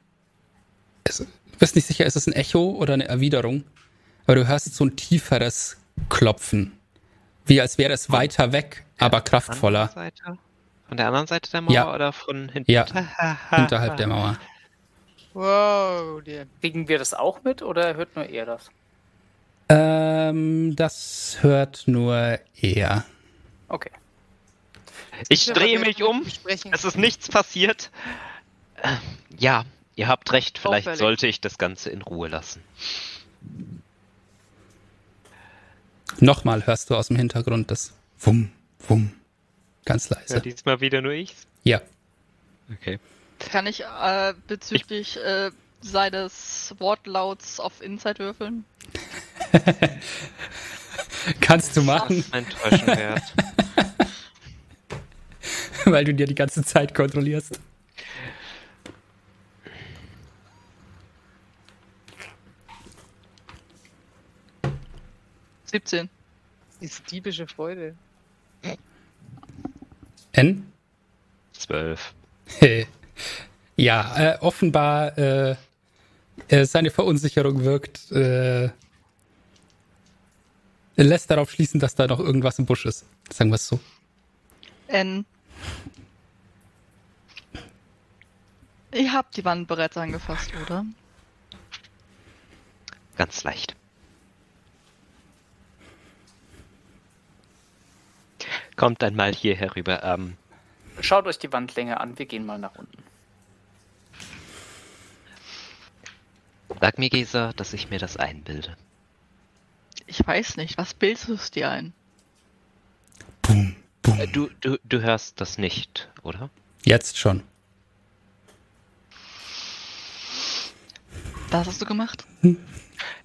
es, 1.04 1.18
du 1.18 1.26
bist 1.58 1.76
nicht 1.76 1.86
sicher, 1.86 2.06
ist 2.06 2.16
es 2.16 2.26
ein 2.26 2.32
Echo 2.32 2.70
oder 2.70 2.94
eine 2.94 3.06
Erwiderung, 3.08 3.64
aber 4.26 4.36
du 4.36 4.46
hörst 4.48 4.74
so 4.74 4.84
ein 4.84 4.96
tieferes 4.96 5.76
Klopfen, 6.08 6.72
wie 7.44 7.60
als 7.60 7.76
wäre 7.78 7.92
es 7.92 8.10
weiter 8.10 8.52
weg, 8.52 8.84
aber 8.98 9.20
kraftvoller. 9.20 9.88
Von 10.88 10.96
der 10.96 11.06
anderen 11.08 11.26
Seite 11.26 11.50
der 11.50 11.60
Mauer 11.60 11.74
Ja. 11.74 11.94
oder 11.94 12.12
von 12.14 12.48
hinten? 12.48 12.70
Ja, 12.70 12.86
hinterhalb 13.50 13.98
der 13.98 14.06
Mauer. 14.06 14.38
Wow, 15.34 16.22
Kriegen 16.62 16.88
wir 16.88 16.98
das 16.98 17.12
auch 17.12 17.44
mit 17.44 17.60
oder 17.62 17.94
hört 17.94 18.16
nur 18.16 18.24
er 18.26 18.46
das? 18.46 18.70
Ähm, 19.68 20.74
das 20.76 21.38
hört 21.40 21.84
nur 21.86 22.38
er. 22.60 23.04
Okay. 23.68 23.90
Ich 25.28 25.46
drehe 25.46 25.78
mich 25.78 26.02
um. 26.02 26.24
Es 26.46 26.84
ist 26.84 26.96
nichts 26.96 27.28
passiert. 27.28 27.90
Äh, 28.82 28.94
ja, 29.36 29.64
ihr 29.96 30.08
habt 30.08 30.32
recht. 30.32 30.58
Vielleicht 30.58 30.86
Auffällig. 30.86 30.98
sollte 31.00 31.26
ich 31.26 31.40
das 31.40 31.58
Ganze 31.58 31.90
in 31.90 32.02
Ruhe 32.02 32.28
lassen. 32.28 32.62
Nochmal 36.20 36.66
hörst 36.66 36.90
du 36.90 36.96
aus 36.96 37.08
dem 37.08 37.16
Hintergrund 37.16 37.70
das 37.70 37.92
Wumm, 38.18 38.50
Wumm. 38.88 39.12
Ganz 39.84 40.08
Ja, 40.08 40.16
leise. 40.18 40.40
diesmal 40.40 40.80
wieder 40.80 41.00
nur 41.02 41.12
ich. 41.12 41.34
Ja. 41.64 41.80
Okay. 42.72 42.98
Kann 43.38 43.66
ich 43.66 43.82
äh, 43.84 44.34
bezüglich 44.46 45.16
äh, 45.18 45.50
seines 45.80 46.74
Wortlauts 46.78 47.60
auf 47.60 47.80
Inside 47.82 48.18
würfeln? 48.18 48.64
Kannst 51.40 51.76
du 51.76 51.82
machen, 51.82 52.24
wert. 52.32 53.22
weil 55.84 56.04
du 56.04 56.14
dir 56.14 56.26
die 56.26 56.34
ganze 56.34 56.62
Zeit 56.62 56.94
kontrollierst.– 56.94 57.60
17. 65.70 66.08
Diese 66.80 67.02
diebische 67.02 67.46
Freude. 67.46 67.94
N? 70.32 70.72
Zwölf. 71.52 72.14
ja, 73.76 74.34
äh, 74.34 74.38
offenbar 74.38 75.18
äh, 75.18 75.56
äh, 76.48 76.64
seine 76.64 76.90
Verunsicherung 76.90 77.64
wirkt, 77.64 78.10
äh, 78.12 78.70
lässt 81.04 81.30
darauf 81.30 81.50
schließen, 81.50 81.78
dass 81.80 81.94
da 81.94 82.06
noch 82.06 82.18
irgendwas 82.18 82.58
im 82.58 82.66
Busch 82.66 82.86
ist. 82.86 83.04
Sagen 83.30 83.50
wir 83.50 83.54
es 83.56 83.68
so. 83.68 83.78
N. 84.88 85.24
Ihr 88.92 89.12
habt 89.12 89.36
die 89.36 89.44
Wand 89.44 89.68
bereits 89.68 89.96
angefasst, 89.96 90.50
oder? 90.64 90.84
Ganz 93.16 93.44
leicht. 93.44 93.76
Kommt 98.76 99.02
einmal 99.02 99.34
hier 99.34 99.56
herüber. 99.56 100.02
Ähm, 100.04 100.36
Schaut 101.00 101.26
euch 101.26 101.38
die 101.38 101.52
Wandlänge 101.52 102.00
an, 102.00 102.18
wir 102.18 102.26
gehen 102.26 102.46
mal 102.46 102.58
nach 102.58 102.74
unten. 102.76 103.02
sag 106.80 106.98
mir, 106.98 107.10
Gesa, 107.10 107.52
dass 107.54 107.72
ich 107.72 107.90
mir 107.90 107.98
das 107.98 108.16
einbilde. 108.16 108.76
Ich 110.06 110.26
weiß 110.26 110.56
nicht, 110.56 110.78
was 110.78 110.94
bildest 110.94 111.28
du 111.28 111.34
es 111.34 111.50
dir 111.50 111.70
ein? 111.70 111.92
Boom, 113.42 113.76
boom. 114.02 114.20
Äh, 114.20 114.26
du, 114.26 114.48
du, 114.60 114.78
du 114.84 115.00
hörst 115.02 115.40
das 115.40 115.58
nicht, 115.58 116.08
oder? 116.22 116.50
Jetzt 116.84 117.18
schon. 117.18 117.42
Was 121.50 121.66
hast 121.66 121.80
du 121.80 121.86
gemacht? 121.86 122.24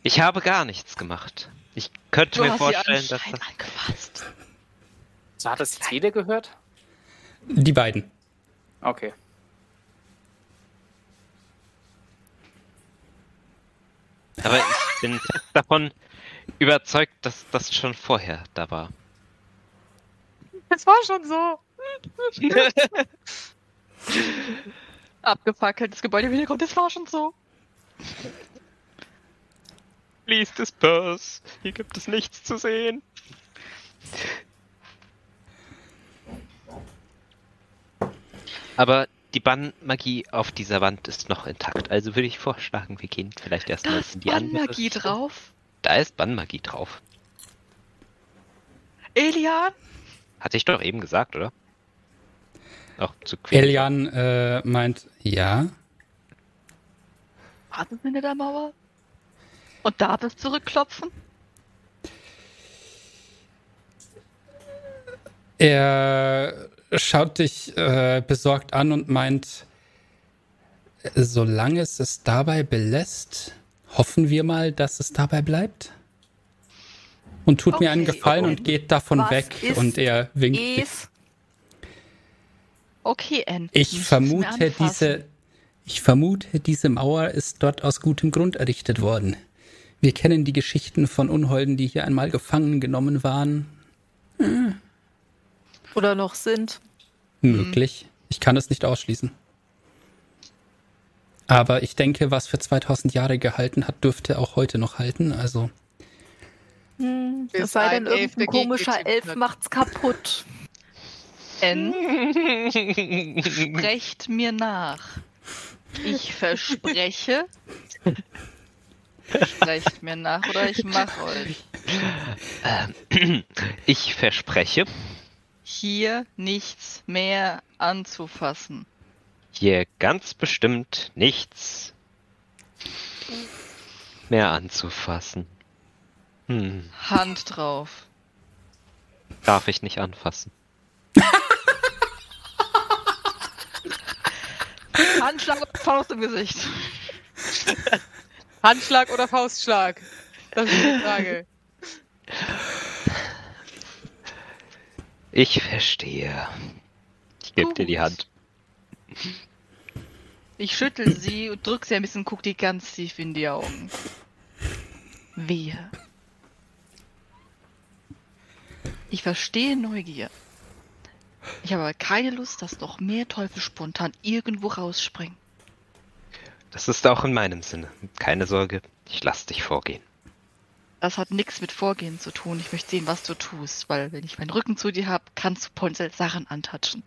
Ich 0.02 0.20
habe 0.22 0.42
gar 0.42 0.66
nichts 0.66 0.96
gemacht. 0.96 1.50
Ich 1.76 1.92
könnte 2.12 2.38
Du 2.40 2.44
mir 2.46 2.52
hast 2.52 2.58
vorstellen, 2.60 3.08
dass 3.10 3.22
das. 3.30 3.42
angefasst. 3.42 4.26
So 5.38 5.50
hat 5.50 5.60
das 5.60 5.74
jetzt 5.78 5.92
jeder 5.92 6.12
gehört? 6.12 6.56
Die 7.48 7.74
beiden. 7.74 8.10
Okay. 8.82 9.14
Aber 14.44 14.58
ich 14.58 15.02
bin 15.02 15.20
fest 15.20 15.46
davon 15.54 15.92
überzeugt, 16.60 17.14
dass 17.22 17.46
das 17.52 17.74
schon 17.74 17.94
vorher 17.94 18.44
da 18.54 18.70
war. 18.72 18.90
Es 20.70 20.86
war 20.86 20.96
schon 21.06 21.24
so. 21.26 21.60
Abgefackeltes 25.22 26.02
Gebäude 26.02 26.28
im 26.28 26.34
Hintergrund, 26.34 26.62
das 26.62 26.76
war 26.76 26.90
schon 26.90 27.06
so. 27.06 27.34
Please 30.26 30.52
disperse. 30.58 31.42
Hier 31.62 31.72
gibt 31.72 31.98
es 31.98 32.08
nichts 32.08 32.44
zu 32.44 32.58
sehen. 32.58 33.02
Aber 38.76 39.08
die 39.34 39.40
Bannmagie 39.40 40.26
auf 40.32 40.52
dieser 40.52 40.82
Wand 40.82 41.08
ist 41.08 41.30
noch 41.30 41.48
intakt. 41.48 41.92
Also 41.92 42.16
würde 42.16 42.28
ich 42.28 42.40
vorschlagen, 42.40 43.02
wir 43.02 43.10
gehen 43.10 43.32
vielleicht 43.40 43.70
erstmal 43.70 44.04
in 44.14 44.20
die 44.20 44.32
andere. 44.32 44.54
Bannmagie 44.54 44.90
drauf. 44.90 45.53
Da 45.84 45.98
ist 45.98 46.18
Bannmagie 46.18 46.62
drauf. 46.62 47.02
Elian? 49.14 49.74
Hatte 50.40 50.58
ich 50.58 50.66
doch 50.66 50.82
eben 50.82 51.00
gesagt, 51.00 51.36
oder? 51.36 51.54
Auch 52.98 53.14
zu 53.26 53.38
Queen. 53.38 53.60
Elian 53.60 54.08
äh, 54.08 54.62
meint, 54.66 55.08
ja. 55.22 55.68
Warten 57.70 57.98
Sie 57.98 58.08
hinter 58.08 58.22
der 58.22 58.36
Mauer? 58.36 58.74
Und 59.84 60.00
darf 60.00 60.24
es 60.24 60.36
zurückklopfen? 60.38 61.12
Er 65.58 66.70
schaut 66.94 67.40
dich 67.40 67.76
äh, 67.78 68.24
besorgt 68.26 68.74
an 68.74 68.92
und 68.92 69.10
meint, 69.10 69.66
solange 71.16 71.82
es 71.82 72.00
es 72.00 72.24
dabei 72.24 72.64
belässt, 72.64 73.54
hoffen 73.98 74.30
wir 74.30 74.44
mal, 74.44 74.72
dass 74.72 75.00
es 75.00 75.14
dabei 75.14 75.42
bleibt. 75.42 75.92
Und 77.46 77.60
tut 77.60 77.80
mir 77.80 77.92
einen 77.92 78.04
Okay. 78.04 78.12
Gefallen 78.14 78.46
und 78.46 78.64
geht 78.64 78.92
davon 78.92 79.20
Was 79.20 79.32
weg. 79.32 79.74
Und 79.76 79.98
er 79.98 80.30
winkt. 80.34 80.60
Es, 80.78 81.10
Okay, 83.04 83.44
N. 83.46 83.70
Ich 83.74 84.02
vermute, 84.02 84.72
diese, 84.80 85.26
ich 85.86 86.02
vermute, 86.02 86.60
diese 86.60 86.88
Mauer 86.90 87.30
ist 87.30 87.62
dort 87.62 87.84
aus 87.84 88.00
gutem 88.00 88.32
Grund 88.32 88.56
errichtet 88.56 89.02
worden. 89.02 89.36
Wir 90.00 90.14
kennen 90.14 90.46
die 90.46 90.54
Geschichten 90.54 91.08
von 91.08 91.30
Unholden, 91.30 91.76
die 91.78 91.88
hier 91.88 92.06
einmal 92.06 92.30
gefangen 92.30 92.80
genommen 92.80 93.24
waren. 93.24 93.66
oder 95.96 96.16
noch 96.16 96.36
sind. 96.36 96.80
Möglich. 97.42 98.08
Ich 98.30 98.40
kann 98.40 98.56
es 98.56 98.70
nicht 98.70 98.86
ausschließen. 98.86 99.32
Aber 101.48 101.84
ich 101.84 101.96
denke, 101.96 102.32
was 102.32 102.48
für 102.48 102.60
2000 102.60 103.14
Jahre 103.14 103.38
gehalten 103.38 103.88
hat, 103.88 104.04
dürfte 104.04 104.38
auch 104.40 104.56
heute 104.56 104.78
noch 104.78 105.00
halten. 105.00 105.32
Also, 105.32 105.70
Hm, 107.00 107.50
es 107.52 107.72
sei 107.72 107.90
denn, 107.90 108.06
irgendein 108.06 108.48
komischer 108.48 109.06
Elf 109.06 109.36
macht's 109.36 109.70
kaputt. 109.70 110.46
N. 111.62 111.94
Sprecht 113.42 114.30
mir 114.30 114.52
nach. 114.52 115.18
Ich 116.06 116.34
verspreche. 116.34 117.46
Sprecht 119.42 120.04
mir 120.04 120.16
nach 120.16 120.48
oder 120.50 120.70
ich 120.70 120.84
mach 120.84 121.12
euch. 121.24 121.64
Ich 123.86 124.16
verspreche, 124.16 124.86
Hier 125.64 126.26
nichts 126.38 127.04
mehr 127.06 127.62
anzufassen. 127.78 128.86
Hier 129.54 129.86
ganz 130.00 130.34
bestimmt 130.34 131.12
nichts 131.16 131.94
mehr 134.30 134.50
anzufassen. 134.50 135.48
Hm, 136.48 136.90
Hand 137.10 137.56
drauf. 137.56 138.08
darf 139.46 139.68
ich 139.68 139.82
nicht 139.82 140.00
anfassen. 140.00 140.52
Handschlag 145.22 145.62
und 145.62 145.78
Faust 145.78 146.12
im 146.12 146.20
Gesicht. 146.20 146.58
Handschlag 148.64 149.10
oder 149.12 149.28
Faustschlag? 149.28 150.02
Das 150.52 150.70
ist 150.70 150.84
die 150.84 151.00
Frage. 151.00 151.46
Ich 155.32 155.62
verstehe. 155.64 156.48
Ich 157.42 157.56
gebe 157.56 157.74
dir 157.74 157.86
die. 157.86 158.00
Hand. 158.00 158.28
Ich 160.58 160.78
schüttel 160.78 161.16
sie 161.20 161.50
und 161.50 161.66
drück 161.66 161.86
sie 161.86 161.96
ein 161.96 162.02
bisschen, 162.02 162.26
guck 162.26 162.44
die 162.44 162.56
ganz 162.56 162.94
tief 162.94 163.20
in 163.20 163.34
die 163.34 163.50
Augen. 163.50 163.90
Wehe. 165.36 165.90
Ich 169.10 169.24
verstehe 169.24 169.76
Neugier. 169.76 170.30
Ich 171.64 171.74
habe 171.74 171.84
aber 171.84 171.94
keine 171.94 172.30
Lust, 172.30 172.62
dass 172.62 172.80
noch 172.80 173.00
mehr 173.00 173.28
Teufel 173.28 173.62
spontan 173.62 174.12
irgendwo 174.22 174.68
rausspringen. 174.68 175.38
Das 176.72 176.88
ist 176.88 177.06
auch 177.06 177.24
in 177.24 177.34
meinem 177.34 177.62
Sinne. 177.62 177.92
Keine 178.18 178.48
Sorge, 178.48 178.82
ich 179.10 179.24
lass 179.24 179.46
dich 179.46 179.62
vorgehen. 179.64 180.02
Das 181.00 181.18
hat 181.18 181.32
nichts 181.32 181.62
mit 181.62 181.72
Vorgehen 181.72 182.20
zu 182.20 182.32
tun. 182.32 182.60
Ich 182.60 182.72
möchte 182.72 182.92
sehen, 182.92 183.08
was 183.08 183.24
du 183.24 183.36
tust, 183.36 183.90
weil 183.90 184.12
wenn 184.12 184.24
ich 184.24 184.40
meinen 184.40 184.50
Rücken 184.50 184.78
zu 184.78 184.92
dir 184.92 185.08
habe, 185.08 185.26
kannst 185.36 185.66
du 185.66 185.70
potenziell 185.76 186.12
Sachen 186.12 186.48
antatschen. 186.48 187.04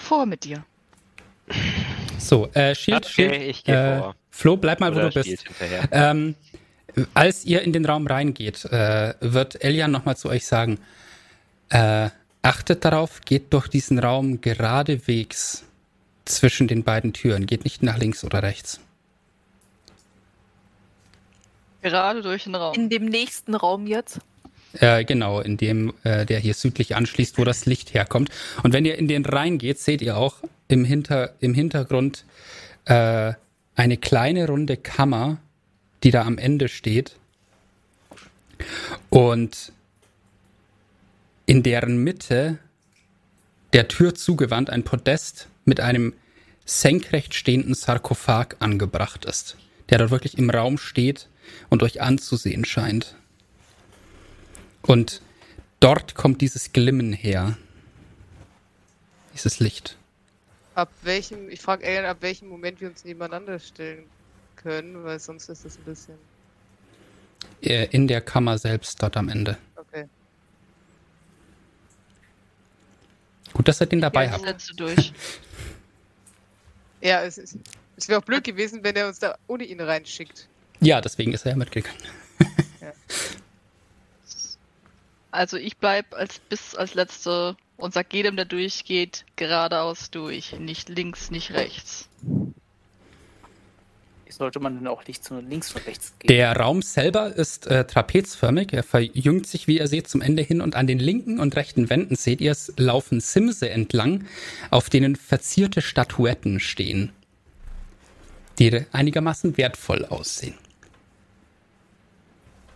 Vor 0.00 0.26
mit 0.26 0.44
dir. 0.44 0.64
So, 2.18 2.48
äh, 2.54 2.74
Shield, 2.74 3.04
Okay, 3.04 3.12
Shield. 3.28 3.42
ich 3.42 3.64
geh 3.64 3.72
äh, 3.72 3.98
vor. 3.98 4.16
Flo, 4.30 4.56
bleib 4.56 4.80
mal, 4.80 4.92
wo 4.94 4.98
Oder 4.98 5.10
du 5.10 5.22
bist. 5.22 5.44
Ähm, 5.92 6.34
als 7.12 7.44
ihr 7.44 7.62
in 7.62 7.72
den 7.72 7.84
Raum 7.84 8.06
reingeht, 8.06 8.64
äh, 8.66 9.14
wird 9.20 9.62
Elian 9.62 9.90
nochmal 9.90 10.16
zu 10.16 10.28
euch 10.28 10.46
sagen, 10.46 10.78
äh, 11.70 12.10
achtet 12.42 12.84
darauf, 12.84 13.20
geht 13.22 13.52
durch 13.52 13.68
diesen 13.68 13.98
Raum 13.98 14.40
geradewegs 14.40 15.64
zwischen 16.24 16.68
den 16.68 16.84
beiden 16.84 17.12
Türen, 17.12 17.46
geht 17.46 17.64
nicht 17.64 17.82
nach 17.82 17.98
links 17.98 18.24
oder 18.24 18.42
rechts. 18.42 18.80
Gerade 21.82 22.22
durch 22.22 22.44
den 22.44 22.54
Raum. 22.54 22.74
In 22.74 22.88
dem 22.88 23.04
nächsten 23.04 23.54
Raum 23.54 23.86
jetzt. 23.86 24.20
Äh, 24.80 25.04
genau, 25.04 25.40
in 25.40 25.56
dem, 25.56 25.94
äh, 26.02 26.26
der 26.26 26.40
hier 26.40 26.54
südlich 26.54 26.96
anschließt, 26.96 27.38
wo 27.38 27.44
das 27.44 27.66
Licht 27.66 27.94
herkommt. 27.94 28.30
Und 28.62 28.72
wenn 28.72 28.84
ihr 28.84 28.98
in 28.98 29.08
den 29.08 29.24
reingeht, 29.24 29.78
seht 29.78 30.02
ihr 30.02 30.16
auch 30.16 30.36
im, 30.68 30.84
Hinter, 30.84 31.34
im 31.40 31.54
Hintergrund 31.54 32.24
äh, 32.86 33.32
eine 33.76 33.96
kleine 33.96 34.46
runde 34.48 34.76
Kammer, 34.76 35.38
die 36.02 36.10
da 36.10 36.22
am 36.22 36.38
Ende 36.38 36.68
steht. 36.68 37.16
Und 39.10 39.72
in 41.46 41.62
deren 41.62 41.98
Mitte 42.02 42.58
der 43.72 43.88
Tür 43.88 44.14
zugewandt 44.14 44.70
ein 44.70 44.84
Podest 44.84 45.48
mit 45.64 45.80
einem 45.80 46.14
senkrecht 46.64 47.34
stehenden 47.34 47.74
Sarkophag 47.74 48.56
angebracht 48.60 49.24
ist, 49.24 49.56
der 49.90 49.98
dort 49.98 50.10
wirklich 50.10 50.38
im 50.38 50.50
Raum 50.50 50.78
steht 50.78 51.28
und 51.68 51.82
euch 51.82 52.00
anzusehen 52.00 52.64
scheint. 52.64 53.16
Und 54.86 55.22
dort 55.80 56.14
kommt 56.14 56.40
dieses 56.40 56.72
Glimmen 56.72 57.12
her. 57.12 57.56
Dieses 59.32 59.58
Licht. 59.60 59.96
Ab 60.74 60.90
welchem, 61.02 61.48
ich 61.48 61.60
frage 61.60 61.84
Ellen, 61.84 62.04
ab 62.04 62.18
welchem 62.20 62.48
Moment 62.48 62.80
wir 62.80 62.88
uns 62.88 63.04
nebeneinander 63.04 63.58
stellen 63.58 64.04
können, 64.56 65.04
weil 65.04 65.18
sonst 65.20 65.48
ist 65.48 65.64
es 65.64 65.76
ein 65.78 65.84
bisschen. 65.84 66.14
Äh, 67.62 67.86
In 67.90 68.08
der 68.08 68.20
Kammer 68.20 68.58
selbst, 68.58 69.02
dort 69.02 69.16
am 69.16 69.28
Ende. 69.28 69.56
Okay. 69.76 70.06
Gut, 73.52 73.68
dass 73.68 73.80
ihr 73.80 73.86
den 73.86 74.00
dabei 74.00 74.26
Ja, 74.26 74.32
habt. 74.32 74.44
Sätze 74.44 74.74
durch. 74.74 75.12
Ja, 77.00 77.22
es, 77.22 77.36
ist- 77.36 77.58
es 77.98 78.08
wäre 78.08 78.18
auch 78.20 78.24
blöd 78.24 78.44
gewesen, 78.44 78.82
wenn 78.82 78.96
er 78.96 79.06
uns 79.06 79.18
da 79.18 79.36
ohne 79.46 79.64
ihn 79.64 79.78
reinschickt. 79.78 80.48
Ja, 80.80 81.02
deswegen 81.02 81.34
ist 81.34 81.44
er 81.44 81.50
ja 81.50 81.56
mitgegangen. 81.56 82.00
Also 85.34 85.56
ich 85.56 85.78
bleib 85.78 86.14
als 86.14 86.38
bis 86.38 86.76
als 86.76 86.94
letzte 86.94 87.56
und 87.76 87.92
sag 87.92 88.14
jedem, 88.14 88.36
der 88.36 88.44
durchgeht, 88.44 89.24
geradeaus 89.34 90.12
durch. 90.12 90.56
Nicht 90.60 90.88
links, 90.88 91.32
nicht 91.32 91.50
rechts. 91.50 92.08
Sollte 94.28 94.60
man 94.60 94.76
dann 94.76 94.86
auch 94.86 95.04
nicht 95.08 95.24
zu 95.24 95.40
links 95.40 95.74
und 95.74 95.84
rechts 95.88 96.12
gehen? 96.20 96.28
Der 96.28 96.56
Raum 96.56 96.82
selber 96.82 97.34
ist 97.34 97.66
äh, 97.66 97.84
trapezförmig. 97.84 98.72
Er 98.72 98.84
verjüngt 98.84 99.48
sich, 99.48 99.66
wie 99.66 99.78
ihr 99.78 99.88
seht, 99.88 100.06
zum 100.06 100.22
Ende 100.22 100.42
hin. 100.42 100.60
Und 100.60 100.76
an 100.76 100.86
den 100.86 101.00
linken 101.00 101.40
und 101.40 101.56
rechten 101.56 101.90
Wänden 101.90 102.14
seht 102.14 102.40
ihr 102.40 102.52
es 102.52 102.72
laufen 102.76 103.18
Simse 103.18 103.70
entlang, 103.70 104.26
auf 104.70 104.88
denen 104.88 105.16
verzierte 105.16 105.82
Statuetten 105.82 106.60
stehen, 106.60 107.12
die 108.60 108.86
einigermaßen 108.92 109.56
wertvoll 109.56 110.04
aussehen. 110.04 110.54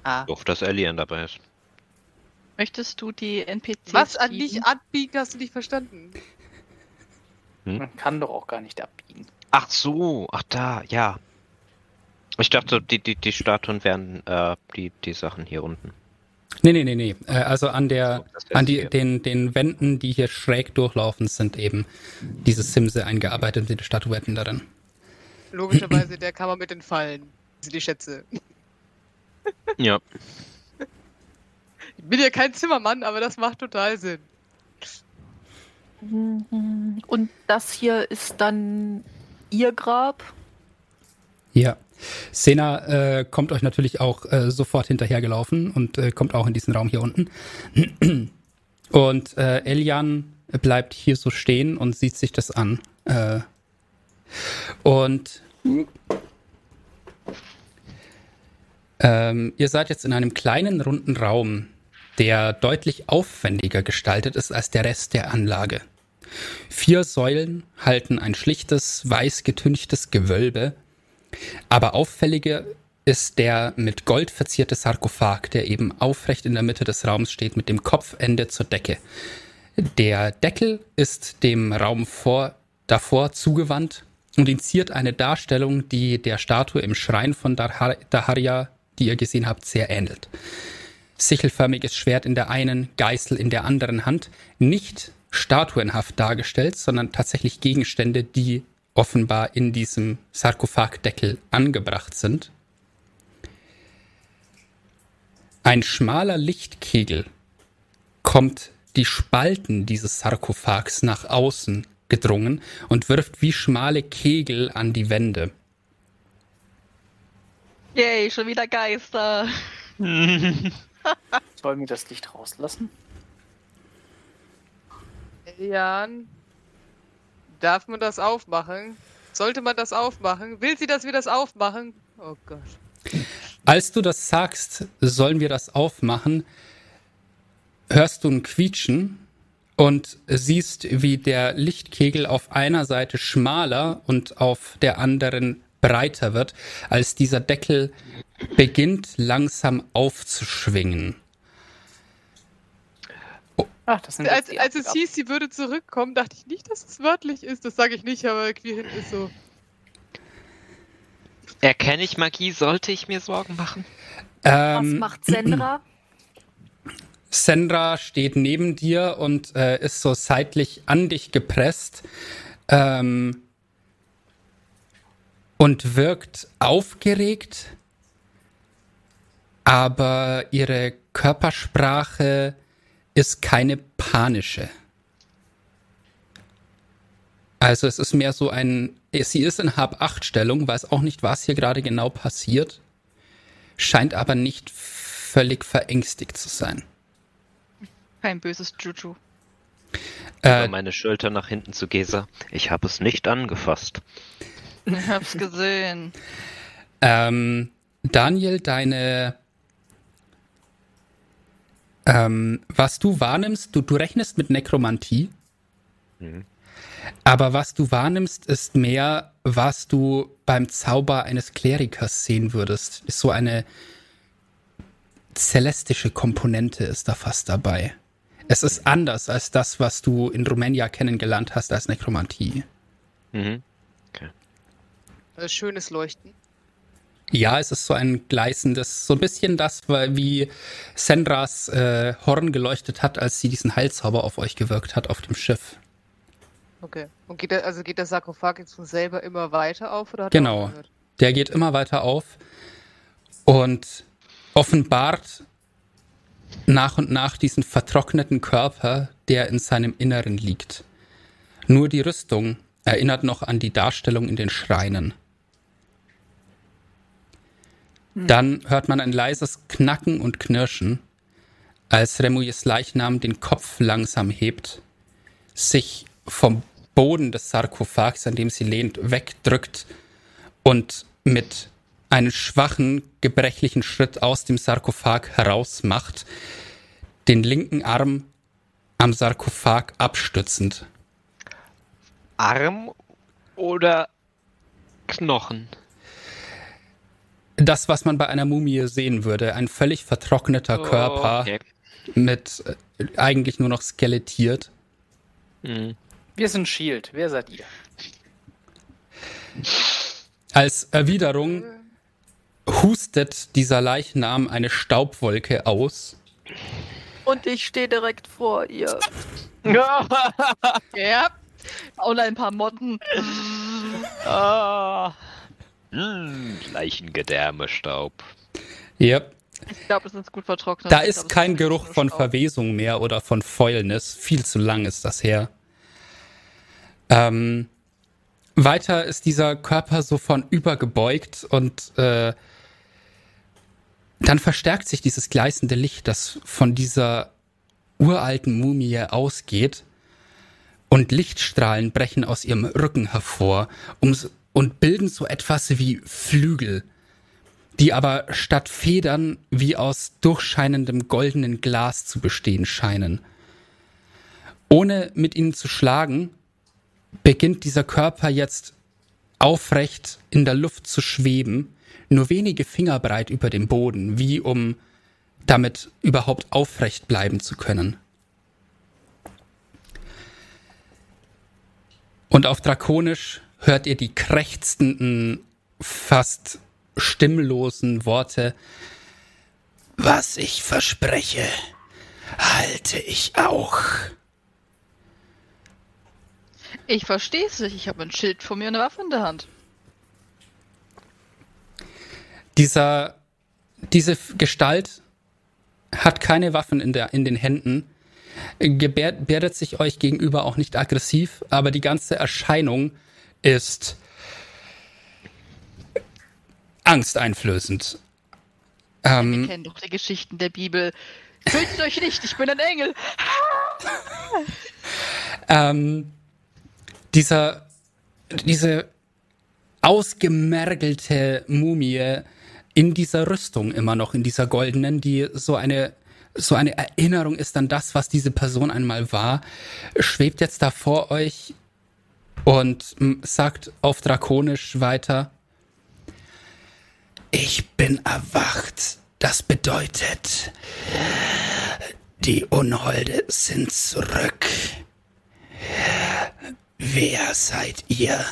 Ah. 0.02 0.24
Doof, 0.24 0.42
dass 0.42 0.64
Alien 0.64 0.96
dabei 0.96 1.24
ist. 1.24 1.38
Möchtest 2.58 3.00
du 3.00 3.12
die 3.12 3.46
NPCs 3.46 3.92
Was 3.92 4.16
an 4.16 4.32
dich 4.32 4.64
anbieten, 4.64 5.16
hast 5.16 5.34
du 5.34 5.38
nicht 5.38 5.52
verstanden? 5.52 6.10
Man 7.64 7.94
kann 7.96 8.20
doch 8.20 8.30
auch 8.30 8.48
gar 8.48 8.60
nicht 8.60 8.82
abbiegen. 8.82 9.26
Ach 9.52 9.70
so, 9.70 10.26
ach 10.32 10.42
da, 10.48 10.82
ja. 10.88 11.18
Ich 12.36 12.50
dachte, 12.50 12.82
die, 12.82 12.98
die, 12.98 13.14
die 13.14 13.32
Statuen 13.32 13.84
wären 13.84 14.26
äh, 14.26 14.56
die, 14.74 14.90
die 15.04 15.12
Sachen 15.12 15.46
hier 15.46 15.62
unten. 15.62 15.92
Nee, 16.62 16.72
nee, 16.72 16.82
nee, 16.82 16.96
nee. 16.96 17.14
Äh, 17.26 17.32
also 17.32 17.68
an 17.68 17.88
der, 17.88 18.24
So, 18.38 18.54
an 18.54 18.66
die, 18.66 18.88
den, 18.88 19.22
den 19.22 19.54
Wänden, 19.54 19.98
die 20.00 20.12
hier 20.12 20.28
schräg 20.28 20.74
durchlaufen, 20.74 21.28
sind 21.28 21.58
eben 21.58 21.86
diese 22.20 22.62
Simse 22.64 23.06
eingearbeitet 23.06 23.68
mit 23.68 23.80
den 23.80 23.84
Statuetten 23.84 24.34
darin. 24.34 24.62
Logischerweise 25.52 26.18
der 26.18 26.32
Kammer 26.32 26.56
mit 26.56 26.70
den 26.70 26.82
Fallen. 26.82 27.22
Das 27.58 27.66
sind 27.66 27.74
die 27.74 27.80
Schätze. 27.80 28.24
Ja. 29.76 30.00
Ich 31.98 32.04
bin 32.04 32.20
ja 32.20 32.30
kein 32.30 32.54
Zimmermann, 32.54 33.02
aber 33.02 33.20
das 33.20 33.36
macht 33.36 33.58
total 33.58 33.98
Sinn. 33.98 34.18
Und 37.06 37.28
das 37.46 37.72
hier 37.72 38.10
ist 38.10 38.34
dann 38.38 39.04
ihr 39.50 39.72
Grab. 39.72 40.22
Ja. 41.52 41.76
Sena 42.30 43.18
äh, 43.18 43.24
kommt 43.24 43.50
euch 43.50 43.62
natürlich 43.62 44.00
auch 44.00 44.24
äh, 44.26 44.52
sofort 44.52 44.86
hinterhergelaufen 44.86 45.72
und 45.72 45.98
äh, 45.98 46.12
kommt 46.12 46.32
auch 46.32 46.46
in 46.46 46.54
diesen 46.54 46.72
Raum 46.74 46.88
hier 46.88 47.02
unten. 47.02 47.28
Und 48.90 49.36
äh, 49.36 49.58
Elian 49.64 50.32
bleibt 50.62 50.94
hier 50.94 51.16
so 51.16 51.28
stehen 51.30 51.76
und 51.76 51.94
sieht 51.94 52.16
sich 52.16 52.32
das 52.32 52.50
an. 52.50 52.80
Äh, 53.04 53.40
und 54.82 55.42
ähm, 59.00 59.52
ihr 59.56 59.68
seid 59.68 59.90
jetzt 59.90 60.04
in 60.04 60.12
einem 60.12 60.34
kleinen 60.34 60.80
runden 60.80 61.16
Raum, 61.16 61.66
der 62.18 62.52
deutlich 62.52 63.08
aufwendiger 63.08 63.82
gestaltet 63.82 64.36
ist 64.36 64.52
als 64.52 64.70
der 64.70 64.84
Rest 64.84 65.14
der 65.14 65.32
Anlage. 65.32 65.80
Vier 66.68 67.04
Säulen 67.04 67.62
halten 67.78 68.18
ein 68.18 68.34
schlichtes, 68.34 69.08
weiß 69.08 69.44
getünchtes 69.44 70.10
Gewölbe, 70.10 70.74
aber 71.68 71.94
auffälliger 71.94 72.64
ist 73.04 73.38
der 73.38 73.72
mit 73.76 74.04
Gold 74.04 74.30
verzierte 74.30 74.74
Sarkophag, 74.74 75.48
der 75.52 75.68
eben 75.68 75.98
aufrecht 75.98 76.44
in 76.44 76.52
der 76.54 76.62
Mitte 76.62 76.84
des 76.84 77.06
Raums 77.06 77.32
steht, 77.32 77.56
mit 77.56 77.68
dem 77.68 77.82
Kopfende 77.82 78.48
zur 78.48 78.66
Decke. 78.66 78.98
Der 79.96 80.32
Deckel 80.32 80.80
ist 80.96 81.42
dem 81.42 81.72
Raum 81.72 82.04
vor, 82.04 82.54
davor 82.86 83.32
zugewandt 83.32 84.04
und 84.36 84.48
ihn 84.48 84.58
ziert 84.58 84.90
eine 84.90 85.12
Darstellung, 85.12 85.88
die 85.88 86.20
der 86.20 86.36
Statue 86.36 86.82
im 86.82 86.94
Schrein 86.94 87.32
von 87.32 87.56
Dahar 87.56 87.96
Daharia, 88.10 88.68
die 88.98 89.06
ihr 89.06 89.16
gesehen 89.16 89.46
habt, 89.46 89.64
sehr 89.64 89.88
ähnelt. 89.88 90.28
Sichelförmiges 91.18 91.96
Schwert 91.96 92.24
in 92.24 92.34
der 92.34 92.48
einen, 92.48 92.88
Geißel 92.96 93.36
in 93.36 93.50
der 93.50 93.64
anderen 93.64 94.06
Hand, 94.06 94.30
nicht 94.58 95.12
statuenhaft 95.30 96.18
dargestellt, 96.18 96.76
sondern 96.76 97.12
tatsächlich 97.12 97.60
Gegenstände, 97.60 98.24
die 98.24 98.62
offenbar 98.94 99.54
in 99.54 99.72
diesem 99.72 100.18
Sarkophagdeckel 100.32 101.38
angebracht 101.50 102.14
sind. 102.14 102.50
Ein 105.62 105.82
schmaler 105.82 106.38
Lichtkegel 106.38 107.26
kommt 108.22 108.70
die 108.96 109.04
Spalten 109.04 109.86
dieses 109.86 110.20
Sarkophags 110.20 111.02
nach 111.02 111.24
außen 111.24 111.86
gedrungen 112.08 112.62
und 112.88 113.08
wirft 113.08 113.42
wie 113.42 113.52
schmale 113.52 114.02
Kegel 114.02 114.70
an 114.72 114.92
die 114.92 115.10
Wände. 115.10 115.50
Yay, 117.94 118.30
schon 118.30 118.46
wieder 118.46 118.66
Geister. 118.66 119.48
Sollen 121.60 121.80
wir 121.80 121.86
das 121.86 122.08
Licht 122.10 122.34
rauslassen? 122.34 122.90
Jan, 125.58 126.28
darf 127.60 127.88
man 127.88 128.00
das 128.00 128.18
aufmachen? 128.18 128.96
Sollte 129.32 129.60
man 129.60 129.76
das 129.76 129.92
aufmachen? 129.92 130.60
Will 130.60 130.78
sie, 130.78 130.86
dass 130.86 131.04
wir 131.04 131.12
das 131.12 131.26
aufmachen? 131.26 131.94
Oh 132.18 132.36
Gott. 132.46 132.58
Als 133.64 133.92
du 133.92 134.02
das 134.02 134.28
sagst, 134.28 134.86
sollen 135.00 135.40
wir 135.40 135.48
das 135.48 135.74
aufmachen, 135.74 136.44
hörst 137.90 138.24
du 138.24 138.28
ein 138.28 138.42
Quietschen 138.42 139.18
und 139.76 140.18
siehst, 140.26 140.86
wie 140.90 141.18
der 141.18 141.54
Lichtkegel 141.54 142.26
auf 142.26 142.52
einer 142.52 142.84
Seite 142.84 143.18
schmaler 143.18 144.02
und 144.06 144.40
auf 144.40 144.76
der 144.82 144.98
anderen 144.98 145.62
breiter 145.80 146.34
wird, 146.34 146.54
als 146.90 147.14
dieser 147.14 147.40
Deckel 147.40 147.92
beginnt 148.56 149.14
langsam 149.16 149.84
aufzuschwingen. 149.92 151.16
Ach, 153.86 154.00
das 154.02 154.16
sind 154.16 154.28
Als, 154.28 154.54
als 154.56 154.74
es 154.74 154.92
hieß, 154.92 155.14
sie 155.14 155.28
würde 155.28 155.48
zurückkommen, 155.48 156.14
dachte 156.14 156.36
ich 156.38 156.46
nicht, 156.46 156.70
dass 156.70 156.84
es 156.84 157.00
wörtlich 157.00 157.42
ist. 157.42 157.64
Das 157.64 157.74
sage 157.74 157.94
ich 157.94 158.04
nicht, 158.04 158.26
aber 158.26 158.46
hinten 158.46 158.98
ist 158.98 159.10
so. 159.10 159.30
Erkenne 161.62 162.02
ich 162.02 162.18
Magie? 162.18 162.52
Sollte 162.52 162.92
ich 162.92 163.08
mir 163.08 163.20
Sorgen 163.20 163.56
machen? 163.56 163.86
Was 164.42 164.80
Ähm, 164.82 164.98
macht 164.98 165.24
Sendra? 165.24 165.80
Sandra 167.30 167.98
steht 167.98 168.36
neben 168.36 168.76
dir 168.76 169.16
und 169.18 169.54
äh, 169.54 169.82
ist 169.82 170.00
so 170.00 170.14
seitlich 170.14 170.82
an 170.86 171.08
dich 171.08 171.30
gepresst 171.30 172.02
ähm, 172.68 173.42
und 175.58 175.96
wirkt 175.96 176.48
aufgeregt, 176.60 177.76
aber 179.64 180.46
ihre 180.50 180.94
Körpersprache 181.12 182.54
ist 183.14 183.42
keine 183.42 183.76
panische. 183.76 184.70
Also 187.60 187.86
es 187.88 187.98
ist 187.98 188.14
mehr 188.14 188.32
so 188.32 188.50
ein, 188.50 188.96
sie 189.12 189.40
ist 189.40 189.58
in 189.58 189.76
Hab-8-Stellung, 189.76 190.66
weiß 190.66 190.92
auch 190.92 191.00
nicht, 191.00 191.22
was 191.24 191.42
hier 191.42 191.56
gerade 191.56 191.82
genau 191.82 192.08
passiert, 192.08 192.80
scheint 193.76 194.14
aber 194.14 194.36
nicht 194.36 194.70
völlig 194.70 195.64
verängstigt 195.64 196.36
zu 196.36 196.48
sein. 196.48 196.84
Kein 198.22 198.40
böses 198.40 198.72
Juju. 198.80 199.16
Über 200.40 200.64
Äh, 200.64 200.68
meine 200.68 200.92
Schulter 200.92 201.30
nach 201.30 201.48
hinten 201.48 201.72
zu 201.72 201.88
Gesa. 201.88 202.28
Ich 202.50 202.70
habe 202.70 202.86
es 202.86 203.00
nicht 203.00 203.26
angefasst. 203.26 204.02
Ich 204.90 205.06
hab's 205.08 205.32
gesehen. 205.36 206.12
ähm, 207.00 207.70
Daniel, 208.02 208.60
deine, 208.60 209.34
ähm, 212.06 212.60
was 212.68 212.98
du 212.98 213.20
wahrnimmst, 213.20 213.74
du, 213.74 213.82
du 213.82 213.96
rechnest 213.96 214.38
mit 214.38 214.50
Nekromantie, 214.50 215.30
Mhm. 216.20 216.44
aber 217.22 217.52
was 217.52 217.74
du 217.74 217.90
wahrnimmst, 217.92 218.46
ist 218.46 218.74
mehr, 218.74 219.32
was 219.44 219.86
du 219.86 220.30
beim 220.46 220.68
Zauber 220.68 221.24
eines 221.24 221.52
Klerikers 221.52 222.24
sehen 222.24 222.52
würdest. 222.52 223.04
Ist 223.06 223.20
so 223.20 223.30
eine 223.30 223.64
celestische 225.36 226.10
Komponente 226.10 226.82
ist 226.84 227.06
da 227.06 227.14
fast 227.14 227.48
dabei. 227.48 227.94
Es 228.48 228.62
ist 228.64 228.86
anders 228.86 229.28
als 229.28 229.52
das, 229.52 229.78
was 229.78 230.02
du 230.02 230.30
in 230.30 230.44
Rumänien 230.46 230.90
kennengelernt 230.90 231.54
hast 231.54 231.72
als 231.72 231.86
Nekromantie. 231.86 232.64
Mhm. 233.32 233.62
Äh, 235.38 235.48
schönes 235.48 235.90
Leuchten. 235.90 236.34
Ja, 237.30 237.58
es 237.58 237.70
ist 237.70 237.86
so 237.86 237.94
ein 237.94 238.26
gleißendes, 238.28 239.06
so 239.06 239.14
ein 239.14 239.20
bisschen 239.20 239.56
das, 239.56 239.82
wie 239.88 240.50
Sendras 240.94 241.68
äh, 241.68 242.14
Horn 242.24 242.52
geleuchtet 242.52 243.02
hat, 243.02 243.18
als 243.18 243.40
sie 243.40 243.50
diesen 243.50 243.76
Heilzauber 243.76 244.24
auf 244.24 244.38
euch 244.38 244.56
gewirkt 244.56 244.96
hat 244.96 245.10
auf 245.10 245.20
dem 245.20 245.34
Schiff. 245.34 245.76
Okay. 246.80 247.08
Und 247.26 247.38
geht 247.38 247.50
der, 247.50 247.66
also 247.66 247.82
geht 247.82 247.98
der 247.98 248.06
Sarkophag 248.06 248.58
jetzt 248.58 248.74
von 248.74 248.86
selber 248.86 249.22
immer 249.22 249.52
weiter 249.52 249.92
auf 249.92 250.14
oder 250.14 250.24
hat 250.24 250.34
er 250.34 250.40
Genau. 250.40 250.70
Der 251.20 251.32
geht 251.32 251.50
immer 251.50 251.72
weiter 251.72 252.02
auf 252.02 252.38
und 253.44 254.04
offenbart 254.54 255.44
nach 256.66 256.96
und 256.96 257.10
nach 257.10 257.36
diesen 257.36 257.62
vertrockneten 257.62 258.40
Körper, 258.40 259.10
der 259.28 259.48
in 259.48 259.58
seinem 259.58 259.94
Inneren 259.98 260.38
liegt. 260.38 260.84
Nur 261.66 261.88
die 261.88 262.00
Rüstung 262.00 262.56
erinnert 262.84 263.22
noch 263.22 263.42
an 263.42 263.58
die 263.58 263.72
Darstellung 263.72 264.28
in 264.28 264.36
den 264.36 264.48
Schreinen. 264.48 265.12
Dann 268.26 268.62
hört 268.66 268.88
man 268.88 269.00
ein 269.00 269.12
leises 269.12 269.60
Knacken 269.68 270.20
und 270.20 270.40
Knirschen, 270.40 270.98
als 271.88 272.22
Remouilles 272.22 272.64
Leichnam 272.64 273.20
den 273.20 273.40
Kopf 273.40 273.80
langsam 273.80 274.30
hebt, 274.30 274.82
sich 275.54 276.04
vom 276.26 276.62
Boden 276.94 277.32
des 277.32 277.50
Sarkophags, 277.50 278.26
an 278.26 278.34
dem 278.34 278.50
sie 278.50 278.64
lehnt, 278.64 278.98
wegdrückt 279.00 279.86
und 280.62 281.06
mit 281.24 281.68
einem 282.10 282.30
schwachen, 282.30 283.02
gebrechlichen 283.20 283.82
Schritt 283.82 284.22
aus 284.22 284.44
dem 284.44 284.58
Sarkophag 284.58 285.28
herausmacht, 285.36 286.26
den 287.28 287.42
linken 287.42 287.84
Arm 287.84 288.24
am 288.98 289.12
Sarkophag 289.12 289.92
abstützend. 289.98 290.86
Arm 292.36 292.90
oder 293.56 294.08
Knochen? 295.06 295.68
Das, 297.60 297.88
was 297.88 298.04
man 298.04 298.18
bei 298.18 298.26
einer 298.28 298.44
Mumie 298.44 298.86
sehen 298.86 299.24
würde, 299.24 299.54
ein 299.54 299.66
völlig 299.68 300.04
vertrockneter 300.04 300.78
Körper 300.78 301.40
Okay. 301.40 301.58
mit 302.14 302.62
äh, 302.98 303.06
eigentlich 303.16 303.58
nur 303.58 303.68
noch 303.68 303.82
skelettiert. 303.82 304.70
Mhm. 305.62 305.96
Wir 306.36 306.48
sind 306.48 306.68
Shield. 306.68 307.10
Wer 307.12 307.28
seid 307.30 307.50
ihr? 307.50 307.64
Als 310.52 310.84
Erwiderung 310.92 311.64
hustet 312.66 313.56
dieser 313.56 313.80
Leichnam 313.80 314.46
eine 314.48 314.70
Staubwolke 314.70 315.66
aus. 315.66 316.16
Und 317.24 317.46
ich 317.46 317.66
stehe 317.66 317.88
direkt 317.88 318.26
vor 318.26 318.68
ihr. 318.70 318.98
Ja. 320.94 321.28
Und 321.96 322.18
ein 322.20 322.34
paar 322.34 322.52
Motten. 322.52 322.98
ah. 324.24 325.12
Mm, 325.90 326.54
Leichengedärme-Staub. 326.72 328.12
Ja, 328.98 329.22
Ich 329.70 329.86
glaube, 329.86 330.06
es 330.08 330.14
ist 330.14 330.32
gut 330.32 330.44
vertrocknet. 330.44 330.92
da 330.92 331.02
Ich 331.02 331.08
ist 331.10 331.16
glaub, 331.20 331.28
kein 331.30 331.50
wirklich 331.58 331.68
Geruch 331.68 331.86
von 331.86 332.08
Staub. 332.08 332.18
Verwesung 332.18 332.72
mehr 332.76 333.00
oder 333.00 333.20
von 333.20 333.42
Fäulnis. 333.42 334.14
Viel 334.14 334.44
zu 334.44 334.58
lang 334.58 334.84
ist 334.84 335.04
das 335.04 335.22
her. 335.22 335.50
Ähm, 337.08 337.68
weiter 338.54 339.04
ist 339.04 339.24
dieser 339.24 339.56
Körper 339.56 340.02
so 340.02 340.18
von 340.18 340.44
übergebeugt 340.50 341.44
und 341.48 341.96
äh, 341.96 342.34
dann 344.20 344.38
verstärkt 344.38 344.88
sich 344.88 345.00
dieses 345.00 345.30
gleißende 345.30 345.74
Licht, 345.74 346.08
das 346.08 346.40
von 346.44 346.74
dieser 346.74 347.30
uralten 347.98 348.58
Mumie 348.60 348.98
ausgeht 349.00 349.84
und 350.88 351.12
Lichtstrahlen 351.12 351.92
brechen 351.92 352.24
aus 352.24 352.44
ihrem 352.44 352.64
Rücken 352.64 353.12
hervor 353.12 353.68
um, 354.00 354.10
s- 354.10 354.30
und 354.58 354.80
bilden 354.80 355.06
so 355.08 355.24
etwas 355.24 355.78
wie 355.78 356.00
Flügel, 356.04 356.82
die 357.78 357.92
aber 357.92 358.26
statt 358.30 358.68
Federn 358.68 359.38
wie 359.50 359.76
aus 359.76 360.14
durchscheinendem 360.20 361.06
goldenen 361.06 361.60
Glas 361.60 362.06
zu 362.06 362.18
bestehen 362.18 362.66
scheinen. 362.66 363.20
Ohne 364.68 365.12
mit 365.14 365.36
ihnen 365.36 365.54
zu 365.54 365.68
schlagen, 365.68 366.30
beginnt 367.22 367.62
dieser 367.62 367.84
Körper 367.84 368.30
jetzt 368.30 368.74
aufrecht 369.38 370.18
in 370.30 370.44
der 370.44 370.54
Luft 370.54 370.88
zu 370.88 371.02
schweben, 371.02 371.72
nur 372.08 372.28
wenige 372.28 372.64
Finger 372.64 372.98
breit 372.98 373.30
über 373.30 373.50
dem 373.50 373.68
Boden, 373.68 374.18
wie 374.18 374.40
um 374.40 374.74
damit 375.46 375.88
überhaupt 376.02 376.48
aufrecht 376.50 377.06
bleiben 377.06 377.38
zu 377.38 377.56
können. 377.56 377.96
Und 382.28 382.44
auf 382.44 382.60
Drakonisch 382.60 383.40
hört 383.58 383.86
ihr 383.86 383.96
die 383.96 384.14
krächzenden, 384.14 385.44
fast 385.80 386.58
stimmlosen 386.96 388.04
Worte. 388.04 388.54
Was 389.96 390.36
ich 390.36 390.62
verspreche, 390.62 391.46
halte 392.38 392.98
ich 392.98 393.32
auch. 393.36 393.80
Ich 396.86 397.04
verstehe 397.04 397.46
es 397.46 397.58
nicht. 397.58 397.74
Ich 397.74 397.88
habe 397.88 398.02
ein 398.02 398.10
Schild 398.10 398.42
vor 398.42 398.56
mir 398.56 398.68
und 398.68 398.74
eine 398.74 398.84
Waffe 398.84 399.02
in 399.02 399.10
der 399.10 399.22
Hand. 399.22 399.48
Dieser, 402.56 403.14
diese 403.92 404.16
Gestalt 404.36 405.02
hat 405.94 406.20
keine 406.20 406.52
Waffen 406.52 406.80
in, 406.80 406.92
der, 406.92 407.12
in 407.12 407.24
den 407.24 407.36
Händen, 407.36 407.84
gebärdet 408.58 409.54
sich 409.54 409.80
euch 409.80 409.98
gegenüber 409.98 410.44
auch 410.44 410.56
nicht 410.56 410.76
aggressiv, 410.76 411.44
aber 411.50 411.70
die 411.70 411.80
ganze 411.80 412.16
Erscheinung 412.16 412.92
ist 413.42 413.96
angsteinflößend. 416.84 417.98
Wir 419.02 419.10
Ähm, 419.10 419.46
kennen 419.46 419.64
doch 419.64 419.78
die 419.78 419.90
Geschichten 419.90 420.38
der 420.38 420.48
Bibel. 420.48 420.92
Fürchtet 421.46 421.80
euch 421.80 422.00
nicht, 422.00 422.24
ich 422.24 422.36
bin 422.36 422.50
ein 422.50 422.58
Engel. 422.58 422.94
ähm, 425.48 426.10
dieser, 427.14 427.66
diese 428.44 428.88
ausgemergelte 429.80 431.44
Mumie 431.46 432.22
in 432.74 432.94
dieser 432.94 433.28
Rüstung 433.30 433.72
immer 433.72 433.96
noch, 433.96 434.14
in 434.14 434.22
dieser 434.22 434.46
goldenen, 434.46 435.00
die 435.00 435.28
so 435.32 435.56
eine, 435.56 435.94
so 436.34 436.54
eine 436.54 436.76
Erinnerung 436.76 437.36
ist 437.36 437.56
an 437.56 437.68
das, 437.68 437.94
was 437.94 438.08
diese 438.08 438.30
Person 438.30 438.70
einmal 438.70 439.10
war, 439.12 439.40
schwebt 439.98 440.40
jetzt 440.40 440.62
da 440.62 440.70
vor 440.70 441.10
euch 441.10 441.54
und 442.44 442.96
sagt 443.22 443.72
auf 443.82 444.00
Drakonisch 444.00 444.80
weiter. 444.80 445.30
Ich 447.30 447.68
bin 447.70 448.00
erwacht. 448.04 448.98
Das 449.18 449.42
bedeutet, 449.42 450.52
die 452.20 452.44
Unholde 452.44 453.24
sind 453.28 453.72
zurück. 453.72 454.46
Wer 456.78 457.34
seid 457.34 457.84
ihr, 457.88 458.24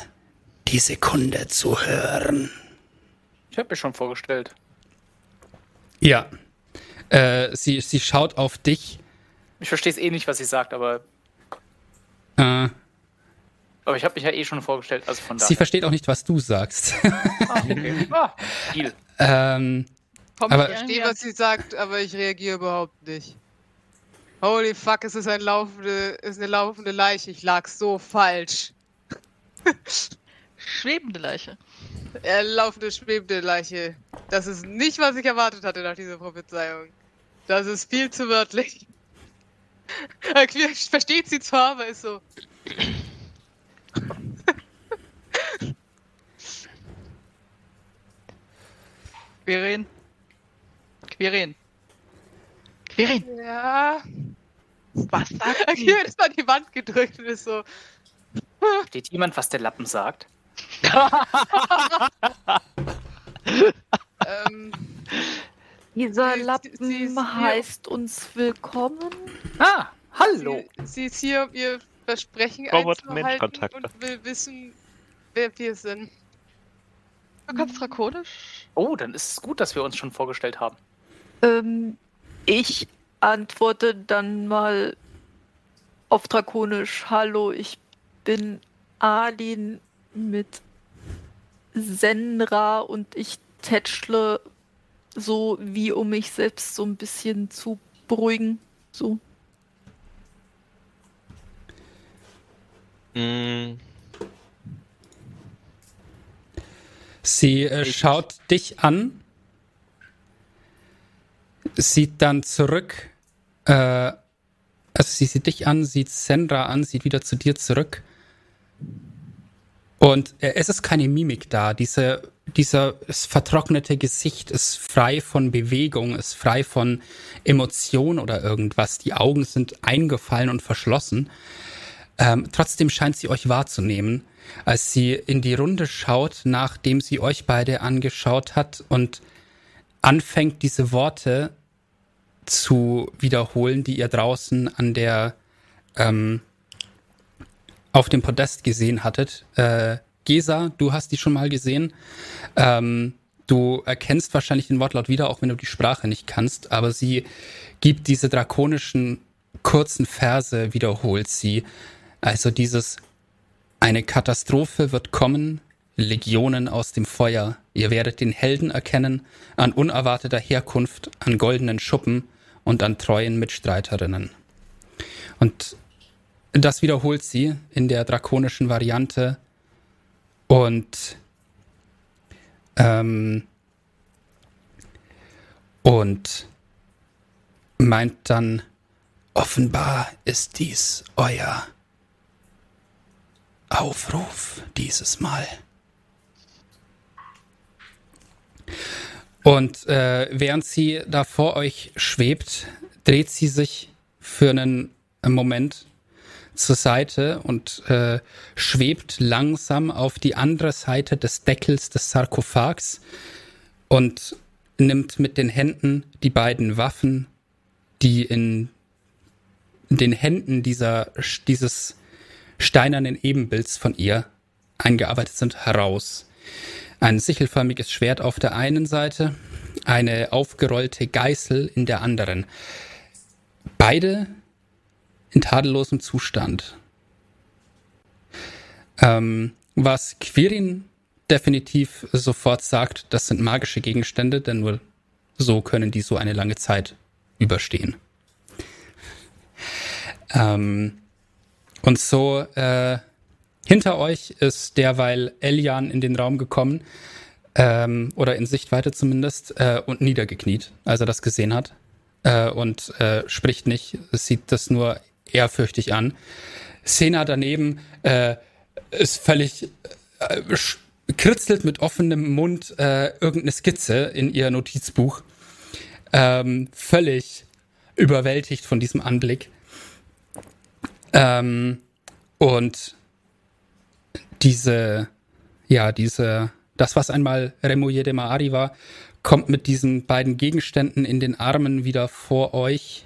die 0.69 0.79
Sekunde 0.79 1.47
zu 1.47 1.79
hören? 1.79 2.49
Ich 3.51 3.57
habe 3.57 3.69
mir 3.69 3.75
schon 3.75 3.93
vorgestellt. 3.93 4.55
Ja. 5.99 6.27
Äh, 7.09 7.55
sie, 7.55 7.81
sie 7.81 7.99
schaut 7.99 8.37
auf 8.37 8.57
dich. 8.57 8.99
Ich 9.59 9.69
verstehe 9.69 9.91
es 9.91 9.97
eh 9.97 10.09
nicht, 10.09 10.27
was 10.27 10.37
sie 10.37 10.45
sagt, 10.45 10.73
aber, 10.73 11.01
Äh, 12.37 12.69
aber 13.87 13.95
ich 13.97 14.03
habe 14.03 14.13
mich 14.15 14.23
ja 14.25 14.31
eh 14.31 14.43
schon 14.45 14.61
vorgestellt. 14.61 15.03
Also 15.07 15.21
von 15.21 15.39
sie 15.39 15.45
daher. 15.45 15.57
versteht 15.57 15.85
auch 15.85 15.89
nicht, 15.91 16.07
was 16.07 16.23
du 16.23 16.39
sagst. 16.39 16.93
Ah, 17.49 17.61
okay. 17.63 18.07
ah, 18.11 18.35
Deal. 18.73 18.93
ähm, 19.19 19.85
Komm, 20.39 20.51
Aber- 20.51 20.69
ich 20.69 20.75
verstehe, 20.77 21.03
was 21.05 21.19
sie 21.21 21.31
sagt, 21.31 21.73
aber 21.75 21.99
ich 22.01 22.13
reagiere 22.13 22.55
überhaupt 22.57 23.07
nicht. 23.07 23.35
Holy 24.41 24.75
fuck, 24.75 25.03
es 25.05 25.15
ist, 25.15 25.27
ein 25.27 25.41
laufende, 25.41 26.21
es 26.21 26.31
ist 26.31 26.37
eine 26.39 26.47
laufende 26.47 26.91
Leiche. 26.91 27.31
Ich 27.31 27.41
lag 27.41 27.67
so 27.67 27.97
falsch. 27.97 28.73
Schwebende 30.57 31.19
Leiche. 31.19 31.57
Er 32.23 32.43
laufende, 32.43 32.91
schwebende 32.91 33.39
Leiche. 33.39 33.95
Das 34.29 34.45
ist 34.47 34.65
nicht, 34.65 34.99
was 34.99 35.15
ich 35.15 35.25
erwartet 35.25 35.63
hatte 35.63 35.81
nach 35.81 35.95
dieser 35.95 36.17
Prophezeiung. 36.17 36.89
Das 37.47 37.65
ist 37.65 37.89
viel 37.89 38.09
zu 38.09 38.27
wörtlich. 38.27 38.85
Versteht 40.89 41.29
sie 41.29 41.39
zwar, 41.39 41.71
aber 41.71 41.87
ist 41.87 42.01
so. 42.01 42.21
Quirin. 49.47 49.85
Quirin. 51.09 51.55
Quirin. 52.89 53.23
Ja. 53.37 54.01
Was 54.93 55.29
sagt? 55.29 55.69
Hier 55.77 56.03
ist 56.05 56.21
an 56.21 56.33
die 56.37 56.45
Wand 56.45 56.73
gedrückt 56.73 57.17
und 57.17 57.25
ist 57.27 57.45
so. 57.45 57.63
Steht 58.87 59.07
jemand, 59.07 59.37
was 59.37 59.47
der 59.47 59.61
Lappen 59.61 59.85
sagt? 59.85 60.27
Ähm, 64.27 64.73
Dieser 65.95 66.33
Sie- 66.33 66.41
Lappen 66.41 66.71
sie 66.77 67.07
hier- 67.07 67.35
heißt 67.35 67.87
uns 67.87 68.27
willkommen. 68.35 68.99
Ah, 69.57 69.87
hallo. 70.11 70.65
Sie, 70.79 70.85
sie 70.85 71.05
ist 71.05 71.19
hier, 71.21 71.43
um 71.43 71.53
ihr 71.55 71.79
Versprechen 72.05 72.67
Robert 72.71 73.01
einzuhalten 73.07 73.85
und 73.85 74.01
will 74.01 74.19
wissen, 74.23 74.73
wer 75.33 75.57
wir 75.57 75.75
sind. 75.75 76.11
Du 77.47 77.55
kannst 77.55 77.79
drakonisch? 77.79 78.67
Oh, 78.75 78.95
dann 78.95 79.13
ist 79.13 79.31
es 79.31 79.41
gut, 79.41 79.59
dass 79.59 79.73
wir 79.73 79.83
uns 79.83 79.95
schon 79.95 80.11
vorgestellt 80.11 80.59
haben. 80.59 80.75
Ähm, 81.41 81.97
ich 82.45 82.87
antworte 83.21 83.95
dann 83.95 84.47
mal 84.47 84.97
auf 86.09 86.27
Drakonisch. 86.27 87.05
Hallo, 87.09 87.51
ich 87.51 87.77
bin 88.23 88.59
Alin 88.99 89.79
mit 90.13 90.61
Senra 91.73 92.79
und 92.79 93.15
ich 93.15 93.39
tätschle 93.61 94.41
so 95.15 95.57
wie 95.59 95.91
um 95.91 96.09
mich 96.09 96.31
selbst 96.31 96.75
so 96.75 96.85
ein 96.85 96.95
bisschen 96.95 97.49
zu 97.49 97.79
beruhigen. 98.07 98.59
So. 98.91 99.17
Mm, 103.13 103.79
Sie 107.27 107.65
äh, 107.65 107.83
schaut 107.83 108.35
dich 108.49 108.79
an, 108.79 109.19
sieht 111.75 112.21
dann 112.21 112.41
zurück, 112.41 113.09
äh, 113.65 113.73
also 113.73 114.17
sie 115.03 115.25
sieht 115.25 115.45
dich 115.45 115.67
an, 115.67 115.83
sieht 115.83 116.09
Sandra 116.09 116.67
an, 116.67 116.85
sieht 116.85 117.03
wieder 117.03 117.19
zu 117.19 117.35
dir 117.35 117.55
zurück. 117.55 118.01
Und 119.99 120.35
äh, 120.39 120.53
es 120.55 120.69
ist 120.69 120.83
keine 120.83 121.09
Mimik 121.09 121.49
da. 121.49 121.73
Diese, 121.73 122.21
dieser 122.55 122.93
das 122.93 123.25
vertrocknete 123.25 123.97
Gesicht 123.97 124.49
ist 124.49 124.77
frei 124.77 125.19
von 125.19 125.51
Bewegung, 125.51 126.15
ist 126.15 126.33
frei 126.33 126.63
von 126.63 127.01
Emotion 127.43 128.19
oder 128.19 128.41
irgendwas. 128.41 128.99
Die 128.99 129.13
Augen 129.13 129.43
sind 129.43 129.83
eingefallen 129.83 130.49
und 130.49 130.61
verschlossen. 130.61 131.29
Ähm, 132.17 132.47
trotzdem 132.51 132.89
scheint 132.89 133.15
sie 133.15 133.29
euch 133.29 133.47
wahrzunehmen, 133.47 134.25
als 134.65 134.91
sie 134.91 135.13
in 135.13 135.41
die 135.41 135.53
Runde 135.53 135.87
schaut, 135.87 136.41
nachdem 136.45 137.01
sie 137.01 137.19
euch 137.19 137.45
beide 137.45 137.81
angeschaut 137.81 138.55
hat 138.55 138.83
und 138.89 139.21
anfängt, 140.01 140.61
diese 140.61 140.91
Worte 140.91 141.51
zu 142.45 143.11
wiederholen, 143.19 143.83
die 143.83 143.99
ihr 143.99 144.07
draußen 144.07 144.73
an 144.75 144.93
der 144.93 145.35
ähm, 145.95 146.41
auf 147.91 148.09
dem 148.09 148.21
Podest 148.21 148.63
gesehen 148.63 149.03
hattet. 149.03 149.45
Äh, 149.55 149.97
Gesa, 150.25 150.71
du 150.77 150.93
hast 150.93 151.11
die 151.11 151.17
schon 151.17 151.33
mal 151.33 151.49
gesehen. 151.49 151.93
Ähm, 152.55 153.13
du 153.47 153.81
erkennst 153.85 154.33
wahrscheinlich 154.33 154.67
den 154.67 154.79
Wortlaut 154.79 155.09
wieder, 155.09 155.29
auch 155.29 155.41
wenn 155.41 155.49
du 155.49 155.55
die 155.55 155.65
Sprache 155.65 156.07
nicht 156.07 156.27
kannst, 156.27 156.71
aber 156.71 156.91
sie 156.91 157.25
gibt 157.81 158.07
diese 158.07 158.29
drakonischen 158.29 159.19
kurzen 159.63 160.05
Verse, 160.05 160.73
wiederholt 160.73 161.27
sie. 161.27 161.63
Also 162.27 162.51
dieses 162.51 162.97
eine 163.79 164.03
Katastrophe 164.03 164.91
wird 164.91 165.11
kommen, 165.11 165.61
Legionen 165.95 166.67
aus 166.67 166.91
dem 166.91 167.05
Feuer. 167.05 167.55
Ihr 167.73 167.89
werdet 167.89 168.19
den 168.19 168.33
Helden 168.33 168.69
erkennen, 168.69 169.25
an 169.55 169.71
unerwarteter 169.71 170.37
Herkunft, 170.37 171.09
an 171.19 171.37
goldenen 171.37 171.79
Schuppen 171.79 172.27
und 172.65 172.83
an 172.83 172.97
treuen 172.97 173.39
Mitstreiterinnen. 173.39 174.29
Und 175.39 175.77
das 176.51 176.81
wiederholt 176.81 177.23
sie 177.23 177.55
in 177.71 177.87
der 177.87 178.03
drakonischen 178.03 178.67
Variante 178.67 179.37
und 180.47 181.15
ähm, 182.75 183.47
und 185.81 186.49
meint 187.77 188.17
dann, 188.25 188.63
offenbar 189.33 190.09
ist 190.25 190.59
dies 190.59 191.05
euer 191.15 191.65
Aufruf 193.69 194.61
dieses 194.77 195.19
Mal. 195.19 195.47
Und 199.43 199.87
äh, 199.87 200.27
während 200.31 200.65
sie 200.65 201.01
da 201.07 201.23
vor 201.23 201.55
euch 201.55 201.91
schwebt, 201.95 202.67
dreht 203.05 203.29
sie 203.29 203.47
sich 203.47 203.89
für 204.19 204.49
einen 204.49 204.91
Moment 205.25 205.85
zur 206.53 206.75
Seite 206.75 207.39
und 207.43 207.83
äh, 207.87 208.19
schwebt 208.55 209.19
langsam 209.19 209.91
auf 209.91 210.19
die 210.19 210.35
andere 210.35 210.71
Seite 210.71 211.15
des 211.15 211.43
Deckels 211.43 211.89
des 211.89 212.11
Sarkophags 212.11 212.99
und 213.87 214.35
nimmt 214.77 215.19
mit 215.19 215.37
den 215.37 215.49
Händen 215.49 216.03
die 216.23 216.29
beiden 216.29 216.77
Waffen, 216.77 217.27
die 218.01 218.23
in 218.23 218.69
den 219.89 220.11
Händen 220.11 220.63
dieser, 220.63 221.11
dieses 221.47 221.95
steinernen 222.57 223.17
Ebenbilds 223.21 223.77
von 223.77 223.95
ihr 223.95 224.25
eingearbeitet 224.77 225.35
sind, 225.35 225.65
heraus. 225.65 226.29
Ein 226.99 227.19
sichelförmiges 227.19 227.91
Schwert 227.91 228.21
auf 228.21 228.39
der 228.39 228.55
einen 228.55 228.85
Seite, 228.85 229.35
eine 229.85 230.33
aufgerollte 230.33 231.07
Geißel 231.07 231.71
in 231.73 231.85
der 231.85 232.01
anderen. 232.01 232.45
Beide 233.77 234.27
in 235.31 235.41
tadellosem 235.41 235.99
Zustand. 235.99 236.77
Ähm, 238.99 239.53
was 239.75 240.17
Quirin 240.19 240.85
definitiv 241.29 242.07
sofort 242.13 242.63
sagt, 242.63 243.05
das 243.11 243.27
sind 243.27 243.41
magische 243.41 243.81
Gegenstände, 243.81 244.41
denn 244.41 244.61
nur 244.61 244.79
so 245.37 245.61
können 245.61 245.91
die 245.91 246.01
so 246.01 246.17
eine 246.17 246.33
lange 246.33 246.55
Zeit 246.55 246.95
überstehen. 247.37 247.95
Ähm, 250.33 250.97
und 251.81 251.99
so 251.99 252.45
äh, 252.55 252.97
hinter 253.65 253.97
euch 253.97 254.31
ist 254.39 254.77
derweil 254.77 255.33
Elian 255.39 255.91
in 255.91 256.01
den 256.01 256.15
Raum 256.15 256.37
gekommen, 256.37 256.81
ähm, 257.55 258.09
oder 258.15 258.35
in 258.35 258.45
Sichtweite 258.45 258.91
zumindest, 258.91 259.59
äh, 259.59 259.81
und 259.85 259.99
niedergekniet, 259.99 260.71
als 260.85 260.99
er 260.99 261.05
das 261.05 261.21
gesehen 261.21 261.53
hat. 261.53 261.73
Äh, 262.23 262.49
und 262.49 262.93
äh, 262.99 263.23
spricht 263.27 263.67
nicht, 263.67 263.97
sieht 264.11 264.43
das 264.51 264.69
nur 264.69 265.01
ehrfürchtig 265.31 265.93
an. 265.93 266.13
Sena 266.83 267.25
daneben 267.25 267.79
äh, 268.03 268.35
ist 268.91 269.17
völlig 269.17 269.69
äh, 270.19 270.41
kritzelt 271.17 271.63
mit 271.65 271.79
offenem 271.79 272.31
Mund 272.31 272.75
äh, 272.79 273.07
irgendeine 273.19 273.51
Skizze 273.51 274.11
in 274.13 274.33
ihr 274.33 274.51
Notizbuch. 274.51 275.21
Ähm, 276.13 276.69
völlig 276.71 277.45
überwältigt 277.95 278.65
von 278.65 278.79
diesem 278.79 279.01
Anblick. 279.01 279.49
Ähm, 281.13 281.79
und 282.37 282.95
diese, 284.41 285.07
ja, 285.67 285.91
diese, 285.91 286.51
das, 286.75 286.95
was 286.95 287.09
einmal 287.09 287.53
Remuye 287.63 288.03
de 288.03 288.13
Maari 288.13 288.51
war, 288.51 288.73
kommt 289.23 289.49
mit 289.49 289.67
diesen 289.67 290.05
beiden 290.05 290.37
Gegenständen 290.37 291.05
in 291.05 291.19
den 291.19 291.39
Armen 291.39 291.83
wieder 291.83 292.07
vor 292.07 292.53
euch. 292.53 293.05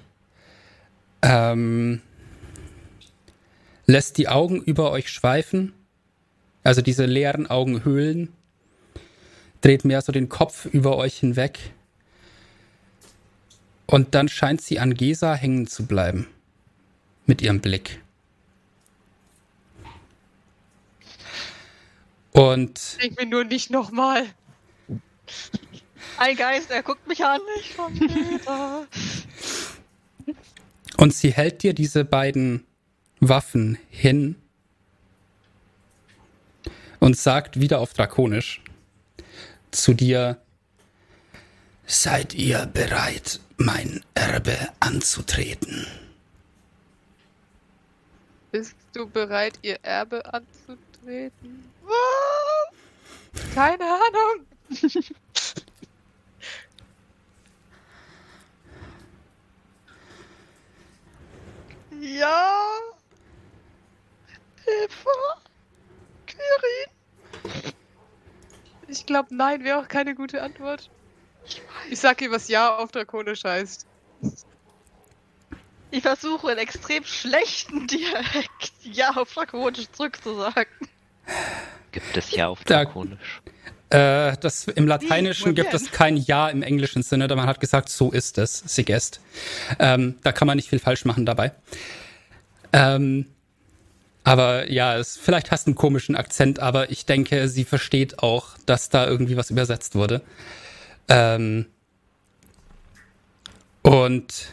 Ähm, 1.22 2.00
lässt 3.86 4.18
die 4.18 4.28
Augen 4.28 4.62
über 4.62 4.90
euch 4.90 5.08
schweifen, 5.08 5.72
also 6.62 6.82
diese 6.82 7.06
leeren 7.06 7.48
Augenhöhlen, 7.48 8.28
dreht 9.60 9.84
mehr 9.84 10.02
so 10.02 10.12
den 10.12 10.28
Kopf 10.28 10.66
über 10.66 10.96
euch 10.96 11.18
hinweg. 11.18 11.58
Und 13.86 14.14
dann 14.14 14.28
scheint 14.28 14.60
sie 14.60 14.78
an 14.78 14.94
Gesa 14.94 15.34
hängen 15.34 15.66
zu 15.66 15.86
bleiben. 15.86 16.26
Mit 17.26 17.40
ihrem 17.42 17.60
Blick. 17.60 18.00
Und 22.32 22.98
Ich 23.02 23.16
will 23.16 23.26
nur 23.26 23.44
nicht 23.44 23.70
nochmal. 23.70 24.24
Ein 26.18 26.36
Geist, 26.36 26.70
er 26.70 26.82
guckt 26.82 27.06
mich 27.06 27.24
an. 27.24 27.40
Ich 27.60 27.76
komm 27.76 27.94
wieder. 27.94 28.86
Und 30.96 31.14
sie 31.14 31.32
hält 31.32 31.62
dir 31.62 31.74
diese 31.74 32.04
beiden 32.04 32.66
Waffen 33.20 33.78
hin 33.88 34.36
und 37.00 37.16
sagt 37.16 37.60
wieder 37.60 37.80
auf 37.80 37.92
Drakonisch 37.92 38.62
zu 39.70 39.94
dir, 39.94 40.40
Seid 41.84 42.34
ihr 42.34 42.66
bereit, 42.66 43.40
mein 43.58 44.02
Erbe 44.14 44.56
anzutreten? 44.80 45.86
Bist 48.92 49.06
du 49.06 49.10
bereit, 49.10 49.58
ihr 49.62 49.78
Erbe 49.82 50.22
anzutreten? 50.34 51.72
Keine 53.54 53.84
Ahnung. 53.84 54.46
Ja. 62.00 62.68
Hilfe. 64.64 65.08
Quirin. 66.26 67.72
Ich 68.88 69.06
glaube, 69.06 69.34
nein 69.34 69.64
wäre 69.64 69.78
auch 69.78 69.88
keine 69.88 70.14
gute 70.14 70.42
Antwort. 70.42 70.90
Ich 71.88 71.98
sag 71.98 72.20
ihr, 72.20 72.30
was 72.30 72.48
Ja 72.48 72.76
auf 72.76 72.92
Drakonisch 72.92 73.44
heißt. 73.44 73.86
Ich 75.92 76.02
versuche 76.02 76.48
einen 76.48 76.58
extrem 76.58 77.04
schlechten 77.04 77.86
Dialekt 77.86 78.72
Ja 78.82 79.10
auf 79.14 79.32
Drakonisch 79.32 79.86
zurückzusagen. 79.92 80.66
Gibt 81.92 82.16
es 82.16 82.30
ja 82.32 82.48
auf 82.48 82.64
Da- 82.64 82.84
Drakonisch. 82.84 83.40
Äh, 83.90 84.38
das, 84.40 84.66
Im 84.68 84.86
Lateinischen 84.86 85.54
gibt 85.54 85.74
es 85.74 85.90
kein 85.90 86.16
Ja 86.16 86.48
im 86.48 86.62
englischen 86.62 87.02
Sinne, 87.02 87.28
da 87.28 87.36
man 87.36 87.46
hat 87.46 87.60
gesagt, 87.60 87.90
so 87.90 88.10
ist 88.10 88.38
es, 88.38 88.58
Sigest. 88.66 89.20
Ähm, 89.78 90.16
da 90.22 90.32
kann 90.32 90.46
man 90.46 90.56
nicht 90.56 90.70
viel 90.70 90.78
falsch 90.78 91.04
machen 91.04 91.26
dabei. 91.26 91.52
Ähm, 92.72 93.26
aber 94.24 94.70
ja, 94.70 94.96
es, 94.96 95.18
vielleicht 95.18 95.50
hast 95.50 95.66
du 95.66 95.70
einen 95.72 95.74
komischen 95.74 96.16
Akzent, 96.16 96.58
aber 96.58 96.90
ich 96.90 97.04
denke, 97.04 97.48
sie 97.48 97.64
versteht 97.64 98.20
auch, 98.20 98.56
dass 98.64 98.88
da 98.88 99.06
irgendwie 99.06 99.36
was 99.36 99.50
übersetzt 99.50 99.94
wurde. 99.94 100.22
Ähm, 101.08 101.66
und 103.82 104.46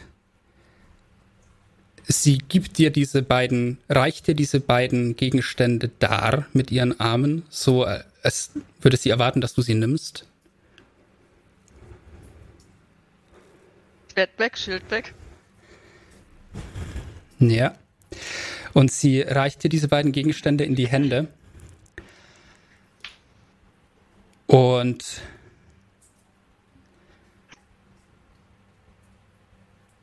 sie 2.10 2.38
gibt 2.38 2.78
dir 2.78 2.90
diese 2.90 3.22
beiden, 3.22 3.78
reicht 3.88 4.26
dir 4.26 4.34
diese 4.34 4.60
beiden 4.60 5.16
Gegenstände 5.16 5.90
dar 5.98 6.46
mit 6.52 6.70
ihren 6.70 6.98
Armen, 6.98 7.44
so 7.48 7.86
äh, 7.86 8.02
als 8.22 8.50
würde 8.80 8.96
sie 8.96 9.10
erwarten, 9.10 9.40
dass 9.40 9.54
du 9.54 9.62
sie 9.62 9.74
nimmst. 9.74 10.26
Schwert 14.12 14.38
weg, 14.38 14.58
Schild 14.58 14.90
weg. 14.90 15.14
Ja. 17.38 17.74
Und 18.72 18.90
sie 18.90 19.22
reicht 19.22 19.64
dir 19.64 19.70
diese 19.70 19.88
beiden 19.88 20.12
Gegenstände 20.12 20.64
in 20.64 20.74
die 20.74 20.88
Hände. 20.88 21.28
Und 24.46 25.22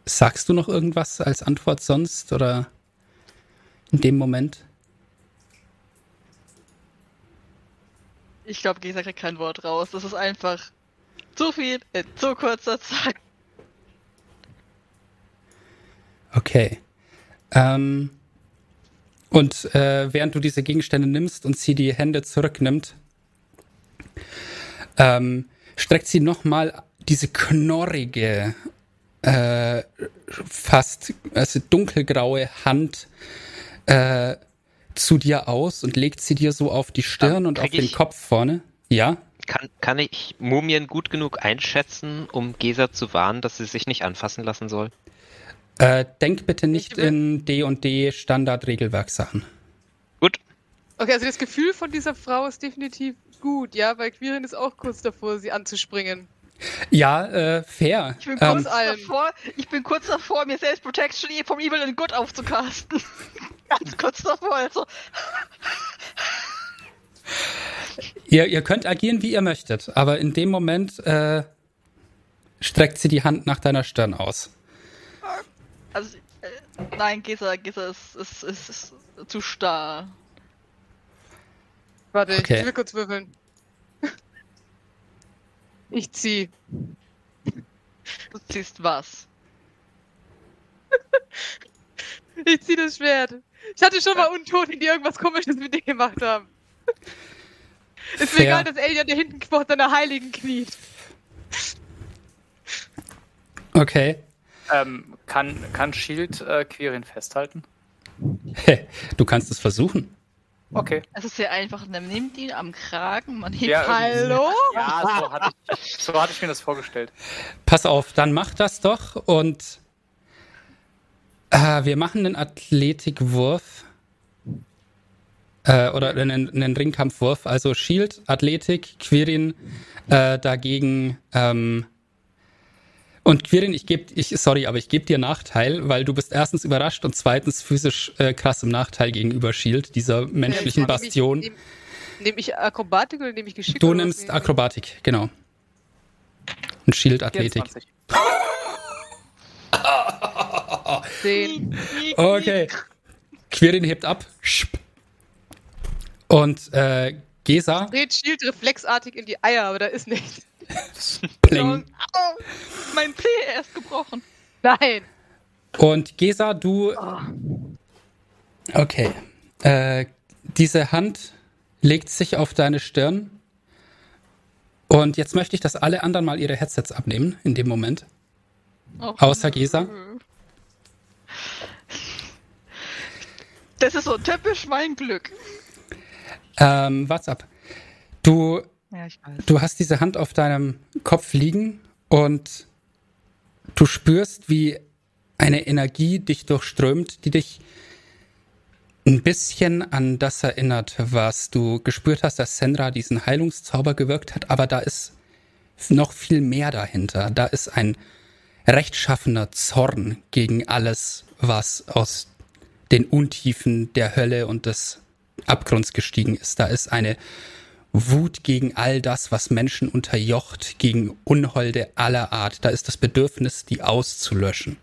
sagst 0.07 0.49
du 0.49 0.53
noch 0.53 0.67
irgendwas 0.67 1.21
als 1.21 1.43
Antwort 1.43 1.81
sonst 1.81 2.33
oder 2.33 2.67
in 3.91 4.01
dem 4.01 4.17
Moment? 4.17 4.65
Ich 8.45 8.61
glaube, 8.61 8.79
Gesa 8.79 9.03
kriegt 9.03 9.19
kein 9.19 9.39
Wort 9.39 9.63
raus. 9.63 9.89
Das 9.91 10.03
ist 10.03 10.13
einfach 10.13 10.71
zu 11.35 11.51
viel 11.51 11.79
in 11.93 12.05
zu 12.15 12.33
kurzer 12.35 12.79
Zeit. 12.79 13.15
Okay. 16.33 16.79
Ähm, 17.51 18.11
und 19.29 19.75
äh, 19.75 20.13
während 20.13 20.35
du 20.35 20.39
diese 20.39 20.63
Gegenstände 20.63 21.07
nimmst 21.07 21.45
und 21.45 21.57
sie 21.57 21.75
die 21.75 21.93
Hände 21.93 22.21
zurücknimmt, 22.21 22.95
ähm, 24.97 25.49
streckt 25.75 26.07
sie 26.07 26.19
nochmal 26.19 26.83
diese 27.07 27.27
knorrige, 27.27 28.55
äh, 29.21 29.83
fast 30.47 31.13
also 31.33 31.59
dunkelgraue 31.69 32.49
Hand 32.65 33.07
äh, 33.85 34.35
zu 34.95 35.17
dir 35.17 35.47
aus 35.47 35.83
und 35.83 35.95
legt 35.95 36.21
sie 36.21 36.35
dir 36.35 36.51
so 36.51 36.71
auf 36.71 36.91
die 36.91 37.03
Stirn 37.03 37.45
und 37.45 37.59
auf 37.59 37.69
den 37.69 37.91
Kopf 37.91 38.15
vorne. 38.15 38.61
Ja? 38.89 39.17
Kann, 39.45 39.69
kann 39.79 39.99
ich 39.99 40.35
Mumien 40.39 40.87
gut 40.87 41.09
genug 41.09 41.43
einschätzen, 41.43 42.27
um 42.31 42.57
Gesa 42.57 42.91
zu 42.91 43.13
warnen, 43.13 43.41
dass 43.41 43.57
sie 43.57 43.65
sich 43.65 43.87
nicht 43.87 44.03
anfassen 44.03 44.43
lassen 44.43 44.69
soll? 44.69 44.89
Äh, 45.79 46.05
denk 46.21 46.45
bitte 46.47 46.67
nicht 46.67 46.97
in 46.97 47.45
D 47.45 47.63
und 47.63 47.83
D 47.83 48.11
Standard-Regelwerksachen. 48.11 49.45
Gut. 50.19 50.39
Okay, 50.97 51.13
also 51.13 51.25
das 51.25 51.37
Gefühl 51.37 51.73
von 51.73 51.91
dieser 51.91 52.15
Frau 52.15 52.47
ist 52.47 52.63
definitiv 52.63 53.15
gut, 53.39 53.75
ja, 53.75 53.97
weil 53.97 54.11
Quirin 54.11 54.43
ist 54.43 54.55
auch 54.55 54.75
kurz 54.77 55.01
davor, 55.03 55.37
sie 55.37 55.51
anzuspringen. 55.51 56.27
Ja, 56.89 57.25
äh, 57.27 57.63
fair. 57.63 58.15
Ich 58.19 58.25
bin, 58.25 58.37
Ähm, 58.41 58.63
kurz 58.63 58.63
davor, 58.63 59.31
ich 59.55 59.69
bin 59.69 59.83
kurz 59.83 60.07
davor, 60.07 60.45
mir 60.45 60.57
selbst 60.57 60.83
Protection 60.83 61.29
vom 61.45 61.59
Evil 61.59 61.81
in 61.81 61.95
Good 61.95 62.13
aufzucasten. 62.13 63.01
Ganz 63.69 63.97
kurz 63.97 64.23
davor, 64.23 64.55
also. 64.55 64.85
Ihr, 68.25 68.45
ihr 68.47 68.61
könnt 68.61 68.85
agieren, 68.85 69.21
wie 69.21 69.31
ihr 69.31 69.41
möchtet, 69.41 69.95
aber 69.97 70.19
in 70.19 70.33
dem 70.33 70.49
Moment 70.49 70.99
äh, 71.05 71.43
streckt 72.61 72.97
sie 72.97 73.07
die 73.09 73.23
Hand 73.23 73.45
nach 73.45 73.59
deiner 73.59 73.83
Stirn 73.83 74.13
aus. 74.13 74.49
Also, 75.93 76.17
äh, 76.41 76.49
nein, 76.97 77.23
Gesa, 77.23 77.55
Gesa 77.55 77.89
ist, 77.89 78.15
ist, 78.15 78.43
ist, 78.43 78.69
ist 78.69 78.93
zu 79.27 79.41
starr. 79.41 80.07
Warte, 82.13 82.37
Okay. 82.37 82.59
ich 82.59 82.65
will 82.65 82.73
kurz 82.73 82.93
würfeln. 82.93 83.31
Ich 85.89 86.11
zieh. 86.11 86.49
Du 88.31 88.39
ziehst 88.49 88.81
was? 88.83 89.27
Ich 92.45 92.61
zieh 92.61 92.75
das 92.75 92.97
Schwert. 92.97 93.33
Ich 93.75 93.81
hatte 93.81 93.99
schon 93.99 94.15
mal 94.15 94.27
Untote, 94.27 94.77
die 94.77 94.85
irgendwas 94.85 95.17
komisches 95.17 95.55
mit 95.55 95.73
dir 95.73 95.81
gemacht 95.81 96.21
haben. 96.21 96.47
Ist 98.19 98.37
mir 98.37 98.45
egal, 98.45 98.63
dass 98.63 98.77
Alien 98.77 99.07
da 99.07 99.15
hinten 99.15 99.41
vor 99.41 99.65
seiner 99.67 99.91
Heiligen 99.91 100.31
kniet. 100.31 100.69
Okay. 103.73 104.19
Ähm, 104.71 105.17
kann, 105.25 105.63
kann 105.73 105.93
Shield 105.93 106.41
äh, 106.41 106.65
Quirin 106.65 107.03
festhalten? 107.03 107.63
Du 109.17 109.25
kannst 109.25 109.51
es 109.51 109.59
versuchen. 109.59 110.15
Okay. 110.73 111.01
Es 111.13 111.23
ist 111.23 111.37
sehr 111.37 111.51
einfach. 111.51 111.87
Man 111.87 112.07
nimmt 112.07 112.37
ihn 112.37 112.51
am 112.51 112.71
Kragen, 112.71 113.39
man 113.39 113.53
hebt 113.53 113.71
Ja. 113.71 113.85
Hallo? 113.87 114.51
Ja, 114.73 115.01
so 115.01 115.31
hatte, 115.31 115.51
ich, 115.73 115.97
so 115.97 116.13
hatte 116.21 116.33
ich 116.33 116.41
mir 116.41 116.49
das 116.49 116.59
vorgestellt. 116.59 117.11
Pass 117.65 117.85
auf, 117.85 118.11
dann 118.13 118.33
mach 118.33 118.53
das 118.53 118.81
doch 118.81 119.15
und 119.15 119.79
äh, 121.51 121.85
wir 121.85 121.95
machen 121.95 122.25
einen 122.25 122.35
Athletikwurf. 122.35 123.85
Äh, 125.63 125.89
oder 125.89 126.09
einen, 126.09 126.49
einen 126.49 126.77
Ringkampfwurf. 126.77 127.45
Also 127.45 127.73
Shield, 127.73 128.21
Athletik, 128.27 128.99
Quirin 128.99 129.53
äh, 130.09 130.39
dagegen. 130.39 131.17
Ähm, 131.33 131.85
und 133.27 133.43
Quirin, 133.43 133.73
ich 133.73 133.85
gebe, 133.85 134.05
ich, 134.15 134.29
sorry, 134.29 134.67
aber 134.67 134.77
ich 134.77 134.87
gebe 134.87 135.05
dir 135.05 135.17
Nachteil, 135.17 135.89
weil 135.89 136.05
du 136.05 136.13
bist 136.13 136.31
erstens 136.31 136.63
überrascht 136.63 137.03
und 137.03 137.13
zweitens 137.13 137.61
physisch 137.61 138.13
äh, 138.19 138.33
krass 138.33 138.63
im 138.63 138.69
Nachteil 138.69 139.11
gegenüber 139.11 139.51
Shield, 139.51 139.95
dieser 139.95 140.27
menschlichen 140.27 140.83
ich- 140.83 140.87
Bastion. 140.87 141.39
Nehme 141.39 141.55
nehm 142.21 142.37
ich 142.37 142.57
Akrobatik 142.57 143.19
oder 143.19 143.33
nehme 143.33 143.49
ich 143.49 143.55
Geschick? 143.55 143.81
Du 143.81 143.93
nimmst? 143.93 144.31
Akrobatik, 144.31 144.99
genau. 145.03 145.29
Und 146.85 146.95
Shield 146.95 147.21
Athletik. 147.21 147.65
24. 147.65 147.87
Zehn. 151.21 151.77
Okay. 152.15 152.69
Quirin 153.51 153.83
hebt 153.83 154.05
ab. 154.05 154.25
Und 156.29 156.71
äh, 156.71 157.17
Gesa, 157.43 157.87
Dreht 157.87 158.13
Shield 158.13 158.41
reflexartig 158.43 159.17
in 159.17 159.25
die 159.25 159.43
Eier, 159.43 159.65
aber 159.65 159.79
da 159.79 159.87
ist 159.87 160.07
nichts. 160.07 160.43
pling. 161.41 161.83
Au, 162.13 162.19
mein 162.95 163.13
P 163.13 163.23
erst 163.55 163.73
gebrochen. 163.73 164.21
Nein. 164.63 165.01
Und 165.77 166.17
Gesa, 166.17 166.53
du. 166.53 166.93
Okay. 168.73 169.11
Äh, 169.63 170.05
diese 170.43 170.91
Hand 170.91 171.33
legt 171.81 172.09
sich 172.09 172.37
auf 172.37 172.53
deine 172.53 172.79
Stirn. 172.79 173.31
Und 174.87 175.17
jetzt 175.17 175.35
möchte 175.35 175.55
ich, 175.55 175.59
dass 175.59 175.75
alle 175.75 176.03
anderen 176.03 176.25
mal 176.25 176.39
ihre 176.39 176.55
Headsets 176.55 176.91
abnehmen 176.91 177.37
in 177.43 177.55
dem 177.55 177.67
Moment. 177.67 178.05
Oh. 178.99 179.13
Außer 179.17 179.51
Gesa. 179.51 179.87
Das 183.79 183.95
ist 183.95 184.05
so 184.05 184.17
typisch 184.17 184.65
mein 184.67 184.95
Glück. 184.95 185.31
Ähm, 186.57 187.07
what's 187.09 187.27
up? 187.27 187.45
Du 188.23 188.61
Ja, 188.91 189.05
ich 189.05 189.19
weiß. 189.23 189.45
Du 189.45 189.61
hast 189.61 189.79
diese 189.79 189.99
Hand 189.99 190.17
auf 190.17 190.33
deinem 190.33 190.79
Kopf 191.03 191.33
liegen 191.33 191.81
und 192.07 192.67
du 193.75 193.85
spürst, 193.85 194.49
wie 194.49 194.79
eine 195.37 195.67
Energie 195.67 196.19
dich 196.19 196.45
durchströmt, 196.45 197.25
die 197.25 197.31
dich 197.31 197.59
ein 199.05 199.23
bisschen 199.23 199.81
an 199.93 200.19
das 200.19 200.43
erinnert, 200.43 200.95
was 200.97 201.49
du 201.49 201.81
gespürt 201.81 202.23
hast, 202.23 202.39
dass 202.39 202.57
Senra 202.57 202.91
diesen 202.91 203.25
Heilungszauber 203.25 203.93
gewirkt 203.93 204.35
hat, 204.35 204.49
aber 204.49 204.67
da 204.67 204.79
ist 204.79 205.13
noch 205.89 206.11
viel 206.11 206.41
mehr 206.41 206.71
dahinter. 206.71 207.29
Da 207.29 207.45
ist 207.45 207.69
ein 207.69 207.95
rechtschaffener 208.67 209.51
Zorn 209.51 210.17
gegen 210.31 210.67
alles, 210.67 211.23
was 211.39 211.87
aus 211.87 212.27
den 212.91 213.05
Untiefen 213.05 213.93
der 213.93 214.15
Hölle 214.15 214.47
und 214.47 214.65
des 214.65 214.99
Abgrunds 215.45 215.93
gestiegen 215.93 216.35
ist. 216.35 216.59
Da 216.59 216.65
ist 216.65 216.91
eine 216.91 217.15
Wut 217.93 218.43
gegen 218.43 218.75
all 218.75 219.01
das, 219.01 219.31
was 219.31 219.49
Menschen 219.49 219.89
unterjocht, 219.89 220.77
gegen 220.77 221.17
Unholde 221.23 221.89
aller 221.95 222.31
Art. 222.31 222.63
Da 222.63 222.69
ist 222.69 222.87
das 222.87 222.97
Bedürfnis, 222.97 223.65
die 223.65 223.81
auszulöschen. 223.81 224.77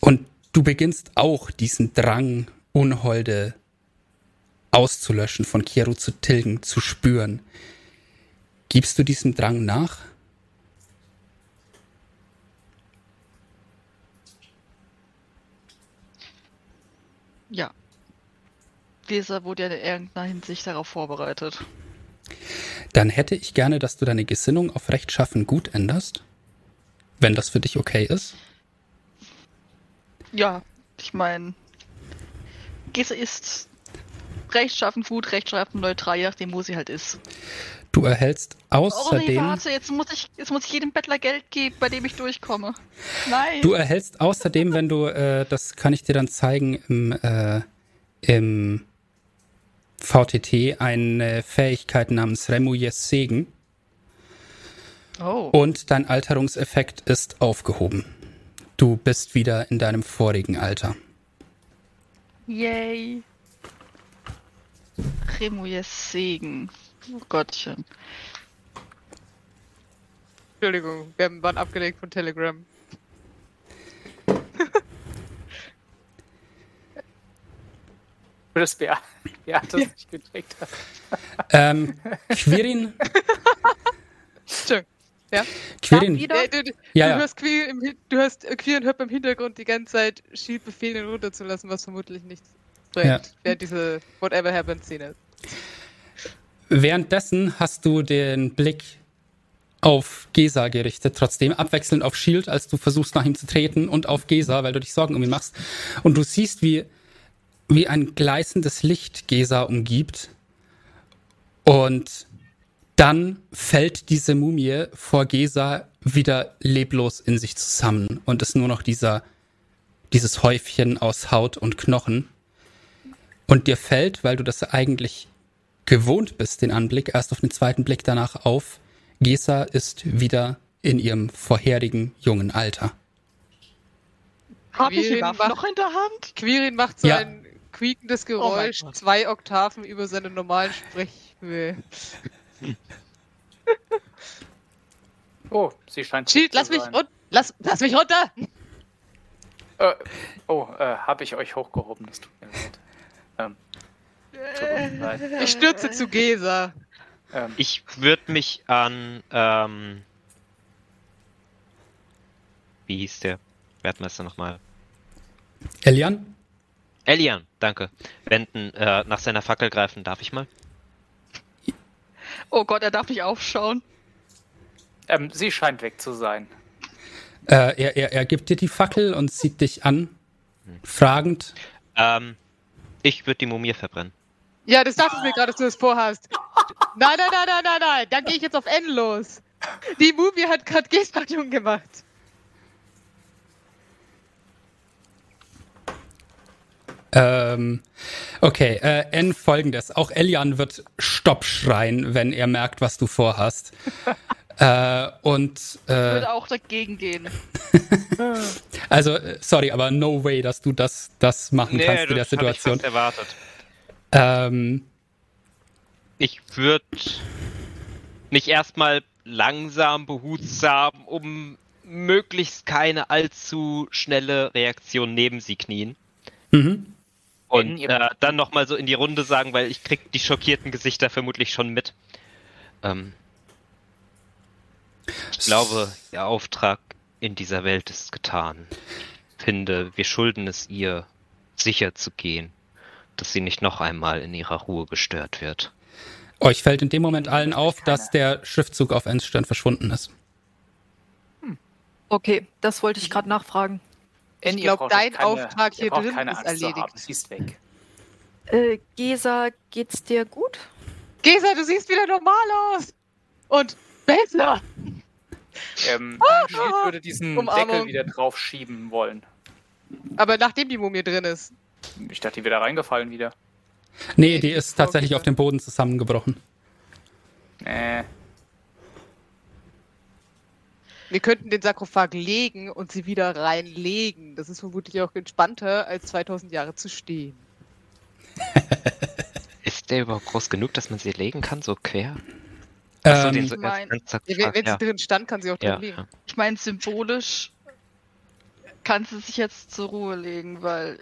Und 0.00 0.26
du 0.52 0.62
beginnst 0.62 1.12
auch 1.14 1.50
diesen 1.50 1.94
Drang, 1.94 2.50
Unholde 2.72 3.54
auszulöschen, 4.70 5.44
von 5.44 5.64
Kieru 5.64 5.94
zu 5.94 6.12
tilgen, 6.12 6.62
zu 6.62 6.80
spüren. 6.80 7.40
Gibst 8.68 8.98
du 8.98 9.04
diesem 9.04 9.34
Drang 9.34 9.64
nach? 9.64 9.98
Ja. 17.50 17.72
Dieser 19.08 19.44
wurde 19.44 19.64
ja 19.64 19.68
in 19.70 19.84
irgendeiner 19.84 20.28
Hinsicht 20.28 20.66
darauf 20.66 20.88
vorbereitet. 20.88 21.64
Dann 22.92 23.10
hätte 23.10 23.34
ich 23.34 23.54
gerne, 23.54 23.78
dass 23.78 23.96
du 23.96 24.04
deine 24.04 24.24
Gesinnung 24.24 24.74
auf 24.74 24.90
Rechtschaffen 24.90 25.46
gut 25.46 25.74
änderst. 25.74 26.22
Wenn 27.20 27.34
das 27.34 27.48
für 27.48 27.60
dich 27.60 27.76
okay 27.76 28.04
ist. 28.04 28.34
Ja, 30.32 30.62
ich 31.00 31.14
meine, 31.14 31.54
Gese 32.92 33.14
ist 33.14 33.68
rechtschaffen 34.52 35.02
gut, 35.02 35.32
rechtschaffen 35.32 35.80
neutral, 35.80 36.18
je 36.18 36.24
nachdem, 36.24 36.52
wo 36.52 36.62
sie 36.62 36.76
halt 36.76 36.90
ist. 36.90 37.18
Du 37.92 38.04
erhältst 38.04 38.56
Oh 38.70 38.76
nee, 38.80 38.86
außerdem. 38.86 39.36
warte, 39.36 39.70
jetzt 39.70 39.90
muss 39.90 40.06
ich, 40.12 40.28
jetzt 40.36 40.50
muss 40.50 40.64
ich 40.66 40.72
jedem 40.72 40.92
Bettler 40.92 41.18
Geld 41.18 41.50
geben, 41.50 41.74
bei 41.80 41.88
dem 41.88 42.04
ich 42.04 42.14
durchkomme. 42.14 42.74
Nein. 43.30 43.62
Du 43.62 43.72
erhältst 43.72 44.20
außerdem, 44.20 44.72
wenn 44.74 44.88
du, 44.88 45.06
äh, 45.06 45.46
das 45.48 45.74
kann 45.74 45.92
ich 45.92 46.02
dir 46.02 46.12
dann 46.12 46.28
zeigen 46.28 46.74
im, 46.88 47.12
äh, 47.12 47.62
im 48.20 48.84
VTT, 50.00 50.80
eine 50.80 51.42
Fähigkeit 51.42 52.10
namens 52.10 52.48
Remouilles 52.50 53.08
Segen 53.08 53.52
oh. 55.20 55.50
und 55.52 55.90
dein 55.90 56.08
Alterungseffekt 56.08 57.02
ist 57.08 57.40
aufgehoben. 57.40 58.04
Du 58.76 58.96
bist 58.96 59.34
wieder 59.34 59.70
in 59.70 59.78
deinem 59.78 60.02
vorigen 60.02 60.56
Alter. 60.56 60.94
Yay. 62.46 63.22
Remouilles 65.40 66.12
Segen. 66.12 66.70
Oh 67.12 67.20
Gottchen. 67.28 67.84
Entschuldigung, 70.54 71.12
wir 71.16 71.26
haben- 71.26 71.42
waren 71.42 71.58
abgelegt 71.58 71.98
von 72.00 72.10
Telegram. 72.10 72.64
Für 78.52 78.60
das 78.60 78.74
Bär. 78.74 78.98
Ja, 79.46 79.62
das 79.62 79.80
nicht 79.80 80.10
gecheckt 80.10 80.56
hat. 80.60 80.68
Ähm, 81.52 81.94
Quirin, 82.28 82.92
Entschuldigung. 84.46 84.86
Ja? 85.32 85.44
Quirin, 85.82 86.16
Wieder? 86.16 86.44
Äh, 86.44 86.48
du, 86.48 86.64
du, 86.64 86.72
Ja, 86.94 87.08
ja. 87.08 87.18
hörst 87.18 87.36
Queer 87.36 87.68
im, 87.68 87.80
du 88.08 88.16
hörst 88.16 88.44
äh, 88.44 88.56
Queer 88.56 88.78
und 88.78 88.84
hört 88.84 88.98
beim 88.98 89.08
Hintergrund 89.08 89.58
die 89.58 89.64
ganze 89.64 89.92
Zeit 89.92 90.22
Shield 90.32 90.64
befehlen, 90.64 91.04
ihn 91.04 91.10
runterzulassen, 91.10 91.68
was 91.68 91.84
vermutlich 91.84 92.22
nichts 92.24 92.48
bringt. 92.92 93.06
Ja. 93.06 93.20
Während 93.42 93.62
diese 93.62 94.00
Whatever 94.20 94.52
Happens 94.52 94.84
Szene. 94.84 95.14
Währenddessen 96.70 97.58
hast 97.58 97.84
du 97.84 98.02
den 98.02 98.54
Blick 98.54 98.84
auf 99.80 100.28
Gesa 100.32 100.68
gerichtet, 100.68 101.16
trotzdem 101.16 101.52
abwechselnd 101.52 102.02
auf 102.02 102.16
Shield, 102.16 102.48
als 102.48 102.66
du 102.66 102.76
versuchst 102.76 103.14
nach 103.14 103.24
ihm 103.24 103.34
zu 103.34 103.46
treten 103.46 103.88
und 103.88 104.08
auf 104.08 104.26
Gesa, 104.26 104.62
weil 104.64 104.72
du 104.72 104.80
dich 104.80 104.92
Sorgen 104.92 105.14
um 105.14 105.22
ihn 105.22 105.30
machst. 105.30 105.54
Und 106.02 106.16
du 106.16 106.22
siehst, 106.24 106.62
wie, 106.62 106.84
wie 107.68 107.86
ein 107.88 108.14
gleißendes 108.14 108.82
Licht 108.82 109.28
Gesa 109.28 109.62
umgibt. 109.62 110.30
Und 111.64 112.26
dann 112.96 113.38
fällt 113.52 114.08
diese 114.08 114.34
Mumie 114.34 114.86
vor 114.94 115.26
Gesa 115.26 115.86
wieder 116.00 116.56
leblos 116.60 117.20
in 117.20 117.38
sich 117.38 117.56
zusammen 117.56 118.20
und 118.24 118.42
ist 118.42 118.56
nur 118.56 118.68
noch 118.68 118.82
dieser, 118.82 119.22
dieses 120.12 120.42
Häufchen 120.42 120.98
aus 120.98 121.30
Haut 121.30 121.56
und 121.56 121.76
Knochen. 121.76 122.28
Und 123.46 123.66
dir 123.66 123.76
fällt, 123.76 124.24
weil 124.24 124.36
du 124.36 124.44
das 124.44 124.62
eigentlich 124.62 125.28
gewohnt 125.86 126.38
bist, 126.38 126.62
den 126.62 126.70
Anblick, 126.70 127.12
erst 127.14 127.32
auf 127.32 127.40
den 127.40 127.50
zweiten 127.50 127.84
Blick 127.84 128.04
danach 128.04 128.44
auf, 128.44 128.78
Gesa 129.20 129.62
ist 129.64 130.20
wieder 130.20 130.58
in 130.82 130.98
ihrem 130.98 131.28
vorherigen 131.28 132.14
jungen 132.20 132.50
Alter. 132.50 132.92
Hab 134.72 134.92
ich 134.92 135.00
die 135.00 135.06
Quirin 135.08 135.22
Waffe 135.22 135.38
macht- 135.38 135.48
noch 135.50 135.64
in 135.64 135.74
der 135.74 135.86
Hand? 135.86 136.36
Quirin 136.36 136.74
macht 136.76 137.00
so 137.00 137.08
Ja. 137.08 137.16
ein 137.18 137.44
quiekendes 137.78 138.22
Oh 138.24 138.26
Geräusch, 138.26 138.80
Gott. 138.82 138.96
zwei 138.96 139.28
Oktaven 139.28 139.84
über 139.84 140.06
seine 140.08 140.30
normalen 140.30 140.72
Sprechhöhe. 140.72 141.76
Oh, 145.50 145.72
sie 145.88 146.04
scheint. 146.04 146.30
Shield, 146.30 146.52
zu 146.52 146.58
lass 146.58 146.68
mich 146.68 146.80
sein. 146.82 146.94
runter! 146.94 147.10
Lass, 147.30 147.54
lass 147.60 147.80
mich 147.80 147.94
runter! 147.94 148.30
Äh, 149.78 149.94
oh, 150.46 150.68
äh, 150.78 150.96
habe 150.96 151.24
ich 151.24 151.34
euch 151.36 151.56
hochgehoben, 151.56 152.06
das 152.06 152.20
tut 152.20 152.30
mir 152.40 152.48
leid. 152.48 152.78
Ähm, 153.38 153.56
tut 154.32 154.68
mir 154.92 154.98
leid. 154.98 155.42
Ich 155.42 155.50
stürze 155.52 155.90
zu 155.90 156.06
Gesa. 156.08 156.72
Ähm, 157.32 157.54
Ich 157.56 157.82
würde 157.96 158.30
mich 158.30 158.62
an, 158.66 159.22
ähm, 159.30 160.02
wie 162.86 162.98
hieß 162.98 163.20
der 163.20 163.38
Wertmeister 163.82 164.24
nochmal? 164.24 164.58
Elian? 165.84 166.34
Elian, 167.08 167.46
danke. 167.58 167.88
Wenden, 168.26 168.74
äh, 168.74 169.02
nach 169.06 169.18
seiner 169.18 169.40
Fackel 169.40 169.70
greifen, 169.70 170.04
darf 170.04 170.20
ich 170.20 170.32
mal? 170.34 170.46
Oh 172.50 172.66
Gott, 172.66 172.82
er 172.82 172.90
darf 172.90 173.08
nicht 173.08 173.22
aufschauen. 173.22 173.82
ähm, 175.08 175.30
sie 175.30 175.50
scheint 175.50 175.80
weg 175.80 175.98
zu 176.02 176.12
sein. 176.12 176.46
Äh, 177.46 177.80
er, 177.82 177.96
er, 177.96 178.12
er 178.12 178.26
gibt 178.26 178.50
dir 178.50 178.56
die 178.56 178.68
Fackel 178.68 179.14
und 179.14 179.30
sieht 179.32 179.62
dich 179.62 179.86
an, 179.86 180.14
fragend. 180.84 181.54
Ähm, 181.96 182.36
ich 183.02 183.26
würde 183.26 183.38
die 183.38 183.46
Mumie 183.46 183.72
verbrennen. 183.72 184.12
Ja, 184.66 184.84
das 184.84 184.96
dachte 184.96 185.16
ich 185.16 185.22
mir 185.22 185.32
gerade, 185.32 185.46
dass 185.46 185.56
du 185.56 185.64
das 185.64 185.76
vorhast. 185.76 186.28
Nein, 186.94 187.14
nein, 187.16 187.28
nein, 187.32 187.46
nein, 187.46 187.62
nein, 187.64 187.80
nein. 187.80 188.06
Dann 188.10 188.24
gehe 188.26 188.36
ich 188.36 188.42
jetzt 188.42 188.54
auf 188.54 188.66
N 188.66 188.94
los. 188.94 189.40
Die 189.98 190.12
Movie 190.12 190.46
hat 190.46 190.66
gerade 190.66 190.86
Gesa 190.90 191.22
jung 191.26 191.48
gemacht. 191.48 192.04
Ähm, 197.12 197.80
okay, 198.40 198.78
äh, 198.82 199.06
N 199.12 199.34
folgendes. 199.34 199.90
Auch 199.94 200.10
Elian 200.10 200.58
wird 200.58 200.84
Stopp 200.98 201.44
schreien, 201.44 202.14
wenn 202.14 202.32
er 202.32 202.46
merkt, 202.46 202.80
was 202.80 202.98
du 202.98 203.06
vorhast. 203.06 203.72
äh, 204.58 205.08
und, 205.22 205.58
Ich 205.58 205.90
äh, 205.90 205.94
würde 205.94 206.32
auch 206.32 206.46
dagegen 206.48 206.98
gehen. 206.98 207.28
also, 208.88 209.12
äh, 209.14 209.38
sorry, 209.40 209.70
aber 209.70 209.90
no 209.90 210.22
way, 210.22 210.42
dass 210.42 210.60
du 210.60 210.72
das, 210.72 211.10
das 211.18 211.52
machen 211.52 211.78
kannst 211.78 212.04
in 212.04 212.08
der 212.08 212.18
hab 212.18 212.22
ich 212.24 212.28
Situation. 212.28 212.74
fast 212.74 212.84
erwartet. 212.84 213.26
Ähm, 214.12 214.84
Ich 216.18 216.40
würde 216.54 216.84
mich 218.30 218.48
erstmal 218.48 219.02
langsam, 219.24 220.06
behutsam, 220.06 220.90
um 221.06 221.56
möglichst 221.84 222.66
keine 222.66 223.08
allzu 223.08 223.88
schnelle 223.90 224.52
Reaktion 224.54 225.14
neben 225.14 225.40
sie 225.40 225.56
knien. 225.56 225.96
mhm. 226.50 226.94
Und 227.48 227.80
äh, 227.80 228.08
dann 228.20 228.36
nochmal 228.36 228.68
so 228.68 228.76
in 228.76 228.86
die 228.86 228.94
Runde 228.94 229.24
sagen, 229.24 229.52
weil 229.52 229.70
ich 229.70 229.82
krieg 229.82 230.12
die 230.12 230.18
schockierten 230.18 230.70
Gesichter 230.70 231.08
vermutlich 231.08 231.52
schon 231.52 231.70
mit. 231.70 231.94
Ähm, 232.82 233.14
ich 235.32 235.38
glaube, 235.38 235.92
ihr 236.12 236.26
Auftrag 236.26 236.78
in 237.20 237.34
dieser 237.34 237.64
Welt 237.64 237.90
ist 237.90 238.12
getan. 238.12 238.66
Ich 239.38 239.44
finde, 239.44 239.96
wir 239.96 240.04
schulden 240.04 240.46
es 240.46 240.68
ihr, 240.68 241.06
sicher 241.56 241.94
zu 241.94 242.10
gehen, 242.10 242.52
dass 243.16 243.32
sie 243.32 243.40
nicht 243.40 243.62
noch 243.62 243.80
einmal 243.80 244.20
in 244.20 244.34
ihrer 244.34 244.60
Ruhe 244.62 244.86
gestört 244.86 245.40
wird. 245.40 245.72
Euch 246.40 246.62
fällt 246.62 246.82
in 246.82 246.88
dem 246.88 247.02
Moment 247.02 247.28
allen 247.28 247.52
auf, 247.52 247.80
dass 247.82 248.10
der 248.10 248.44
Schriftzug 248.44 248.92
auf 248.92 249.06
Ns 249.06 249.26
Stirn 249.26 249.44
verschwunden 249.44 249.90
ist. 249.90 250.10
Okay, 252.10 252.46
das 252.60 252.82
wollte 252.82 253.00
ich 253.00 253.10
gerade 253.10 253.28
nachfragen. 253.28 253.80
Ich 254.40 254.52
ihr 254.56 254.62
glaub, 254.62 254.78
braucht 254.80 254.92
dein 254.92 255.12
keine- 255.12 255.26
Auftrag 255.26 255.74
hier 255.74 255.90
drin 255.90 256.14
keine 256.14 256.30
ist 256.32 256.38
Angst 256.38 256.48
erledigt. 256.62 256.76
Haben. 256.76 256.92
Sie 256.94 257.12
ist 257.12 257.30
weg. 257.30 257.58
Äh, 258.46 258.78
Gesa, 258.96 259.48
geht's 259.70 260.02
dir 260.04 260.24
gut? 260.24 260.58
Gesa, 261.22 261.54
du 261.54 261.64
siehst 261.64 261.88
wieder 261.88 262.06
normal 262.06 262.34
aus. 262.74 262.94
Und 263.48 263.76
besser. 264.06 264.60
Ähm, 265.88 266.18
Shield 266.48 266.60
würde 266.84 267.00
diesen 267.00 267.36
Umarmung. 267.36 267.66
Deckel 267.68 267.86
wieder 267.86 268.04
drauf 268.04 268.38
schieben 268.38 268.90
wollen. 268.90 269.22
Aber 270.16 270.36
nachdem 270.38 270.68
die 270.68 270.78
Mumie 270.78 271.02
drin 271.02 271.24
ist. 271.24 271.52
Ich 272.10 272.20
dachte, 272.20 272.40
die 272.40 272.44
wäre 272.44 272.56
da 272.56 272.60
reingefallen 272.60 273.10
wieder. 273.10 273.32
Nee, 274.16 274.38
die 274.38 274.50
ist 274.50 274.74
tatsächlich 274.76 275.10
Vorgänger. 275.10 275.16
auf 275.20 275.22
dem 275.24 275.34
Boden 275.34 275.58
zusammengebrochen. 275.60 276.36
Äh, 277.64 278.04
Wir 281.10 281.20
könnten 281.20 281.48
den 281.50 281.62
Sarkophag 281.62 282.12
legen 282.12 282.70
und 282.70 282.92
sie 282.92 283.06
wieder 283.06 283.34
reinlegen. 283.34 284.36
Das 284.36 284.48
ist 284.48 284.60
vermutlich 284.60 285.00
auch 285.00 285.14
entspannter, 285.14 285.86
als 285.86 286.06
2000 286.06 286.52
Jahre 286.52 286.74
zu 286.74 286.88
stehen. 286.88 287.34
Ist 289.64 289.90
der 289.90 290.02
überhaupt 290.02 290.26
groß 290.26 290.48
genug, 290.50 290.72
dass 290.74 290.90
man 290.90 290.98
sie 290.98 291.10
legen 291.12 291.40
kann, 291.40 291.62
so 291.62 291.74
quer? 291.74 292.16
Achso, 293.02 293.28
Ähm, 293.28 293.34
den 293.34 293.48
so 293.48 293.54
Ich 293.54 293.60
mein- 293.60 293.88
Ja, 294.26 294.54
wenn 294.54 294.64
ja. 294.66 294.72
sie 294.78 294.84
drin 294.84 294.98
stand, 294.98 295.28
kann 295.28 295.42
sie 295.42 295.50
auch 295.50 295.56
drin 295.58 295.68
Ja, 295.70 295.76
liegen. 295.78 295.96
ja. 295.98 296.06
Ich 296.26 296.36
meine, 296.36 296.56
symbolisch 296.56 297.52
kann 298.84 299.04
sie 299.04 299.18
sich 299.20 299.36
jetzt 299.36 299.72
zur 299.74 299.88
Ruhe 299.90 300.16
legen, 300.16 300.62
weil 300.62 300.98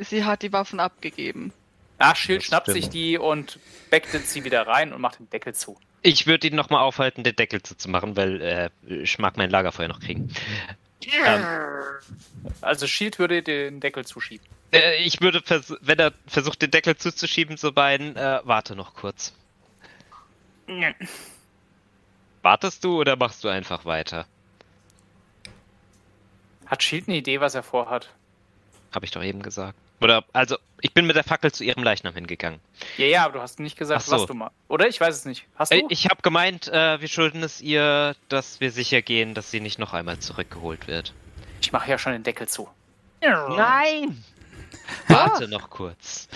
sie 0.00 0.24
hat 0.24 0.42
die 0.42 0.52
Waffen 0.52 0.80
abgegeben. 0.80 1.52
ach, 1.98 2.16
Schild 2.16 2.40
Das 2.40 2.46
schnappt 2.46 2.66
stimmt. 2.70 2.82
sich 2.82 2.88
die 2.90 3.18
und 3.18 3.58
becktet 3.90 4.26
sie 4.26 4.42
wieder 4.44 4.66
rein 4.66 4.92
und 4.92 5.00
macht 5.00 5.18
den 5.18 5.28
Deckel 5.30 5.54
zu. 5.54 5.76
Ich 6.02 6.26
würde 6.26 6.46
ihn 6.48 6.56
nochmal 6.56 6.82
aufhalten, 6.82 7.24
den 7.24 7.36
Deckel 7.36 7.62
zuzumachen, 7.62 8.16
weil 8.16 8.40
äh, 8.40 8.70
ich 8.86 9.18
mag 9.18 9.36
mein 9.36 9.50
Lagerfeuer 9.50 9.88
noch 9.88 10.00
kriegen. 10.00 10.32
Ähm, 11.24 11.44
Also 12.60 12.86
Shield 12.86 13.18
würde 13.18 13.42
den 13.42 13.80
Deckel 13.80 14.04
zuschieben. 14.06 14.46
äh, 14.72 15.02
ich 15.02 15.20
würde, 15.20 15.42
vers 15.42 15.74
wenn 15.80 15.98
er 15.98 16.12
versucht, 16.26 16.62
den 16.62 16.70
Deckel 16.70 16.96
zuzuschieben 16.96 17.56
zu 17.58 17.72
beiden, 17.72 18.16
äh, 18.16 18.40
warte 18.44 18.76
noch 18.76 18.94
kurz. 18.94 19.34
Wartest 22.42 22.84
du 22.84 22.98
oder 22.98 23.16
machst 23.16 23.42
du 23.44 23.48
einfach 23.48 23.84
weiter? 23.84 24.26
Hat 26.66 26.82
Shield 26.82 27.08
eine 27.08 27.16
Idee, 27.18 27.40
was 27.40 27.54
er 27.54 27.62
vorhat? 27.62 28.08
Habe 28.92 29.04
ich 29.04 29.10
doch 29.10 29.22
eben 29.24 29.42
gesagt. 29.42 29.76
Oder, 30.00 30.24
also, 30.32 30.56
ich 30.80 30.94
bin 30.94 31.06
mit 31.06 31.16
der 31.16 31.24
Fackel 31.24 31.52
zu 31.52 31.62
ihrem 31.62 31.82
Leichnam 31.82 32.14
hingegangen. 32.14 32.58
Ja, 32.96 33.06
ja, 33.06 33.24
aber 33.24 33.34
du 33.34 33.40
hast 33.42 33.60
nicht 33.60 33.76
gesagt, 33.76 34.02
so. 34.02 34.12
was 34.12 34.26
du 34.26 34.34
machst. 34.34 34.54
Oder? 34.68 34.88
Ich 34.88 35.00
weiß 35.00 35.14
es 35.14 35.24
nicht. 35.26 35.46
Hast 35.56 35.72
Äh, 35.72 35.82
du? 35.82 35.86
Ich 35.90 36.06
habe 36.06 36.22
gemeint, 36.22 36.68
äh, 36.68 37.00
wir 37.00 37.08
schulden 37.08 37.42
es 37.42 37.60
ihr, 37.60 38.16
dass 38.28 38.60
wir 38.60 38.72
sicher 38.72 39.02
gehen, 39.02 39.34
dass 39.34 39.50
sie 39.50 39.60
nicht 39.60 39.78
noch 39.78 39.92
einmal 39.92 40.18
zurückgeholt 40.18 40.86
wird. 40.86 41.12
Ich 41.60 41.72
mache 41.72 41.90
ja 41.90 41.98
schon 41.98 42.12
den 42.12 42.22
Deckel 42.22 42.48
zu. 42.48 42.68
Nein! 43.20 44.24
Warte 45.08 45.48
noch 45.48 45.68
kurz. 45.68 46.28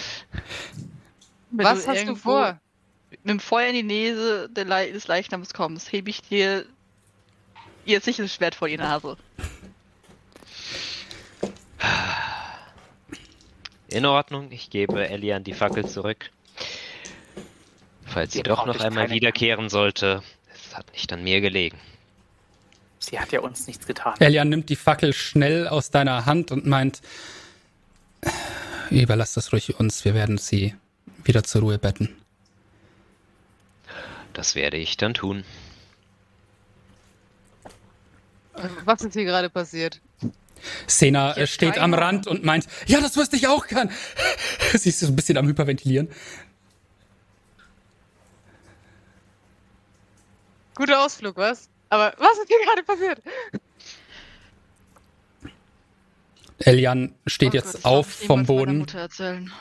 Wenn 1.50 1.64
Was 1.64 1.86
hast 1.88 2.06
du 2.06 2.14
vor? 2.14 2.58
Mit 3.10 3.30
dem 3.30 3.40
Feuer 3.40 3.68
in 3.68 3.74
die 3.74 3.82
Nähe 3.82 4.48
Le 4.54 4.92
des 4.92 5.06
Leichnams 5.06 5.54
kommst, 5.54 5.90
hebe 5.92 6.10
ich 6.10 6.20
dir 6.20 6.66
ihr 7.86 8.00
Sicherschwert 8.00 8.54
vor 8.54 8.68
die 8.68 8.76
Nase. 8.76 9.16
In 13.94 14.06
Ordnung, 14.06 14.50
ich 14.50 14.70
gebe 14.70 15.08
Elian 15.08 15.44
die 15.44 15.54
Fackel 15.54 15.86
zurück. 15.88 16.30
Falls 18.04 18.32
sie 18.32 18.38
Ihr 18.38 18.42
doch 18.44 18.66
noch 18.66 18.80
einmal 18.80 19.04
keine- 19.04 19.14
wiederkehren 19.14 19.68
sollte, 19.68 20.22
es 20.52 20.76
hat 20.76 20.92
nicht 20.92 21.12
an 21.12 21.22
mir 21.22 21.40
gelegen. 21.40 21.78
Sie 22.98 23.20
hat 23.20 23.30
ja 23.32 23.40
uns 23.40 23.66
nichts 23.66 23.86
getan. 23.86 24.14
Elian 24.18 24.48
nimmt 24.48 24.68
die 24.68 24.76
Fackel 24.76 25.12
schnell 25.12 25.68
aus 25.68 25.90
deiner 25.90 26.26
Hand 26.26 26.50
und 26.50 26.66
meint, 26.66 27.02
überlass 28.90 29.34
das 29.34 29.52
ruhig 29.52 29.78
uns, 29.78 30.04
wir 30.04 30.14
werden 30.14 30.38
sie 30.38 30.74
wieder 31.22 31.44
zur 31.44 31.60
Ruhe 31.62 31.78
betten. 31.78 32.16
Das 34.32 34.56
werde 34.56 34.76
ich 34.78 34.96
dann 34.96 35.14
tun. 35.14 35.44
Was 38.84 39.02
ist 39.02 39.14
hier 39.14 39.24
gerade 39.24 39.50
passiert? 39.50 40.00
Sena 40.86 41.36
äh, 41.36 41.46
steht 41.46 41.78
am. 41.78 41.94
Rand 41.94 42.26
und 42.26 42.44
meint, 42.44 42.66
ja, 42.86 43.00
das 43.00 43.16
wüsste 43.16 43.36
ich 43.36 43.46
auch 43.48 43.66
gern. 43.66 43.90
Sie 44.74 44.88
ist 44.88 45.00
so 45.00 45.06
ein 45.06 45.16
bisschen 45.16 45.36
am 45.38 45.46
Hyperventilieren. 45.46 46.08
Guter 50.74 51.04
Ausflug, 51.04 51.36
was? 51.36 51.68
Aber 51.88 52.14
was 52.18 52.38
ist 52.38 52.48
hier 52.48 52.56
gerade 52.66 52.82
passiert? 52.82 53.22
Elian 56.58 57.14
steht 57.26 57.50
Oh 57.52 57.56
jetzt 57.56 57.72
Gott, 57.74 57.84
auf 57.84 58.20
ich 58.20 58.26
vom 58.26 58.46
Boden. 58.46 58.78
Mutter 58.78 59.00
erzählen. 59.00 59.52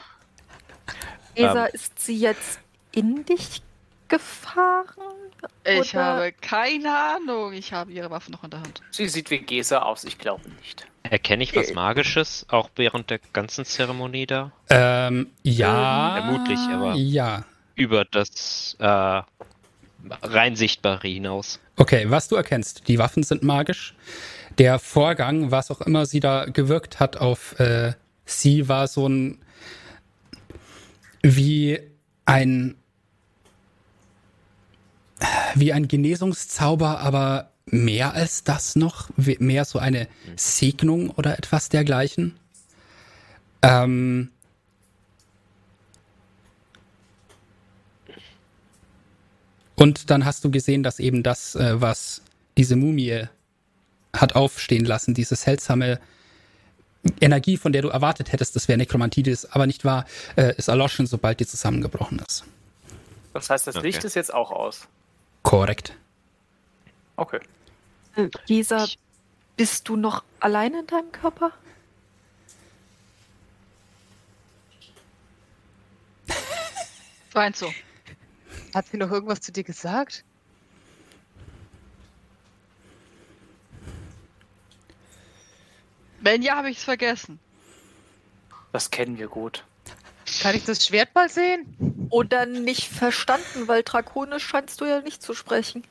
Esa, 1.36 1.66
Ähm. 1.68 1.72
ist 1.74 2.00
sie 2.00 2.18
jetzt 2.18 2.60
in 2.92 3.26
dich 3.26 3.62
gefahren? 4.08 4.88
Ich 5.66 5.94
Oder- 5.94 6.04
habe 6.04 6.32
keine 6.34 6.96
Ahnung. 6.98 7.54
Ich 7.54 7.74
habe 7.74 7.92
ihre 7.92 8.10
Waffen 8.10 8.32
noch 8.32 8.44
in 8.44 8.52
der 8.52 8.62
Hand. 8.62 8.82
Sie 8.92 9.08
sieht 9.10 9.30
wie 9.30 9.40
Gesa 9.40 9.80
aus, 9.82 10.04
ich 10.04 10.18
glaube 10.18 10.48
nicht. 10.62 10.88
Erkenne 11.04 11.44
ich 11.44 11.56
was 11.56 11.70
Äh. 11.70 11.74
Magisches, 11.74 12.46
auch 12.50 12.70
während 12.76 13.10
der 13.10 13.20
ganzen 13.34 13.66
Zeremonie 13.66 14.26
da? 14.26 14.52
Ähm, 14.70 15.28
ja. 15.44 16.16
Vermutlich, 16.22 16.60
aber- 16.72 16.96
Ja. 16.96 17.46
Über 17.76 18.06
das 18.06 18.76
äh, 18.80 19.22
rein 20.22 20.56
Sichtbare 20.56 21.08
hinaus. 21.08 21.60
Okay, 21.76 22.06
was 22.10 22.28
du 22.28 22.36
erkennst, 22.36 22.88
die 22.88 23.00
Waffen 23.00 23.24
sind 23.24 23.44
magisch. 23.44 23.96
Der 24.60 24.78
Vorgang, 24.80 25.50
was 25.52 25.72
auch 25.72 25.82
immer 25.82 26.06
sie 26.06 26.20
da 26.20 26.46
gewirkt 26.46 27.00
hat 27.00 27.18
auf 27.18 27.60
äh, 27.60 27.94
sie, 28.26 28.70
war 28.70 28.88
so 28.88 29.08
ein 29.10 29.40
wie 31.24 31.80
ein 32.26 32.76
wie 35.56 35.74
ein 35.74 35.88
Genesungszauber, 35.88 37.00
aber 37.00 37.50
mehr 37.74 38.14
als 38.14 38.44
das 38.44 38.76
noch, 38.76 39.10
mehr 39.18 39.66
so 39.66 39.80
eine 39.80 40.08
Segnung 40.36 41.10
oder 41.10 41.38
etwas 41.38 41.70
dergleichen. 41.70 42.38
Ähm, 43.62 44.30
Und 49.76 50.12
dann 50.12 50.24
hast 50.24 50.45
du 50.45 50.52
gesehen, 50.52 50.84
dass 50.84 51.00
eben 51.00 51.24
das, 51.24 51.56
äh, 51.56 51.82
was 51.82 52.22
diese 52.58 52.76
Mumie 52.76 53.28
hat 54.16 54.36
aufstehen 54.36 54.86
lassen, 54.86 55.14
diese 55.14 55.36
seltsame 55.36 56.00
Energie, 57.20 57.58
von 57.58 57.74
der 57.74 57.82
du 57.82 57.90
erwartet 57.90 58.32
hättest, 58.32 58.56
das 58.56 58.68
wäre 58.68 58.78
ist 59.32 59.54
aber 59.54 59.68
nicht 59.68 59.84
wahr, 59.84 60.06
äh, 60.36 60.56
ist 60.56 60.68
erloschen, 60.68 61.08
sobald 61.08 61.40
die 61.40 61.48
zusammengebrochen 61.48 62.20
ist. 62.20 62.45
Das 63.34 63.50
heißt, 63.50 63.68
das 63.68 63.76
Okay. 63.76 63.88
Licht 63.88 64.04
ist 64.04 64.16
jetzt 64.16 64.34
auch 64.34 64.52
aus. 64.52 64.88
Korrekt. 65.41 65.98
Okay. 67.16 67.40
Äh, 68.15 68.30
Ich- 68.48 68.98
bist 69.56 69.88
du 69.88 69.95
noch 69.95 70.23
allein 70.40 70.73
in 70.73 70.88
deinem 70.88 71.11
Körper? 71.11 71.52
Meinst 77.34 77.61
du? 77.61 77.68
Hat 78.73 78.88
sie 78.88 78.98
noch 78.98 79.11
irgendwas 79.11 79.41
zu 79.41 79.52
dir 79.52 79.64
gesagt? 79.64 80.23
Wenn 86.22 86.41
ja, 86.41 86.56
habe 86.56 86.69
ich 86.69 86.77
es 86.77 86.84
vergessen. 86.84 87.40
Das 88.72 88.90
kennen 88.90 89.18
wir 89.18 89.27
gut. 89.27 89.64
Kann 90.41 90.56
ich 90.56 90.64
das 90.64 90.85
Schwert 90.85 91.14
mal 91.14 91.30
sehen? 91.30 92.07
Oder 92.10 92.45
nicht 92.45 92.88
verstanden, 92.88 93.68
weil 93.68 93.84
Drakonisch 93.84 94.45
scheinst 94.48 94.80
du 94.81 94.85
ja 94.85 95.02
nicht 95.02 95.22
zu 95.22 95.34
sprechen. 95.34 95.84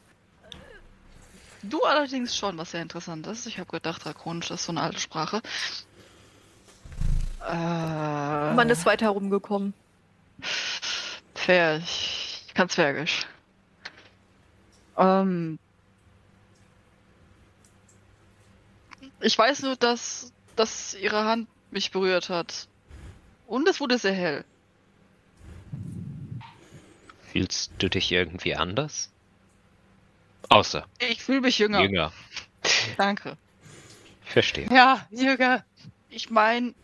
Du 1.63 1.83
allerdings 1.83 2.37
schon, 2.37 2.59
was 2.59 2.73
sehr 2.73 2.83
interessant 2.83 3.27
ist. 3.27 3.47
Ich 3.47 3.59
habe 3.59 3.71
gedacht, 3.71 4.05
Drakonisch 4.05 4.51
ist 4.51 4.65
so 4.65 4.73
eine 4.73 4.81
alte 4.83 4.99
Sprache. 4.99 5.41
Äh, 7.49 8.55
Man 8.55 8.69
ist 8.69 8.85
weit 8.85 9.03
herumgekommen. 9.03 9.75
Fair, 11.35 11.79
ich 11.79 12.53
kann 12.55 12.69
Zwergisch. 12.69 13.27
Ähm. 14.97 15.59
Ich 19.21 19.39
weiß 19.39 19.63
nur, 19.63 19.77
dass, 19.77 20.33
dass 20.57 20.95
ihre 20.95 21.25
Hand 21.25 21.49
mich 21.71 21.93
berührt 21.93 22.29
hat. 22.29 22.67
Und 23.47 23.69
es 23.69 23.81
wurde 23.81 23.99
sehr 23.99 24.15
hell. 24.15 24.45
Fühlst 27.31 27.71
du 27.79 27.89
dich 27.89 28.11
irgendwie 28.11 28.57
anders? 28.57 29.12
Außer 30.53 30.87
Ich 30.99 31.23
fühle 31.23 31.41
mich 31.41 31.59
jünger. 31.59 31.81
jünger. 31.83 32.13
Danke. 32.97 33.37
Verstehe. 34.25 34.69
Ja, 34.71 35.07
Jürger. 35.11 35.65
Ich 36.09 36.31
meine, 36.31 36.75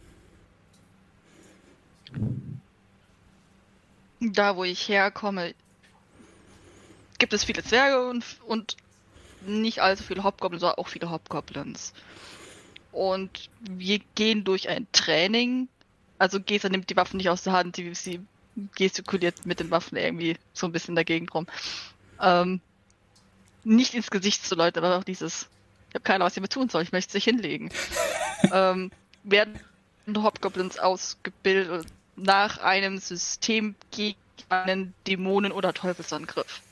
da 4.20 4.56
wo 4.56 4.64
ich 4.64 4.88
herkomme, 4.88 5.54
gibt 7.18 7.32
es 7.32 7.44
viele 7.44 7.62
Zwerge 7.62 8.08
und, 8.08 8.24
und 8.46 8.76
nicht 9.42 9.80
allzu 9.80 10.02
viele 10.02 10.24
Hobgoblins, 10.24 10.60
sondern 10.60 10.78
auch 10.78 10.88
viele 10.88 11.10
Hobgoblins. 11.10 11.92
Und 12.92 13.50
wir 13.60 14.00
gehen 14.14 14.44
durch 14.44 14.68
ein 14.68 14.86
Training. 14.92 15.68
Also 16.18 16.40
Gesa 16.40 16.68
nimmt 16.68 16.90
die 16.90 16.96
Waffen 16.96 17.18
nicht 17.18 17.28
aus 17.28 17.42
der 17.42 17.52
Hand, 17.52 17.76
sie 17.76 18.20
gestikuliert 18.74 19.46
mit 19.46 19.60
den 19.60 19.70
Waffen 19.70 19.96
irgendwie 19.96 20.36
so 20.52 20.66
ein 20.66 20.72
bisschen 20.72 20.96
dagegen 20.96 21.28
rum. 21.28 21.46
Ähm, 22.20 22.60
nicht 23.68 23.94
ins 23.94 24.10
Gesicht 24.10 24.46
zu 24.46 24.54
Leuten, 24.54 24.78
aber 24.78 24.96
auch 24.96 25.04
dieses, 25.04 25.48
ich 25.88 25.94
habe 25.94 26.04
keine 26.04 26.16
Ahnung, 26.16 26.26
was 26.26 26.32
ich 26.32 26.36
damit 26.36 26.52
tun 26.52 26.68
soll, 26.68 26.82
ich 26.82 26.92
möchte 26.92 27.12
sich 27.12 27.24
hinlegen. 27.24 27.70
ähm, 28.52 28.90
werden 29.24 29.60
Hobgoblins 30.16 30.78
ausgebildet 30.78 31.86
nach 32.16 32.58
einem 32.58 32.98
System 32.98 33.74
gegen 33.90 34.18
einen 34.48 34.94
Dämonen- 35.06 35.52
oder 35.52 35.74
Teufelsangriff. 35.74 36.62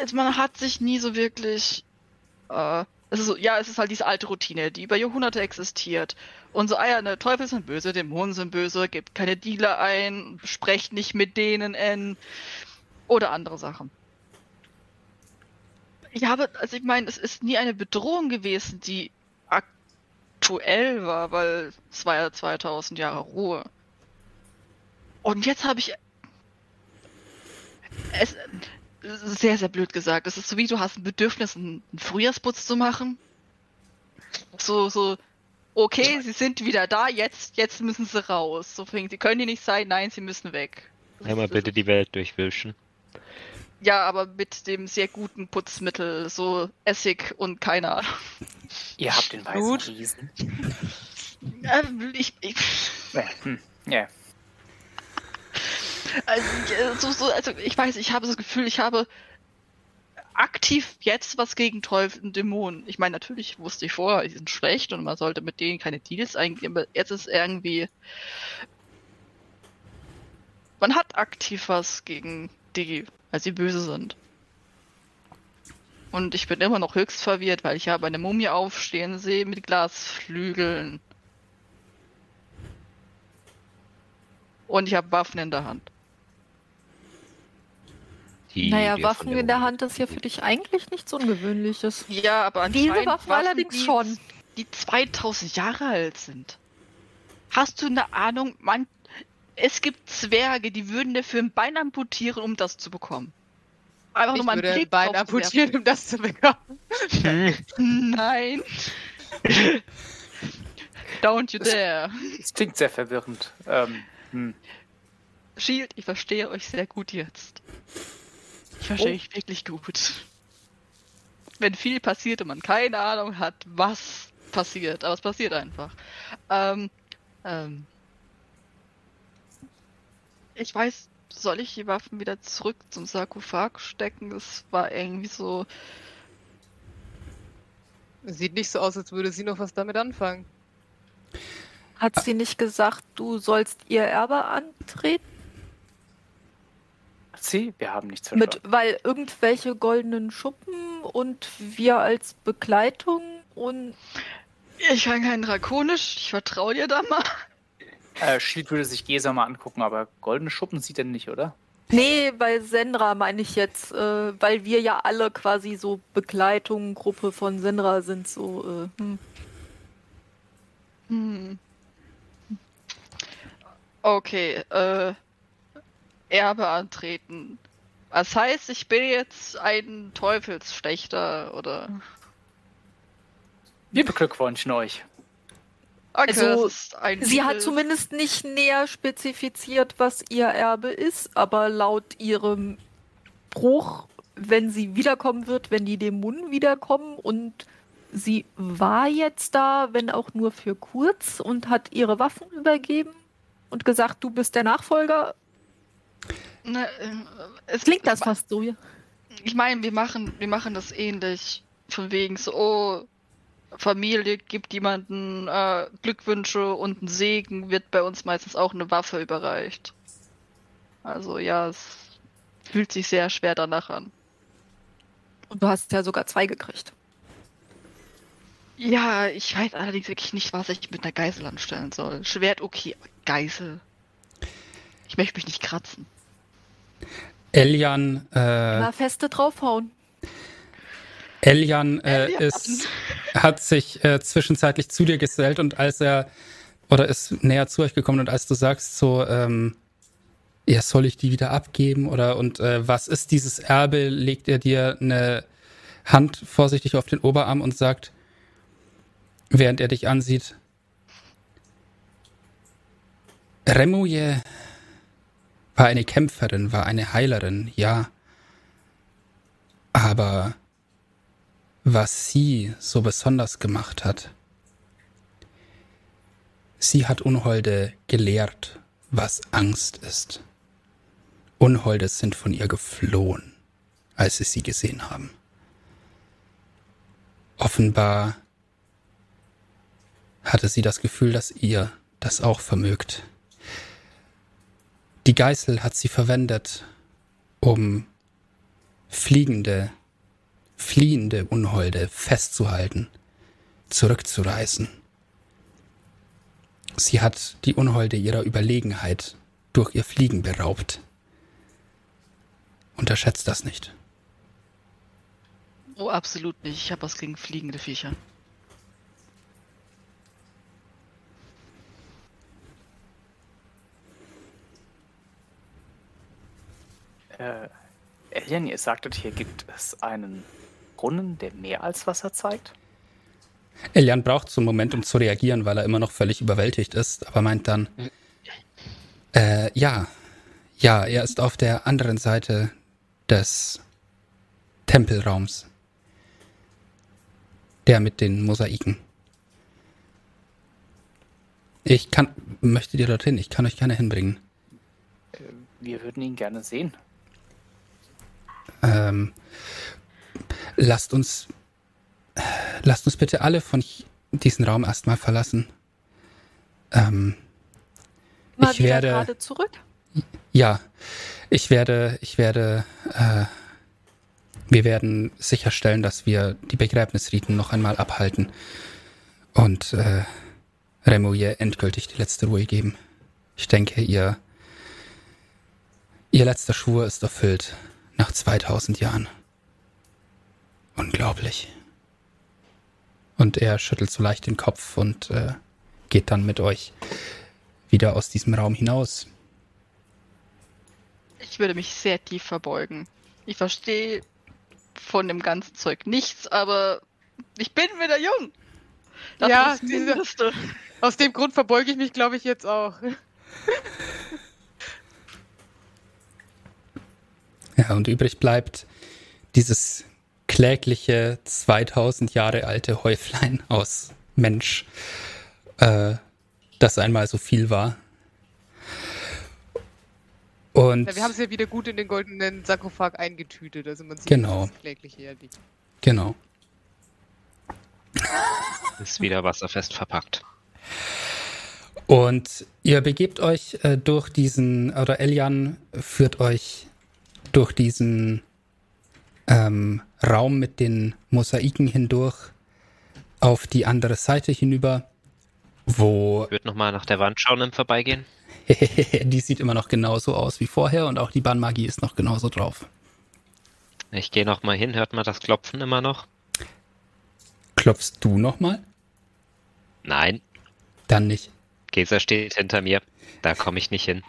Und 0.00 0.12
man 0.14 0.36
hat 0.36 0.56
sich 0.56 0.80
nie 0.80 0.98
so 0.98 1.14
wirklich. 1.14 1.84
Äh, 2.48 2.84
es 3.10 3.20
ist 3.20 3.26
so, 3.26 3.36
ja, 3.36 3.58
es 3.58 3.68
ist 3.68 3.76
halt 3.76 3.90
diese 3.90 4.06
alte 4.06 4.26
Routine, 4.26 4.72
die 4.72 4.84
über 4.84 4.96
Jahrhunderte 4.96 5.40
existiert. 5.40 6.16
Und 6.54 6.68
so, 6.68 6.76
ah 6.76 6.88
ja, 6.88 7.02
ne, 7.02 7.18
Teufel 7.18 7.46
sind 7.46 7.66
böse, 7.66 7.92
Dämonen 7.92 8.32
sind 8.32 8.50
böse, 8.50 8.88
gebt 8.88 9.14
keine 9.14 9.36
Dealer 9.36 9.78
ein, 9.78 10.40
sprecht 10.44 10.94
nicht 10.94 11.14
mit 11.14 11.36
denen 11.36 11.74
in. 11.74 12.16
Oder 13.08 13.30
andere 13.30 13.58
Sachen. 13.58 13.90
Ich 16.12 16.24
habe, 16.24 16.50
also 16.60 16.76
ich 16.76 16.82
meine, 16.82 17.08
es 17.08 17.18
ist 17.18 17.42
nie 17.42 17.56
eine 17.58 17.74
Bedrohung 17.74 18.28
gewesen, 18.28 18.80
die 18.80 19.10
aktuell 19.48 21.04
war, 21.04 21.30
weil 21.30 21.72
es 21.90 22.04
war 22.04 22.16
ja 22.16 22.32
2000 22.32 22.98
Jahre 22.98 23.20
Ruhe. 23.20 23.64
Und 25.22 25.46
jetzt 25.46 25.64
habe 25.64 25.80
ich 25.80 25.94
es 28.12 28.36
sehr, 29.02 29.58
sehr 29.58 29.68
blöd 29.68 29.92
gesagt. 29.92 30.26
Es 30.26 30.36
ist 30.36 30.48
so 30.48 30.56
wie 30.56 30.66
du 30.66 30.78
hast 30.78 30.98
ein 30.98 31.02
Bedürfnis, 31.02 31.56
einen 31.56 31.82
Frühjahrsputz 31.96 32.66
zu 32.66 32.76
machen. 32.76 33.18
So, 34.58 34.88
so, 34.88 35.16
okay, 35.74 36.20
sie 36.22 36.32
sind 36.32 36.64
wieder 36.64 36.86
da, 36.86 37.08
jetzt, 37.08 37.56
jetzt 37.56 37.80
müssen 37.80 38.06
sie 38.06 38.26
raus. 38.28 38.76
So 38.76 38.84
fängt, 38.84 39.10
sie 39.10 39.18
können 39.18 39.38
die 39.38 39.46
nicht 39.46 39.62
sein, 39.62 39.88
nein, 39.88 40.10
sie 40.10 40.20
müssen 40.20 40.52
weg. 40.52 40.90
Einmal 41.24 41.48
bitte 41.48 41.72
die 41.72 41.86
Welt 41.86 42.14
durchwischen. 42.14 42.74
Ja, 43.82 44.04
aber 44.04 44.26
mit 44.26 44.68
dem 44.68 44.86
sehr 44.86 45.08
guten 45.08 45.48
Putzmittel, 45.48 46.30
so 46.30 46.70
Essig 46.84 47.34
und 47.36 47.60
keine 47.60 47.90
Ahnung. 47.90 48.12
Ihr 48.96 49.14
habt 49.14 49.32
den 49.32 49.44
weißen 49.44 49.60
Gut. 49.60 49.88
Riesen. 49.88 50.30
Äh, 51.64 51.82
ich, 52.12 52.34
ich, 52.40 52.54
Ja, 53.12 53.24
hm. 53.42 53.58
ja. 53.86 54.06
also, 56.26 56.46
äh, 56.72 56.94
so, 56.96 57.10
so, 57.10 57.32
also 57.32 57.50
ich 57.58 57.76
weiß, 57.76 57.96
ich 57.96 58.12
habe 58.12 58.24
das 58.26 58.36
Gefühl, 58.36 58.68
ich 58.68 58.78
habe 58.78 59.08
aktiv 60.34 60.96
jetzt 61.00 61.36
was 61.36 61.56
gegen 61.56 61.82
Teufel 61.82 62.22
und 62.22 62.36
Dämonen. 62.36 62.84
Ich 62.86 63.00
meine, 63.00 63.12
natürlich 63.12 63.58
wusste 63.58 63.86
ich 63.86 63.92
vorher, 63.92 64.22
die 64.22 64.34
sind 64.34 64.48
schlecht 64.48 64.92
und 64.92 65.02
man 65.02 65.16
sollte 65.16 65.40
mit 65.40 65.58
denen 65.58 65.80
keine 65.80 65.98
Deals 65.98 66.36
eingehen, 66.36 66.76
aber 66.76 66.86
jetzt 66.94 67.10
ist 67.10 67.26
irgendwie. 67.26 67.88
Man 70.78 70.94
hat 70.94 71.16
aktiv 71.16 71.68
was 71.68 72.04
gegen 72.04 72.48
die, 72.76 73.06
weil 73.32 73.40
sie 73.40 73.50
böse 73.50 73.80
sind. 73.80 74.14
Und 76.12 76.34
ich 76.34 76.46
bin 76.46 76.60
immer 76.60 76.78
noch 76.78 76.94
höchst 76.94 77.22
verwirrt, 77.22 77.64
weil 77.64 77.76
ich 77.76 77.88
habe 77.88 78.06
eine 78.06 78.18
Mumie 78.18 78.48
aufstehen 78.48 79.18
sehe 79.18 79.46
mit 79.46 79.66
Glasflügeln. 79.66 81.00
Und 84.68 84.88
ich 84.88 84.94
habe 84.94 85.10
Waffen 85.10 85.40
in 85.40 85.50
der 85.50 85.64
Hand. 85.64 85.90
Die 88.54 88.70
naja, 88.70 89.02
Waffen 89.02 89.32
in 89.32 89.46
der 89.46 89.60
Hand 89.60 89.80
ist 89.80 89.98
ja 89.98 90.06
für 90.06 90.20
dich 90.20 90.42
eigentlich 90.42 90.90
nichts 90.90 91.10
Ungewöhnliches. 91.14 92.04
Ja, 92.08 92.42
aber 92.44 92.68
Diese 92.68 92.90
anscheinend 92.90 93.06
Waffen 93.06 93.32
allerdings 93.32 93.74
die, 93.74 93.84
schon. 93.84 94.18
Die 94.58 94.70
2000 94.70 95.56
Jahre 95.56 95.86
alt 95.86 96.18
sind. 96.18 96.58
Hast 97.50 97.80
du 97.80 97.86
eine 97.86 98.12
Ahnung, 98.12 98.54
man, 98.60 98.86
es 99.56 99.80
gibt 99.80 100.08
Zwerge, 100.08 100.70
die 100.70 100.88
würden 100.88 101.14
dafür 101.14 101.42
ein 101.42 101.50
Bein 101.52 101.76
amputieren, 101.76 102.42
um 102.42 102.56
das 102.56 102.76
zu 102.76 102.90
bekommen. 102.90 103.32
Einfach 104.14 104.34
Ich 104.34 104.38
nur 104.38 104.46
mal 104.46 104.56
würde 104.56 104.68
einen 104.68 104.74
ein 104.74 104.80
Blick 104.80 104.90
Bein 104.90 105.12
drauf 105.12 105.26
zu 105.26 105.36
amputieren, 105.36 105.76
um 105.76 105.84
das 105.84 106.06
zu 106.06 106.18
bekommen. 106.18 106.78
Nein. 107.78 108.62
Don't 111.22 111.52
you 111.52 111.58
dare. 111.58 112.10
Es 112.38 112.52
klingt 112.52 112.76
sehr 112.76 112.90
verwirrend. 112.90 113.52
Ähm, 113.66 114.02
hm. 114.32 114.54
Shield, 115.56 115.92
ich 115.96 116.04
verstehe 116.04 116.48
euch 116.50 116.66
sehr 116.66 116.86
gut 116.86 117.12
jetzt. 117.12 117.62
Ich 118.80 118.86
verstehe 118.86 119.12
Oh. 119.12 119.14
euch 119.14 119.34
wirklich 119.34 119.64
gut. 119.64 120.14
Wenn 121.58 121.74
viel 121.74 122.00
passiert 122.00 122.40
und 122.42 122.48
man 122.48 122.60
keine 122.60 122.98
Ahnung 122.98 123.38
hat, 123.38 123.54
was 123.66 124.28
passiert, 124.50 125.04
aber 125.04 125.14
es 125.14 125.20
passiert 125.20 125.52
einfach. 125.52 125.94
Ähm, 126.50 126.90
ähm, 127.44 127.86
ich 130.54 130.74
weiß, 130.74 131.08
soll 131.28 131.60
ich 131.60 131.74
die 131.74 131.86
Waffen 131.86 132.20
wieder 132.20 132.40
zurück 132.40 132.76
zum 132.90 133.06
Sarkophag 133.06 133.78
stecken? 133.78 134.30
Das 134.30 134.64
war 134.70 134.92
irgendwie 134.92 135.28
so. 135.28 135.66
Sieht 138.24 138.54
nicht 138.54 138.70
so 138.70 138.78
aus, 138.78 138.96
als 138.96 139.12
würde 139.12 139.32
sie 139.32 139.42
noch 139.44 139.58
was 139.58 139.74
damit 139.74 139.96
anfangen. 139.96 140.44
Hat 141.98 142.22
sie 142.22 142.34
nicht 142.34 142.58
gesagt, 142.58 143.04
du 143.14 143.38
sollst 143.38 143.80
ihr 143.88 144.02
Erbe 144.02 144.44
antreten? 144.44 145.24
Sie, 147.38 147.74
wir 147.78 147.92
haben 147.92 148.08
nichts 148.08 148.30
Mit, 148.30 148.54
verstanden. 148.54 148.72
weil 148.72 149.00
irgendwelche 149.02 149.74
goldenen 149.74 150.30
Schuppen 150.30 151.02
und 151.02 151.48
wir 151.58 151.98
als 151.98 152.34
Begleitung 152.44 153.22
und 153.56 153.94
Ich 154.92 155.04
kann 155.04 155.22
kein 155.22 155.42
Drakonisch, 155.42 156.16
ich 156.16 156.30
vertraue 156.30 156.74
dir 156.74 156.86
da 156.86 157.02
mal. 157.02 157.24
Äh, 158.20 158.40
Schild 158.40 158.70
würde 158.70 158.84
sich 158.84 159.04
Gesa 159.04 159.32
mal 159.32 159.44
angucken, 159.44 159.82
aber 159.82 160.08
goldene 160.20 160.50
Schuppen 160.50 160.80
sieht 160.80 160.98
er 160.98 161.04
nicht, 161.04 161.28
oder? 161.28 161.54
Nee, 161.88 162.30
bei 162.30 162.60
Sendra 162.60 163.14
meine 163.14 163.42
ich 163.42 163.54
jetzt, 163.54 163.92
äh, 163.92 164.40
weil 164.40 164.64
wir 164.64 164.80
ja 164.80 165.00
alle 165.00 165.30
quasi 165.30 165.76
so 165.76 166.00
Begleitung, 166.14 166.94
Gruppe 166.94 167.32
von 167.32 167.58
Sendra 167.58 168.00
sind, 168.00 168.26
so, 168.26 168.88
äh, 168.98 169.00
hm. 169.00 169.18
Hm. 171.08 171.58
Okay, 174.00 174.62
äh, 174.70 175.12
Erbe 176.30 176.66
antreten. 176.66 177.58
Was 178.10 178.34
heißt, 178.34 178.70
ich 178.70 178.88
bin 178.88 179.04
jetzt 179.04 179.58
ein 179.58 180.12
Teufelsschlechter 180.14 181.54
oder? 181.54 181.88
Wir 183.90 184.04
beglückwünschen 184.04 184.72
euch. 184.72 185.04
Okay, 186.14 186.30
Also, 186.30 186.70
Sie 187.20 187.42
hat 187.42 187.62
zumindest 187.62 188.12
nicht 188.12 188.44
näher 188.44 188.86
spezifiziert, 188.86 189.94
was 189.98 190.24
ihr 190.28 190.46
Erbe 190.46 190.88
ist, 190.88 191.36
aber 191.36 191.68
laut 191.68 192.20
ihrem 192.20 192.78
Bruch, 193.50 194.06
wenn 194.34 194.70
sie 194.70 194.94
wiederkommen 194.94 195.46
wird, 195.46 195.70
wenn 195.70 195.84
die 195.84 195.96
Dämonen 195.96 196.50
wiederkommen 196.50 197.16
und 197.16 197.66
sie 198.12 198.44
war 198.56 199.08
jetzt 199.08 199.54
da, 199.54 199.88
wenn 199.92 200.10
auch 200.10 200.34
nur 200.34 200.52
für 200.52 200.74
kurz 200.74 201.40
und 201.40 201.68
hat 201.68 201.92
ihre 201.92 202.18
Waffen 202.18 202.50
übergeben 202.50 203.14
und 203.70 203.84
gesagt, 203.84 204.22
du 204.22 204.30
bist 204.30 204.54
der 204.54 204.64
Nachfolger. 204.64 205.34
Ne, 206.64 206.86
äh, 207.00 207.10
es 207.66 207.84
Klingt 207.84 208.06
das 208.06 208.20
fast 208.20 208.48
so? 208.48 208.62
ja? 208.62 208.74
Ich 209.42 209.54
meine, 209.54 209.82
wir 209.82 209.92
machen, 209.92 210.32
wir 210.38 210.48
machen 210.48 210.74
das 210.74 210.92
ähnlich. 210.92 211.64
Von 211.88 212.10
wegen 212.10 212.36
so, 212.36 212.54
oh, 212.54 213.04
Familie 213.78 214.38
gibt 214.38 214.72
jemanden 214.72 215.48
äh, 215.48 215.86
Glückwünsche 216.02 216.74
und 216.74 217.00
einen 217.00 217.08
Segen, 217.08 217.70
wird 217.70 217.90
bei 217.90 218.02
uns 218.02 218.24
meistens 218.24 218.56
auch 218.56 218.74
eine 218.74 218.90
Waffe 218.90 219.20
überreicht. 219.20 219.94
Also 221.02 221.38
ja, 221.38 221.68
es 221.68 221.98
fühlt 222.70 222.92
sich 222.92 223.08
sehr 223.08 223.28
schwer 223.30 223.54
danach 223.54 223.90
an. 223.90 224.10
Und 225.48 225.62
du 225.62 225.68
hast 225.68 225.92
ja 225.92 226.02
sogar 226.02 226.26
zwei 226.26 226.46
gekriegt. 226.46 226.92
Ja, 228.76 229.28
ich 229.28 229.56
weiß 229.56 229.74
allerdings 229.74 230.08
wirklich 230.08 230.32
nicht, 230.32 230.52
was 230.52 230.68
ich 230.68 230.90
mit 230.90 231.04
einer 231.04 231.12
Geisel 231.12 231.46
anstellen 231.46 231.92
soll. 231.92 232.24
Schwert 232.24 232.60
okay, 232.62 232.96
aber 232.98 233.08
Geisel. 233.24 233.80
Ich 235.08 235.16
möchte 235.16 235.36
mich 235.36 235.46
nicht 235.46 235.62
kratzen. 235.62 236.06
Elian, 237.52 238.26
äh, 238.32 238.80
Mal 238.80 238.92
feste 238.92 239.28
draufhauen. 239.28 239.90
Elian 241.42 242.00
äh, 242.00 242.24
Elian. 242.26 242.42
ist, 242.42 242.88
hat 243.34 243.60
sich 243.60 244.02
äh, 244.04 244.20
zwischenzeitlich 244.20 244.88
zu 244.88 245.04
dir 245.04 245.18
gesellt 245.18 245.58
und 245.58 245.78
als 245.78 246.00
er 246.00 246.28
oder 246.88 247.08
ist 247.08 247.42
näher 247.42 247.66
zu 247.66 247.82
euch 247.82 247.94
gekommen 247.94 248.20
und 248.20 248.30
als 248.30 248.46
du 248.46 248.54
sagst 248.54 248.98
so, 248.98 249.26
ähm, 249.26 249.76
ja, 250.68 250.80
soll 250.80 251.04
ich 251.04 251.16
die 251.16 251.32
wieder 251.32 251.50
abgeben 251.50 252.08
oder 252.08 252.36
und 252.36 252.60
äh, 252.60 252.86
was 252.86 253.08
ist 253.08 253.32
dieses 253.32 253.58
Erbe, 253.58 254.08
legt 254.08 254.48
er 254.48 254.58
dir 254.58 254.96
eine 255.00 255.44
Hand 256.04 256.36
vorsichtig 256.36 256.94
auf 256.94 257.06
den 257.06 257.18
Oberarm 257.18 257.60
und 257.60 257.76
sagt, 257.76 258.12
während 259.50 259.80
er 259.80 259.88
dich 259.88 260.06
ansieht, 260.08 260.56
Remuye 263.68 264.36
war 265.74 265.86
eine 265.86 266.04
Kämpferin, 266.04 266.72
war 266.72 266.86
eine 266.86 267.12
Heilerin, 267.12 267.72
ja. 267.74 268.08
Aber 269.92 270.54
was 271.84 272.28
sie 272.30 272.74
so 272.78 273.02
besonders 273.02 273.58
gemacht 273.58 274.04
hat, 274.04 274.30
sie 276.78 277.06
hat 277.06 277.20
Unholde 277.20 277.92
gelehrt, 278.06 278.78
was 279.10 279.40
Angst 279.50 279.98
ist. 279.98 280.42
Unholde 281.58 282.08
sind 282.08 282.34
von 282.34 282.52
ihr 282.52 282.68
geflohen, 282.68 283.54
als 284.16 284.38
sie 284.38 284.44
sie 284.44 284.62
gesehen 284.62 285.10
haben. 285.10 285.30
Offenbar 287.56 288.36
hatte 290.44 290.68
sie 290.68 290.82
das 290.82 291.00
Gefühl, 291.00 291.32
dass 291.32 291.50
ihr 291.52 291.92
das 292.18 292.40
auch 292.40 292.60
vermögt. 292.60 293.22
Die 295.26 295.34
Geißel 295.34 295.84
hat 295.84 295.94
sie 295.94 296.08
verwendet, 296.08 296.84
um 297.60 298.06
fliegende, 299.08 299.92
fliehende 300.82 301.46
Unholde 301.46 302.08
festzuhalten, 302.08 303.08
zurückzureißen. 303.88 304.88
Sie 306.96 307.20
hat 307.20 307.56
die 307.64 307.74
Unholde 307.74 308.16
ihrer 308.16 308.42
Überlegenheit 308.42 309.36
durch 309.72 309.94
ihr 309.94 310.04
Fliegen 310.04 310.42
beraubt. 310.42 311.00
Unterschätzt 312.96 313.48
das 313.48 313.64
nicht. 313.64 313.94
Oh, 315.96 316.10
absolut 316.10 316.62
nicht. 316.62 316.76
Ich 316.76 316.92
habe 316.92 317.02
was 317.02 317.16
gegen 317.16 317.36
fliegende 317.36 317.78
Viecher. 317.78 318.12
Äh, 327.38 327.68
Alien, 328.34 328.66
ihr 328.66 328.78
sagtet, 328.78 329.14
hier 329.14 329.30
gibt 329.30 329.64
es 329.74 330.02
einen 330.02 330.44
Brunnen, 331.02 331.36
der 331.38 331.52
mehr 331.54 331.82
als 331.82 332.06
Wasser 332.06 332.32
zeigt? 332.32 332.72
Elian 333.92 334.22
braucht 334.22 334.48
so 334.48 334.60
einen 334.60 334.66
Moment, 334.66 334.94
um 334.94 335.02
zu 335.02 335.18
reagieren, 335.18 335.64
weil 335.64 335.76
er 335.78 335.84
immer 335.84 335.98
noch 335.98 336.12
völlig 336.12 336.40
überwältigt 336.40 336.94
ist, 336.94 337.26
aber 337.26 337.42
meint 337.42 337.66
dann, 337.66 337.88
äh, 339.34 339.76
ja, 339.76 340.06
ja, 340.78 341.04
er 341.04 341.24
ist 341.24 341.40
auf 341.40 341.56
der 341.56 341.88
anderen 341.88 342.18
Seite 342.18 342.70
des 343.28 343.80
Tempelraums. 344.86 345.66
Der 347.88 347.98
mit 347.98 348.20
den 348.20 348.44
Mosaiken. 348.44 348.96
Ich 351.82 352.12
kann, 352.12 352.28
möchtet 352.60 353.00
ihr 353.00 353.08
dorthin? 353.08 353.38
Ich 353.38 353.50
kann 353.50 353.66
euch 353.66 353.76
gerne 353.76 353.96
hinbringen. 353.96 354.38
Wir 355.80 356.00
würden 356.02 356.22
ihn 356.22 356.36
gerne 356.36 356.62
sehen. 356.62 356.96
Ähm, 358.84 359.32
lasst 360.76 361.12
uns, 361.12 361.48
lasst 362.82 363.06
uns 363.06 363.16
bitte 363.16 363.40
alle 363.40 363.60
von 363.60 363.84
diesen 364.32 364.64
Raum 364.64 364.84
erstmal 364.84 365.16
verlassen. 365.16 365.68
Ähm, 366.90 367.36
Mal 368.56 368.72
ich 368.72 368.82
werde, 368.82 369.08
gerade 369.08 369.38
zurück. 369.38 369.70
ja, 370.52 370.80
ich 371.50 371.70
werde, 371.70 372.18
ich 372.20 372.38
werde, 372.38 372.84
äh, 373.14 373.44
wir 374.68 374.84
werden 374.84 375.32
sicherstellen, 375.38 376.02
dass 376.02 376.26
wir 376.26 376.56
die 376.70 376.76
Begräbnisriten 376.76 377.56
noch 377.56 377.72
einmal 377.72 377.96
abhalten 377.96 378.50
und 379.54 379.92
äh, 379.92 380.24
Remo 381.04 381.34
ihr 381.34 381.60
endgültig 381.60 382.08
die 382.08 382.18
letzte 382.18 382.46
Ruhe 382.46 382.64
geben. 382.64 382.96
Ich 383.56 383.68
denke, 383.68 384.00
ihr, 384.00 384.38
ihr 386.30 386.44
letzter 386.44 386.74
Schwur 386.74 387.06
ist 387.06 387.22
erfüllt 387.22 387.74
nach 388.16 388.32
2000 388.32 389.00
Jahren. 389.00 389.28
Unglaublich. 390.96 391.68
Und 393.38 393.56
er 393.56 393.78
schüttelt 393.78 394.10
so 394.10 394.22
leicht 394.22 394.46
den 394.46 394.56
Kopf 394.56 394.96
und 394.96 395.30
äh, 395.30 395.54
geht 396.08 396.30
dann 396.30 396.44
mit 396.44 396.60
euch 396.60 396.92
wieder 397.90 398.16
aus 398.16 398.28
diesem 398.28 398.54
Raum 398.54 398.74
hinaus. 398.74 399.26
Ich 401.40 401.58
würde 401.58 401.74
mich 401.74 401.94
sehr 401.94 402.24
tief 402.24 402.42
verbeugen. 402.42 403.06
Ich 403.46 403.56
verstehe 403.56 404.22
von 404.94 405.28
dem 405.28 405.40
ganzen 405.40 405.74
Zeug 405.74 406.06
nichts, 406.06 406.46
aber 406.46 407.02
ich 407.58 407.72
bin 407.72 407.86
wieder 408.00 408.18
jung. 408.18 408.52
Das 409.38 409.48
Ja, 409.48 409.76
diese-. 409.80 410.52
Aus 411.00 411.16
dem 411.16 411.32
Grund 411.32 411.52
verbeuge 411.52 411.90
ich 411.90 411.96
mich, 411.96 412.12
glaube 412.12 412.36
ich, 412.36 412.44
jetzt 412.44 412.66
auch. 412.66 412.94
Ja, 417.76 417.94
und 417.94 418.06
übrig 418.06 418.38
bleibt 418.38 418.86
dieses 419.54 420.04
klägliche 420.66 421.40
2000 421.42 422.34
Jahre 422.34 422.68
alte 422.68 423.02
Häuflein 423.02 423.60
aus 423.68 424.10
Mensch, 424.36 424.84
äh, 425.78 426.14
das 426.78 426.98
einmal 426.98 427.26
so 427.26 427.36
viel 427.36 427.68
war. 427.68 427.96
Und 430.72 431.06
Ja, 431.08 431.16
wir 431.16 431.22
haben 431.24 431.32
es 431.32 431.38
ja 431.38 431.50
wieder 431.50 431.66
gut 431.66 431.88
in 431.88 431.96
den 431.96 432.06
goldenen 432.06 432.64
Sarkophag 432.64 433.18
eingetütet. 433.18 433.88
Also 433.88 434.04
man 434.04 434.18
sieht, 434.18 434.28
Genau. 434.28 434.66
das 434.68 434.80
kläglich 434.80 435.14
hier 435.16 435.34
liegt. 435.40 435.58
genau. 436.00 436.36
Ist 439.02 439.20
wieder 439.20 439.42
wasserfest 439.42 439.94
verpackt. 439.94 440.42
Und 442.06 442.66
ihr 442.84 443.00
begebt 443.00 443.40
euch 443.40 443.78
äh, 443.82 443.96
durch 443.96 444.28
diesen, 444.28 444.94
oder 444.96 445.18
Elian 445.18 445.76
führt 445.92 446.38
euch 446.38 446.86
durch 447.50 447.72
diesen 447.72 448.42
ähm, 449.46 450.02
Raum 450.24 450.58
mit 450.58 450.80
den 450.80 451.14
Mosaiken 451.30 451.86
hindurch 451.86 452.36
auf 453.40 453.66
die 453.66 453.86
andere 453.86 454.14
Seite 454.14 454.52
hinüber, 454.52 455.08
wo 455.86 456.44
Ich 456.44 456.52
würde 456.52 456.68
nochmal 456.68 456.92
nach 456.92 457.04
der 457.06 457.18
Wand 457.18 457.40
schauen 457.40 457.60
im 457.60 457.72
Vorbeigehen. 457.72 458.24
die 458.68 459.40
sieht 459.40 459.60
immer 459.60 459.74
noch 459.74 459.88
genauso 459.88 460.34
aus 460.34 460.60
wie 460.60 460.66
vorher 460.66 461.06
und 461.06 461.18
auch 461.18 461.30
die 461.30 461.40
Bannmagie 461.40 461.86
ist 461.86 462.02
noch 462.02 462.14
genauso 462.14 462.48
drauf. 462.48 462.86
Ich 464.12 464.30
gehe 464.30 464.44
nochmal 464.44 464.76
hin, 464.76 464.94
hört 464.94 465.14
man 465.14 465.24
das 465.24 465.40
Klopfen 465.40 465.80
immer 465.80 466.00
noch? 466.00 466.26
Klopfst 467.76 468.12
du 468.20 468.38
nochmal? 468.38 468.82
Nein, 470.04 470.40
Dann 471.08 471.26
nicht. 471.26 471.50
Gesa 471.90 472.20
steht 472.20 472.54
hinter 472.54 472.82
mir. 472.82 473.02
Da 473.42 473.54
komme 473.54 473.78
ich 473.78 473.90
nicht 473.90 474.04
hin. 474.04 474.22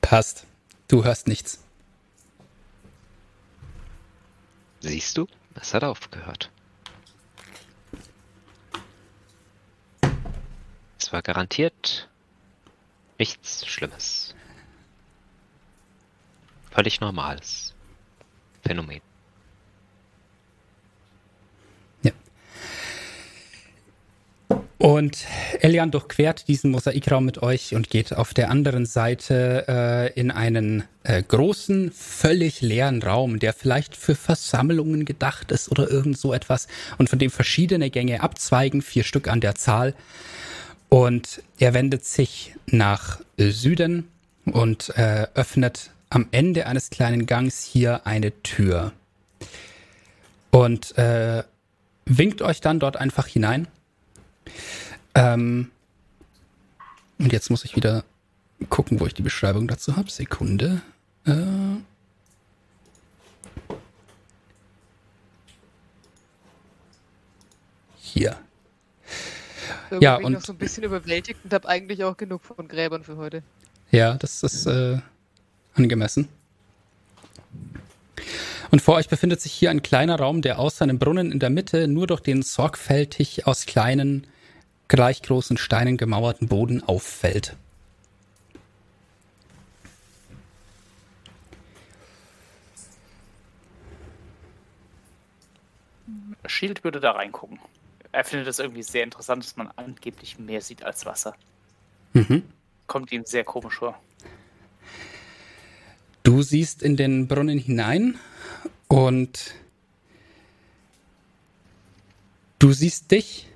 Passt. 0.00 0.46
Du 0.88 1.04
hörst 1.04 1.28
nichts. 1.28 1.63
Siehst 4.86 5.16
du? 5.16 5.26
Es 5.54 5.72
hat 5.72 5.82
aufgehört. 5.82 6.50
Es 11.00 11.10
war 11.10 11.22
garantiert 11.22 12.10
nichts 13.18 13.64
Schlimmes. 13.66 14.34
Völlig 16.70 17.00
normales 17.00 17.74
Phänomen. 18.62 19.00
Und 24.84 25.24
Elian 25.60 25.90
durchquert 25.90 26.46
diesen 26.46 26.70
Mosaikraum 26.70 27.24
mit 27.24 27.42
euch 27.42 27.74
und 27.74 27.88
geht 27.88 28.12
auf 28.12 28.34
der 28.34 28.50
anderen 28.50 28.84
Seite 28.84 29.64
äh, 29.66 30.12
in 30.12 30.30
einen 30.30 30.84
äh, 31.04 31.22
großen, 31.22 31.90
völlig 31.90 32.60
leeren 32.60 33.02
Raum, 33.02 33.38
der 33.38 33.54
vielleicht 33.54 33.96
für 33.96 34.14
Versammlungen 34.14 35.06
gedacht 35.06 35.52
ist 35.52 35.70
oder 35.70 35.90
irgend 35.90 36.18
so 36.18 36.34
etwas 36.34 36.68
und 36.98 37.08
von 37.08 37.18
dem 37.18 37.30
verschiedene 37.30 37.88
Gänge 37.88 38.22
abzweigen, 38.22 38.82
vier 38.82 39.04
Stück 39.04 39.26
an 39.26 39.40
der 39.40 39.54
Zahl. 39.54 39.94
Und 40.90 41.42
er 41.58 41.72
wendet 41.72 42.04
sich 42.04 42.54
nach 42.66 43.20
Süden 43.38 44.08
und 44.44 44.90
äh, 44.98 45.28
öffnet 45.32 45.92
am 46.10 46.28
Ende 46.30 46.66
eines 46.66 46.90
kleinen 46.90 47.24
Gangs 47.24 47.64
hier 47.64 48.06
eine 48.06 48.32
Tür. 48.42 48.92
Und 50.50 50.98
äh, 50.98 51.42
winkt 52.04 52.42
euch 52.42 52.60
dann 52.60 52.80
dort 52.80 52.98
einfach 52.98 53.26
hinein. 53.26 53.66
Ähm, 55.14 55.70
und 57.18 57.32
jetzt 57.32 57.50
muss 57.50 57.64
ich 57.64 57.76
wieder 57.76 58.04
gucken, 58.68 59.00
wo 59.00 59.06
ich 59.06 59.14
die 59.14 59.22
Beschreibung 59.22 59.68
dazu 59.68 59.96
habe. 59.96 60.10
Sekunde. 60.10 60.82
Äh, 61.26 61.32
hier. 68.00 68.36
Irgendwie 69.90 70.04
Ja, 70.04 70.16
bin 70.16 70.22
ich 70.22 70.26
und- 70.26 70.32
noch 70.34 70.40
so 70.42 70.52
ein 70.52 70.58
bisschen 70.58 70.84
überwältigt 70.84 71.40
und 71.44 71.52
habe 71.52 71.68
eigentlich 71.68 72.04
auch 72.04 72.16
genug 72.16 72.42
von 72.44 72.68
Gräbern 72.68 73.04
für 73.04 73.16
heute. 73.16 73.42
Ja, 73.90 74.14
das 74.14 74.42
ist 74.42 74.66
äh, 74.66 74.98
angemessen. 75.74 76.28
Und 78.70 78.82
vor 78.82 78.96
euch 78.96 79.08
befindet 79.08 79.40
sich 79.40 79.52
hier 79.52 79.70
ein 79.70 79.82
kleiner 79.82 80.16
Raum, 80.18 80.42
der 80.42 80.58
außer 80.58 80.82
einem 80.82 80.98
Brunnen 80.98 81.30
in 81.30 81.38
der 81.38 81.50
Mitte 81.50 81.86
nur 81.86 82.06
durch 82.08 82.20
den 82.20 82.42
sorgfältig 82.42 83.46
aus 83.46 83.66
kleinen, 83.66 84.26
gleich 84.88 85.22
großen 85.22 85.56
Steinen 85.56 85.96
gemauerten 85.96 86.48
Boden 86.48 86.82
auffällt. 86.82 87.56
Shield 96.46 96.84
würde 96.84 97.00
da 97.00 97.12
reingucken. 97.12 97.58
Er 98.12 98.24
findet 98.24 98.46
es 98.46 98.58
irgendwie 98.58 98.82
sehr 98.82 99.02
interessant, 99.02 99.44
dass 99.44 99.56
man 99.56 99.70
angeblich 99.76 100.38
mehr 100.38 100.60
sieht 100.60 100.84
als 100.84 101.04
Wasser. 101.04 101.34
Mhm. 102.12 102.44
Kommt 102.86 103.10
ihm 103.12 103.24
sehr 103.24 103.44
komisch 103.44 103.78
vor. 103.78 103.98
Du 106.22 106.42
siehst 106.42 106.82
in 106.82 106.96
den 106.96 107.26
Brunnen 107.26 107.58
hinein 107.58 108.18
und 108.88 109.54
du 112.58 112.72
siehst 112.72 113.10
dich 113.10 113.48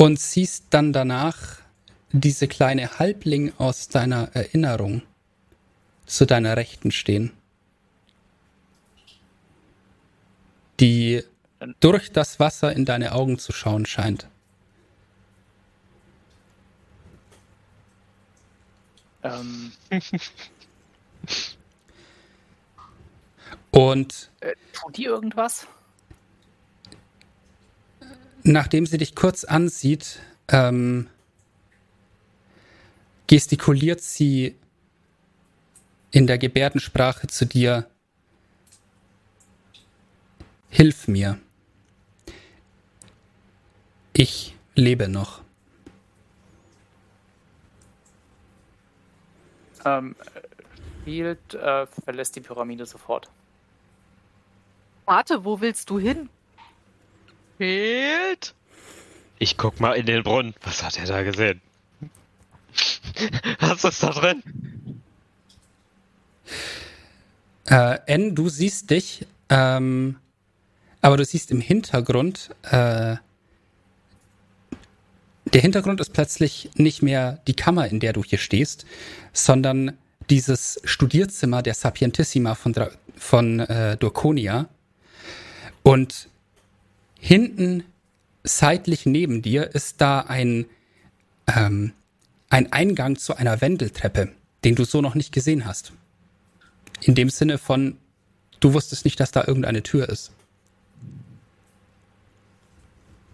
und 0.00 0.18
siehst 0.18 0.68
dann 0.70 0.94
danach 0.94 1.58
diese 2.10 2.48
kleine 2.48 2.98
Halbling 2.98 3.52
aus 3.58 3.88
deiner 3.88 4.34
Erinnerung 4.34 5.02
zu 6.06 6.24
deiner 6.24 6.56
Rechten 6.56 6.90
stehen. 6.90 7.32
Die 10.80 11.22
durch 11.80 12.10
das 12.10 12.40
Wasser 12.40 12.72
in 12.72 12.86
deine 12.86 13.12
Augen 13.12 13.38
zu 13.38 13.52
schauen 13.52 13.84
scheint. 13.84 14.26
Ähm, 19.22 19.72
Und 23.70 24.30
äh, 24.40 24.54
tut 24.72 24.96
die 24.96 25.04
irgendwas? 25.04 25.66
Nachdem 28.42 28.86
sie 28.86 28.98
dich 28.98 29.14
kurz 29.14 29.44
ansieht, 29.44 30.20
ähm, 30.48 31.08
gestikuliert 33.26 34.00
sie 34.00 34.56
in 36.10 36.26
der 36.26 36.38
Gebärdensprache 36.38 37.28
zu 37.28 37.46
dir, 37.46 37.86
Hilf 40.70 41.08
mir. 41.08 41.38
Ich 44.12 44.56
lebe 44.76 45.08
noch. 45.08 45.42
Ähm, 49.84 50.14
Shield 51.04 51.54
äh, 51.54 51.86
verlässt 51.86 52.36
die 52.36 52.40
Pyramide 52.40 52.86
sofort. 52.86 53.28
Warte, 55.06 55.44
wo 55.44 55.60
willst 55.60 55.90
du 55.90 55.98
hin? 55.98 56.28
Fehlt. 57.60 58.54
Ich 59.38 59.58
guck 59.58 59.80
mal 59.80 59.92
in 59.92 60.06
den 60.06 60.22
Brunnen. 60.22 60.54
Was 60.62 60.82
hat 60.82 60.98
er 60.98 61.04
da 61.04 61.22
gesehen? 61.22 61.60
Was 63.60 63.84
ist 63.84 64.02
da 64.02 64.12
drin? 64.12 64.42
Äh, 67.66 67.98
N, 68.06 68.34
du 68.34 68.48
siehst 68.48 68.88
dich, 68.88 69.26
ähm, 69.50 70.16
aber 71.02 71.18
du 71.18 71.24
siehst 71.26 71.50
im 71.50 71.60
Hintergrund, 71.60 72.48
äh, 72.62 73.16
der 75.52 75.60
Hintergrund 75.60 76.00
ist 76.00 76.14
plötzlich 76.14 76.70
nicht 76.76 77.02
mehr 77.02 77.42
die 77.46 77.52
Kammer, 77.54 77.88
in 77.88 78.00
der 78.00 78.14
du 78.14 78.24
hier 78.24 78.38
stehst, 78.38 78.86
sondern 79.34 79.98
dieses 80.30 80.80
Studierzimmer 80.84 81.60
der 81.60 81.74
Sapientissima 81.74 82.54
von, 82.54 82.72
Dra 82.72 82.88
von 83.18 83.60
äh, 83.60 83.98
Dorconia. 83.98 84.66
Und 85.82 86.29
hinten, 87.20 87.84
seitlich 88.42 89.06
neben 89.06 89.42
dir, 89.42 89.74
ist 89.74 90.00
da 90.00 90.20
ein, 90.20 90.66
ähm, 91.46 91.92
ein 92.48 92.72
Eingang 92.72 93.16
zu 93.16 93.36
einer 93.36 93.60
Wendeltreppe, 93.60 94.30
den 94.64 94.74
du 94.74 94.84
so 94.84 95.00
noch 95.00 95.14
nicht 95.14 95.32
gesehen 95.32 95.66
hast. 95.66 95.92
In 97.02 97.14
dem 97.14 97.30
Sinne 97.30 97.58
von, 97.58 97.96
du 98.60 98.74
wusstest 98.74 99.04
nicht, 99.04 99.20
dass 99.20 99.30
da 99.30 99.44
irgendeine 99.46 99.82
Tür 99.82 100.08
ist. 100.08 100.32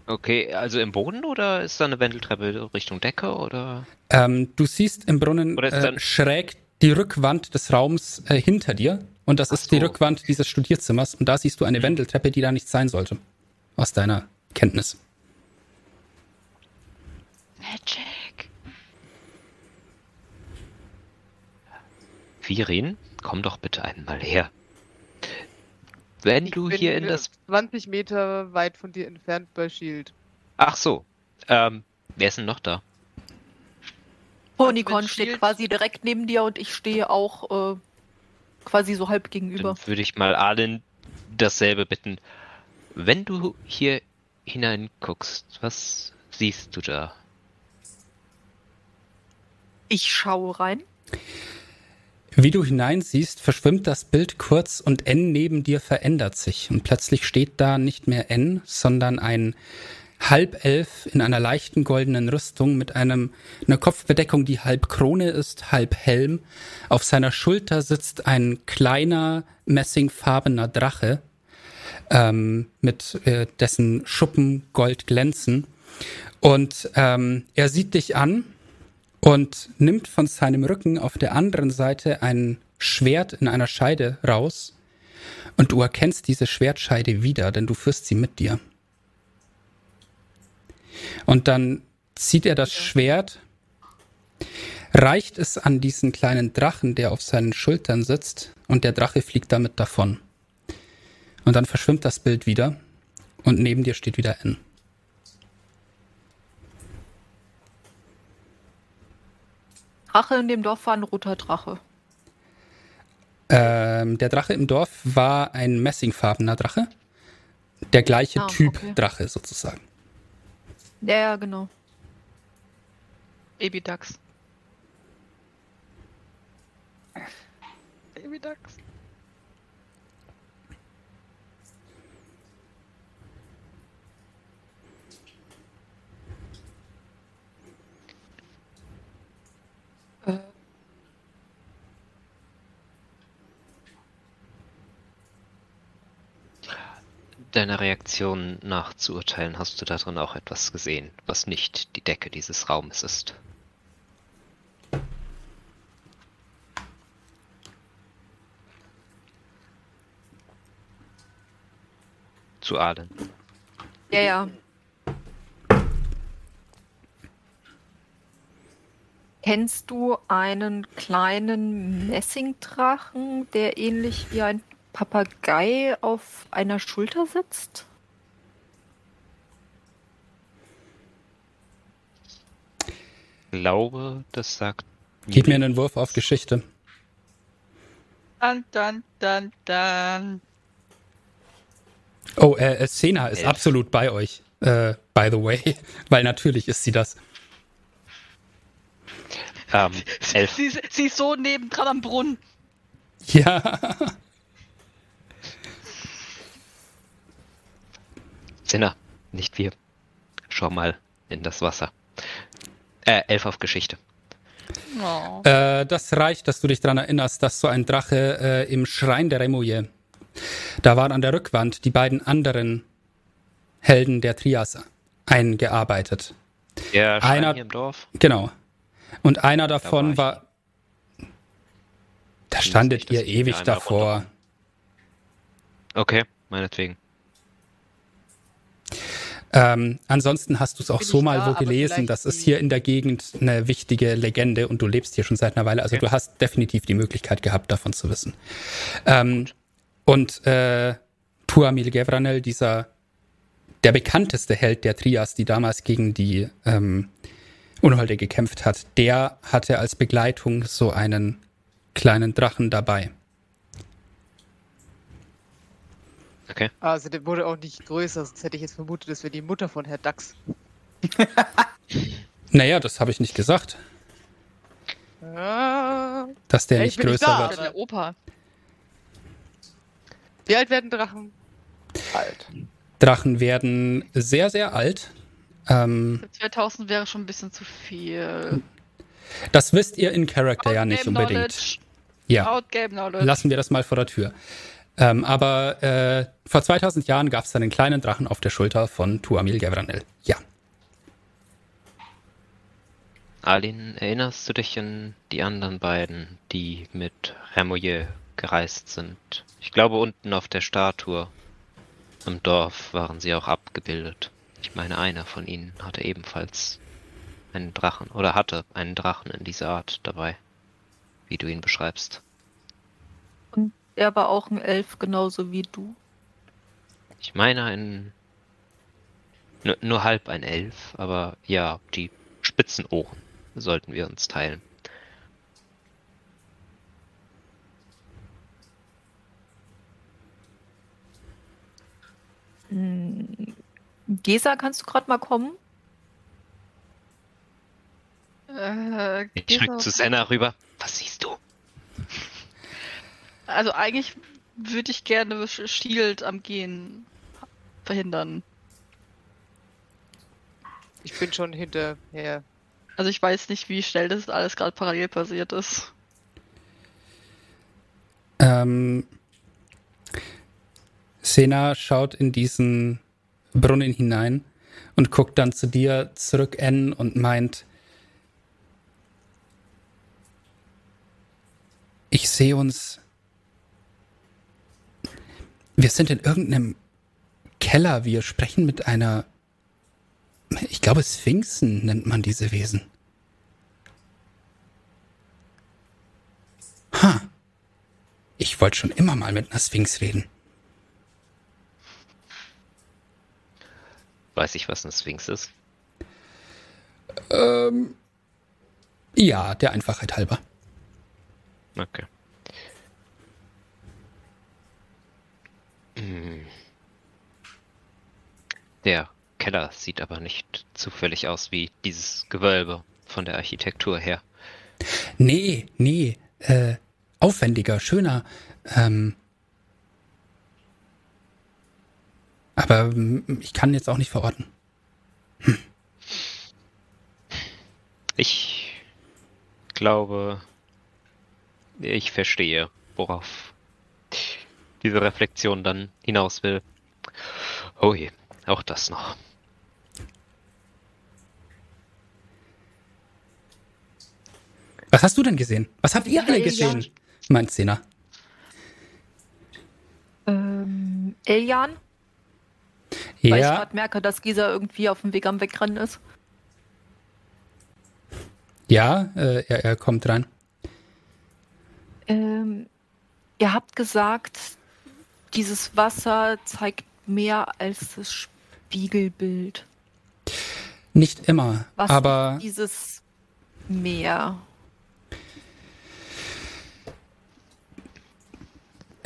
Okay, 0.05 0.53
also 0.53 0.79
im 0.79 0.93
Boden 0.93 1.25
oder 1.25 1.63
ist 1.63 1.81
da 1.81 1.85
eine 1.85 1.99
Wendeltreppe 1.99 2.69
Richtung 2.73 3.01
Decke 3.01 3.35
oder? 3.35 3.85
Ähm, 4.09 4.49
du 4.55 4.65
siehst 4.65 5.03
im 5.09 5.19
Brunnen 5.19 5.57
äh, 5.57 5.99
schräg 5.99 6.55
die 6.81 6.91
Rückwand 6.91 7.53
des 7.53 7.73
Raums 7.73 8.23
äh, 8.27 8.39
hinter 8.39 8.73
dir. 8.73 8.99
Und 9.25 9.41
das 9.41 9.49
Ach 9.49 9.55
ist 9.55 9.71
die 9.71 9.79
so. 9.79 9.85
Rückwand 9.85 10.25
dieses 10.29 10.47
Studierzimmers. 10.47 11.13
Und 11.15 11.27
da 11.27 11.37
siehst 11.37 11.59
du 11.59 11.65
eine 11.65 11.83
Wendeltreppe, 11.83 12.31
die 12.31 12.39
da 12.39 12.53
nicht 12.53 12.69
sein 12.69 12.87
sollte. 12.87 13.17
Aus 13.77 13.93
deiner 13.93 14.27
Kenntnis. 14.55 14.97
Magic. 17.59 18.49
Virin, 22.41 22.97
komm 23.21 23.43
doch 23.43 23.57
bitte 23.57 23.83
einmal 23.85 24.19
her. 24.19 24.49
Wenn 26.23 26.45
Ich 26.47 26.51
du 26.51 26.69
bin 26.69 26.77
hier 26.79 26.97
in 26.97 27.05
das 27.05 27.29
20 27.45 27.87
Meter 27.87 28.51
weit 28.53 28.77
von 28.77 28.91
dir 28.91 29.05
entfernt 29.07 29.53
bei 29.53 29.69
Shield. 29.69 30.11
Ach 30.57 30.75
so. 30.75 31.05
Ähm, 31.47 31.83
wer 32.15 32.29
ist 32.29 32.39
denn 32.39 32.45
noch 32.45 32.59
da? 32.59 32.81
Ponycon 34.57 35.01
mit 35.03 35.09
steht 35.11 35.27
Shield- 35.27 35.39
quasi 35.39 35.67
direkt 35.67 36.03
neben 36.03 36.25
dir 36.25 36.43
und 36.43 36.57
ich 36.57 36.73
stehe 36.73 37.09
auch 37.11 37.75
äh, 37.75 37.79
quasi 38.65 38.95
so 38.95 39.07
halb 39.09 39.29
gegenüber. 39.29 39.75
Dann 39.75 39.87
würde 39.87 40.01
ich 40.01 40.15
mal 40.15 40.35
Arlen 40.35 40.81
dasselbe 41.37 41.85
bitten. 41.85 42.17
Wenn 42.99 43.25
du 43.25 43.53
hier 43.63 44.01
hineinguckst, 44.45 45.59
was 45.61 46.13
siehst 46.31 46.75
du 46.75 46.81
da? 46.81 47.13
Ich 49.87 50.11
schaue 50.11 50.59
rein. 50.59 50.81
Wie 52.35 52.49
du 52.49 52.63
hineinsiehst, 52.63 53.39
verschwimmt 53.39 53.85
das 53.85 54.03
Bild 54.03 54.39
kurz 54.39 54.79
und 54.79 55.05
N 55.05 55.31
neben 55.31 55.63
dir 55.63 55.79
verändert 55.79 56.37
sich. 56.37 56.71
Und 56.71 56.83
plötzlich 56.83 57.27
steht 57.27 57.51
da 57.57 57.77
nicht 57.77 58.07
mehr 58.07 58.31
N, 58.31 58.63
sondern 58.65 59.19
ein 59.19 59.53
Halbelf 60.19 61.07
in 61.13 61.21
einer 61.21 61.39
leichten 61.39 61.83
goldenen 61.83 62.29
Rüstung 62.29 62.77
mit 62.77 62.95
einem, 62.95 63.31
einer 63.67 63.77
Kopfbedeckung, 63.77 64.43
die 64.43 64.61
halb 64.61 64.89
Krone 64.89 65.29
ist, 65.29 65.71
halb 65.71 65.95
Helm. 65.95 66.39
Auf 66.89 67.03
seiner 67.03 67.31
Schulter 67.31 67.83
sitzt 67.83 68.25
ein 68.25 68.65
kleiner, 68.65 69.43
messingfarbener 69.67 70.67
Drache, 70.67 71.21
ähm, 72.09 72.67
mit 72.81 73.19
äh, 73.25 73.47
dessen 73.59 74.03
Schuppen 74.05 74.63
Gold 74.73 75.07
glänzen. 75.07 75.67
Und 76.39 76.89
ähm, 76.95 77.43
er 77.55 77.69
sieht 77.69 77.93
dich 77.93 78.15
an 78.15 78.43
und 79.19 79.69
nimmt 79.77 80.07
von 80.07 80.27
seinem 80.27 80.63
Rücken 80.63 80.97
auf 80.97 81.17
der 81.17 81.33
anderen 81.33 81.71
Seite 81.71 82.21
ein 82.21 82.57
Schwert 82.77 83.33
in 83.33 83.47
einer 83.47 83.67
Scheide 83.67 84.17
raus. 84.25 84.73
Und 85.57 85.71
du 85.71 85.81
erkennst 85.81 86.27
diese 86.27 86.45
Schwertscheide 86.45 87.23
wieder, 87.23 87.51
denn 87.51 87.65
du 87.65 87.73
führst 87.73 88.05
sie 88.05 88.15
mit 88.15 88.39
dir. 88.39 88.59
Und 91.25 91.47
dann 91.47 91.81
zieht 92.15 92.45
er 92.45 92.55
das 92.55 92.73
Schwert, 92.73 93.39
reicht 94.93 95.37
es 95.37 95.57
an 95.57 95.79
diesen 95.81 96.11
kleinen 96.11 96.53
Drachen, 96.53 96.95
der 96.95 97.11
auf 97.11 97.21
seinen 97.21 97.53
Schultern 97.53 98.03
sitzt, 98.03 98.53
und 98.67 98.83
der 98.83 98.91
Drache 98.91 99.21
fliegt 99.21 99.51
damit 99.51 99.79
davon. 99.79 100.19
Und 101.47 101.55
dann 101.55 101.65
verschwimmt 101.65 102.03
das 102.03 102.19
Bild 102.19 102.45
wieder 102.45 102.75
und 103.45 103.57
neben 103.57 103.85
dir 103.85 103.93
steht 103.93 104.17
wieder 104.17 104.43
N. 104.43 104.57
Drache 110.11 110.35
in 110.35 110.49
dem 110.49 110.61
Dorf 110.61 110.85
war 110.87 110.95
ein 110.95 111.03
roter 111.03 111.37
Drache. 111.37 111.79
Ähm, 113.47 114.17
der 114.17 114.27
Drache 114.27 114.51
im 114.55 114.67
Dorf 114.67 114.89
war 115.05 115.55
ein 115.55 115.81
messingfarbener 115.81 116.57
Drache. 116.57 116.89
Der 117.93 118.03
gleiche 118.03 118.41
Ah, 118.41 118.47
Typ 118.47 118.75
okay. 118.75 118.91
Drache 118.93 119.29
sozusagen. 119.29 119.79
Ja, 120.99 121.15
ja, 121.15 121.35
genau. 121.37 121.69
Baby 123.57 123.79
Ducks. 123.79 124.19
Baby 128.15 128.37
Ducks. 128.37 128.79
Deiner 147.57 147.79
Reaktion 147.79 148.59
nach 148.61 148.93
zu 148.93 149.15
urteilen, 149.15 149.57
hast 149.57 149.81
du 149.81 149.85
darin 149.85 150.19
auch 150.19 150.35
etwas 150.35 150.71
gesehen, 150.71 151.09
was 151.25 151.47
nicht 151.47 151.95
die 151.95 152.03
Decke 152.03 152.29
dieses 152.29 152.69
Raumes 152.69 153.01
ist. 153.01 153.33
Zu 162.61 162.77
Arlen. 162.77 163.09
Ja, 164.11 164.21
ja. 164.21 164.49
Kennst 169.41 169.89
du 169.89 170.15
einen 170.27 170.85
kleinen 170.95 172.07
Messingdrachen, 172.07 173.49
der 173.53 173.79
ähnlich 173.79 174.27
wie 174.29 174.43
ein 174.43 174.61
Papagei 174.97 175.95
auf 176.01 176.47
einer 176.49 176.79
Schulter 176.79 177.27
sitzt? 177.27 177.85
Glaube, 183.51 184.23
das 184.31 184.57
sagt. 184.57 184.85
Gib 185.27 185.47
mir 185.47 185.55
einen 185.55 185.75
Wurf 185.77 185.97
auf 185.97 186.13
Geschichte. 186.13 186.63
Dann, 188.39 188.65
dann, 188.71 189.03
dann, 189.19 189.51
dann. 189.65 190.41
Oh, 192.37 192.55
äh, 192.57 192.75
äh, 192.75 192.87
Sena 192.87 193.27
ist 193.27 193.39
Elf. 193.39 193.47
absolut 193.49 193.91
bei 193.91 194.11
euch. 194.11 194.41
äh, 194.61 194.93
by 195.13 195.29
the 195.31 195.41
way, 195.41 195.75
weil 196.09 196.23
natürlich 196.23 196.67
ist 196.67 196.83
sie 196.83 196.91
das. 196.91 197.17
Ähm, 199.73 199.91
elf. 200.33 200.53
Sie, 200.53 200.65
ist- 200.67 200.81
sie 200.91 201.05
ist 201.07 201.17
so 201.17 201.35
nebendran 201.35 201.87
am 201.87 202.01
Brunnen. 202.01 202.37
Ja. 203.27 203.79
Sinner, 208.69 208.95
nicht 209.31 209.57
wir. 209.57 209.71
Schau 210.49 210.69
mal 210.69 210.97
in 211.29 211.43
das 211.43 211.61
Wasser. 211.61 211.91
Äh, 213.05 213.21
elf 213.27 213.45
auf 213.45 213.59
Geschichte. 213.59 213.97
Oh. 215.01 215.41
Äh, 215.47 215.85
das 215.85 216.13
reicht, 216.13 216.47
dass 216.47 216.59
du 216.61 216.67
dich 216.67 216.79
daran 216.79 216.97
erinnerst, 216.97 217.41
dass 217.43 217.59
so 217.59 217.67
ein 217.67 217.85
Drache 217.85 218.37
äh, 218.67 218.73
im 218.73 218.85
Schrein 218.85 219.29
der 219.29 219.39
Remouille, 219.39 219.89
da 220.81 220.97
waren 220.97 221.11
an 221.11 221.21
der 221.21 221.33
Rückwand 221.33 221.85
die 221.85 221.89
beiden 221.89 222.25
anderen 222.25 222.83
Helden 223.79 224.21
der 224.21 224.35
Trias 224.35 224.77
eingearbeitet. 225.25 226.33
Der 226.93 227.21
Schrein 227.21 227.31
Einer- 227.31 227.53
hier 227.53 227.63
im 227.63 227.69
Dorf. 227.69 228.07
Genau. 228.13 228.51
Und 229.23 229.43
einer 229.43 229.67
davon 229.67 230.17
war 230.17 230.43
ich. 231.17 231.23
war. 231.23 231.27
Da 232.49 232.61
standet 232.61 233.11
ihr 233.11 233.25
ewig 233.25 233.61
davor. 233.61 234.25
Okay, 235.93 236.23
meinetwegen. 236.49 236.97
Ähm, 239.53 239.99
ansonsten 240.07 240.59
hast 240.59 240.79
du 240.79 240.83
es 240.83 240.91
auch 240.91 241.01
so 241.01 241.21
mal 241.21 241.39
da, 241.39 241.47
wo 241.47 241.53
gelesen, 241.53 242.05
das 242.05 242.25
ist 242.25 242.41
hier 242.41 242.59
in 242.59 242.69
der 242.69 242.81
Gegend 242.81 243.31
eine 243.39 243.67
wichtige 243.67 244.15
Legende 244.15 244.67
und 244.67 244.81
du 244.81 244.87
lebst 244.87 245.15
hier 245.15 245.23
schon 245.23 245.37
seit 245.37 245.55
einer 245.55 245.65
Weile. 245.65 245.83
Also 245.83 245.95
Okay. 245.95 246.05
du 246.05 246.11
hast 246.11 246.41
definitiv 246.41 246.85
die 246.85 246.93
Möglichkeit 246.93 247.41
gehabt, 247.41 247.71
davon 247.71 247.93
zu 247.93 248.09
wissen. 248.09 248.33
Ähm, 249.05 249.45
und 250.05 250.45
äh, 250.45 250.95
Tuamil 251.47 251.91
Gevranel, 251.91 252.41
dieser 252.41 252.89
der 253.83 253.93
bekannteste 253.93 254.53
Held 254.55 254.83
der 254.83 254.95
Trias, 254.97 255.33
die 255.33 255.45
damals 255.45 255.83
gegen 255.83 256.13
die 256.13 256.49
ähm, 256.65 257.09
Unholde 257.81 258.17
gekämpft 258.17 258.65
hat, 258.65 258.85
der 258.97 259.37
hatte 259.43 259.79
als 259.79 259.95
Begleitung 259.95 260.65
so 260.65 260.91
einen 260.91 261.37
kleinen 261.93 262.33
Drachen 262.33 262.69
dabei. 262.69 263.11
Okay. 266.57 266.71
Also 266.79 267.07
der 267.09 267.23
wurde 267.23 267.45
auch 267.45 267.55
nicht 267.57 267.85
größer, 267.85 268.25
sonst 268.25 268.43
hätte 268.43 268.55
ich 268.55 268.63
jetzt 268.63 268.73
vermutet, 268.73 269.09
das 269.09 269.21
wäre 269.21 269.29
die 269.29 269.43
Mutter 269.43 269.69
von 269.69 269.85
Herr 269.85 269.99
Dax. 269.99 270.33
Naja, 272.51 272.79
das 272.79 272.99
habe 272.99 273.11
ich 273.11 273.19
nicht 273.19 273.35
gesagt, 273.35 273.77
Ah, 275.35 276.25
dass 276.47 276.65
der 276.67 276.77
Ja, 276.79 276.83
nicht 276.85 276.97
ich 276.97 277.03
nicht 277.03 277.07
größer 277.19 277.25
da. 277.25 277.49
wird. 277.49 277.59
Der 277.59 277.75
Opa. 277.75 278.15
wie 280.45 280.55
alt 280.55 280.69
werden 280.69 280.89
Drachen? 280.89 281.31
Alt. 282.13 282.47
Drachen 282.99 283.39
werden 283.39 284.05
sehr, 284.13 284.49
sehr 284.49 284.73
alt. 284.73 285.11
Ähm, 285.67 286.23
2000 286.39 286.89
wäre 286.89 287.05
schon 287.05 287.21
ein 287.21 287.25
bisschen 287.25 287.51
zu 287.51 287.65
viel. 287.65 288.61
das 289.51 289.73
wisst 289.73 289.97
ihr 289.97 290.11
in 290.11 290.25
Character 290.25 290.73
ja 290.73 290.81
Out 290.81 290.87
nicht 290.87 291.03
Game 291.03 291.15
unbedingt. 291.15 291.53
Knowledge. 291.53 291.79
Ja, 292.29 292.61
lassen 293.23 293.49
wir 293.49 293.57
das 293.57 293.69
mal 293.69 293.83
vor 293.83 293.97
der 293.97 294.05
Tür. 294.07 294.33
Ähm, 294.97 295.23
aber 295.23 295.83
äh, 295.83 296.25
vor 296.47 296.63
2000 296.63 297.07
Jahren 297.07 297.29
gab 297.29 297.45
es 297.45 297.55
einen 297.55 297.69
kleinen 297.69 298.01
Drachen 298.01 298.27
auf 298.27 298.41
der 298.41 298.49
Schulter 298.49 298.87
von 298.87 299.21
Tuamil 299.21 299.59
Gevranel. 299.59 300.03
Ja. 300.23 300.37
Alin, 303.43 303.95
erinnerst 303.97 304.49
du 304.49 304.53
dich 304.53 304.77
an 304.79 305.15
die 305.31 305.43
anderen 305.43 305.79
beiden, 305.79 306.37
die 306.51 306.87
mit 306.93 307.35
Hermoyer 307.53 308.07
gereist 308.35 308.89
sind? 308.89 309.45
Ich 309.61 309.71
glaube, 309.71 309.97
unten 309.97 310.33
auf 310.33 310.47
der 310.47 310.61
Statue 310.61 311.27
im 312.25 312.41
Dorf 312.43 312.93
waren 312.93 313.19
sie 313.19 313.33
auch 313.35 313.47
abgebildet. 313.47 314.31
Ich 314.61 314.75
meine, 314.75 314.97
einer 314.97 315.25
von 315.25 315.47
ihnen 315.47 315.73
hatte 315.79 316.03
ebenfalls 316.03 316.79
einen 317.53 317.73
Drachen 317.73 318.07
oder 318.07 318.35
hatte 318.35 318.65
einen 318.73 318.95
Drachen 318.95 319.31
in 319.31 319.43
dieser 319.43 319.69
Art 319.69 320.01
dabei, 320.03 320.35
wie 321.29 321.37
du 321.37 321.47
ihn 321.47 321.61
beschreibst. 321.61 322.21
Und 323.51 323.71
er 323.97 324.15
war 324.15 324.29
auch 324.29 324.49
ein 324.49 324.61
Elf, 324.61 324.99
genauso 324.99 325.51
wie 325.51 325.63
du. 325.63 325.95
Ich 327.19 327.35
meine 327.35 327.63
ein 327.63 328.13
nur, 329.63 329.77
nur 329.81 330.03
halb 330.03 330.29
ein 330.29 330.43
Elf, 330.43 330.93
aber 330.97 331.35
ja, 331.45 331.79
die 331.93 332.11
spitzen 332.41 332.85
Ohren 332.85 333.17
sollten 333.55 333.91
wir 333.91 334.07
uns 334.07 334.27
teilen. 334.27 334.61
Gesa, 344.23 344.55
kannst 344.55 344.81
du 344.81 344.85
gerade 344.85 345.09
mal 345.09 345.17
kommen? 345.17 345.53
Äh, 348.49 349.25
Ich 349.33 349.55
schreck 349.55 349.79
zu 349.79 349.89
Senna 349.89 350.29
rüber. 350.29 350.53
Was 350.79 350.99
siehst 350.99 351.23
du? 351.23 351.37
Also 353.47 353.71
eigentlich 353.71 354.15
würde 354.57 354.91
ich 354.91 355.03
gerne 355.03 355.47
Shield 355.47 356.23
am 356.23 356.43
Gehen 356.43 357.05
verhindern. 357.85 358.43
Ich 361.03 361.17
bin 361.17 361.31
schon 361.31 361.53
hinterher. 361.53 362.43
Also 362.97 363.09
ich 363.09 363.21
weiß 363.21 363.49
nicht, 363.49 363.69
wie 363.69 363.81
schnell 363.81 364.09
das 364.09 364.27
alles 364.29 364.55
gerade 364.55 364.73
parallel 364.73 365.07
passiert 365.07 365.53
ist. 365.53 365.93
Ähm, 368.39 369.07
Sena 371.21 371.75
schaut 371.75 372.13
in 372.13 372.31
diesen 372.31 372.99
Brunnen 373.53 373.93
hinein 373.93 374.43
und 374.95 375.11
guckt 375.11 375.37
dann 375.37 375.51
zu 375.51 375.67
dir 375.67 376.11
zurück, 376.15 376.57
N, 376.59 376.93
und 376.93 377.15
meint, 377.15 377.65
ich 382.09 382.29
sehe 382.29 382.55
uns. 382.55 382.99
Wir 385.77 385.91
sind 385.91 386.09
in 386.09 386.19
irgendeinem 386.19 386.75
Keller. 387.59 388.03
Wir 388.03 388.23
sprechen 388.23 388.65
mit 388.65 388.87
einer. 388.87 389.25
Ich 390.69 390.81
glaube, 390.81 391.03
Sphinxen 391.03 391.85
nennt 391.85 392.07
man 392.07 392.23
diese 392.23 392.51
Wesen. 392.51 392.89
Ha. 396.93 397.21
Ich 398.39 398.59
wollte 398.59 398.77
schon 398.77 398.89
immer 398.89 399.15
mal 399.15 399.31
mit 399.31 399.51
einer 399.51 399.59
Sphinx 399.59 400.01
reden. 400.01 400.27
Weiß 404.33 404.55
ich, 404.55 404.67
was 404.67 404.83
eine 404.83 404.91
Sphinx 404.91 405.29
ist? 405.29 405.51
Ja, 409.15 409.55
der 409.55 409.71
Einfachheit 409.71 410.17
halber. 410.17 410.39
Okay. 411.75 412.05
Der 418.83 419.09
Keller 419.39 419.69
sieht 419.71 420.01
aber 420.01 420.19
nicht 420.19 420.65
zufällig 420.73 421.27
aus 421.27 421.51
wie 421.51 421.71
dieses 421.83 422.27
Gewölbe 422.29 422.83
von 423.05 423.25
der 423.25 423.35
Architektur 423.35 423.99
her. 423.99 424.21
Nee, 425.17 425.67
nee, 425.77 426.17
äh, 426.39 426.75
aufwendiger, 427.19 427.79
schöner. 427.79 428.23
Ähm, 428.75 429.15
aber 432.55 432.85
mm, 432.85 433.39
ich 433.41 433.53
kann 433.53 433.73
jetzt 433.73 433.89
auch 433.89 433.97
nicht 433.97 434.09
verorten. 434.11 434.45
Ich 438.15 438.73
glaube, 439.75 440.41
ich 441.79 442.11
verstehe, 442.11 442.69
worauf 442.95 443.53
diese 444.83 445.01
Reflexion 445.01 445.63
dann 445.63 445.89
hinaus 446.03 446.43
will. 446.43 446.61
Oh 447.81 447.93
je, 447.93 448.11
auch 448.45 448.63
das 448.63 448.89
noch. 448.89 449.15
Was 454.91 455.03
hast 455.03 455.17
du 455.17 455.23
denn 455.23 455.35
gesehen? 455.35 455.67
Was 455.81 455.95
habt 455.95 456.07
ihr 456.07 456.23
alle 456.25 456.37
Ja, 456.37 456.43
gesehen? 456.45 456.85
Meint 457.29 457.51
Sena. 457.51 457.81
Ähm, 460.25 461.15
Elian? 461.25 461.71
Weil 463.29 463.41
ich 463.43 463.49
Ja, 463.49 463.55
gerade 463.55 463.75
merke, 463.75 464.01
dass 464.01 464.21
Gisa 464.21 464.49
irgendwie 464.49 464.89
auf 464.89 465.01
dem 465.01 465.13
Weg 465.13 465.25
am 465.25 465.41
Wegrennen 465.41 465.77
ist. 465.77 465.99
ja, 468.69 469.09
äh, 469.15 469.43
er, 469.47 469.63
er 469.65 469.75
kommt 469.75 470.07
rein. 470.09 470.25
Ähm, 472.07 472.67
ihr 473.39 473.53
habt 473.53 473.75
gesagt, 473.75 474.37
dieses 475.33 475.75
Wasser 475.75 476.37
zeigt 476.45 476.85
mehr 477.05 477.47
als 477.59 477.95
das 477.95 478.11
Spiegelbild. 478.11 479.65
Nicht 480.93 481.27
immer, 481.27 481.65
Was 481.75 481.89
aber 481.89 482.39
dieses 482.41 483.01
Meer? 483.67 484.37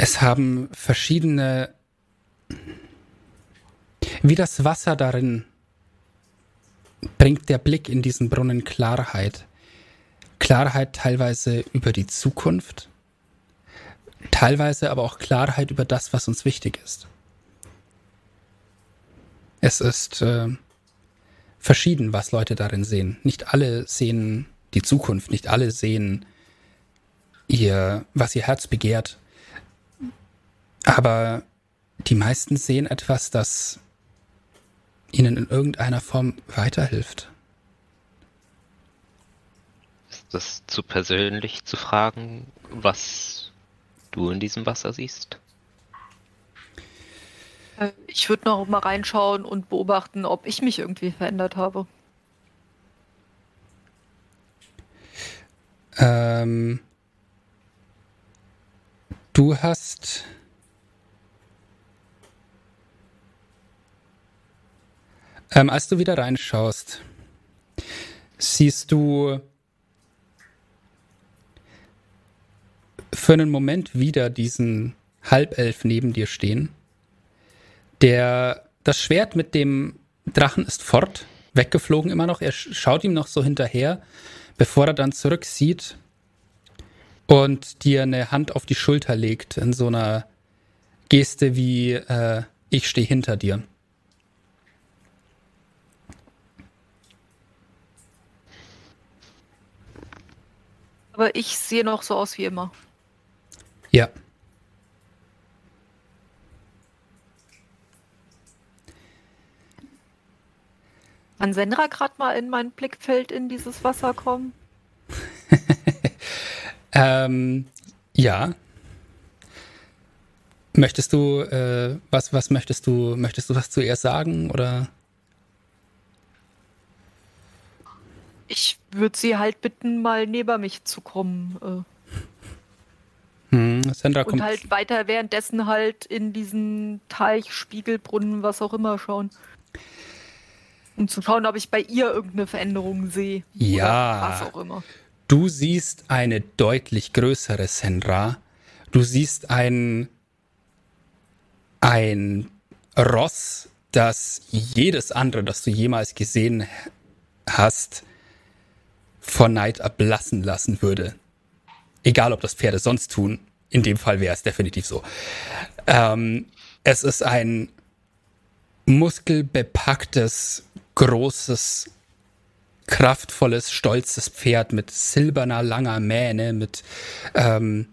es 0.01 0.19
haben 0.19 0.67
verschiedene. 0.71 1.73
Wie 4.23 4.35
das 4.35 4.63
Wasser 4.63 4.95
darin 4.95 5.45
bringt 7.19 7.49
der 7.49 7.59
Blick 7.59 7.87
in 7.87 8.01
diesen 8.01 8.29
Brunnen 8.29 8.63
Klarheit. 8.63 9.45
Klarheit 10.39 10.93
teilweise 10.93 11.63
über 11.71 11.91
die 11.91 12.07
Zukunft, 12.07 12.89
teilweise 14.29 14.91
aber 14.91 15.03
auch 15.03 15.17
Klarheit 15.17 15.71
über 15.71 15.85
das, 15.85 16.13
was 16.13 16.27
uns 16.27 16.45
wichtig 16.45 16.79
ist. 16.83 17.07
Es 19.61 19.79
ist 19.81 20.21
äh, 20.21 20.49
verschieden, 21.59 22.13
was 22.13 22.31
Leute 22.31 22.55
darin 22.55 22.83
sehen. 22.83 23.17
Nicht 23.23 23.53
alle 23.53 23.87
sehen 23.87 24.47
die 24.73 24.81
Zukunft, 24.81 25.31
nicht 25.31 25.47
alle 25.47 25.71
sehen 25.71 26.25
ihr, 27.47 28.05
was 28.13 28.35
ihr 28.35 28.43
Herz 28.43 28.67
begehrt. 28.67 29.17
Aber 30.83 31.43
die 32.07 32.15
meisten 32.15 32.57
sehen 32.57 32.87
etwas, 32.87 33.29
das 33.29 33.79
ihnen 35.11 35.37
in 35.37 35.47
irgendeiner 35.47 36.01
Form 36.01 36.35
weiterhilft. 36.47 37.29
Ist 40.09 40.25
das 40.31 40.63
zu 40.67 40.83
persönlich 40.83 41.63
zu 41.65 41.77
fragen, 41.77 42.47
was 42.69 43.40
du 44.11 44.29
in 44.29 44.39
diesem 44.39 44.65
Wasser 44.65 44.93
siehst? 44.93 45.39
Äh, 47.77 47.91
Ich 48.07 48.29
würde 48.29 48.45
noch 48.45 48.67
mal 48.67 48.79
reinschauen 48.79 49.45
und 49.45 49.69
beobachten, 49.69 50.25
ob 50.25 50.45
ich 50.45 50.61
mich 50.61 50.79
irgendwie 50.79 51.11
verändert 51.11 51.55
habe. 51.55 51.87
Ähm, 55.97 56.79
du 59.33 59.57
hast. 59.57 60.23
Ähm, 65.53 65.69
als 65.69 65.89
du 65.89 65.97
wieder 65.99 66.17
reinschaust, 66.17 67.01
siehst 68.37 68.91
du 68.91 69.41
für 73.13 73.33
einen 73.33 73.49
Moment 73.49 73.97
wieder 73.97 74.29
diesen 74.29 74.95
Halbelf 75.23 75.83
neben 75.85 76.13
dir 76.13 76.27
stehen. 76.27 76.69
Der, 78.01 78.63
das 78.83 78.99
Schwert 78.99 79.35
mit 79.35 79.53
dem 79.53 79.99
Drachen 80.25 80.65
ist 80.65 80.81
fort, 80.81 81.25
weggeflogen 81.53 82.11
immer 82.11 82.25
noch. 82.27 82.41
Er 82.41 82.53
sch- 82.53 82.73
schaut 82.73 83.03
ihm 83.03 83.13
noch 83.13 83.27
so 83.27 83.43
hinterher, 83.43 84.01
bevor 84.57 84.87
er 84.87 84.93
dann 84.93 85.11
zurücksieht 85.11 85.97
und 87.27 87.83
dir 87.83 88.03
eine 88.03 88.31
Hand 88.31 88.55
auf 88.55 88.65
die 88.65 88.75
Schulter 88.75 89.15
legt 89.15 89.57
in 89.57 89.73
so 89.73 89.87
einer 89.87 90.25
Geste 91.09 91.55
wie 91.55 91.93
äh, 91.93 92.43
ich 92.69 92.87
stehe 92.87 93.05
hinter 93.05 93.35
dir. 93.35 93.61
Aber 101.13 101.35
ich 101.35 101.57
sehe 101.57 101.83
noch 101.83 102.01
so 102.03 102.15
aus 102.15 102.37
wie 102.37 102.45
immer. 102.45 102.71
Ja. 103.91 104.09
Kann 111.39 111.53
Senra 111.53 111.87
gerade 111.87 112.13
mal 112.17 112.33
in 112.37 112.49
mein 112.49 112.71
Blickfeld 112.71 113.31
in 113.31 113.49
dieses 113.49 113.83
Wasser 113.83 114.13
kommen? 114.13 114.53
Ähm, 116.93 117.65
ja. 118.13 118.53
Möchtest 120.73 121.13
du, 121.13 121.41
äh, 121.41 121.97
was, 122.11 122.33
was 122.33 122.49
möchtest 122.49 122.87
du, 122.87 123.15
möchtest 123.15 123.49
du 123.49 123.55
was 123.55 123.69
zuerst 123.69 124.03
sagen 124.03 124.51
oder? 124.51 124.89
Ich 128.47 128.77
würde 128.91 129.17
sie 129.17 129.37
halt 129.37 129.61
bitten, 129.61 130.01
mal 130.01 130.27
neben 130.27 130.61
mich 130.61 130.83
zu 130.83 131.01
kommen. 131.01 131.85
Hm, 133.51 133.83
Sandra 133.93 134.21
und 134.21 134.27
kommt. 134.29 134.41
halt 134.41 134.71
weiter 134.71 135.07
währenddessen 135.07 135.67
halt 135.67 136.05
in 136.05 136.33
diesen 136.33 137.01
Teich, 137.09 137.53
Spiegelbrunnen, 137.53 138.43
was 138.43 138.61
auch 138.61 138.73
immer 138.73 138.97
schauen. 138.97 139.29
Um 140.95 141.07
zu 141.07 141.21
schauen, 141.21 141.45
ob 141.45 141.55
ich 141.55 141.69
bei 141.69 141.81
ihr 141.81 142.11
irgendeine 142.11 142.47
Veränderung 142.47 143.09
sehe. 143.09 143.43
Ja. 143.53 144.39
Was 144.39 144.53
auch 144.53 144.61
immer. 144.61 144.83
Du 145.27 145.47
siehst 145.47 146.05
eine 146.09 146.41
deutlich 146.41 147.13
größere 147.13 147.67
Senra. 147.67 148.37
Du 148.91 149.01
siehst 149.01 149.49
ein, 149.49 150.09
ein 151.79 152.49
Ross, 152.97 153.69
das 153.91 154.41
jedes 154.49 155.11
andere, 155.11 155.43
das 155.43 155.63
du 155.63 155.71
jemals 155.71 156.15
gesehen 156.15 156.67
hast, 157.49 158.03
vor 159.19 159.49
Neid 159.49 159.81
ablassen 159.81 160.43
lassen 160.43 160.81
würde. 160.81 161.15
Egal, 162.03 162.33
ob 162.33 162.41
das 162.41 162.53
Pferde 162.53 162.79
sonst 162.79 163.11
tun. 163.11 163.39
In 163.69 163.83
dem 163.83 163.97
Fall 163.97 164.19
wäre 164.19 164.33
es 164.33 164.43
definitiv 164.43 164.85
so. 164.85 165.03
Ähm, 165.87 166.45
es 166.83 167.03
ist 167.03 167.23
ein 167.23 167.69
muskelbepacktes, 168.85 170.65
großes 170.95 171.91
kraftvolles, 172.87 173.71
stolzes 173.71 174.27
Pferd 174.27 174.73
mit 174.73 174.91
silberner, 174.91 175.63
langer 175.63 175.99
Mähne, 175.99 176.51
mit, 176.51 176.83
ähm, 177.33 177.87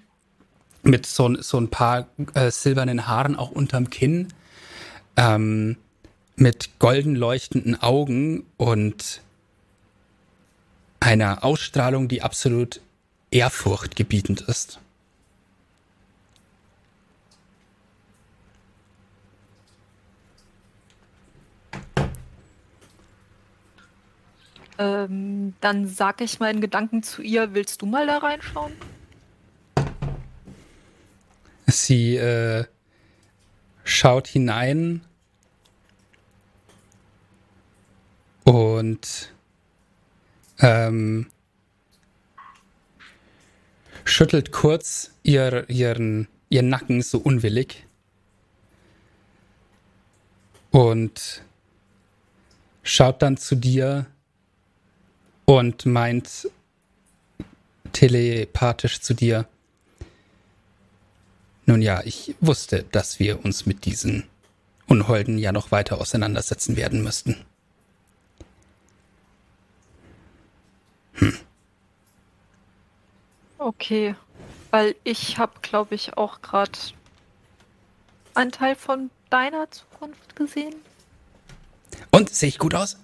mit 0.83 1.07
so, 1.07 1.41
so 1.41 1.59
ein 1.59 1.69
paar 1.69 2.09
äh, 2.35 2.51
silbernen 2.51 3.07
Haaren 3.07 3.37
auch 3.37 3.51
unterm 3.51 3.91
Kinn, 3.91 4.29
ähm, 5.17 5.77
mit 6.37 6.79
golden 6.79 7.15
leuchtenden 7.15 7.81
Augen 7.81 8.45
und 8.57 9.21
einer 11.01 11.45
Ausstrahlung, 11.45 12.09
die 12.09 12.23
absolut 12.23 12.81
ehrfurchtgebietend 13.31 14.43
ist. 14.43 14.81
Ähm, 24.79 25.55
dann 25.61 25.89
sag 25.89 26.21
ich 26.21 26.39
meinen 26.39 26.61
Gedanken 26.61 27.03
zu 27.03 27.21
ihr, 27.21 27.53
willst 27.53 27.83
du 27.83 27.87
mal 27.87 28.07
da 28.07 28.19
reinschauen? 28.19 28.73
Sie 31.67 32.17
äh, 32.17 32.65
schaut 33.83 34.29
hinein 34.29 35.03
und 38.45 39.33
ähm, 40.61 41.27
schüttelt 44.09 44.53
kurz 44.53 45.11
ihr, 45.23 45.69
ihren, 45.69 46.29
ihren 46.49 46.69
Nacken 46.69 47.03
so 47.03 47.19
unwillig 47.19 47.87
und 50.71 51.43
schaut 52.83 53.23
dann 53.23 53.37
zu 53.37 53.55
dir 53.55 54.07
und 55.45 55.87
meint 55.87 56.49
telepathisch 57.93 59.01
zu 59.01 59.15
dir, 59.15 59.47
nun 61.67 61.83
ja, 61.83 62.03
ich 62.05 62.35
wusste, 62.41 62.85
dass 62.93 63.19
wir 63.19 63.45
uns 63.45 63.67
mit 63.67 63.85
diesen 63.85 64.25
Unholden 64.87 65.39
ja 65.39 65.53
noch 65.53 65.71
weiter 65.71 66.01
auseinandersetzen 66.01 66.77
werden 66.77 67.03
müssten. 67.03 67.37
Okay, 73.59 74.15
weil 74.71 74.95
ich 75.03 75.39
habe, 75.39 75.53
glaube 75.63 75.97
ich, 75.97 76.17
auch 76.17 76.41
gerade 76.43 76.79
einen 78.35 78.53
Teil 78.53 78.77
von 78.77 79.11
deiner 79.31 79.69
Zukunft 79.71 80.37
gesehen. 80.37 80.77
Und 82.11 82.31
sehe 82.31 82.49
ich 82.49 82.59
gut 82.59 82.75
aus? 82.75 82.97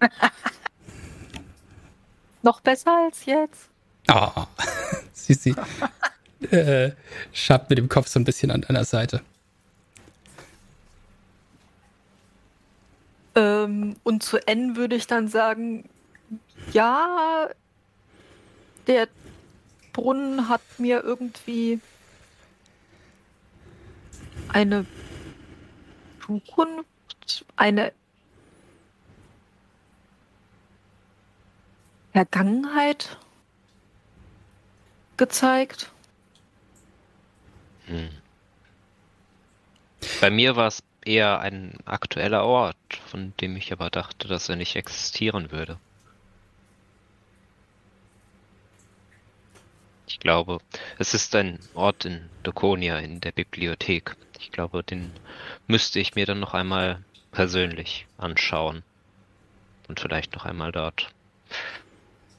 Noch 2.42 2.60
besser 2.60 3.04
als 3.04 3.26
jetzt. 3.26 3.68
Ah, 4.08 4.46
sie, 5.12 5.34
sie 5.34 5.54
äh, 6.50 6.92
schabt 7.32 7.68
mit 7.70 7.78
dem 7.78 7.88
Kopf 7.88 8.08
so 8.08 8.18
ein 8.18 8.24
bisschen 8.24 8.50
an 8.50 8.62
deiner 8.62 8.84
Seite. 8.84 9.22
Ähm, 13.34 13.96
und 14.04 14.22
zu 14.22 14.38
N 14.46 14.76
würde 14.76 14.96
ich 14.96 15.06
dann 15.06 15.28
sagen, 15.28 15.88
ja, 16.72 17.48
der 18.86 19.08
Brunnen 19.94 20.48
hat 20.48 20.60
mir 20.76 21.02
irgendwie 21.02 21.80
eine 24.48 24.84
Zukunft, 26.20 27.46
eine 27.56 27.92
Vergangenheit 32.12 33.16
gezeigt. 35.16 35.90
Hm. 37.86 38.10
Bei 40.20 40.30
mir 40.30 40.56
war 40.56 40.66
es 40.68 40.82
eher 41.04 41.40
ein 41.40 41.78
aktueller 41.84 42.44
Ort, 42.44 42.76
von 43.06 43.32
dem 43.40 43.56
ich 43.56 43.72
aber 43.72 43.90
dachte, 43.90 44.26
dass 44.26 44.48
er 44.48 44.56
nicht 44.56 44.74
existieren 44.74 45.52
würde. 45.52 45.78
Ich 50.14 50.20
glaube, 50.20 50.58
es 50.96 51.12
ist 51.12 51.34
ein 51.34 51.58
Ort 51.74 52.04
in 52.04 52.30
Dokonia 52.44 52.98
in 53.00 53.20
der 53.20 53.32
Bibliothek. 53.32 54.14
Ich 54.38 54.52
glaube, 54.52 54.84
den 54.84 55.10
müsste 55.66 55.98
ich 55.98 56.14
mir 56.14 56.24
dann 56.24 56.38
noch 56.38 56.54
einmal 56.54 57.02
persönlich 57.32 58.06
anschauen. 58.16 58.84
Und 59.88 59.98
vielleicht 59.98 60.32
noch 60.36 60.44
einmal 60.44 60.70
dort 60.70 61.10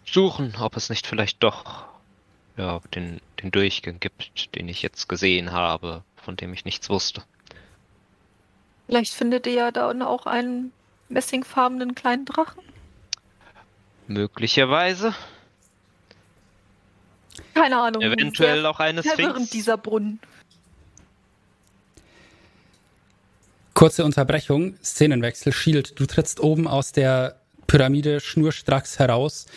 suchen, 0.06 0.56
ob 0.58 0.78
es 0.78 0.90
nicht 0.90 1.06
vielleicht 1.06 1.44
doch 1.44 1.84
ja, 2.56 2.80
den, 2.96 3.20
den 3.44 3.52
Durchgang 3.52 4.00
gibt, 4.00 4.56
den 4.56 4.70
ich 4.70 4.82
jetzt 4.82 5.10
gesehen 5.10 5.52
habe, 5.52 6.02
von 6.16 6.38
dem 6.38 6.54
ich 6.54 6.64
nichts 6.64 6.90
wusste. 6.90 7.24
Vielleicht 8.86 9.14
findet 9.14 9.48
ihr 9.48 9.54
ja 9.54 9.72
da 9.72 9.90
auch 9.90 10.26
einen 10.28 10.72
messingfarbenen 11.10 11.94
kleinen 11.94 12.24
Drachen. 12.24 12.64
Möglicherweise. 14.08 15.14
Keine 17.54 17.78
Ahnung. 17.78 18.02
Eventuell 18.02 18.66
auch 18.66 18.80
eine 18.80 19.04
verwirrend 19.04 19.36
Sphinx. 19.36 19.50
dieser 19.52 19.78
Brunnen. 19.78 20.20
Kurze 23.74 24.06
Unterbrechung, 24.06 24.76
Szenenwechsel. 24.84 25.52
Shield, 25.52 26.00
du 26.00 26.06
trittst 26.06 26.40
oben 26.40 26.68
aus 26.68 26.92
der 26.94 27.40
Pyramide 27.68 28.20
schnurstracks 28.22 29.00
heraus 29.00 29.48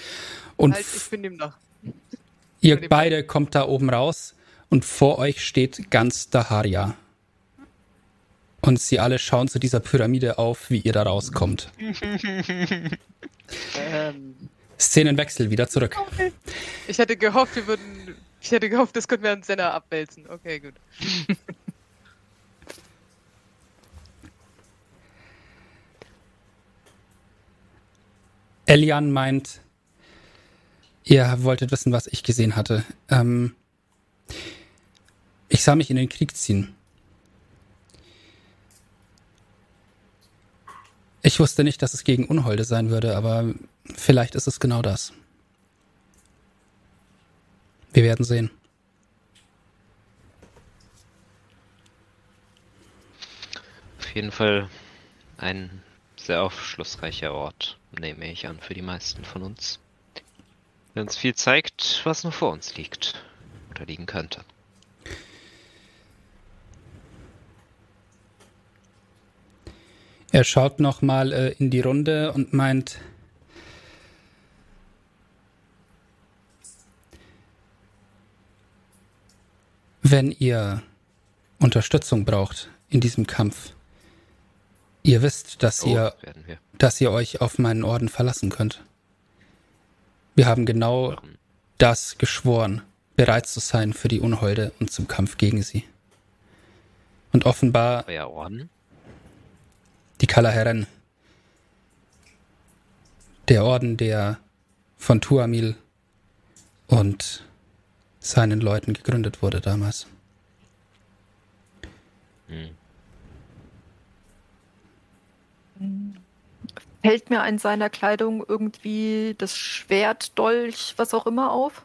und 0.56 0.74
Halt, 0.74 0.86
ich 0.96 1.10
bin 1.10 1.22
dem 1.22 1.36
nach. 1.36 1.56
ihr 2.60 2.88
beide 2.88 3.22
kommt 3.22 3.54
da 3.54 3.66
oben 3.68 3.90
raus 3.90 4.34
und 4.70 4.84
vor 4.84 5.18
euch 5.18 5.44
steht 5.44 5.90
ganz 5.90 6.30
Daharia. 6.30 6.94
Und 8.60 8.80
sie 8.80 8.98
alle 8.98 9.20
schauen 9.20 9.46
zu 9.46 9.60
dieser 9.60 9.78
Pyramide 9.78 10.38
auf, 10.38 10.68
wie 10.68 10.78
ihr 10.80 10.92
da 10.92 11.04
rauskommt. 11.04 11.70
Ähm, 13.76 14.34
Szenenwechsel 14.78 15.50
wieder 15.50 15.68
zurück. 15.68 15.96
Ich 16.86 16.98
hätte 16.98 17.16
gehofft, 17.16 17.56
wir 17.56 17.66
würden. 17.66 18.14
Ich 18.40 18.52
hätte 18.52 18.70
gehofft, 18.70 18.94
das 18.96 19.08
könnten 19.08 19.24
wir 19.24 19.32
an 19.32 19.42
Senna 19.42 19.72
abwälzen. 19.72 20.28
Okay, 20.28 20.60
gut. 20.60 20.74
Elian 28.68 29.10
meint, 29.10 29.62
ihr 31.02 31.36
wolltet 31.38 31.72
wissen, 31.72 31.90
was 31.90 32.06
ich 32.06 32.22
gesehen 32.22 32.54
hatte. 32.54 32.84
Ähm, 33.08 33.54
ich 35.48 35.64
sah 35.64 35.74
mich 35.74 35.88
in 35.88 35.96
den 35.96 36.10
Krieg 36.10 36.36
ziehen. 36.36 36.74
Ich 41.22 41.40
wusste 41.40 41.64
nicht, 41.64 41.80
dass 41.80 41.94
es 41.94 42.04
gegen 42.04 42.26
Unholde 42.26 42.64
sein 42.64 42.90
würde, 42.90 43.16
aber 43.16 43.54
vielleicht 43.96 44.34
ist 44.34 44.46
es 44.46 44.60
genau 44.60 44.82
das. 44.82 45.12
Wir 47.92 48.02
werden 48.04 48.24
sehen. 48.24 48.50
Auf 53.98 54.14
jeden 54.14 54.30
Fall 54.30 54.68
ein 55.36 55.82
sehr 56.16 56.42
aufschlussreicher 56.42 57.32
Ort, 57.32 57.78
nehme 57.98 58.30
ich 58.30 58.46
an, 58.46 58.60
für 58.60 58.74
die 58.74 58.82
meisten 58.82 59.24
von 59.24 59.42
uns. 59.42 59.80
Der 60.94 61.02
uns 61.02 61.16
viel 61.16 61.34
zeigt, 61.34 62.00
was 62.04 62.24
noch 62.24 62.34
vor 62.34 62.52
uns 62.52 62.76
liegt 62.76 63.22
oder 63.70 63.86
liegen 63.86 64.06
könnte. 64.06 64.44
Er 70.30 70.44
schaut 70.44 70.78
nochmal 70.78 71.32
äh, 71.32 71.48
in 71.52 71.70
die 71.70 71.80
Runde 71.80 72.32
und 72.32 72.52
meint, 72.52 73.00
wenn 80.10 80.30
ihr 80.30 80.82
Unterstützung 81.58 82.24
braucht 82.24 82.70
in 82.88 83.00
diesem 83.00 83.26
Kampf, 83.26 83.72
ihr 85.02 85.22
wisst, 85.22 85.62
dass 85.62 85.84
ihr 85.84 86.14
Oh, 86.16 86.26
wir. 86.46 86.58
dass 86.78 87.00
ihr 87.00 87.10
euch 87.10 87.40
auf 87.40 87.58
meinen 87.58 87.84
Orden 87.84 88.08
verlassen 88.08 88.50
könnt. 88.50 88.82
Wir 90.34 90.46
haben 90.46 90.66
genau 90.66 91.16
das 91.78 92.18
geschworen, 92.18 92.82
bereit 93.16 93.46
zu 93.46 93.60
sein 93.60 93.92
für 93.92 94.08
die 94.08 94.20
Unholde 94.20 94.72
und 94.78 94.90
zum 94.90 95.08
Kampf 95.08 95.36
gegen 95.36 95.62
sie. 95.62 95.84
Und 97.32 97.44
offenbar 97.46 98.04
Euer 98.08 98.30
Orden? 98.30 98.70
die 100.20 100.26
Kalaheren. 100.26 100.86
Der 103.48 103.64
Orden, 103.64 103.96
der 103.96 104.38
von 104.96 105.20
Tuamil 105.20 105.76
und 106.86 107.44
seinen 108.28 108.60
Leuten 108.60 108.92
gegründet 108.92 109.42
wurde 109.42 109.60
damals. 109.60 110.06
Hm. 112.48 112.70
Fällt 117.02 117.30
mir 117.30 117.40
an 117.42 117.58
seiner 117.58 117.88
Kleidung 117.88 118.44
irgendwie 118.46 119.34
das 119.38 119.56
Schwert, 119.56 120.38
Dolch, 120.38 120.94
was 120.96 121.14
auch 121.14 121.26
immer 121.26 121.52
auf? 121.52 121.84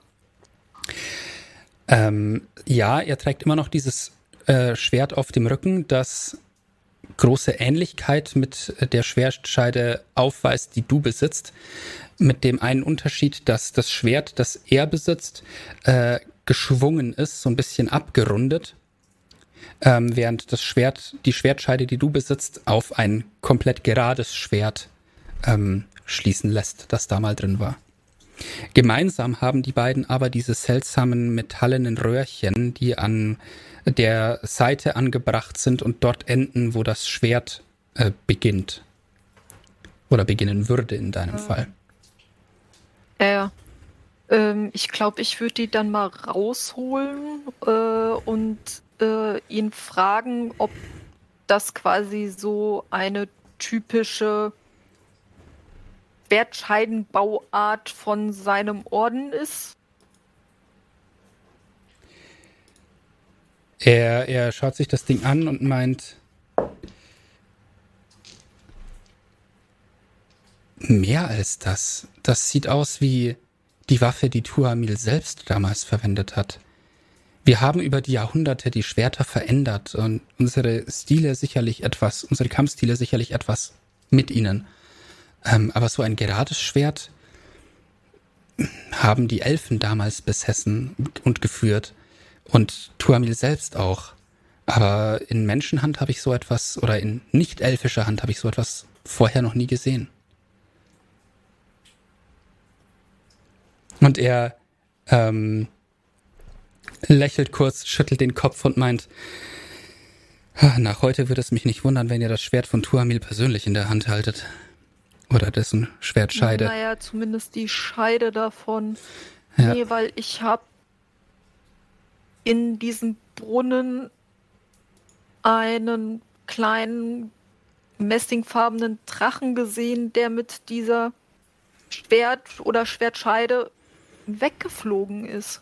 Ähm, 1.87 2.47
ja, 2.65 2.99
er 2.99 3.17
trägt 3.17 3.43
immer 3.43 3.55
noch 3.55 3.67
dieses 3.67 4.11
äh, 4.47 4.75
Schwert 4.75 5.15
auf 5.15 5.31
dem 5.31 5.47
Rücken, 5.47 5.87
das 5.87 6.37
große 7.17 7.51
Ähnlichkeit 7.51 8.35
mit 8.35 8.73
der 8.91 9.03
Schwertscheide 9.03 10.03
aufweist, 10.15 10.75
die 10.75 10.81
du 10.81 10.99
besitzt. 10.99 11.53
Mit 12.17 12.43
dem 12.43 12.61
einen 12.61 12.83
Unterschied, 12.83 13.47
dass 13.49 13.73
das 13.73 13.91
Schwert, 13.91 14.39
das 14.39 14.55
er 14.67 14.87
besitzt, 14.87 15.43
äh, 15.83 16.19
geschwungen 16.45 17.13
ist, 17.13 17.41
so 17.41 17.49
ein 17.49 17.55
bisschen 17.55 17.89
abgerundet. 17.89 18.75
Ähm, 19.81 20.15
während 20.15 20.51
das 20.51 20.61
Schwert, 20.61 21.15
die 21.25 21.33
Schwertscheide, 21.33 21.87
die 21.87 21.97
du 21.97 22.09
besitzt, 22.09 22.61
auf 22.65 22.97
ein 22.97 23.23
komplett 23.41 23.83
gerades 23.83 24.35
Schwert 24.35 24.89
ähm, 25.45 25.85
schließen 26.05 26.49
lässt, 26.49 26.85
das 26.89 27.07
da 27.07 27.19
mal 27.19 27.35
drin 27.35 27.59
war. 27.59 27.77
Gemeinsam 28.73 29.41
haben 29.41 29.61
die 29.61 29.71
beiden 29.71 30.09
aber 30.09 30.29
diese 30.29 30.53
seltsamen 30.53 31.33
metallenen 31.35 31.97
Röhrchen, 31.97 32.73
die 32.73 32.97
an 32.97 33.37
der 33.85 34.39
Seite 34.43 34.95
angebracht 34.95 35.57
sind 35.57 35.81
und 35.81 36.03
dort 36.03 36.27
enden, 36.27 36.73
wo 36.73 36.83
das 36.83 37.07
Schwert 37.07 37.63
äh, 37.95 38.11
beginnt. 38.27 38.83
Oder 40.09 40.25
beginnen 40.25 40.69
würde 40.69 40.95
in 40.95 41.11
deinem 41.11 41.39
Fall. 41.39 41.67
Ja, 43.19 43.27
ja. 43.27 43.51
Ähm, 44.33 44.71
ich 44.73 44.89
glaube, 44.89 45.21
ich 45.21 45.39
würde 45.39 45.53
die 45.53 45.69
dann 45.69 45.91
mal 45.91 46.07
rausholen 46.07 47.43
äh, 47.65 47.69
und 47.69 48.57
äh, 48.99 49.37
ihn 49.47 49.71
fragen, 49.71 50.53
ob 50.57 50.71
das 51.45 51.75
quasi 51.75 52.33
so 52.35 52.83
eine 52.89 53.29
typische 53.59 54.51
Schwertscheidenbauart 56.27 57.89
von 57.89 58.33
seinem 58.33 58.87
Orden 58.89 59.31
ist. 59.33 59.77
Er, 63.79 64.27
er 64.27 64.51
schaut 64.51 64.75
sich 64.75 64.87
das 64.87 65.05
Ding 65.05 65.25
an 65.25 65.47
und 65.47 65.61
meint, 65.61 66.15
mehr 70.77 71.27
als 71.27 71.59
das. 71.59 72.07
Das 72.23 72.49
sieht 72.49 72.67
aus 72.67 72.99
wie 72.99 73.35
die 73.89 74.01
Waffe, 74.01 74.29
die 74.29 74.41
Tuamil 74.41 74.97
selbst 74.97 75.49
damals 75.49 75.83
verwendet 75.83 76.35
hat. 76.35 76.59
Wir 77.45 77.59
haben 77.59 77.81
über 77.81 77.99
die 78.01 78.13
Jahrhunderte 78.13 78.71
die 78.71 78.83
Schwerter 78.83 79.25
verändert 79.25 79.95
und 79.95 80.21
unsere 80.39 80.85
Stile 80.89 81.35
sicherlich 81.35 81.83
etwas, 81.83 82.23
unsere 82.23 82.47
Kampfstile 82.47 82.95
sicherlich 82.95 83.31
etwas 83.31 83.73
mit 84.09 84.31
ihnen. 84.31 84.65
Ähm, 85.43 85.71
aber 85.73 85.89
so 85.89 86.03
ein 86.03 86.15
gerades 86.15 86.61
Schwert 86.61 87.11
haben 88.91 89.27
die 89.27 89.41
Elfen 89.41 89.79
damals 89.79 90.21
besessen 90.21 90.95
und 91.25 91.41
geführt 91.41 91.93
und 92.45 92.91
Tuamil 92.97 93.35
selbst 93.35 93.75
auch. 93.75 94.13
Aber 94.65 95.19
in 95.27 95.45
Menschenhand 95.45 95.99
habe 95.99 96.11
ich 96.11 96.21
so 96.21 96.33
etwas, 96.33 96.81
oder 96.81 96.99
in 96.99 97.21
nicht-elfischer 97.33 98.07
Hand 98.07 98.21
habe 98.21 98.31
ich 98.31 98.39
so 98.39 98.47
etwas 98.47 98.85
vorher 99.03 99.41
noch 99.41 99.55
nie 99.55 99.67
gesehen. 99.67 100.07
Und 104.05 104.17
er 104.17 104.55
ähm, 105.07 105.67
lächelt 107.07 107.51
kurz, 107.51 107.85
schüttelt 107.85 108.21
den 108.21 108.33
Kopf 108.33 108.63
und 108.65 108.77
meint, 108.77 109.07
"Ah, 110.55 110.77
nach 110.77 111.01
heute 111.01 111.29
würde 111.29 111.41
es 111.41 111.51
mich 111.51 111.65
nicht 111.65 111.83
wundern, 111.83 112.09
wenn 112.09 112.21
ihr 112.21 112.29
das 112.29 112.41
Schwert 112.41 112.67
von 112.67 112.83
Tuamil 112.83 113.19
persönlich 113.19 113.67
in 113.67 113.73
der 113.73 113.89
Hand 113.89 114.07
haltet. 114.07 114.45
Oder 115.33 115.51
dessen 115.51 115.87
Schwertscheide. 115.99 116.65
Naja, 116.65 116.99
zumindest 116.99 117.55
die 117.55 117.67
Scheide 117.67 118.31
davon. 118.31 118.97
Ja. 119.57 119.73
Nee, 119.73 119.89
weil 119.89 120.11
ich 120.15 120.41
habe 120.41 120.63
in 122.43 122.77
diesem 122.77 123.15
Brunnen 123.35 124.09
einen 125.41 126.21
kleinen 126.45 127.31
messingfarbenen 127.97 128.99
Drachen 129.05 129.55
gesehen, 129.55 130.13
der 130.13 130.29
mit 130.29 130.69
dieser 130.69 131.13
Schwert 131.89 132.59
oder 132.59 132.85
Schwertscheide 132.85 133.71
weggeflogen 134.25 135.25
ist. 135.25 135.61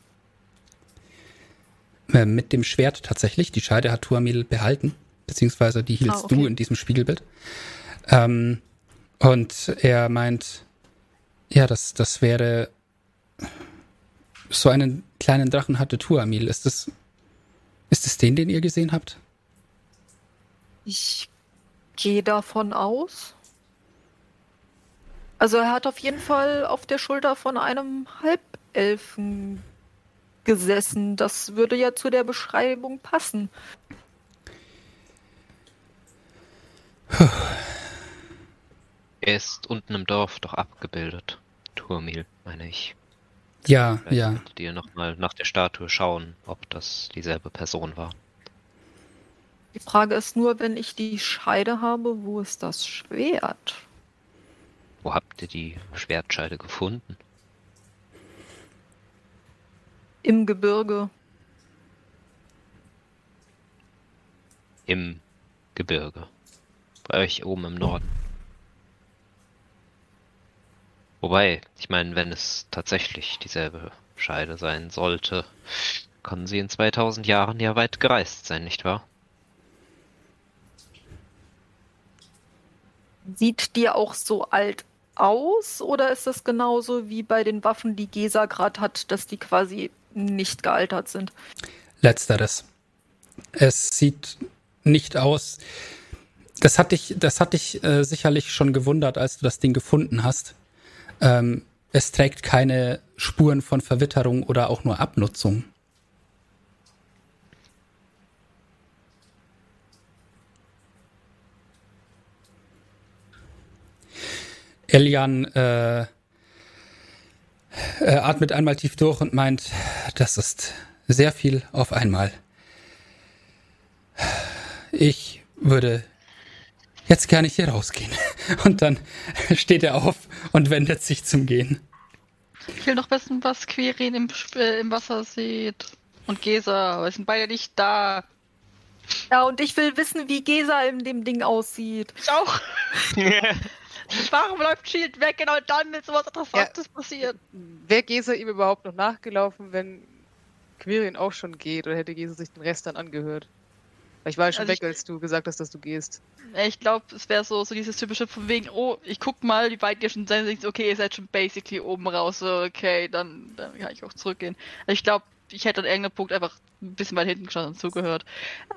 Äh, 2.14 2.26
mit 2.26 2.54
dem 2.54 2.64
Schwert 2.64 3.04
tatsächlich. 3.04 3.52
Die 3.52 3.62
Scheide 3.62 3.92
hat 3.92 4.02
Tuamil 4.04 4.44
behalten, 4.44 4.96
beziehungsweise 5.28 5.84
die 5.84 5.96
hielst 5.96 6.24
Ah, 6.24 6.26
okay. 6.26 6.36
du 6.36 6.46
in 6.46 6.56
diesem 6.56 6.76
Spiegelbild. 6.76 7.24
Ähm, 8.08 8.62
und 9.20 9.76
er 9.82 10.10
meint, 10.10 10.66
ja, 11.50 11.68
das, 11.68 11.94
das 11.94 12.22
wäre 12.22 12.70
so 14.50 14.70
einen 14.70 15.04
kleinen 15.20 15.50
Drachen 15.50 15.80
hatte 15.80 15.98
Tuamil. 15.98 16.48
Ist 16.48 16.66
das, 16.66 16.92
ist 17.90 18.06
es 18.08 18.18
den, 18.18 18.36
den 18.36 18.50
ihr 18.50 18.62
gesehen 18.62 18.92
habt? 18.92 19.18
Ich 20.84 21.30
gehe 21.96 22.24
davon 22.24 22.74
aus. 22.74 23.36
Also 25.42 25.58
er 25.58 25.72
hat 25.72 25.88
auf 25.88 25.98
jeden 25.98 26.20
Fall 26.20 26.68
auf 26.68 26.86
der 26.86 27.00
Schulter 27.00 27.36
von 27.36 27.58
einem 27.58 28.06
Halbelfen 28.22 29.64
gesessen. 30.44 31.16
Das 31.16 31.56
würde 31.56 31.76
ja 31.76 31.96
zu 31.96 32.12
der 32.12 32.24
Beschreibung 32.24 33.00
passen. 33.00 33.50
Er 39.22 39.36
ist 39.36 39.66
unten 39.66 39.96
im 39.96 40.06
Dorf 40.06 40.40
doch 40.40 40.54
abgebildet. 40.54 41.40
Turmil, 41.74 42.28
meine 42.46 42.70
ich. 42.70 42.96
Ja, 43.66 43.98
Vielleicht 43.98 44.18
ja. 44.18 44.32
solltet 44.34 44.60
ihr 44.60 44.74
nochmal 44.74 45.16
nach 45.16 45.34
der 45.34 45.46
Statue 45.46 45.90
schauen, 45.90 46.36
ob 46.46 46.70
das 46.70 47.10
dieselbe 47.16 47.50
Person 47.50 47.98
war. 47.98 48.12
Die 49.74 49.80
Frage 49.80 50.14
ist 50.14 50.36
nur, 50.36 50.60
wenn 50.60 50.78
ich 50.78 50.94
die 50.94 51.18
Scheide 51.18 51.82
habe, 51.82 52.24
wo 52.26 52.42
ist 52.42 52.62
das 52.62 52.86
Schwert? 52.86 53.74
Wo 55.04 55.14
habt 55.14 55.42
ihr 55.42 55.48
die 55.48 55.78
Schwertscheide 55.94 56.58
gefunden? 56.58 57.18
Im 60.24 60.46
Gebirge. 60.46 61.10
Im 64.86 65.20
Gebirge. 65.74 66.28
Bei 67.08 67.20
euch 67.20 67.44
oben 67.46 67.66
im 67.66 67.76
Norden. 67.76 68.10
Wobei, 71.22 71.62
ich 71.80 71.90
meine, 71.90 72.16
wenn 72.16 72.32
es 72.32 72.68
tatsächlich 72.72 73.40
dieselbe 73.40 73.92
Scheide 74.16 74.58
sein 74.58 74.90
sollte, 74.90 75.46
kann 76.24 76.46
sie 76.46 76.60
in 76.60 76.70
2000 76.70 77.26
Jahren 77.26 77.60
ja 77.60 77.76
weit 77.76 78.00
gereist 78.00 78.46
sein, 78.46 78.64
nicht 78.64 78.86
wahr? 78.86 79.08
Sieht 83.36 83.76
die 83.76 83.90
auch 83.90 84.14
so 84.14 84.46
alt 84.46 84.84
aus 85.22 85.82
oder 85.82 86.12
ist 86.12 86.28
das 86.28 86.44
genauso 86.44 87.10
wie 87.10 87.24
bei 87.24 87.44
den 87.44 87.64
Waffen, 87.64 87.96
die 87.96 88.08
Gesa 88.08 88.46
gerade 88.48 88.82
hat, 88.82 89.12
dass 89.12 89.28
die 89.28 89.38
quasi 89.38 89.92
nicht 90.14 90.64
gealtert 90.64 91.08
sind? 91.08 91.32
Letzteres. 92.02 92.66
Es 93.52 93.90
sieht 93.98 94.38
nicht 94.84 95.18
aus. 95.18 95.60
Das 96.60 96.80
hat 96.80 96.92
dich, 96.92 97.16
das 97.18 97.40
hat 97.40 97.54
dich 97.54 97.84
äh, 97.84 98.04
sicherlich 98.04 98.52
schon 98.52 98.74
gewundert, 98.74 99.18
als 99.18 99.38
du 99.38 99.44
das 99.44 99.60
Ding 99.60 99.74
gefunden 99.74 100.24
hast. 100.24 100.56
Ähm, 101.20 101.64
es 101.92 102.12
trägt 102.12 102.44
keine 102.44 103.00
Spuren 103.16 103.62
von 103.62 103.82
Verwitterung 103.82 104.44
oder 104.44 104.70
auch 104.70 104.84
nur 104.84 105.00
Abnutzung. 105.00 105.64
Elian 114.92 115.46
äh, 115.46 116.02
äh, 116.02 116.06
atmet 118.02 118.52
einmal 118.52 118.76
tief 118.76 118.96
durch 118.96 119.22
und 119.22 119.34
meint, 119.34 119.70
das 120.16 120.38
ist 120.38 120.74
sehr 121.08 121.32
viel 121.32 121.64
auf 121.72 121.94
einmal. 121.94 122.32
Ich 124.92 125.44
würde 125.56 126.04
jetzt 127.08 127.28
gerne 127.28 127.48
hier 127.48 127.70
rausgehen. 127.70 128.12
Und 128.64 128.82
dann 128.82 129.00
steht 129.56 129.84
er 129.84 129.96
auf 129.96 130.16
und 130.52 130.70
wendet 130.70 131.04
sich 131.04 131.24
zum 131.24 131.46
Gehen. 131.46 131.80
Ich 132.68 132.86
will 132.86 132.96
noch 132.96 133.10
wissen, 133.12 133.44
was 133.44 133.68
Quirin 133.68 134.16
im, 134.16 134.28
äh, 134.56 134.80
im 134.80 134.92
Wasser 134.92 135.24
sieht. 135.24 135.86
Und 136.28 136.42
Gesa, 136.42 136.94
aber 136.94 137.04
wir 137.06 137.12
sind 137.12 137.26
beide 137.26 137.48
nicht 137.48 137.72
da. 137.76 138.24
Ja, 139.32 139.44
und 139.44 139.62
ich 139.62 139.76
will 139.78 139.96
wissen, 139.98 140.28
wie 140.28 140.44
Gesa 140.44 140.82
in 140.84 141.00
dem 141.00 141.24
Ding 141.24 141.44
aussieht. 141.44 142.14
Ich 142.18 142.30
auch. 142.32 142.60
Warum 144.30 144.60
läuft 144.62 144.90
Shield 144.90 145.20
weg? 145.20 145.38
Genau 145.38 145.58
dann 145.68 145.94
ist 145.94 146.06
sowas 146.06 146.26
Interessantes 146.28 146.90
passiert. 146.90 147.38
Wäre 147.52 148.04
Gesa 148.04 148.34
ihm 148.34 148.48
überhaupt 148.50 148.86
noch 148.86 148.94
nachgelaufen, 148.94 149.72
wenn 149.72 150.08
Quirin 150.80 151.16
auch 151.16 151.32
schon 151.32 151.58
geht? 151.58 151.88
Oder 151.88 151.96
hätte 151.96 152.16
Gesa 152.16 152.34
sich 152.34 152.52
den 152.52 152.64
Rest 152.64 152.86
dann 152.88 152.96
angehört? 152.96 153.48
Weil 154.24 154.32
ich 154.32 154.38
war 154.38 154.48
ja 154.48 154.52
schon 154.54 154.62
Also 154.62 154.72
weg, 154.74 154.80
ich- 154.82 154.88
als 154.88 155.04
du 155.04 155.20
gesagt 155.20 155.48
hast, 155.48 155.60
dass 155.60 155.70
du 155.70 155.80
gehst. 155.80 156.22
Ich 156.66 156.80
glaube, 156.80 157.06
es 157.16 157.30
wäre 157.30 157.44
so, 157.44 157.64
so 157.64 157.74
dieses 157.74 157.98
typische 157.98 158.28
von 158.28 158.48
wegen, 158.48 158.70
oh, 158.70 158.98
ich 159.04 159.20
guck 159.20 159.44
mal, 159.44 159.72
wie 159.72 159.82
weit 159.82 160.04
ihr 160.04 160.10
schon 160.10 160.28
seid. 160.28 160.46
Denkst, 160.48 160.66
Okay, 160.66 160.90
ihr 160.90 160.96
seid 160.96 161.16
schon 161.16 161.28
basically 161.32 161.80
oben 161.80 162.08
raus. 162.08 162.40
So, 162.40 162.64
okay, 162.64 163.08
dann, 163.08 163.54
dann 163.56 163.78
kann 163.80 163.92
ich 163.92 164.04
auch 164.04 164.14
zurückgehen. 164.14 164.56
Ich 164.88 165.04
glaube, 165.04 165.26
ich 165.52 165.66
hätte 165.66 165.82
an 165.82 165.86
irgendeinem 165.88 166.12
Punkt 166.14 166.32
einfach 166.34 166.58
ein 166.82 166.96
bisschen 166.96 167.18
weit 167.18 167.28
hinten 167.28 167.46
gestanden 167.46 167.74
und 167.74 167.80
zugehört. 167.80 168.26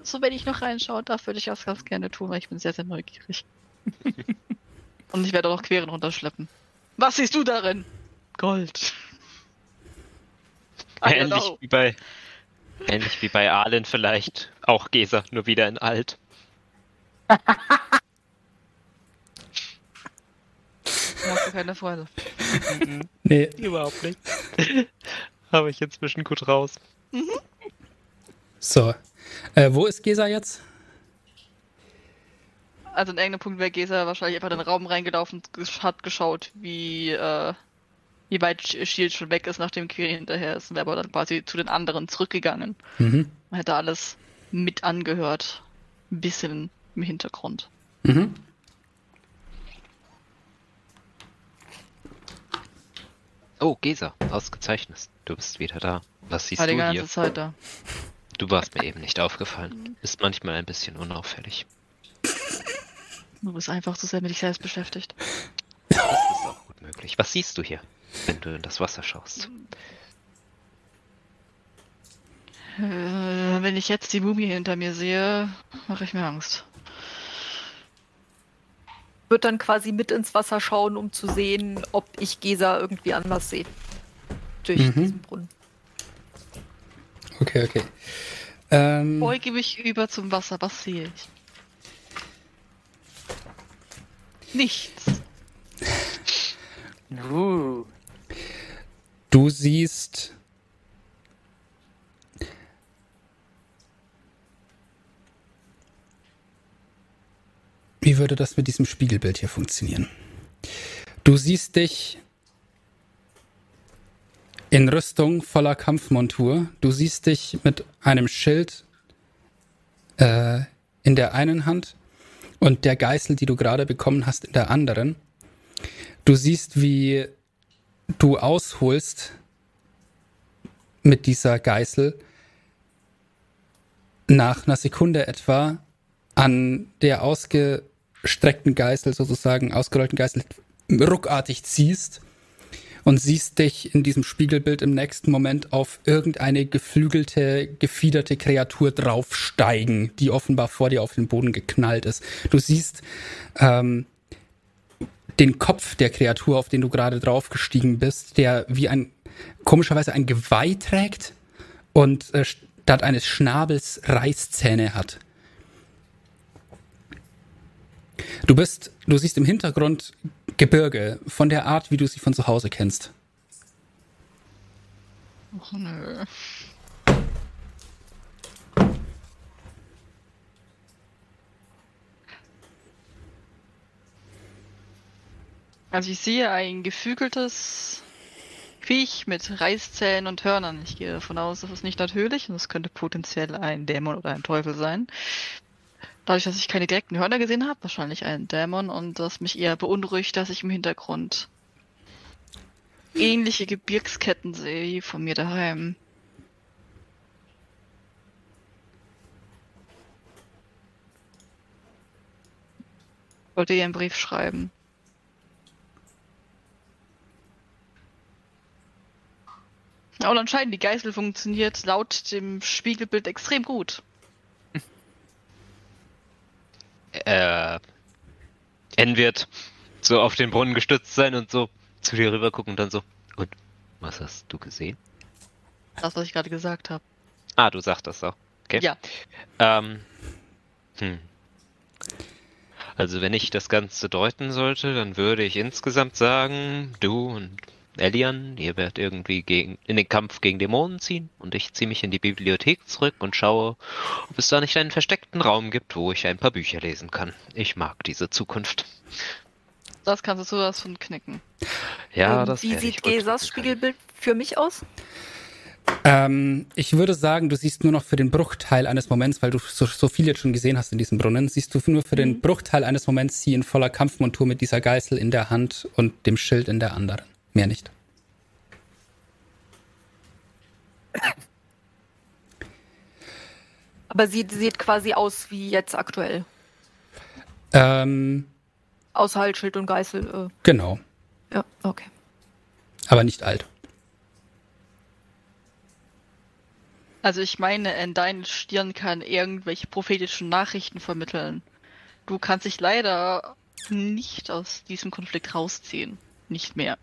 So, 0.03 0.21
wenn 0.23 0.33
ich 0.33 0.45
noch 0.47 0.63
reinschaue, 0.63 1.03
darf 1.03 1.27
würde 1.27 1.39
ich 1.39 1.45
das 1.47 1.65
ganz 1.65 1.85
gerne 1.85 2.11
tun, 2.11 2.31
weil 2.31 2.39
ich 2.39 2.49
bin 2.49 2.59
sehr, 2.59 2.73
sehr 2.73 2.85
neugierig. 2.85 3.45
und 5.15 5.25
ich 5.25 5.33
werde 5.33 5.49
auch 5.49 5.57
noch 5.57 5.63
Queren 5.63 5.89
runterschleppen. 5.89 6.49
Was 6.97 7.17
siehst 7.17 7.35
du 7.37 7.45
darin? 7.45 7.85
Gold. 8.37 8.93
Ähnlich 11.03 11.57
wie 11.61 11.69
bei 11.69 11.95
ähnlich 12.89 13.23
wie 13.23 13.29
bei 13.29 13.51
Arlen 13.51 13.85
vielleicht. 13.85 14.51
Auch 14.63 14.91
Gesa, 14.91 15.23
nur 15.31 15.47
wieder 15.47 15.69
in 15.69 15.79
alt. 15.79 16.19
Machst 17.29 17.47
du 21.47 21.53
keine 21.53 21.75
Freude. 21.75 22.07
Nee, 23.23 23.45
Überhaupt 23.59 24.03
nicht. 24.03 24.19
Habe 25.53 25.71
ich 25.71 25.81
inzwischen 25.81 26.25
gut 26.25 26.49
raus. 26.49 26.75
so. 28.59 28.95
Äh, 29.55 29.73
wo 29.73 29.87
ist 29.87 30.03
Gesa 30.03 30.27
jetzt? 30.27 30.61
Also 32.95 33.13
in 33.13 33.19
irgendeinem 33.19 33.41
Punkt 33.41 33.59
wäre 33.59 33.71
Gesa 33.71 34.07
wahrscheinlich 34.07 34.37
einfach 34.37 34.51
in 34.53 34.59
den 34.59 34.67
Raum 34.67 34.87
reingelaufen 34.87 35.43
und 35.57 35.83
hat 35.83 36.03
geschaut, 36.03 36.51
wie, 36.55 37.11
äh, 37.11 37.53
wie 38.29 38.41
weit 38.41 38.63
Sh- 38.63 38.87
Shield 38.87 39.13
schon 39.13 39.31
weg 39.31 39.47
ist, 39.47 39.59
nachdem 39.59 39.89
Quirin 39.89 40.17
hinterher 40.17 40.57
ist. 40.57 40.71
Und 40.71 40.77
wäre 40.77 40.87
aber 40.87 40.97
dann 40.97 41.11
quasi 41.11 41.45
zu 41.45 41.57
den 41.57 41.69
anderen 41.69 42.07
zurückgegangen. 42.09 42.77
Mhm. 42.99 43.31
Man 43.51 43.59
hätte 43.59 43.75
alles 43.75 44.17
mit 44.53 44.85
angehört. 44.85 45.63
Ein 46.13 46.21
bisschen 46.21 46.71
im 46.95 47.03
Hintergrund. 47.03 47.69
Mhm. 48.05 48.35
Oh, 53.61 53.77
Gesa, 53.81 54.15
ausgezeichnet. 54.31 55.09
Du 55.25 55.37
bist 55.37 55.59
wieder 55.59 55.79
da. 55.81 56.03
Was 56.29 56.49
siehst 56.49 56.61
War 56.61 56.67
die 56.67 56.73
du 56.75 56.79
ganze 56.79 56.93
hier? 57.01 57.07
Zeit 57.09 57.37
da. 57.37 57.55
Du 58.39 58.51
warst 58.51 58.75
mir 58.75 58.85
eben 58.85 59.01
nicht 59.01 59.21
aufgefallen. 59.21 59.97
Ist 60.03 60.21
manchmal 60.21 60.55
ein 60.57 60.65
bisschen 60.65 60.97
unauffällig. 60.97 61.67
Du 63.45 63.53
bist 63.53 63.69
einfach 63.69 63.99
zu 63.99 64.07
sehr 64.07 64.23
mit 64.23 64.31
dich 64.31 64.39
selbst 64.39 64.63
beschäftigt. 64.63 65.15
Das 65.91 65.99
ist 65.99 66.47
auch 66.47 66.67
gut 66.67 66.81
möglich. 66.81 67.19
Was 67.19 67.31
siehst 67.31 67.59
du 67.59 67.63
hier, 67.63 67.79
wenn 68.25 68.41
du 68.41 68.55
in 68.55 68.63
das 68.63 68.81
Wasser 68.81 69.03
schaust? 69.03 69.51
Äh, 72.79 72.83
wenn 73.63 73.77
ich 73.77 73.89
jetzt 73.91 74.13
die 74.15 74.21
Mumie 74.21 74.47
hinter 74.47 74.77
mir 74.77 74.95
sehe, 74.95 75.51
mache 75.89 76.05
ich 76.05 76.15
mir 76.15 76.25
Angst. 76.25 76.65
Wird 79.29 79.45
dann 79.45 79.59
quasi 79.59 79.93
mit 79.93 80.11
ins 80.11 80.33
Wasser 80.33 80.59
schauen, 80.59 80.97
um 80.97 81.13
zu 81.13 81.27
sehen, 81.31 81.83
ob 81.93 82.07
ich 82.19 82.41
Gesa 82.41 82.79
irgendwie 82.79 83.13
anders 83.13 83.51
sehe. 83.51 83.67
Durch 84.63 84.81
Mhm. 84.81 84.93
diesen 84.95 85.19
Brunnen. 85.21 85.49
Okay, 87.41 87.65
okay. 87.65 87.83
Ähm, 88.71 89.21
Beuge 89.21 89.53
mich 89.53 89.79
über 89.85 90.09
zum 90.09 90.33
Wasser. 90.33 90.57
Was 90.61 90.83
sehe 90.83 91.05
ich? 91.15 91.29
Nichts. 94.55 95.05
Uh, 97.31 97.85
du 99.31 99.51
siehst. 99.51 100.33
Wie 108.01 108.19
würde 108.19 108.37
das 108.37 108.57
mit 108.57 108.69
diesem 108.69 108.87
Spiegelbild 108.87 109.39
hier 109.39 109.49
funktionieren? 109.49 110.09
Du 111.25 111.37
siehst 111.37 111.75
dich 111.75 112.19
in 114.71 114.89
Rüstung 114.89 115.43
voller 115.43 115.75
Kampfmontur. 115.75 116.69
Du 116.81 116.93
siehst 116.93 117.27
dich 117.27 117.59
mit 117.65 117.85
einem 118.03 118.29
Schild 118.29 118.85
äh, 120.19 120.61
in 121.03 121.17
der 121.17 121.35
einen 121.35 121.67
Hand 121.67 121.97
und 122.65 122.87
der 122.87 122.97
Geißel, 122.97 123.37
die 123.37 123.45
du 123.45 123.57
gerade 123.57 123.85
bekommen 123.85 124.25
hast, 124.25 124.47
in 124.47 124.55
der 124.55 124.71
anderen. 124.71 125.17
Du 126.25 126.35
siehst, 126.35 126.81
wie 126.81 127.27
du 128.17 128.39
ausholst 128.39 129.33
mit 131.03 131.27
dieser 131.27 131.59
Geißel 131.59 132.19
nach 134.29 134.67
einer 134.67 134.77
Sekunde 134.77 135.29
etwa 135.29 135.77
an 136.35 136.87
der 137.03 137.23
ausgestreckten 137.23 138.75
Geißel, 138.75 139.13
sozusagen 139.13 139.75
ausgerollten 139.75 140.17
Geißel, 140.17 140.45
ruckartig 140.91 141.65
ziehst 141.65 142.23
und 143.05 143.19
siehst 143.19 143.59
dich 143.59 143.95
in 143.95 144.03
diesem 144.03 144.25
Spiegelbild 144.25 144.83
im 144.83 144.93
nächsten 144.93 145.31
Moment 145.31 145.73
auf 145.73 146.01
irgendeine 146.05 146.67
geflügelte, 146.67 147.69
gefiederte 147.79 148.37
Kreatur 148.37 148.91
draufsteigen, 148.91 150.17
die 150.17 150.31
offenbar 150.31 150.69
vor 150.69 150.91
dir 150.91 151.03
auf 151.03 151.15
den 151.15 151.29
Boden 151.29 151.53
geknallt 151.53 152.07
ist. 152.07 152.23
Du 152.51 152.59
siehst 152.59 153.03
ähm, 153.59 154.07
den 155.39 155.59
Kopf 155.59 155.95
der 155.97 156.11
Kreatur, 156.11 156.59
auf 156.59 156.69
den 156.69 156.81
du 156.81 156.89
gerade 156.89 157.21
draufgestiegen 157.21 157.99
bist, 157.99 158.39
der 158.39 158.65
wie 158.69 158.89
ein 158.89 159.11
komischerweise 159.65 160.13
ein 160.13 160.27
Geweih 160.27 160.75
trägt 160.75 161.35
und 161.93 162.33
äh, 162.35 162.45
statt 162.45 163.03
eines 163.03 163.27
Schnabels 163.27 164.01
Reißzähne 164.05 164.95
hat. 164.95 165.19
Du 168.47 168.55
bist, 168.55 168.91
du 169.07 169.19
siehst 169.19 169.37
im 169.39 169.45
Hintergrund 169.45 170.13
Gebirge 170.57 171.19
von 171.27 171.49
der 171.49 171.67
Art, 171.67 171.91
wie 171.91 171.97
du 171.97 172.07
sie 172.07 172.21
von 172.21 172.35
zu 172.35 172.47
Hause 172.47 172.71
kennst. 172.71 173.13
Och, 175.57 175.73
nö. 175.73 176.25
Also 185.91 186.11
ich 186.11 186.19
sehe 186.19 186.51
ein 186.51 186.83
geflügeltes 186.83 188.03
Viech 188.81 189.29
mit 189.29 189.61
Reißzähnen 189.61 190.27
und 190.27 190.43
Hörnern. 190.43 190.81
Ich 190.83 190.97
gehe 190.97 191.13
davon 191.13 191.39
aus, 191.39 191.61
das 191.61 191.71
ist 191.71 191.85
nicht 191.85 192.01
natürlich 192.01 192.49
und 192.49 192.57
es 192.57 192.69
könnte 192.69 192.89
potenziell 192.89 193.55
ein 193.55 193.87
Dämon 193.87 194.17
oder 194.17 194.31
ein 194.31 194.43
Teufel 194.43 194.75
sein. 194.75 195.07
Dadurch, 196.25 196.45
dass 196.45 196.57
ich 196.57 196.69
keine 196.69 196.87
direkten 196.87 197.19
Hörner 197.19 197.39
gesehen 197.39 197.69
habe, 197.69 197.83
wahrscheinlich 197.83 198.25
ein 198.25 198.49
Dämon 198.49 198.89
und 198.89 199.19
das 199.19 199.41
mich 199.41 199.59
eher 199.59 199.77
beunruhigt, 199.77 200.37
dass 200.37 200.51
ich 200.51 200.63
im 200.63 200.71
Hintergrund 200.71 201.49
ähnliche 203.15 203.67
Gebirgsketten 203.67 204.55
sehe 204.55 204.83
wie 204.85 205.01
von 205.01 205.23
mir 205.23 205.35
daheim. 205.35 205.97
Wollte 213.55 213.75
ihr 213.75 213.85
einen 213.85 213.93
Brief 213.93 214.17
schreiben. 214.17 214.71
Und 220.19 220.39
anscheinend 220.39 220.73
die 220.73 220.79
Geißel 220.79 221.13
funktioniert 221.13 221.85
laut 221.85 222.33
dem 222.33 222.63
Spiegelbild 222.63 223.27
extrem 223.29 223.63
gut. 223.63 224.03
Äh, 227.25 227.79
N 228.97 229.17
wird 229.17 229.49
so 230.01 230.21
auf 230.21 230.35
den 230.35 230.51
Brunnen 230.51 230.75
gestützt 230.75 231.15
sein 231.15 231.35
und 231.35 231.51
so 231.51 231.69
zu 232.01 232.17
dir 232.17 232.33
rüber 232.33 232.51
gucken 232.51 232.73
und 232.73 232.79
dann 232.79 232.91
so. 232.91 233.03
Und 233.37 233.49
was 234.01 234.21
hast 234.21 234.47
du 234.49 234.59
gesehen? 234.59 234.97
Das, 236.01 236.15
was 236.17 236.25
ich 236.25 236.33
gerade 236.33 236.51
gesagt 236.51 236.91
habe. 236.91 237.03
Ah, 237.57 237.71
du 237.71 237.81
sagst 237.81 238.07
das 238.07 238.23
auch. 238.25 238.37
Okay. 238.65 238.81
Ja. 238.83 238.97
Ähm, 239.59 240.01
hm. 240.99 241.19
Also 242.97 243.21
wenn 243.21 243.33
ich 243.33 243.51
das 243.51 243.69
Ganze 243.69 244.09
deuten 244.09 244.53
sollte, 244.53 244.95
dann 244.95 245.17
würde 245.17 245.43
ich 245.43 245.57
insgesamt 245.57 246.17
sagen, 246.17 246.95
du 247.01 247.29
und 247.29 247.57
Elian, 247.97 248.57
ihr 248.57 248.77
werdet 248.77 248.99
irgendwie 248.99 249.43
gegen, 249.43 249.79
in 249.87 249.97
den 249.97 250.09
Kampf 250.09 250.41
gegen 250.41 250.59
Dämonen 250.59 250.99
ziehen 250.99 251.31
und 251.39 251.55
ich 251.55 251.73
ziehe 251.73 251.89
mich 251.89 252.03
in 252.03 252.11
die 252.11 252.19
Bibliothek 252.19 252.87
zurück 252.89 253.15
und 253.21 253.37
schaue, 253.37 253.77
ob 254.29 254.39
es 254.39 254.49
da 254.49 254.61
nicht 254.61 254.77
einen 254.77 254.91
versteckten 254.91 255.41
Raum 255.41 255.71
gibt, 255.71 255.95
wo 255.97 256.13
ich 256.13 256.27
ein 256.27 256.39
paar 256.39 256.51
Bücher 256.51 256.81
lesen 256.81 257.11
kann. 257.11 257.33
Ich 257.55 257.77
mag 257.77 258.03
diese 258.05 258.31
Zukunft. 258.31 258.85
Das 260.05 260.23
kannst 260.23 260.41
du 260.41 260.57
sowas 260.57 260.81
von 260.81 260.99
knicken. 260.99 261.41
Ja, 262.15 262.41
Ähm, 262.41 262.47
das 262.47 262.63
Wie 262.63 262.73
werde 262.73 262.87
ich 262.87 262.95
sieht 262.97 263.03
Gesas. 263.03 263.49
Spiegelbild 263.49 263.97
für 264.15 264.35
mich 264.35 264.59
aus? 264.59 264.83
Ähm, 266.05 266.67
ich 266.75 266.97
würde 266.97 267.15
sagen, 267.15 267.49
du 267.49 267.57
siehst 267.57 267.85
nur 267.85 267.93
noch 267.93 268.03
für 268.03 268.17
den 268.17 268.31
Bruchteil 268.31 268.87
eines 268.87 269.09
Moments, 269.11 269.43
weil 269.43 269.51
du 269.51 269.59
so, 269.59 269.87
so 269.87 270.09
viel 270.09 270.27
jetzt 270.27 270.41
schon 270.41 270.53
gesehen 270.53 270.77
hast 270.79 270.93
in 270.93 270.99
diesem 270.99 271.19
Brunnen, 271.19 271.49
siehst 271.49 271.75
du 271.75 271.81
nur 271.87 272.03
für 272.03 272.17
den 272.17 272.41
Bruchteil 272.41 272.85
eines 272.85 273.07
Moments 273.07 273.43
sie 273.43 273.55
in 273.55 273.63
voller 273.63 273.91
Kampfmontur 273.91 274.47
mit 274.47 274.61
dieser 274.61 274.81
Geißel 274.81 275.19
in 275.19 275.31
der 275.31 275.51
Hand 275.51 275.89
und 275.95 276.27
dem 276.27 276.37
Schild 276.37 276.69
in 276.69 276.81
der 276.81 276.95
anderen. 276.95 277.23
Mehr 277.55 277.67
nicht. 277.69 277.91
Aber 284.09 284.27
sie 284.29 284.47
sieht 284.49 284.79
quasi 284.79 285.15
aus 285.15 285.51
wie 285.51 285.71
jetzt 285.71 285.95
aktuell. 285.95 286.45
Ähm, 287.73 288.47
Außer 289.13 289.41
halt 289.41 289.57
Schild 289.57 289.77
und 289.77 289.87
Geißel. 289.87 290.51
genau. 290.63 290.99
Äh, 291.51 291.57
ja, 291.57 291.65
okay. 291.83 292.07
Aber 293.09 293.25
nicht 293.25 293.43
alt. 293.43 293.65
Also 297.23 297.41
ich 297.41 297.59
meine, 297.59 297.95
in 298.03 298.15
deine 298.15 298.45
Stirn 298.45 298.93
kann 298.93 299.23
irgendwelche 299.23 299.87
prophetischen 299.87 300.49
Nachrichten 300.49 301.01
vermitteln. 301.01 301.63
Du 302.27 302.39
kannst 302.39 302.67
dich 302.67 302.81
leider 302.81 303.57
nicht 303.89 304.51
aus 304.51 304.85
diesem 304.85 305.11
Konflikt 305.11 305.55
rausziehen. 305.55 306.19
Nicht 306.49 306.77
mehr. 306.77 306.99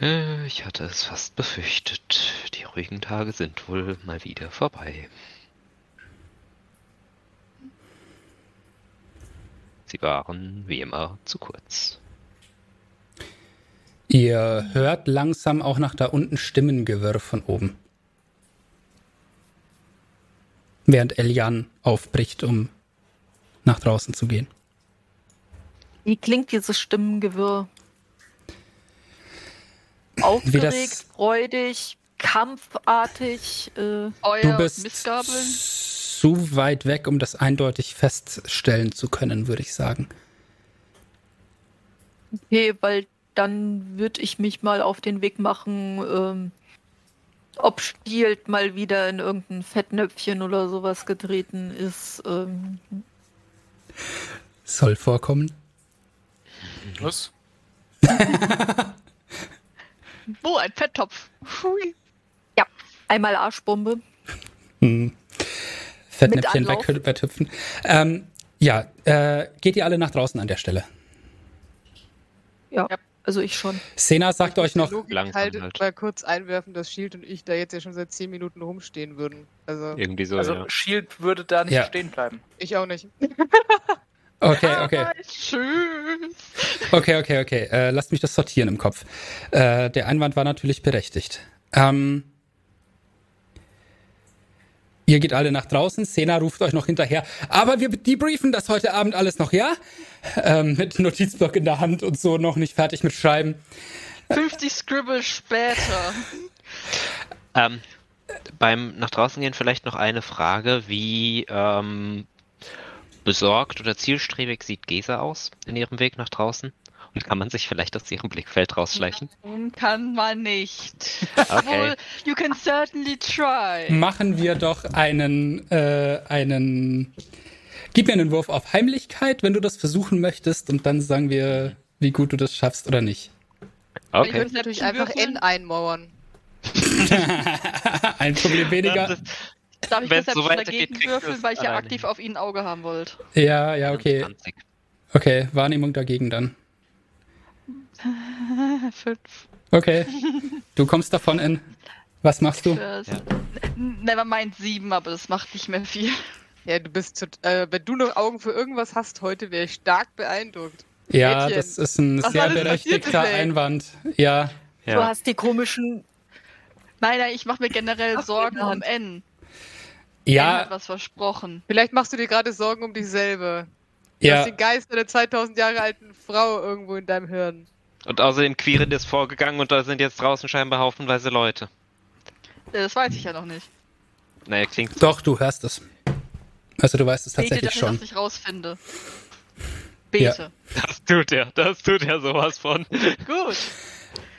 Äh, 0.00 0.46
Ich 0.46 0.64
hatte 0.64 0.84
es 0.84 1.04
fast 1.04 1.36
befürchtet. 1.36 2.32
Die 2.54 2.64
ruhigen 2.64 3.00
Tage 3.00 3.32
sind 3.32 3.68
wohl 3.68 3.98
mal 4.04 4.22
wieder 4.24 4.50
vorbei. 4.50 5.08
Sie 9.86 10.00
waren, 10.02 10.64
wie 10.66 10.80
immer, 10.80 11.18
zu 11.24 11.38
kurz. 11.38 11.98
Ihr 14.08 14.70
hört 14.72 15.08
langsam 15.08 15.62
auch 15.62 15.78
nach 15.78 15.94
da 15.94 16.06
unten 16.06 16.36
Stimmengewirr 16.36 17.20
von 17.20 17.42
oben. 17.42 17.76
Während 20.86 21.18
Elian 21.18 21.66
aufbricht, 21.82 22.42
um 22.42 22.68
nach 23.64 23.80
draußen 23.80 24.14
zu 24.14 24.26
gehen. 24.26 24.46
Wie 26.04 26.16
klingt 26.16 26.52
dieses 26.52 26.80
Stimmengewirr? 26.80 27.68
Aufgeregt, 30.22 31.06
freudig, 31.14 31.96
kampfartig. 32.18 33.70
Äh, 33.76 34.10
Du 34.42 34.56
bist 34.56 34.82
Missgabeln? 34.82 35.46
zu 36.18 36.56
weit 36.56 36.84
weg, 36.84 37.06
um 37.06 37.18
das 37.20 37.36
eindeutig 37.36 37.94
feststellen 37.94 38.90
zu 38.92 39.08
können, 39.08 39.46
würde 39.46 39.62
ich 39.62 39.72
sagen. 39.72 40.08
okay, 42.32 42.74
weil 42.80 43.06
dann 43.36 43.98
würde 43.98 44.20
ich 44.20 44.40
mich 44.40 44.62
mal 44.64 44.82
auf 44.82 45.00
den 45.00 45.22
Weg 45.22 45.38
machen, 45.38 45.98
ähm, 45.98 46.50
ob 47.56 47.80
Stielt 47.80 48.48
mal 48.48 48.74
wieder 48.74 49.08
in 49.08 49.20
irgendein 49.20 49.62
Fettnöpfchen 49.62 50.42
oder 50.42 50.68
sowas 50.68 51.06
getreten 51.06 51.70
ist. 51.70 52.20
Ähm, 52.26 52.80
Soll 54.64 54.96
vorkommen. 54.96 55.52
Was? 57.00 57.30
Wo, 60.42 60.56
ein 60.56 60.72
Fetttopf? 60.74 61.30
Hui. 61.62 61.94
einmal 63.10 63.36
Arschbombe. 63.36 64.00
Hm. 64.82 65.12
Fettnäpfchen 66.10 66.66
weghüpfen. 66.68 67.48
Ähm, 67.84 68.26
ja, 68.58 68.86
äh, 69.04 69.46
geht 69.62 69.76
ihr 69.76 69.84
alle 69.86 69.96
nach 69.98 70.10
draußen 70.10 70.38
an 70.40 70.46
der 70.48 70.56
Stelle? 70.56 70.84
Ja, 72.70 72.86
Ja. 72.90 72.96
also 73.22 73.40
ich 73.40 73.56
schon. 73.56 73.80
Sena 73.96 74.32
sagt 74.34 74.58
euch 74.58 74.74
noch, 74.76 74.92
langsam 75.08 75.40
halt, 75.40 75.60
halt. 75.60 75.80
mal 75.80 75.92
kurz 75.92 76.22
einwerfen, 76.24 76.74
dass 76.74 76.92
Shield 76.92 77.14
und 77.14 77.24
ich 77.24 77.44
da 77.44 77.54
jetzt 77.54 77.72
ja 77.72 77.80
schon 77.80 77.94
seit 77.94 78.12
10 78.12 78.28
Minuten 78.30 78.60
rumstehen 78.60 79.16
würden. 79.16 79.46
Also, 79.64 79.96
Irgendwie 79.96 80.26
so, 80.26 80.36
Also 80.36 80.54
ja. 80.54 80.64
Shield 80.68 81.20
würde 81.22 81.44
da 81.46 81.64
nicht 81.64 81.72
Ja. 81.74 81.84
stehen 81.84 82.10
bleiben. 82.10 82.40
ich 82.58 82.76
auch 82.76 82.86
nicht. 82.86 83.08
okay, 84.40 84.76
okay. 84.82 84.98
Ah, 84.98 85.12
Tschüss. 85.22 86.34
Okay, 86.92 87.16
okay, 87.16 87.40
okay. 87.40 87.68
Äh, 87.70 87.90
lasst 87.90 88.12
mich 88.12 88.20
das 88.20 88.34
sortieren 88.34 88.68
im 88.68 88.78
Kopf. 88.78 89.04
Äh, 89.50 89.90
der 89.90 90.06
Einwand 90.08 90.36
war 90.36 90.44
natürlich 90.44 90.82
berechtigt. 90.82 91.40
Ähm, 91.72 92.24
ihr 95.06 95.20
geht 95.20 95.32
alle 95.32 95.52
nach 95.52 95.66
draußen. 95.66 96.04
Sena 96.04 96.36
ruft 96.38 96.62
euch 96.62 96.72
noch 96.72 96.86
hinterher. 96.86 97.24
Aber 97.48 97.80
wir 97.80 97.88
debriefen 97.88 98.52
das 98.52 98.68
heute 98.68 98.94
Abend 98.94 99.14
alles 99.14 99.38
noch, 99.38 99.52
ja? 99.52 99.74
Ähm, 100.42 100.74
mit 100.74 100.98
Notizblock 100.98 101.56
in 101.56 101.64
der 101.64 101.80
Hand 101.80 102.02
und 102.02 102.18
so 102.18 102.38
noch 102.38 102.56
nicht 102.56 102.74
fertig 102.74 103.04
mit 103.04 103.12
Schreiben. 103.12 103.56
50 104.30 104.72
Scribble 104.72 105.22
später. 105.22 106.12
Ähm, 107.54 107.80
beim 108.58 108.96
nach 108.98 109.10
draußen 109.10 109.40
gehen 109.40 109.54
vielleicht 109.54 109.86
noch 109.86 109.94
eine 109.94 110.22
Frage, 110.22 110.82
wie 110.86 111.46
ähm, 111.48 112.26
besorgt 113.28 113.78
oder 113.80 113.94
zielstrebig 113.94 114.62
sieht 114.62 114.86
Gesa 114.86 115.18
aus 115.20 115.50
in 115.66 115.76
ihrem 115.76 115.98
Weg 115.98 116.16
nach 116.16 116.30
draußen? 116.30 116.72
Und 117.14 117.24
kann 117.24 117.36
man 117.38 117.50
sich 117.50 117.68
vielleicht 117.68 117.94
aus 117.96 118.10
ihrem 118.10 118.28
Blickfeld 118.30 118.76
rausschleichen? 118.76 119.28
Nein, 119.44 119.70
kann 119.72 120.14
man 120.14 120.42
nicht. 120.42 120.94
Okay. 121.36 121.46
Obwohl, 121.58 121.96
you 122.24 122.34
can 122.34 122.52
certainly 122.54 123.16
try. 123.18 123.90
Machen 123.92 124.38
wir 124.38 124.54
doch 124.54 124.84
einen, 124.84 125.70
äh, 125.70 126.20
einen. 126.28 127.12
Gib 127.94 128.06
mir 128.06 128.14
einen 128.14 128.30
Wurf 128.30 128.48
auf 128.48 128.72
Heimlichkeit, 128.72 129.42
wenn 129.42 129.52
du 129.54 129.60
das 129.60 129.76
versuchen 129.76 130.20
möchtest, 130.20 130.68
und 130.70 130.84
dann 130.86 131.00
sagen 131.00 131.28
wir, 131.30 131.76
wie 132.00 132.10
gut 132.12 132.32
du 132.32 132.36
das 132.36 132.54
schaffst 132.56 132.86
oder 132.86 133.00
nicht. 133.02 133.30
Ich 133.60 133.98
Okay. 134.12 134.32
würde 134.34 134.54
natürlich 134.54 134.82
einfach? 134.82 135.10
N 135.10 135.36
einmauern. 135.36 136.08
Ein 138.18 138.34
Problem 138.34 138.70
weniger. 138.70 139.06
Das- 139.08 139.20
Darf 139.88 140.02
ich 140.02 140.08
deshalb 140.08 140.36
so 140.36 140.48
dagegen 140.48 140.94
du 141.00 141.06
würfeln, 141.08 141.42
weil 141.42 141.54
ich 141.54 141.62
ja 141.62 141.76
aktiv 141.76 142.04
auf 142.04 142.18
ihn 142.18 142.32
ein 142.32 142.36
Auge 142.36 142.64
haben 142.64 142.82
wollte? 142.82 143.12
Ja, 143.34 143.74
ja, 143.74 143.92
okay. 143.92 144.20
20. 144.20 144.54
Okay, 145.14 145.48
Wahrnehmung 145.52 145.92
dagegen 145.92 146.30
dann. 146.30 146.54
Fünf. 148.92 149.18
Okay. 149.70 150.06
Du 150.74 150.86
kommst 150.86 151.12
davon 151.12 151.38
in. 151.38 151.60
Was 152.22 152.40
machst 152.40 152.66
du? 152.66 152.74
Für- 152.74 153.02
Nevermind 153.76 154.56
sieben, 154.56 154.92
aber 154.92 155.10
das 155.12 155.28
macht 155.28 155.54
nicht 155.54 155.68
mehr 155.68 155.84
viel. 155.84 156.10
Ja, 156.64 156.78
du 156.78 156.90
bist, 156.90 157.26
äh, 157.42 157.66
wenn 157.70 157.84
du 157.84 157.96
noch 157.96 158.16
Augen 158.16 158.40
für 158.40 158.50
irgendwas 158.50 158.94
hast 158.94 159.22
heute, 159.22 159.50
wäre 159.50 159.64
ich 159.64 159.74
stark 159.74 160.14
beeindruckt. 160.16 160.84
Ja, 161.10 161.44
Mädchen. 161.46 161.56
das 161.56 161.78
ist 161.78 161.98
ein 161.98 162.22
Was 162.22 162.32
sehr 162.32 162.48
berechtigter. 162.50 163.20
Einwand. 163.20 163.84
Ja. 164.16 164.50
Du 164.84 164.92
Ja. 164.92 165.06
hast 165.08 165.26
die 165.26 165.34
komischen. 165.34 166.04
Nein, 167.00 167.18
nein, 167.18 167.32
ich 167.34 167.46
mache 167.46 167.62
mir 167.62 167.68
generell 167.70 168.20
Sorgen 168.22 168.60
um. 168.60 168.82
N. 168.82 169.22
N 170.36 170.44
hat 170.44 170.64
Ja, 170.66 170.70
was 170.70 170.86
versprochen. 170.86 171.62
Vielleicht 171.66 171.92
machst 171.92 172.12
du 172.12 172.16
dir 172.16 172.26
gerade 172.28 172.52
Sorgen 172.52 172.82
um 172.84 172.92
dich 172.94 173.06
selber. 173.06 173.66
Du 174.20 174.26
ja. 174.26 174.38
hast 174.38 174.46
den 174.46 174.56
Geist 174.56 174.92
einer 174.92 175.06
2000 175.06 175.56
Jahre 175.56 175.80
alten 175.80 176.12
Frau 176.14 176.60
irgendwo 176.62 176.96
in 176.96 177.06
deinem 177.06 177.28
Hirn. 177.28 177.66
Und 178.04 178.20
außerdem 178.20 178.56
Quirin 178.56 178.90
ist 178.90 179.04
vorgegangen 179.06 179.60
und 179.60 179.70
da 179.70 179.82
sind 179.84 180.00
jetzt 180.00 180.20
draußen 180.20 180.48
scheinbar 180.48 180.78
haufenweise 180.80 181.28
Leute. 181.30 181.68
Äh, 182.72 182.82
Das 182.82 182.96
weiß 182.96 183.14
ich 183.14 183.24
ja 183.24 183.32
noch 183.32 183.44
nicht. 183.44 183.68
Naja, 184.46 184.66
klingt 184.66 185.00
Doch, 185.02 185.20
du 185.20 185.38
hörst 185.38 185.64
es. 185.64 185.82
Also 186.80 186.96
du 186.96 187.04
weißt 187.06 187.26
es 187.26 187.32
Bete, 187.34 187.48
tatsächlich 187.48 187.68
dass 187.70 187.74
ich 187.74 187.80
schon. 187.80 187.92
das 187.94 188.00
nicht 188.00 188.16
rausfinde. 188.16 188.78
Bete. 190.10 190.50
Das 190.74 191.04
tut 191.04 191.32
er, 191.32 191.46
das 191.54 191.82
tut 191.82 192.02
er 192.02 192.20
sowas 192.20 192.56
von. 192.58 192.86
Gut. 193.26 193.56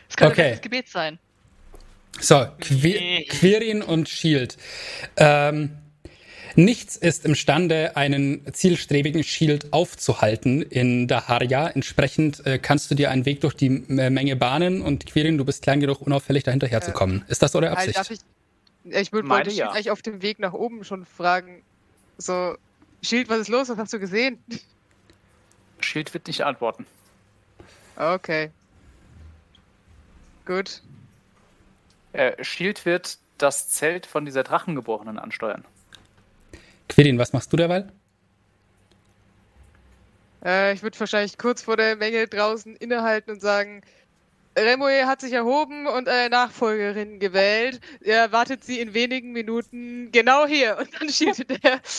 Es 0.10 0.16
könnte 0.16 0.32
Okay. 0.34 0.42
okay. 0.42 0.52
das 0.52 0.62
Gebet 0.62 0.88
sein. 0.90 1.20
So, 2.20 2.46
Qui 2.60 2.94
Nee. 2.94 3.26
Quirin 3.30 3.82
und 3.82 4.10
Shield. 4.10 4.58
Ähm, 5.18 5.72
nichts 6.56 6.96
ist 6.98 7.26
imstande, 7.26 7.96
einen 7.96 8.42
zielstrebigen 8.54 9.24
Shield 9.24 9.72
aufzuhalten 9.72 10.62
in 10.62 11.08
Daharia. 11.08 11.68
Entsprechend 11.68 12.46
äh, 12.46 12.60
kannst 12.60 12.92
du 12.92 12.96
dir 12.96 13.12
einen 13.12 13.26
Weg 13.26 13.42
durch 13.42 13.54
die 13.54 13.68
äh, 13.68 14.10
Menge 14.10 14.36
bahnen 14.36 14.82
und 14.82 15.06
Quirin, 15.06 15.38
du 15.38 15.46
bist 15.46 15.62
klein 15.64 15.80
genug, 15.80 16.02
unauffällig 16.02 16.44
dahinter 16.44 16.68
herzukommen. 16.68 17.24
Ist 17.28 17.42
das 17.42 17.56
eure 17.56 17.70
Halt, 17.70 17.80
Absicht? 17.96 17.98
darf 17.98 18.12
ich, 18.12 18.20
ich 19.02 19.14
würde 19.14 19.30
wollte 19.30 19.52
ja. 19.52 19.72
Eigentlich 19.72 19.92
auf 19.92 20.02
dem 20.02 20.22
Weg 20.22 20.40
nach 20.40 20.54
oben 20.54 20.84
schon 20.84 21.06
fragen. 21.06 21.62
So, 22.18 22.56
Schild, 23.02 23.30
was 23.30 23.40
ist 23.40 23.48
los? 23.50 23.70
Was 23.70 23.78
hast 23.78 23.94
du 23.94 24.00
gesehen? 24.00 24.44
Schild 25.80 26.14
wird 26.14 26.28
nicht 26.28 26.42
antworten. 26.42 26.86
Okay. 27.96 28.50
Gut. 30.46 30.82
Äh, 32.14 32.44
Shield 32.44 32.86
wird 32.86 33.18
das 33.38 33.70
Zelt 33.70 34.06
von 34.06 34.26
dieser 34.26 34.44
Drachengeborenen 34.44 35.20
ansteuern. 35.20 35.66
Quirin, 36.88 37.18
was 37.18 37.34
machst 37.34 37.54
du 37.54 37.58
derweil? 37.58 37.92
Äh, 40.44 40.74
ich 40.74 40.84
würde 40.84 41.00
wahrscheinlich 41.00 41.38
kurz 41.38 41.62
vor 41.62 41.78
der 41.78 41.96
Menge 41.96 42.28
draußen 42.28 42.76
innehalten 42.76 43.32
und 43.32 43.42
sagen, 43.42 43.82
Remoe 44.58 45.06
hat 45.06 45.22
sich 45.22 45.34
erhoben 45.34 45.88
und 45.88 46.10
eine 46.10 46.30
Nachfolgerin 46.30 47.20
gewählt. 47.20 47.80
Er 48.02 48.18
erwartet 48.18 48.64
sie 48.64 48.80
in 48.80 48.94
wenigen 48.94 49.32
Minuten 49.32 50.12
genau 50.12 50.46
hier. 50.46 50.78
Und 50.80 50.90
dann 51.00 51.10
schielte 51.10 51.46
der. 51.46 51.80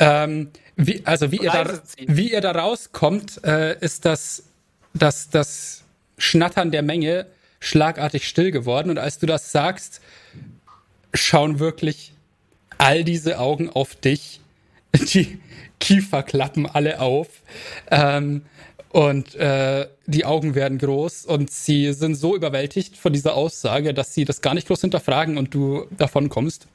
Ähm, 0.00 0.50
wie, 0.76 1.02
also 1.04 1.30
wie 1.30 1.36
ihr, 1.36 1.50
da, 1.50 1.80
wie 1.98 2.32
ihr 2.32 2.40
da 2.40 2.52
rauskommt, 2.52 3.44
äh, 3.44 3.78
ist 3.80 4.06
das, 4.06 4.44
das, 4.94 5.28
das 5.28 5.81
Schnattern 6.22 6.70
der 6.70 6.82
Menge 6.82 7.26
schlagartig 7.58 8.28
still 8.28 8.52
geworden. 8.52 8.90
Und 8.90 8.98
als 8.98 9.18
du 9.18 9.26
das 9.26 9.50
sagst, 9.50 10.00
schauen 11.12 11.58
wirklich 11.58 12.12
all 12.78 13.02
diese 13.02 13.38
Augen 13.38 13.68
auf 13.68 13.96
dich. 13.96 14.40
Die 14.94 15.40
Kiefer 15.80 16.22
klappen 16.22 16.66
alle 16.66 17.00
auf. 17.00 17.28
Ähm, 17.90 18.42
und 18.90 19.34
äh, 19.34 19.88
die 20.06 20.26
Augen 20.26 20.54
werden 20.54 20.76
groß 20.76 21.24
und 21.24 21.50
sie 21.50 21.94
sind 21.94 22.14
so 22.14 22.36
überwältigt 22.36 22.98
von 22.98 23.14
dieser 23.14 23.34
Aussage, 23.34 23.94
dass 23.94 24.12
sie 24.12 24.26
das 24.26 24.42
gar 24.42 24.52
nicht 24.52 24.68
groß 24.68 24.82
hinterfragen 24.82 25.38
und 25.38 25.54
du 25.54 25.86
davon 25.92 26.28
kommst. 26.28 26.66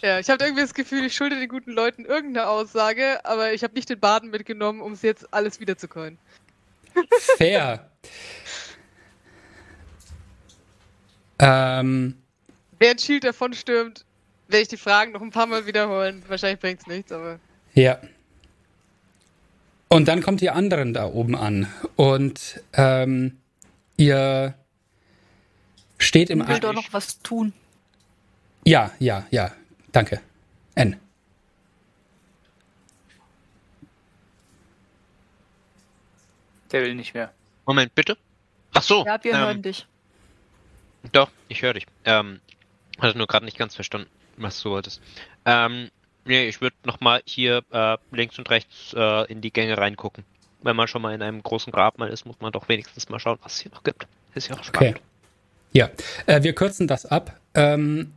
Ja, 0.00 0.18
ich 0.18 0.30
habe 0.30 0.42
irgendwie 0.42 0.62
das 0.62 0.72
Gefühl, 0.72 1.04
ich 1.04 1.14
schulde 1.14 1.38
den 1.38 1.50
guten 1.50 1.72
Leuten 1.72 2.06
irgendeine 2.06 2.48
Aussage, 2.48 3.24
aber 3.24 3.52
ich 3.52 3.62
habe 3.62 3.74
nicht 3.74 3.90
den 3.90 4.00
Baden 4.00 4.30
mitgenommen, 4.30 4.80
um 4.80 4.92
es 4.92 5.02
jetzt 5.02 5.32
alles 5.34 5.60
wiederzukommen. 5.60 6.16
Fair. 7.36 7.90
ähm, 11.38 12.14
Während 12.78 13.00
Shield 13.00 13.24
davon 13.24 13.52
stürmt, 13.52 14.04
werde 14.48 14.62
ich 14.62 14.68
die 14.68 14.76
Fragen 14.76 15.12
noch 15.12 15.20
ein 15.20 15.30
paar 15.30 15.46
Mal 15.46 15.66
wiederholen. 15.66 16.22
Wahrscheinlich 16.28 16.60
bringt's 16.60 16.86
nichts, 16.86 17.12
aber. 17.12 17.38
ja. 17.74 17.98
Und 19.90 20.06
dann 20.06 20.22
kommt 20.22 20.42
ihr 20.42 20.54
anderen 20.54 20.92
da 20.92 21.06
oben 21.06 21.34
an 21.34 21.66
und 21.96 22.60
ähm, 22.74 23.38
ihr 23.96 24.52
steht 25.96 26.28
im 26.28 26.42
Ich 26.42 26.48
will 26.48 26.56
A 26.56 26.58
doch 26.60 26.74
noch 26.74 26.92
was 26.92 27.20
tun. 27.20 27.54
Ja, 28.64 28.90
ja, 28.98 29.26
ja. 29.30 29.50
Danke. 29.92 30.20
N. 30.74 30.96
Der 36.70 36.82
will 36.82 36.94
nicht 36.94 37.14
mehr. 37.14 37.32
Moment, 37.64 37.94
bitte. 37.94 38.18
Ach 38.74 38.82
so. 38.82 39.06
Ja, 39.06 39.18
wir 39.22 39.32
ähm, 39.32 39.38
hören 39.38 39.62
dich. 39.62 39.86
Doch, 41.12 41.30
ich 41.48 41.62
höre 41.62 41.74
dich. 41.74 41.86
Ähm, 42.04 42.40
hatte 42.98 43.16
nur 43.16 43.26
gerade 43.26 43.44
nicht 43.44 43.58
ganz 43.58 43.74
verstanden, 43.74 44.08
was 44.36 44.60
du 44.62 44.70
wolltest. 44.70 45.00
Ähm, 45.44 45.90
nee, 46.24 46.48
ich 46.48 46.60
würde 46.60 46.76
nochmal 46.84 47.22
hier 47.24 47.62
äh, 47.70 47.96
links 48.12 48.38
und 48.38 48.50
rechts 48.50 48.92
äh, 48.94 49.30
in 49.30 49.40
die 49.40 49.52
Gänge 49.52 49.78
reingucken. 49.78 50.24
Wenn 50.62 50.76
man 50.76 50.88
schon 50.88 51.02
mal 51.02 51.14
in 51.14 51.22
einem 51.22 51.42
großen 51.42 51.72
Grabmal 51.72 52.08
ist, 52.10 52.26
muss 52.26 52.36
man 52.40 52.52
doch 52.52 52.68
wenigstens 52.68 53.08
mal 53.08 53.20
schauen, 53.20 53.38
was 53.42 53.54
es 53.54 53.60
hier 53.60 53.70
noch 53.72 53.84
gibt. 53.84 54.06
Ist 54.34 54.48
ja 54.48 54.54
auch 54.56 54.60
Okay. 54.60 54.68
spannend. 54.68 55.00
Ja, 55.72 55.90
äh, 56.26 56.42
wir 56.42 56.54
kürzen 56.54 56.86
das 56.88 57.06
ab. 57.06 57.38
Ähm, 57.54 58.12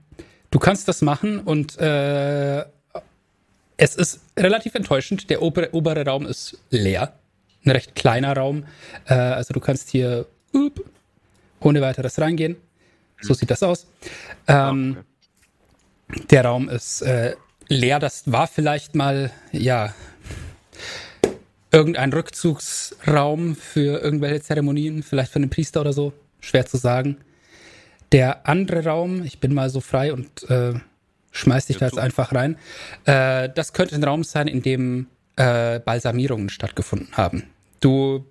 du 0.50 0.58
kannst 0.60 0.88
das 0.88 1.02
machen 1.02 1.40
und 1.40 1.78
äh, 1.80 2.62
es 3.78 3.96
ist 3.96 4.22
relativ 4.38 4.74
enttäuschend. 4.76 5.30
Der 5.30 5.42
obere, 5.42 5.74
obere 5.74 6.06
Raum 6.06 6.26
ist 6.26 6.58
leer. 6.70 7.14
Ein 7.64 7.72
recht 7.72 7.94
kleiner 7.94 8.36
Raum. 8.36 8.66
Äh, 9.06 9.14
also 9.14 9.54
du 9.54 9.60
kannst 9.60 9.90
hier 9.90 10.26
up, 10.56 10.80
ohne 11.60 11.82
weiteres 11.82 12.20
reingehen. 12.20 12.56
So 13.22 13.34
sieht 13.34 13.52
das 13.52 13.64
aus. 13.64 13.88
Ähm, 14.48 14.98
Der 16.30 16.46
Raum 16.46 16.70
ist 16.70 17.02
äh, 17.02 17.36
leer. 17.68 18.00
Das 18.00 18.32
war 18.32 18.48
vielleicht 18.48 18.96
mal, 18.96 19.32
ja, 19.52 19.94
irgendein 21.72 22.12
Rückzugsraum 22.12 23.56
für 23.56 24.02
irgendwelche 24.02 24.42
Zeremonien, 24.42 25.04
vielleicht 25.04 25.32
für 25.32 25.38
einen 25.38 25.50
Priester 25.50 25.82
oder 25.82 25.94
so. 25.94 26.14
Schwer 26.42 26.66
zu 26.66 26.78
sagen. 26.78 27.18
Der 28.12 28.48
andere 28.48 28.84
Raum, 28.84 29.24
ich 29.24 29.40
bin 29.40 29.54
mal 29.54 29.70
so 29.70 29.80
frei 29.80 30.12
und 30.12 30.50
äh, 30.50 30.74
schmeiß 31.32 31.68
dich 31.68 31.78
da 31.78 31.86
jetzt 31.86 32.00
einfach 32.00 32.34
rein. 32.34 32.58
Äh, 33.06 33.48
das 33.56 33.72
könnte 33.72 33.96
ein 33.96 34.04
Raum 34.04 34.24
sein, 34.26 34.48
in 34.48 34.62
dem 34.62 35.08
äh, 35.38 35.80
Balsamierungen 35.80 36.50
stattgefunden 36.50 37.16
haben. 37.16 37.44
Du 37.80 38.26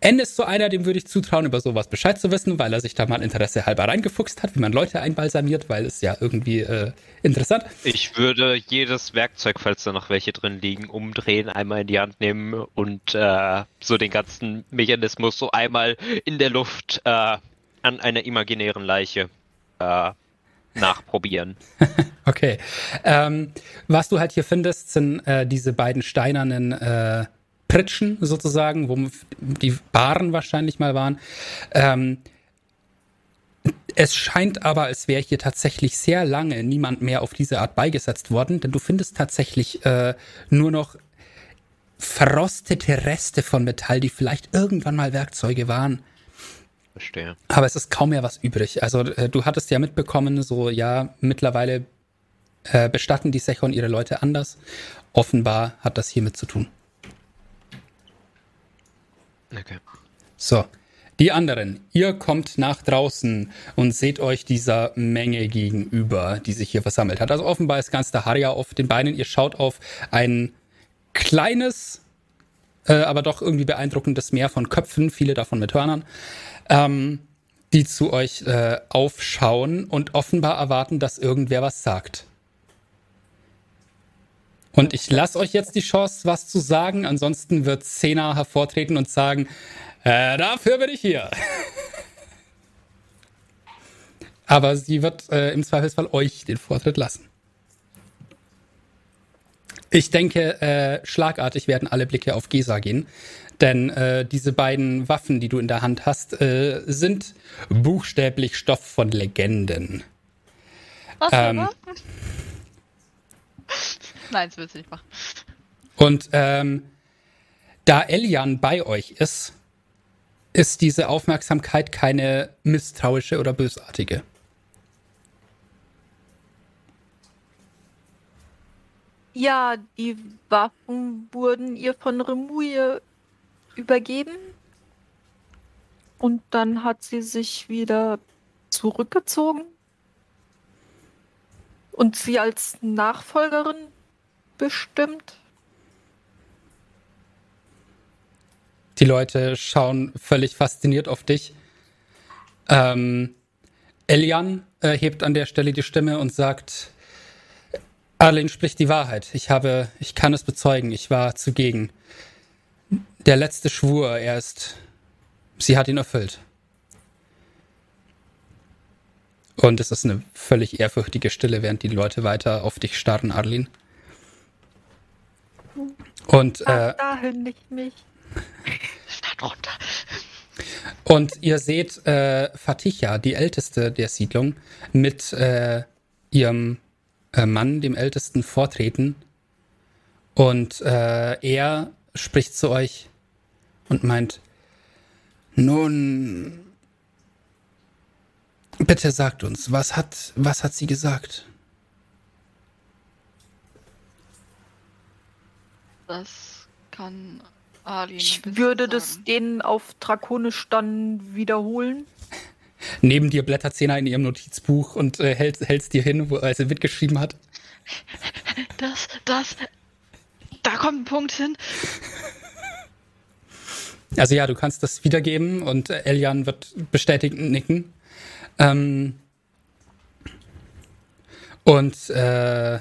N 0.00 0.18
ist 0.18 0.36
so 0.36 0.44
einer, 0.44 0.68
dem 0.68 0.84
würde 0.84 0.98
ich 0.98 1.06
zutrauen, 1.06 1.46
über 1.46 1.60
sowas 1.60 1.88
Bescheid 1.88 2.20
zu 2.20 2.30
wissen, 2.30 2.58
weil 2.58 2.72
er 2.72 2.80
sich 2.80 2.94
da 2.94 3.06
mal 3.06 3.22
Interesse 3.22 3.66
halber 3.66 3.84
reingefuchst 3.84 4.42
hat, 4.42 4.54
wie 4.56 4.60
man 4.60 4.72
Leute 4.72 5.00
einbalsamiert, 5.00 5.68
weil 5.68 5.86
es 5.86 6.00
ja 6.00 6.16
irgendwie 6.20 6.60
äh, 6.60 6.92
interessant. 7.22 7.64
Ich 7.84 8.16
würde 8.16 8.54
jedes 8.54 9.14
Werkzeug, 9.14 9.60
falls 9.60 9.84
da 9.84 9.92
noch 9.92 10.10
welche 10.10 10.32
drin 10.32 10.60
liegen, 10.60 10.88
umdrehen, 10.88 11.48
einmal 11.48 11.82
in 11.82 11.86
die 11.86 12.00
Hand 12.00 12.20
nehmen 12.20 12.54
und 12.54 13.14
äh, 13.14 13.62
so 13.80 13.96
den 13.96 14.10
ganzen 14.10 14.64
Mechanismus 14.70 15.38
so 15.38 15.50
einmal 15.50 15.96
in 16.24 16.38
der 16.38 16.50
Luft 16.50 17.00
äh, 17.04 17.10
an 17.10 18.00
einer 18.00 18.24
imaginären 18.24 18.84
Leiche 18.84 19.28
äh, 19.78 20.10
nachprobieren. 20.74 21.56
Okay. 22.24 22.58
Ähm, 23.02 23.50
was 23.88 24.08
du 24.08 24.20
halt 24.20 24.30
hier 24.30 24.44
findest, 24.44 24.92
sind 24.92 25.26
äh, 25.26 25.44
diese 25.44 25.72
beiden 25.72 26.02
steinernen 26.02 26.70
äh, 26.70 27.24
Pritschen 27.72 28.18
sozusagen, 28.20 28.88
wo 28.88 29.10
die 29.38 29.76
Baren 29.92 30.32
wahrscheinlich 30.32 30.78
mal 30.78 30.94
waren. 30.94 31.18
Ähm, 31.72 32.18
Es 33.94 34.14
scheint 34.16 34.64
aber, 34.64 34.84
als 34.84 35.06
wäre 35.06 35.22
hier 35.22 35.38
tatsächlich 35.38 35.96
sehr 35.96 36.24
lange 36.24 36.62
niemand 36.64 37.02
mehr 37.02 37.22
auf 37.22 37.34
diese 37.34 37.60
Art 37.60 37.74
beigesetzt 37.74 38.30
worden, 38.30 38.58
denn 38.60 38.72
du 38.72 38.78
findest 38.78 39.16
tatsächlich 39.16 39.84
äh, 39.84 40.14
nur 40.50 40.70
noch 40.70 40.96
verrostete 41.98 43.04
Reste 43.04 43.42
von 43.42 43.62
Metall, 43.64 44.00
die 44.00 44.08
vielleicht 44.08 44.48
irgendwann 44.52 44.96
mal 44.96 45.12
Werkzeuge 45.12 45.68
waren. 45.68 46.02
Verstehe. 46.92 47.36
Aber 47.48 47.66
es 47.66 47.76
ist 47.76 47.90
kaum 47.90 48.08
mehr 48.10 48.22
was 48.22 48.38
übrig. 48.38 48.82
Also 48.82 49.00
äh, 49.00 49.28
du 49.28 49.44
hattest 49.44 49.70
ja 49.70 49.78
mitbekommen, 49.78 50.42
so 50.42 50.68
ja, 50.70 51.14
mittlerweile 51.20 51.84
äh, 52.64 52.88
bestatten 52.88 53.30
die 53.30 53.38
Sechon 53.38 53.72
ihre 53.72 53.88
Leute 53.88 54.22
anders. 54.22 54.58
Offenbar 55.12 55.74
hat 55.80 55.96
das 55.96 56.08
hiermit 56.08 56.36
zu 56.36 56.46
tun. 56.46 56.66
Okay. 59.52 59.78
So, 60.36 60.64
die 61.20 61.30
anderen, 61.30 61.80
ihr 61.92 62.14
kommt 62.14 62.58
nach 62.58 62.82
draußen 62.82 63.52
und 63.76 63.94
seht 63.94 64.18
euch 64.18 64.44
dieser 64.44 64.92
Menge 64.96 65.46
gegenüber, 65.48 66.40
die 66.44 66.52
sich 66.52 66.70
hier 66.70 66.82
versammelt 66.82 67.20
hat. 67.20 67.30
Also 67.30 67.44
offenbar 67.44 67.78
ist 67.78 67.90
ganz 67.90 68.10
der 68.10 68.24
Harja 68.24 68.50
auf 68.50 68.74
den 68.74 68.88
Beinen. 68.88 69.14
Ihr 69.14 69.24
schaut 69.24 69.56
auf 69.56 69.78
ein 70.10 70.52
kleines, 71.12 72.00
äh, 72.86 72.94
aber 72.94 73.22
doch 73.22 73.42
irgendwie 73.42 73.66
beeindruckendes 73.66 74.32
Meer 74.32 74.48
von 74.48 74.68
Köpfen, 74.68 75.10
viele 75.10 75.34
davon 75.34 75.58
mit 75.58 75.74
Hörnern, 75.74 76.04
ähm, 76.70 77.20
die 77.72 77.84
zu 77.84 78.12
euch 78.12 78.42
äh, 78.42 78.78
aufschauen 78.88 79.84
und 79.84 80.14
offenbar 80.14 80.58
erwarten, 80.58 80.98
dass 80.98 81.18
irgendwer 81.18 81.62
was 81.62 81.82
sagt. 81.82 82.24
Und 84.74 84.94
ich 84.94 85.10
lasse 85.10 85.38
euch 85.38 85.52
jetzt 85.52 85.74
die 85.74 85.80
Chance, 85.80 86.20
was 86.24 86.48
zu 86.48 86.58
sagen. 86.58 87.04
Ansonsten 87.04 87.66
wird 87.66 87.84
Sena 87.84 88.34
hervortreten 88.34 88.96
und 88.96 89.08
sagen, 89.08 89.48
äh, 90.04 90.36
dafür 90.38 90.78
bin 90.78 90.90
ich 90.90 91.00
hier. 91.00 91.30
Aber 94.46 94.76
sie 94.76 95.02
wird 95.02 95.30
äh, 95.30 95.52
im 95.52 95.62
Zweifelsfall 95.62 96.08
euch 96.12 96.44
den 96.44 96.56
Vortritt 96.56 96.96
lassen. 96.96 97.28
Ich 99.90 100.10
denke, 100.10 100.60
äh, 100.62 101.00
schlagartig 101.06 101.68
werden 101.68 101.86
alle 101.86 102.06
Blicke 102.06 102.34
auf 102.34 102.48
Gesa 102.48 102.78
gehen. 102.78 103.06
Denn 103.60 103.90
äh, 103.90 104.24
diese 104.24 104.52
beiden 104.52 105.08
Waffen, 105.08 105.38
die 105.38 105.48
du 105.48 105.58
in 105.58 105.68
der 105.68 105.82
Hand 105.82 106.06
hast, 106.06 106.40
äh, 106.40 106.80
sind 106.86 107.34
buchstäblich 107.68 108.56
Stoff 108.56 108.80
von 108.80 109.10
Legenden. 109.10 110.02
Was 111.18 111.30
Ähm. 111.32 111.68
Nein, 114.32 114.48
das 114.48 114.56
willst 114.56 114.74
du 114.74 114.78
nicht 114.78 114.90
machen. 114.90 115.06
Und 115.96 116.30
ähm, 116.32 116.90
da 117.84 118.02
Elian 118.02 118.60
bei 118.60 118.84
euch 118.84 119.12
ist, 119.12 119.52
ist 120.52 120.80
diese 120.80 121.08
Aufmerksamkeit 121.08 121.92
keine 121.92 122.50
misstrauische 122.62 123.38
oder 123.38 123.52
bösartige. 123.52 124.22
Ja, 129.34 129.76
die 129.96 130.16
Waffen 130.48 131.28
wurden 131.32 131.76
ihr 131.76 131.94
von 131.94 132.20
Remuye 132.20 133.00
übergeben. 133.76 134.36
Und 136.18 136.42
dann 136.50 136.84
hat 136.84 137.02
sie 137.02 137.22
sich 137.22 137.68
wieder 137.68 138.18
zurückgezogen. 138.68 139.62
Und 141.92 142.16
sie 142.16 142.38
als 142.38 142.78
Nachfolgerin 142.82 143.76
bestimmt. 144.62 145.34
Die 149.00 149.04
Leute 149.04 149.56
schauen 149.56 150.12
völlig 150.16 150.54
fasziniert 150.54 151.08
auf 151.08 151.24
dich. 151.24 151.52
Ähm, 152.68 153.34
Elian 154.06 154.64
äh, 154.80 154.96
hebt 154.96 155.24
an 155.24 155.34
der 155.34 155.46
Stelle 155.46 155.72
die 155.72 155.82
Stimme 155.82 156.20
und 156.20 156.32
sagt, 156.32 156.92
Arlen 158.18 158.48
spricht 158.48 158.78
die 158.78 158.88
Wahrheit. 158.88 159.30
Ich 159.32 159.50
habe, 159.50 159.88
ich 159.98 160.14
kann 160.14 160.32
es 160.32 160.44
bezeugen. 160.44 160.92
Ich 160.92 161.10
war 161.10 161.34
zugegen. 161.34 161.90
Der 163.26 163.34
letzte 163.34 163.68
Schwur, 163.68 164.16
er 164.16 164.38
ist, 164.38 164.76
sie 165.58 165.76
hat 165.76 165.88
ihn 165.88 165.96
erfüllt. 165.96 166.38
Und 169.56 169.80
es 169.80 169.90
ist 169.90 170.04
eine 170.04 170.22
völlig 170.34 170.78
ehrfürchtige 170.78 171.30
Stille, 171.30 171.62
während 171.62 171.82
die 171.82 171.88
Leute 171.88 172.22
weiter 172.22 172.62
auf 172.62 172.78
dich 172.78 172.96
starren, 172.96 173.32
Arlin. 173.32 173.68
Und 176.26 176.66
Ach, 176.66 176.90
äh, 176.90 176.94
dahin 176.96 177.42
nicht 177.42 177.70
mich. 177.70 177.94
Runter. 179.40 179.70
Und 181.04 181.32
ihr 181.40 181.58
seht 181.58 182.06
äh, 182.06 182.50
Faticha, 182.56 183.18
die 183.18 183.34
älteste 183.34 183.90
der 183.90 184.08
Siedlung, 184.08 184.54
mit 184.92 185.32
äh, 185.32 185.82
ihrem 186.30 186.78
äh, 187.32 187.46
Mann, 187.46 187.80
dem 187.80 187.96
ältesten, 187.96 188.42
vortreten. 188.42 189.16
Und 190.34 190.80
äh, 190.80 191.38
er 191.40 191.90
spricht 192.14 192.56
zu 192.56 192.70
euch 192.70 193.08
und 193.88 194.04
meint, 194.04 194.40
nun, 195.54 196.60
bitte 198.78 199.10
sagt 199.10 199.44
uns, 199.44 199.70
was 199.70 199.96
hat, 199.96 200.32
was 200.36 200.64
hat 200.64 200.72
sie 200.74 200.86
gesagt? 200.86 201.46
Das 206.12 206.68
kann 206.90 207.40
Alien. 207.84 208.18
Ich 208.18 208.42
würde 208.44 208.86
das 208.86 209.14
sagen. 209.14 209.24
denen 209.24 209.62
auf 209.62 209.94
Drakonisch 209.98 210.66
dann 210.68 211.34
wiederholen. 211.34 212.04
Neben 213.00 213.30
dir 213.30 213.42
blättert 213.42 213.74
Zena 213.74 213.96
in 213.96 214.06
ihrem 214.06 214.20
Notizbuch 214.20 214.94
und 214.94 215.20
äh, 215.20 215.34
hält 215.34 215.62
es 215.62 215.88
dir 215.88 216.02
hin, 216.02 216.28
wo 216.28 216.36
er 216.36 216.54
sie 216.54 216.66
mitgeschrieben 216.66 217.18
hat. 217.18 217.34
Das, 218.76 219.08
das. 219.24 219.56
Da 220.62 220.76
kommt 220.76 221.00
ein 221.00 221.04
Punkt 221.06 221.32
hin. 221.32 221.56
Also 224.18 224.34
ja, 224.34 224.46
du 224.46 224.54
kannst 224.54 224.82
das 224.82 225.04
wiedergeben 225.04 225.62
und 225.62 225.88
Elian 225.88 226.44
wird 226.44 226.74
bestätigend 226.90 227.50
nicken. 227.50 227.90
Ähm, 228.58 229.18
und 231.64 232.10
äh, 232.10 232.80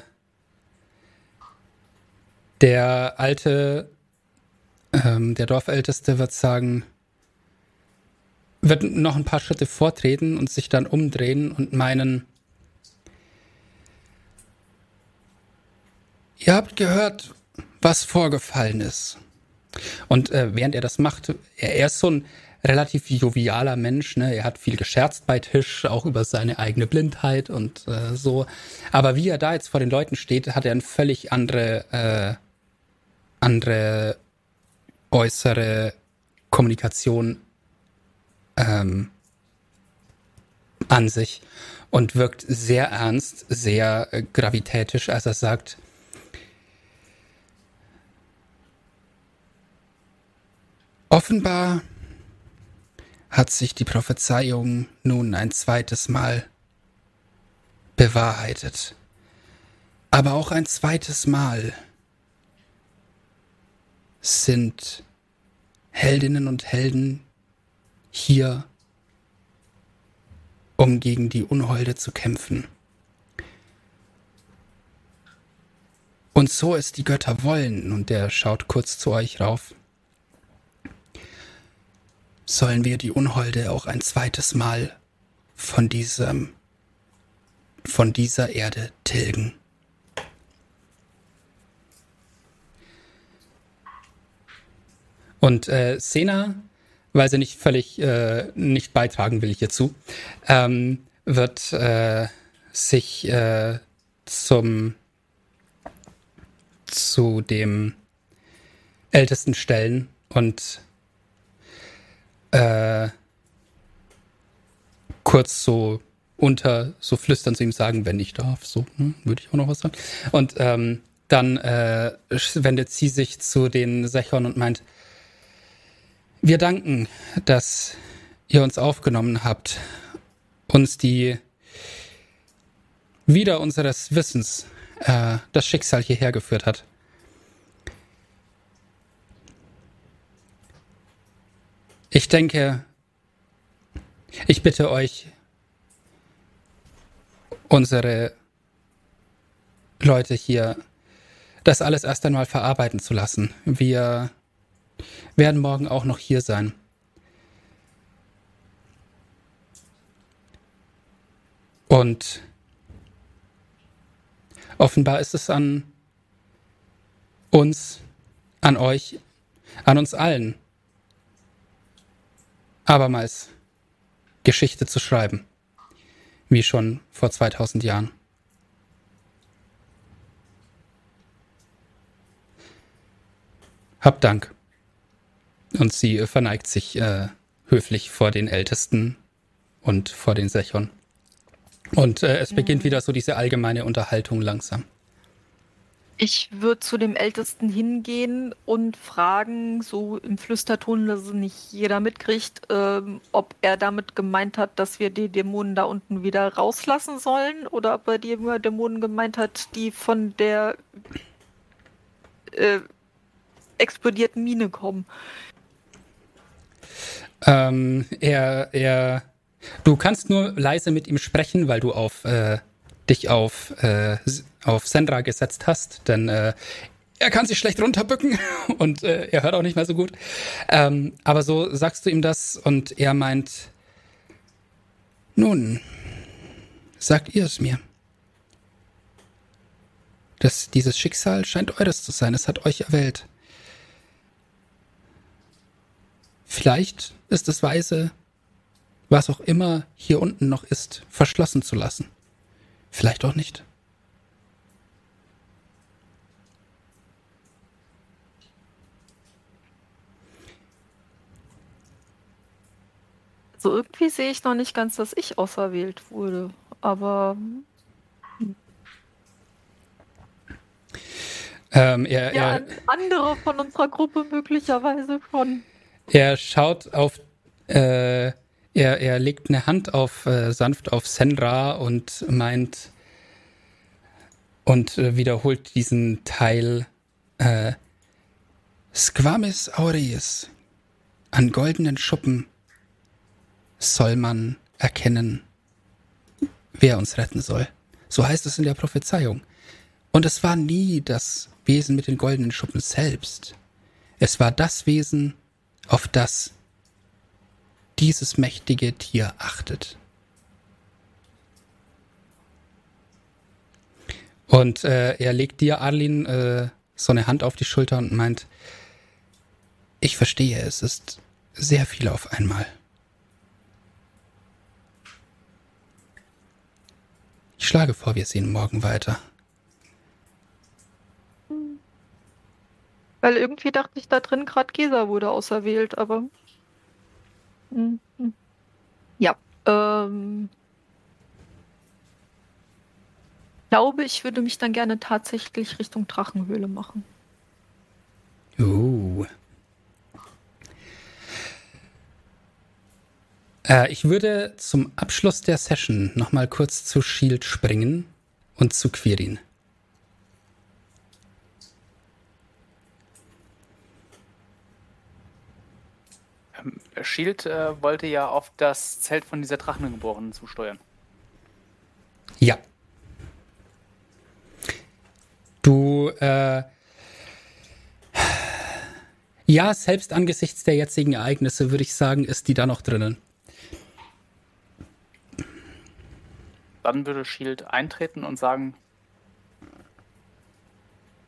der 2.62 3.20
alte, 3.20 3.90
ähm, 4.94 5.36
der 5.36 5.46
Dorfälteste 5.46 6.20
wird 6.20 6.32
sagen, 6.32 6.84
wird 8.62 8.84
noch 8.84 9.16
ein 9.16 9.26
paar 9.26 9.40
Schritte 9.40 9.66
vortreten 9.66 10.38
und 10.38 10.50
sich 10.50 10.70
dann 10.70 10.86
umdrehen 10.86 11.52
und 11.52 11.74
meinen, 11.74 12.26
ihr 16.38 16.54
habt 16.54 16.76
gehört, 16.76 17.34
was 17.82 18.04
vorgefallen 18.04 18.82
ist. 18.82 19.18
Und 20.08 20.32
äh, 20.32 20.56
während 20.56 20.76
er 20.76 20.82
das 20.82 21.00
macht, 21.00 21.30
er, 21.58 21.76
er 21.76 21.88
ist 21.88 22.00
so 22.00 22.12
ein 22.12 22.26
relativ 22.64 23.10
jovialer 23.10 23.76
Mensch, 23.76 24.18
ne? 24.18 24.36
Er 24.36 24.44
hat 24.44 24.58
viel 24.58 24.76
gescherzt 24.76 25.26
bei 25.26 25.40
Tisch, 25.40 25.86
auch 25.86 26.06
über 26.06 26.24
seine 26.24 26.60
eigene 26.60 26.88
Blindheit 26.88 27.50
und 27.50 27.88
äh, 27.88 28.16
so. 28.16 28.46
Aber 28.92 29.16
wie 29.16 29.30
er 29.30 29.38
da 29.38 29.54
jetzt 29.54 29.70
vor 29.70 29.80
den 29.80 29.90
Leuten 29.90 30.16
steht, 30.16 30.48
hat 30.48 30.66
er 30.66 30.72
eine 30.72 30.82
völlig 30.82 31.32
andere, 31.32 31.86
äh, 31.92 32.51
andere 33.42 34.18
äußere 35.12 35.94
Kommunikation 36.50 37.42
ähm, 38.56 39.12
an 40.88 41.10
sich 41.10 41.42
und 41.90 42.16
wirkt 42.16 42.46
sehr 42.48 42.86
ernst, 42.86 43.46
sehr 43.50 44.08
äh, 44.12 44.24
gravitätisch, 44.24 45.10
als 45.10 45.26
er 45.26 45.34
sagt, 45.34 45.78
Offenbar 51.10 51.82
hat 53.30 53.50
sich 53.50 53.76
die 53.76 53.84
Prophezeiung 53.84 54.88
nun 55.04 55.36
ein 55.36 55.52
zweites 55.52 56.08
Mal 56.08 56.46
bewahrheitet. 57.98 58.96
Aber 60.10 60.32
auch 60.32 60.52
ein 60.52 60.66
zweites 60.66 61.28
Mal 61.28 61.74
sind 64.22 65.04
Heldinnen 65.90 66.48
und 66.48 66.66
Helden 66.66 67.22
hier, 68.12 68.66
um 70.78 71.00
gegen 71.00 71.30
die 71.30 71.44
Unholde 71.44 71.96
zu 71.96 72.12
kämpfen. 72.12 72.68
Und 76.34 76.50
so 76.50 76.76
es 76.76 76.92
die 76.92 77.04
Götter 77.04 77.44
wollen, 77.44 77.92
und 77.92 78.10
er 78.10 78.30
schaut 78.30 78.68
kurz 78.68 78.98
zu 78.98 79.12
euch 79.12 79.40
rauf, 79.40 79.76
sollen 82.46 82.84
wir 82.84 82.98
die 82.98 83.12
Unholde 83.12 83.72
auch 83.72 83.86
ein 83.86 84.02
zweites 84.02 84.54
Mal 84.56 84.98
von 85.56 85.90
diesem, 85.90 86.54
von 87.86 88.14
dieser 88.14 88.50
Erde 88.50 88.92
tilgen. 89.04 89.54
Und 95.42 95.68
äh, 95.68 96.00
Sena 96.00 96.56
weil 97.14 97.30
sie 97.30 97.38
nicht 97.38 97.60
völlig 97.60 98.00
äh, 98.00 98.48
nicht 98.56 98.94
beitragen 98.94 99.42
will 99.42 99.54
hierzu, 99.54 99.94
ähm, 100.48 101.00
wird 101.26 101.74
äh, 101.74 102.28
sich 102.72 103.28
äh, 103.28 103.80
zum 104.26 104.96
zu 106.86 107.42
dem 107.42 107.94
Ältesten 109.12 109.54
stellen 109.54 110.10
und 110.30 110.82
äh, 112.52 113.10
kurz 115.24 115.64
so 115.64 116.02
unter, 116.38 116.94
so 117.00 117.16
flüstern 117.18 117.56
zu 117.56 117.64
ihm 117.64 117.72
sagen, 117.72 118.06
wenn 118.06 118.20
ich 118.20 118.34
darf, 118.34 118.66
so, 118.66 118.86
hm, 118.98 119.16
würde 119.24 119.42
ich 119.42 119.50
auch 119.50 119.54
noch 119.54 119.68
was 119.68 119.80
sagen. 119.80 119.96
Und 120.32 120.56
ähm, 120.58 121.02
dann 121.28 121.58
äh, 121.58 122.14
wendet 122.56 122.90
sie 122.90 123.08
sich 123.08 123.40
zu 123.40 123.70
den 123.70 124.08
Sechern 124.08 124.46
und 124.46 124.58
meint, 124.58 124.84
wir 126.42 126.58
danken, 126.58 127.08
dass 127.46 127.96
ihr 128.48 128.64
uns 128.64 128.78
aufgenommen 128.78 129.44
habt, 129.44 129.80
uns 130.68 130.98
die 130.98 131.38
wieder 133.26 133.60
unseres 133.60 134.14
Wissens 134.14 134.66
äh, 135.02 135.38
das 135.52 135.66
Schicksal 135.66 136.04
hierher 136.04 136.32
geführt 136.32 136.66
hat. 136.66 136.84
Ich 142.10 142.28
denke, 142.28 142.84
ich 144.48 144.64
bitte 144.64 144.92
euch, 144.92 145.28
unsere 147.70 148.34
Leute 150.02 150.34
hier 150.34 150.76
das 151.64 151.82
alles 151.82 152.04
erst 152.04 152.26
einmal 152.26 152.46
verarbeiten 152.46 153.00
zu 153.00 153.14
lassen. 153.14 153.54
Wir 153.64 154.32
werden 155.36 155.62
morgen 155.62 155.88
auch 155.88 156.06
noch 156.06 156.18
hier 156.18 156.42
sein. 156.42 156.74
Und 161.88 162.42
offenbar 164.78 165.20
ist 165.20 165.34
es 165.34 165.50
an 165.50 165.84
uns, 167.50 168.00
an 168.62 168.78
euch, 168.78 169.20
an 169.84 169.98
uns 169.98 170.14
allen, 170.14 170.56
abermals 172.86 173.50
Geschichte 174.44 174.86
zu 174.86 175.00
schreiben, 175.00 175.46
wie 176.50 176.64
schon 176.64 177.02
vor 177.12 177.30
2000 177.30 177.84
Jahren. 177.84 178.12
Hab 184.00 184.20
Dank. 184.22 184.56
Und 185.78 185.94
sie 185.94 186.26
verneigt 186.28 186.68
sich 186.68 186.98
äh, 186.98 187.28
höflich 187.68 188.12
vor 188.12 188.32
den 188.32 188.48
Ältesten 188.48 189.18
und 189.82 190.10
vor 190.10 190.36
den 190.36 190.50
Sechern. 190.50 190.90
Und 191.96 192.24
äh, 192.24 192.40
es 192.40 192.54
beginnt 192.54 192.84
wieder 192.84 193.02
so 193.02 193.12
diese 193.12 193.36
allgemeine 193.36 193.86
Unterhaltung 193.86 194.42
langsam. 194.42 194.86
Ich 196.24 196.50
würde 196.52 196.80
zu 196.80 197.00
dem 197.00 197.16
Ältesten 197.16 197.68
hingehen 197.68 198.54
und 198.66 198.96
fragen, 198.96 199.82
so 199.82 200.18
im 200.18 200.38
Flüsterton, 200.38 201.08
dass 201.08 201.22
es 201.22 201.34
nicht 201.34 201.72
jeder 201.72 202.00
mitkriegt, 202.00 202.62
ähm, 202.70 203.22
ob 203.32 203.56
er 203.64 203.76
damit 203.76 204.16
gemeint 204.16 204.60
hat, 204.60 204.78
dass 204.78 205.00
wir 205.00 205.10
die 205.10 205.30
Dämonen 205.30 205.74
da 205.74 205.86
unten 205.86 206.22
wieder 206.22 206.54
rauslassen 206.54 207.18
sollen 207.18 207.66
oder 207.66 207.96
ob 207.96 208.08
er 208.08 208.20
die 208.20 208.38
Dämonen 208.38 209.02
gemeint 209.02 209.40
hat, 209.40 209.74
die 209.74 209.90
von 209.90 210.36
der 210.38 210.78
äh, 212.52 212.82
explodierten 213.80 214.44
Mine 214.44 214.70
kommen. 214.70 215.08
Ähm, 217.46 218.06
er, 218.20 218.70
er, 218.74 219.24
du 219.84 219.96
kannst 219.96 220.30
nur 220.30 220.52
leise 220.52 220.92
mit 220.92 221.08
ihm 221.08 221.18
sprechen, 221.18 221.68
weil 221.68 221.80
du 221.80 221.92
auf 221.92 222.24
äh, 222.26 222.60
dich 223.10 223.30
auf 223.30 223.72
äh, 223.84 224.18
auf 224.64 224.88
Sandra 224.88 225.22
gesetzt 225.22 225.68
hast, 225.68 226.08
denn 226.08 226.30
äh, 226.30 226.54
er 227.20 227.30
kann 227.30 227.46
sich 227.46 227.60
schlecht 227.60 227.80
runterbücken 227.82 228.38
und 228.78 229.04
äh, 229.04 229.28
er 229.28 229.44
hört 229.44 229.54
auch 229.54 229.62
nicht 229.62 229.76
mehr 229.76 229.86
so 229.86 229.96
gut. 229.96 230.12
Ähm, 230.70 231.14
aber 231.24 231.44
so 231.44 231.74
sagst 231.76 232.06
du 232.06 232.10
ihm 232.10 232.22
das 232.22 232.58
und 232.58 233.00
er 233.00 233.14
meint, 233.14 233.70
nun, 235.36 235.80
sagt 237.00 237.34
ihr 237.34 237.46
es 237.46 237.60
mir. 237.60 237.80
Das, 240.40 240.72
dieses 240.72 240.98
Schicksal 240.98 241.46
scheint 241.46 241.80
eures 241.80 242.04
zu 242.04 242.12
sein, 242.12 242.34
es 242.34 242.48
hat 242.48 242.66
euch 242.66 242.82
erwählt. 242.82 243.28
Vielleicht 246.46 247.14
ist 247.32 247.48
es 247.48 247.64
weise, 247.64 248.12
was 249.10 249.30
auch 249.30 249.40
immer 249.40 249.86
hier 249.96 250.22
unten 250.22 250.50
noch 250.50 250.64
ist, 250.64 251.04
verschlossen 251.10 251.62
zu 251.62 251.76
lassen. 251.76 252.10
Vielleicht 252.92 253.26
auch 253.26 253.36
nicht. 253.36 253.64
So 263.58 263.76
irgendwie 263.76 264.10
sehe 264.10 264.32
ich 264.32 264.44
noch 264.44 264.56
nicht 264.56 264.74
ganz, 264.74 264.96
dass 264.96 265.14
ich 265.16 265.38
auserwählt 265.38 266.10
wurde. 266.10 266.50
Aber. 266.82 267.38
Ähm, 271.74 272.06
er, 272.06 272.34
ja, 272.34 272.58
er, 272.58 272.66
andere 272.88 273.36
von 273.38 273.60
unserer 273.60 273.88
Gruppe 273.88 274.26
möglicherweise 274.30 275.22
schon. 275.30 275.64
Er 276.12 276.36
schaut 276.36 276.94
auf. 276.94 277.22
Äh, 277.68 278.34
er, 278.74 279.02
er 279.02 279.20
legt 279.20 279.50
eine 279.50 279.66
Hand 279.66 279.94
auf 279.94 280.26
äh, 280.26 280.52
sanft 280.54 280.92
auf 280.92 281.08
Senra 281.08 281.72
und 281.72 282.26
meint 282.30 282.92
und 284.66 284.98
äh, 284.98 285.16
wiederholt 285.16 285.76
diesen 285.76 286.24
Teil 286.24 286.86
äh, 287.38 287.74
Squamis 288.94 289.70
aureis 289.70 290.50
an 291.32 291.52
goldenen 291.52 291.98
Schuppen 291.98 292.46
soll 293.80 294.18
man 294.18 294.58
erkennen, 294.78 295.44
wer 296.74 296.98
uns 296.98 297.18
retten 297.18 297.42
soll. 297.42 297.68
So 298.10 298.28
heißt 298.28 298.46
es 298.46 298.58
in 298.58 298.66
der 298.66 298.74
Prophezeiung. 298.74 299.42
Und 300.12 300.26
es 300.26 300.44
war 300.44 300.58
nie 300.58 301.02
das 301.02 301.50
Wesen 301.66 301.96
mit 301.96 302.08
den 302.08 302.18
goldenen 302.18 302.52
Schuppen 302.52 302.82
selbst. 302.82 303.56
Es 304.20 304.42
war 304.42 304.52
das 304.52 304.86
Wesen, 304.86 305.36
auf 305.92 306.08
das 306.08 306.54
dieses 308.00 308.38
mächtige 308.38 308.94
Tier 308.94 309.34
achtet. 309.38 309.98
Und 314.48 314.86
äh, 314.86 315.16
er 315.18 315.34
legt 315.34 315.60
dir, 315.60 315.82
Arlin, 315.82 316.26
äh, 316.26 316.70
so 316.96 317.12
eine 317.12 317.28
Hand 317.28 317.44
auf 317.44 317.58
die 317.58 317.66
Schulter 317.66 317.98
und 317.98 318.14
meint, 318.14 318.48
ich 320.00 320.16
verstehe, 320.16 320.60
es 320.60 320.82
ist 320.82 321.20
sehr 321.54 321.86
viel 321.86 322.08
auf 322.08 322.32
einmal. 322.32 322.66
Ich 327.58 327.68
schlage 327.68 327.94
vor, 327.94 328.16
wir 328.16 328.26
sehen 328.26 328.52
morgen 328.52 328.82
weiter. 328.82 329.20
Weil 333.22 333.38
irgendwie 333.38 333.72
dachte 333.72 334.00
ich 334.00 334.08
da 334.08 334.20
drin, 334.20 334.46
gerade 334.46 334.74
Gesa 334.74 335.08
wurde 335.08 335.30
auserwählt, 335.30 335.98
aber. 335.98 336.24
Mhm. 337.70 338.00
Ja. 339.20 339.36
Ähm. 339.66 340.50
Ich 343.64 343.70
glaube, 343.70 344.04
ich 344.04 344.24
würde 344.26 344.42
mich 344.42 344.58
dann 344.58 344.74
gerne 344.74 345.00
tatsächlich 345.00 345.80
Richtung 345.80 346.06
Drachenhöhle 346.06 346.68
machen. 346.68 347.06
Uh. 348.60 349.26
Äh, 353.68 353.92
ich 353.92 354.04
würde 354.04 354.56
zum 354.58 354.92
Abschluss 354.98 355.42
der 355.42 355.58
Session 355.58 356.12
nochmal 356.16 356.48
kurz 356.48 356.84
zu 356.84 357.02
Shield 357.02 357.46
springen 357.46 358.06
und 358.56 358.74
zu 358.74 358.90
Quirin. 358.90 359.40
Shield 367.02 367.46
äh, 367.46 367.82
wollte 367.82 368.08
ja 368.08 368.28
auf 368.28 368.52
das 368.58 369.02
Zelt 369.02 369.26
von 369.26 369.42
dieser 369.42 369.58
Drachengeborenen 369.58 370.34
zusteuern. 370.34 370.80
Ja. 372.40 372.58
Du, 375.62 376.10
äh, 376.20 376.64
ja, 379.46 379.74
selbst 379.74 380.14
angesichts 380.14 380.64
der 380.64 380.76
jetzigen 380.76 381.14
Ereignisse 381.14 381.72
würde 381.72 381.84
ich 381.84 381.94
sagen, 381.94 382.24
ist 382.24 382.48
die 382.48 382.54
da 382.54 382.66
noch 382.66 382.82
drinnen. 382.82 383.18
Dann 386.84 387.06
würde 387.06 387.26
Shield 387.26 387.66
eintreten 387.68 388.24
und 388.24 388.38
sagen, 388.38 388.76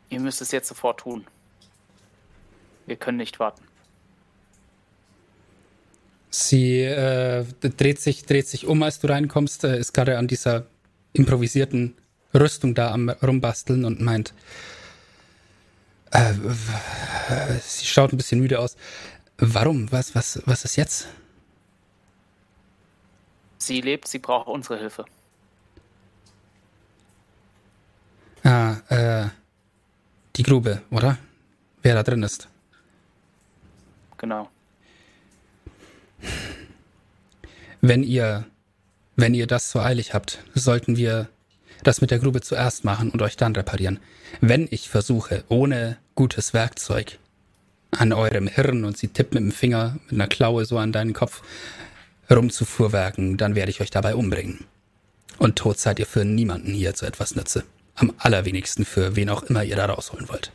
ihr 0.09 0.19
müsst 0.19 0.41
es 0.41 0.51
jetzt 0.51 0.67
sofort 0.67 1.01
tun. 1.01 1.27
Wir 2.85 2.95
können 2.95 3.17
nicht 3.17 3.39
warten. 3.39 3.63
Sie 6.35 6.81
äh, 6.81 7.45
dreht, 7.61 8.01
sich, 8.01 8.25
dreht 8.25 8.47
sich 8.47 8.65
um, 8.65 8.81
als 8.81 8.99
du 8.99 9.07
reinkommst, 9.07 9.65
äh, 9.65 9.77
ist 9.77 9.93
gerade 9.93 10.17
an 10.17 10.27
dieser 10.27 10.65
improvisierten 11.13 11.95
Rüstung 12.33 12.73
da 12.73 12.91
am 12.91 13.09
Rumbasteln 13.09 13.85
und 13.85 14.01
meint, 14.01 14.33
äh, 16.09 16.33
sie 17.61 17.85
schaut 17.85 18.13
ein 18.13 18.17
bisschen 18.17 18.39
müde 18.39 18.57
aus. 18.57 18.75
Warum? 19.37 19.91
Was, 19.91 20.15
was, 20.15 20.41
was 20.47 20.65
ist 20.65 20.75
jetzt? 20.75 21.07
Sie 23.59 23.81
lebt, 23.81 24.07
sie 24.07 24.17
braucht 24.17 24.47
unsere 24.47 24.79
Hilfe. 24.79 25.05
Ah, 28.43 28.77
äh, 28.89 29.29
die 30.35 30.41
Grube, 30.43 30.81
oder? 30.89 31.19
Wer 31.83 31.93
da 31.93 32.01
drin 32.01 32.23
ist. 32.23 32.47
Genau. 34.17 34.49
Wenn 37.81 38.03
ihr, 38.03 38.45
wenn 39.15 39.33
ihr 39.33 39.47
das 39.47 39.71
so 39.71 39.79
eilig 39.79 40.13
habt, 40.13 40.39
sollten 40.53 40.97
wir 40.97 41.27
das 41.83 42.01
mit 42.01 42.11
der 42.11 42.19
Grube 42.19 42.41
zuerst 42.41 42.85
machen 42.85 43.11
und 43.11 43.21
euch 43.21 43.37
dann 43.37 43.55
reparieren. 43.55 43.99
Wenn 44.41 44.67
ich 44.71 44.89
versuche, 44.89 45.43
ohne 45.49 45.97
gutes 46.15 46.53
Werkzeug 46.53 47.19
an 47.91 48.13
eurem 48.13 48.47
Hirn 48.47 48.85
und 48.85 48.97
sie 48.97 49.09
tippt 49.09 49.33
mit 49.33 49.43
dem 49.43 49.51
Finger, 49.51 49.97
mit 50.05 50.13
einer 50.13 50.27
Klaue 50.27 50.65
so 50.65 50.77
an 50.77 50.91
deinen 50.91 51.13
Kopf 51.13 51.43
rumzufuhrwerken, 52.31 53.37
dann 53.37 53.55
werde 53.55 53.69
ich 53.69 53.81
euch 53.81 53.91
dabei 53.91 54.15
umbringen. 54.15 54.65
Und 55.37 55.57
tot 55.57 55.79
seid 55.79 55.99
ihr 55.99 56.05
für 56.05 56.25
niemanden 56.25 56.73
hier 56.73 56.93
zu 56.93 57.05
etwas 57.05 57.35
nütze. 57.35 57.63
Am 57.95 58.13
allerwenigsten 58.17 58.85
für 58.85 59.15
wen 59.15 59.29
auch 59.29 59.43
immer 59.43 59.63
ihr 59.63 59.75
da 59.75 59.85
rausholen 59.85 60.29
wollt. 60.29 60.51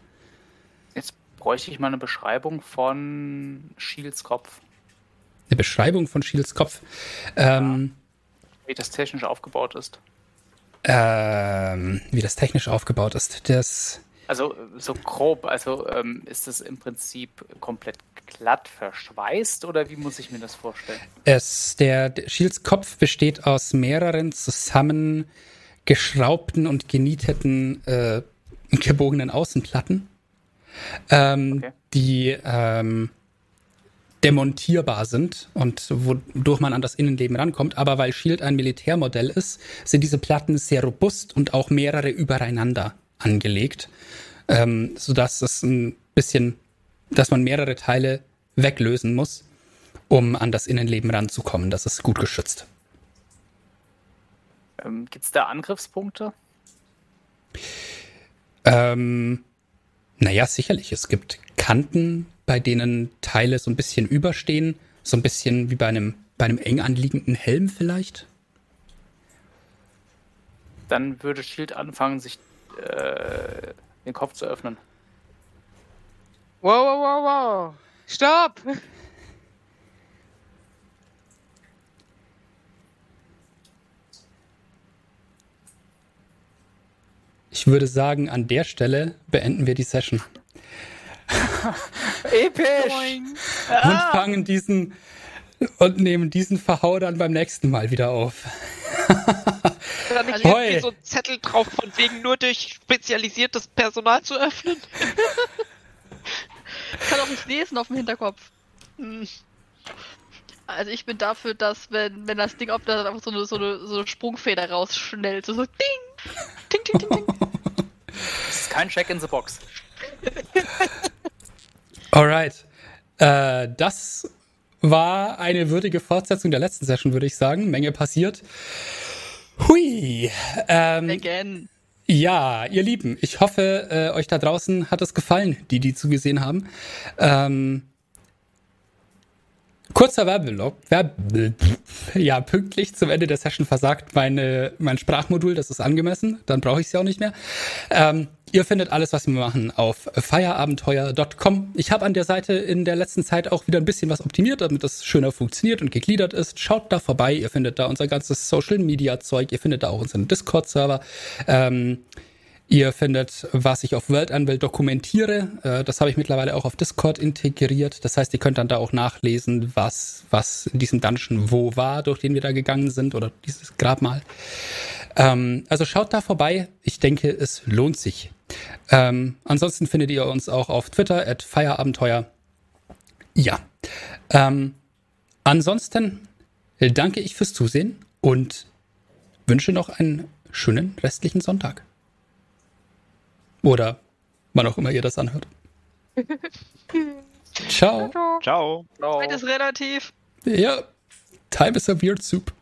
Jetzt 0.95 1.13
bräuchte 1.37 1.71
ich 1.71 1.79
mal 1.79 1.89
eine 1.89 1.99
Beschreibung 1.99 2.63
von 2.63 3.71
Shields 3.77 4.25
Kopf. 4.25 4.61
Eine 5.49 5.57
Beschreibung 5.57 6.07
von 6.09 6.23
Shields 6.23 6.55
Kopf. 6.55 6.81
Ähm, 7.37 7.93
Wie 8.67 8.75
das 8.75 8.91
technisch 8.91 9.25
aufgebaut 9.25 9.75
ist. 9.75 9.99
ähm, 10.85 12.01
wie 12.13 12.21
das 12.23 12.37
technisch 12.37 12.69
aufgebaut 12.69 13.15
ist. 13.15 13.49
Das 13.49 14.01
Also 14.29 14.55
so 14.77 14.95
grob, 14.95 15.45
also 15.47 15.89
ähm, 15.89 16.23
ist 16.27 16.47
es 16.49 16.61
im 16.61 16.77
Prinzip 16.79 17.31
komplett 17.61 17.97
glatt 18.27 18.69
verschweißt 18.69 19.65
oder 19.65 19.89
wie 19.91 19.97
muss 19.97 20.19
ich 20.19 20.31
mir 20.31 20.39
das 20.39 20.55
vorstellen? 20.55 21.01
Es, 21.25 21.77
der, 21.77 22.11
der 22.11 22.29
Shields 22.29 22.63
Kopf 22.63 22.97
besteht 22.99 23.45
aus 23.47 23.73
mehreren 23.73 24.33
zusammengeschraubten 24.33 26.67
und 26.67 26.89
genieteten, 26.89 27.83
äh, 27.87 28.21
gebogenen 28.71 29.31
Außenplatten, 29.31 30.09
ähm, 31.11 31.55
Okay. 31.59 31.73
die 31.95 32.37
ähm, 32.45 33.09
demontierbar 34.25 35.05
sind 35.05 35.49
und 35.55 35.87
wodurch 35.91 36.61
man 36.61 36.73
an 36.73 36.83
das 36.83 36.95
Innenleben 36.95 37.37
rankommt. 37.37 37.79
Aber 37.79 37.99
weil 37.99 38.13
Shield 38.13 38.43
ein 38.43 38.57
Militärmodell 38.57 39.31
ist, 39.31 39.61
sind 39.85 40.03
diese 40.03 40.19
Platten 40.19 40.59
sehr 40.59 40.83
robust 40.83 41.37
und 41.37 41.55
auch 41.55 41.71
mehrere 41.71 42.09
übereinander 42.09 42.95
angelegt, 43.19 43.89
ähm, 44.49 44.95
sodass 44.97 45.43
es 45.43 45.63
ein 45.63 45.97
bisschen, 46.15 46.59
dass 47.11 47.31
man 47.31 47.43
mehrere 47.43 47.75
Teile 47.75 48.23
weglösen 48.57 49.15
muss, 49.15 49.45
um 50.09 50.35
an 50.35 50.51
das 50.51 50.67
Innenleben 50.67 51.11
ranzukommen. 51.11 51.71
Das 51.71 51.87
ist 51.87 52.03
gut 52.03 52.19
geschützt. 52.19 52.67
Ähm, 54.85 55.07
Gibt 55.11 55.25
es 55.25 55.31
da 55.31 55.45
Angriffspunkte? 55.45 56.33
Ähm, 58.65 59.45
naja, 60.19 60.47
sicherlich. 60.47 60.93
Es 60.93 61.09
gibt 61.09 61.41
Kanten, 61.59 62.27
bei 62.47 62.59
denen 62.59 63.11
Teile 63.21 63.59
so 63.59 63.71
ein 63.71 63.77
bisschen 63.77 64.07
überstehen. 64.07 64.77
So 65.03 65.17
ein 65.17 65.23
bisschen 65.23 65.71
wie 65.71 65.77
bei 65.77 65.87
einem, 65.87 66.15
bei 66.39 66.47
einem 66.47 66.59
eng 66.59 66.81
anliegenden 66.81 67.35
Helm 67.35 67.69
vielleicht. 67.69 68.27
Dann 70.89 71.23
würde 71.23 71.43
Shield 71.43 71.75
anfangen, 71.75 72.21
sich 72.21 72.39
äh, 72.83 73.75
den 74.07 74.15
Kopf 74.15 74.33
zu 74.33 74.47
öffnen. 74.47 74.79
Wow, 76.63 76.73
wow, 76.73 76.99
wow, 76.99 77.25
wow. 77.25 77.75
Stopp! 78.07 78.63
Ich 87.51 87.67
würde 87.67 87.87
sagen, 87.87 88.31
an 88.31 88.47
der 88.47 88.65
Stelle 88.65 89.15
beenden 89.27 89.67
wir 89.67 89.75
die 89.75 89.83
Session 89.83 90.23
Episch! 92.31 92.93
und 93.85 94.01
fangen 94.13 94.45
diesen 94.45 94.95
und 95.79 95.99
nehmen 95.99 96.31
diesen 96.31 96.59
Verhau 96.59 96.99
dann 96.99 97.19
beim 97.19 97.33
nächsten 97.33 97.71
Mal 97.71 97.91
wieder 97.91 98.11
auf. 98.11 98.45
Da 100.09 100.23
nicht 100.23 100.45
irgendwie 100.45 100.81
so 100.81 100.91
ein 100.91 100.97
Zettel 101.03 101.39
drauf, 101.41 101.67
von 101.69 101.93
wegen 101.97 102.23
nur 102.23 102.37
durch 102.37 102.75
spezialisiertes 102.75 103.67
Personal 103.69 104.23
zu 104.23 104.41
öffnen. 104.41 104.77
Ich 106.93 107.09
kann 107.11 107.21
auch 107.21 107.29
nicht 107.29 107.47
lesen 107.47 107.77
auf 107.79 107.89
dem 107.89 107.97
Hinterkopf. 107.97 108.41
Hm. 108.97 109.27
Also 110.67 110.91
ich 110.91 111.07
bin 111.07 111.19
dafür, 111.19 111.55
dass 111.55 111.91
wenn, 111.91 112.27
wenn 112.27 112.37
das 112.37 112.57
Ding 112.57 112.71
auf 112.71 112.83
da 112.85 113.07
einfach 113.07 113.23
so 113.23 113.31
eine, 113.31 113.45
so 113.47 113.57
eine, 113.57 113.87
so 113.87 113.97
eine 113.97 114.07
Sprungfeder 114.07 114.71
rausschnellt, 114.71 115.47
so, 115.47 115.55
so 115.55 115.65
ding! 115.65 115.75
Ding, 116.73 116.85
ding, 116.85 116.99
ding, 116.99 117.09
ding. 117.11 117.27
Das 118.47 118.63
ist 118.63 118.71
kein 118.71 118.89
Check 118.89 119.11
in 119.11 119.21
the 119.21 119.29
Box. 119.29 119.61
Alright. 122.11 122.67
Äh, 123.19 123.69
das 123.77 124.29
war 124.81 125.39
eine 125.39 125.71
würdige 125.71 126.01
Fortsetzung 126.01 126.51
der 126.51 126.61
letzten 126.61 126.87
Session, 126.87 127.13
würde 127.13 127.27
ich 127.27 127.37
sagen. 127.37 127.71
Menge 127.71 127.93
passiert. 127.93 128.43
Hui. 129.67 130.31
Ähm, 130.69 131.11
Again. 131.11 131.69
Ja, 132.11 132.65
ihr 132.65 132.83
Lieben, 132.83 133.19
ich 133.21 133.41
hoffe, 133.41 133.89
äh, 133.91 134.17
euch 134.17 134.27
da 134.27 134.39
draußen 134.39 134.91
hat 134.91 135.03
es 135.03 135.13
gefallen, 135.13 135.59
die, 135.71 135.79
die 135.79 135.95
zugesehen 135.95 136.41
haben. 136.41 136.67
Ähm, 137.19 137.83
kurzer 139.93 140.25
Werbeblock. 140.25 140.79
Werbe 140.89 141.53
ja, 142.15 142.41
pünktlich 142.41 142.95
zum 142.95 143.11
Ende 143.11 143.27
der 143.27 143.37
Session 143.37 143.67
versagt 143.67 144.15
meine, 144.15 144.73
mein 144.79 144.97
Sprachmodul, 144.97 145.55
das 145.55 145.69
ist 145.69 145.81
angemessen, 145.81 146.41
dann 146.47 146.63
brauche 146.63 146.81
ich 146.81 146.87
es 146.87 146.93
ja 146.93 147.01
auch 147.01 147.05
nicht 147.05 147.21
mehr. 147.21 147.35
Ähm, 147.91 148.29
ihr 148.53 148.65
findet 148.65 148.91
alles, 148.91 149.13
was 149.13 149.27
wir 149.27 149.35
machen, 149.35 149.71
auf 149.75 150.09
feierabenteuer.com. 150.15 151.73
Ich 151.75 151.91
habe 151.93 152.05
an 152.05 152.15
der 152.15 152.25
Seite 152.25 152.53
in 152.55 152.85
der 152.85 152.97
letzten 152.97 153.25
Zeit 153.25 153.51
auch 153.51 153.67
wieder 153.67 153.79
ein 153.79 153.85
bisschen 153.85 154.11
was 154.11 154.21
optimiert, 154.21 154.61
damit 154.61 154.85
das 154.85 155.05
schöner 155.05 155.33
funktioniert 155.33 155.83
und 155.83 155.91
gegliedert 155.91 156.33
ist. 156.33 156.59
Schaut 156.59 156.93
da 156.93 156.99
vorbei, 156.99 157.33
ihr 157.33 157.51
findet 157.51 157.79
da 157.79 157.87
unser 157.87 158.07
ganzes 158.07 158.49
Social-Media-Zeug, 158.49 159.53
ihr 159.53 159.59
findet 159.59 159.83
da 159.83 159.89
auch 159.89 160.01
unseren 160.01 160.29
Discord-Server. 160.29 161.01
Ähm, 161.47 161.99
Ihr 162.71 162.93
findet, 162.93 163.49
was 163.53 163.83
ich 163.83 163.95
auf 163.95 164.11
World 164.11 164.31
Anvil 164.31 164.59
dokumentiere. 164.59 165.49
Äh, 165.63 165.85
das 165.85 166.03
habe 166.03 166.11
ich 166.11 166.19
mittlerweile 166.19 166.55
auch 166.55 166.67
auf 166.67 166.77
Discord 166.77 167.19
integriert. 167.19 168.05
Das 168.05 168.19
heißt, 168.19 168.35
ihr 168.35 168.39
könnt 168.39 168.59
dann 168.59 168.69
da 168.69 168.77
auch 168.77 168.93
nachlesen, 168.93 169.73
was, 169.75 170.25
was 170.31 170.67
in 170.67 170.79
diesem 170.79 171.01
Dungeon 171.01 171.51
wo 171.51 171.77
war, 171.77 172.03
durch 172.03 172.19
den 172.19 172.35
wir 172.35 172.43
da 172.43 172.53
gegangen 172.53 172.91
sind 172.91 173.15
oder 173.15 173.33
dieses 173.47 173.79
Grabmal. 173.79 174.21
Ähm, 175.17 175.65
also 175.71 175.87
schaut 175.87 176.13
da 176.13 176.21
vorbei. 176.21 176.69
Ich 176.83 177.01
denke, 177.01 177.31
es 177.31 177.63
lohnt 177.65 177.97
sich. 177.97 178.31
Ähm, 178.91 179.37
ansonsten 179.45 179.87
findet 179.87 180.11
ihr 180.11 180.27
uns 180.27 180.49
auch 180.49 180.69
auf 180.69 180.91
Twitter 180.91 181.27
at 181.27 181.43
Feierabenteuer. 181.43 182.27
Ja. 183.35 183.61
Ähm, 184.31 184.75
ansonsten 185.45 186.27
danke 186.81 187.21
ich 187.21 187.35
fürs 187.35 187.53
Zusehen 187.53 188.05
und 188.21 188.67
wünsche 189.47 189.73
noch 189.73 189.89
einen 189.89 190.29
schönen 190.51 190.97
restlichen 191.03 191.41
Sonntag. 191.41 191.83
Oder 193.63 194.01
wann 194.55 194.67
auch 194.67 194.79
immer 194.79 194.91
ihr 194.91 195.03
das 195.03 195.19
anhört. 195.19 195.47
Ciao. 197.69 198.09
Ciao. 198.43 198.85
Ciao. 198.97 199.21
Zeit 199.21 199.33
ist 199.33 199.45
relativ. 199.45 200.13
Ja, 200.45 200.83
time 201.51 201.77
is 201.77 201.89
a 201.89 202.01
weird 202.01 202.23
soup. 202.23 202.53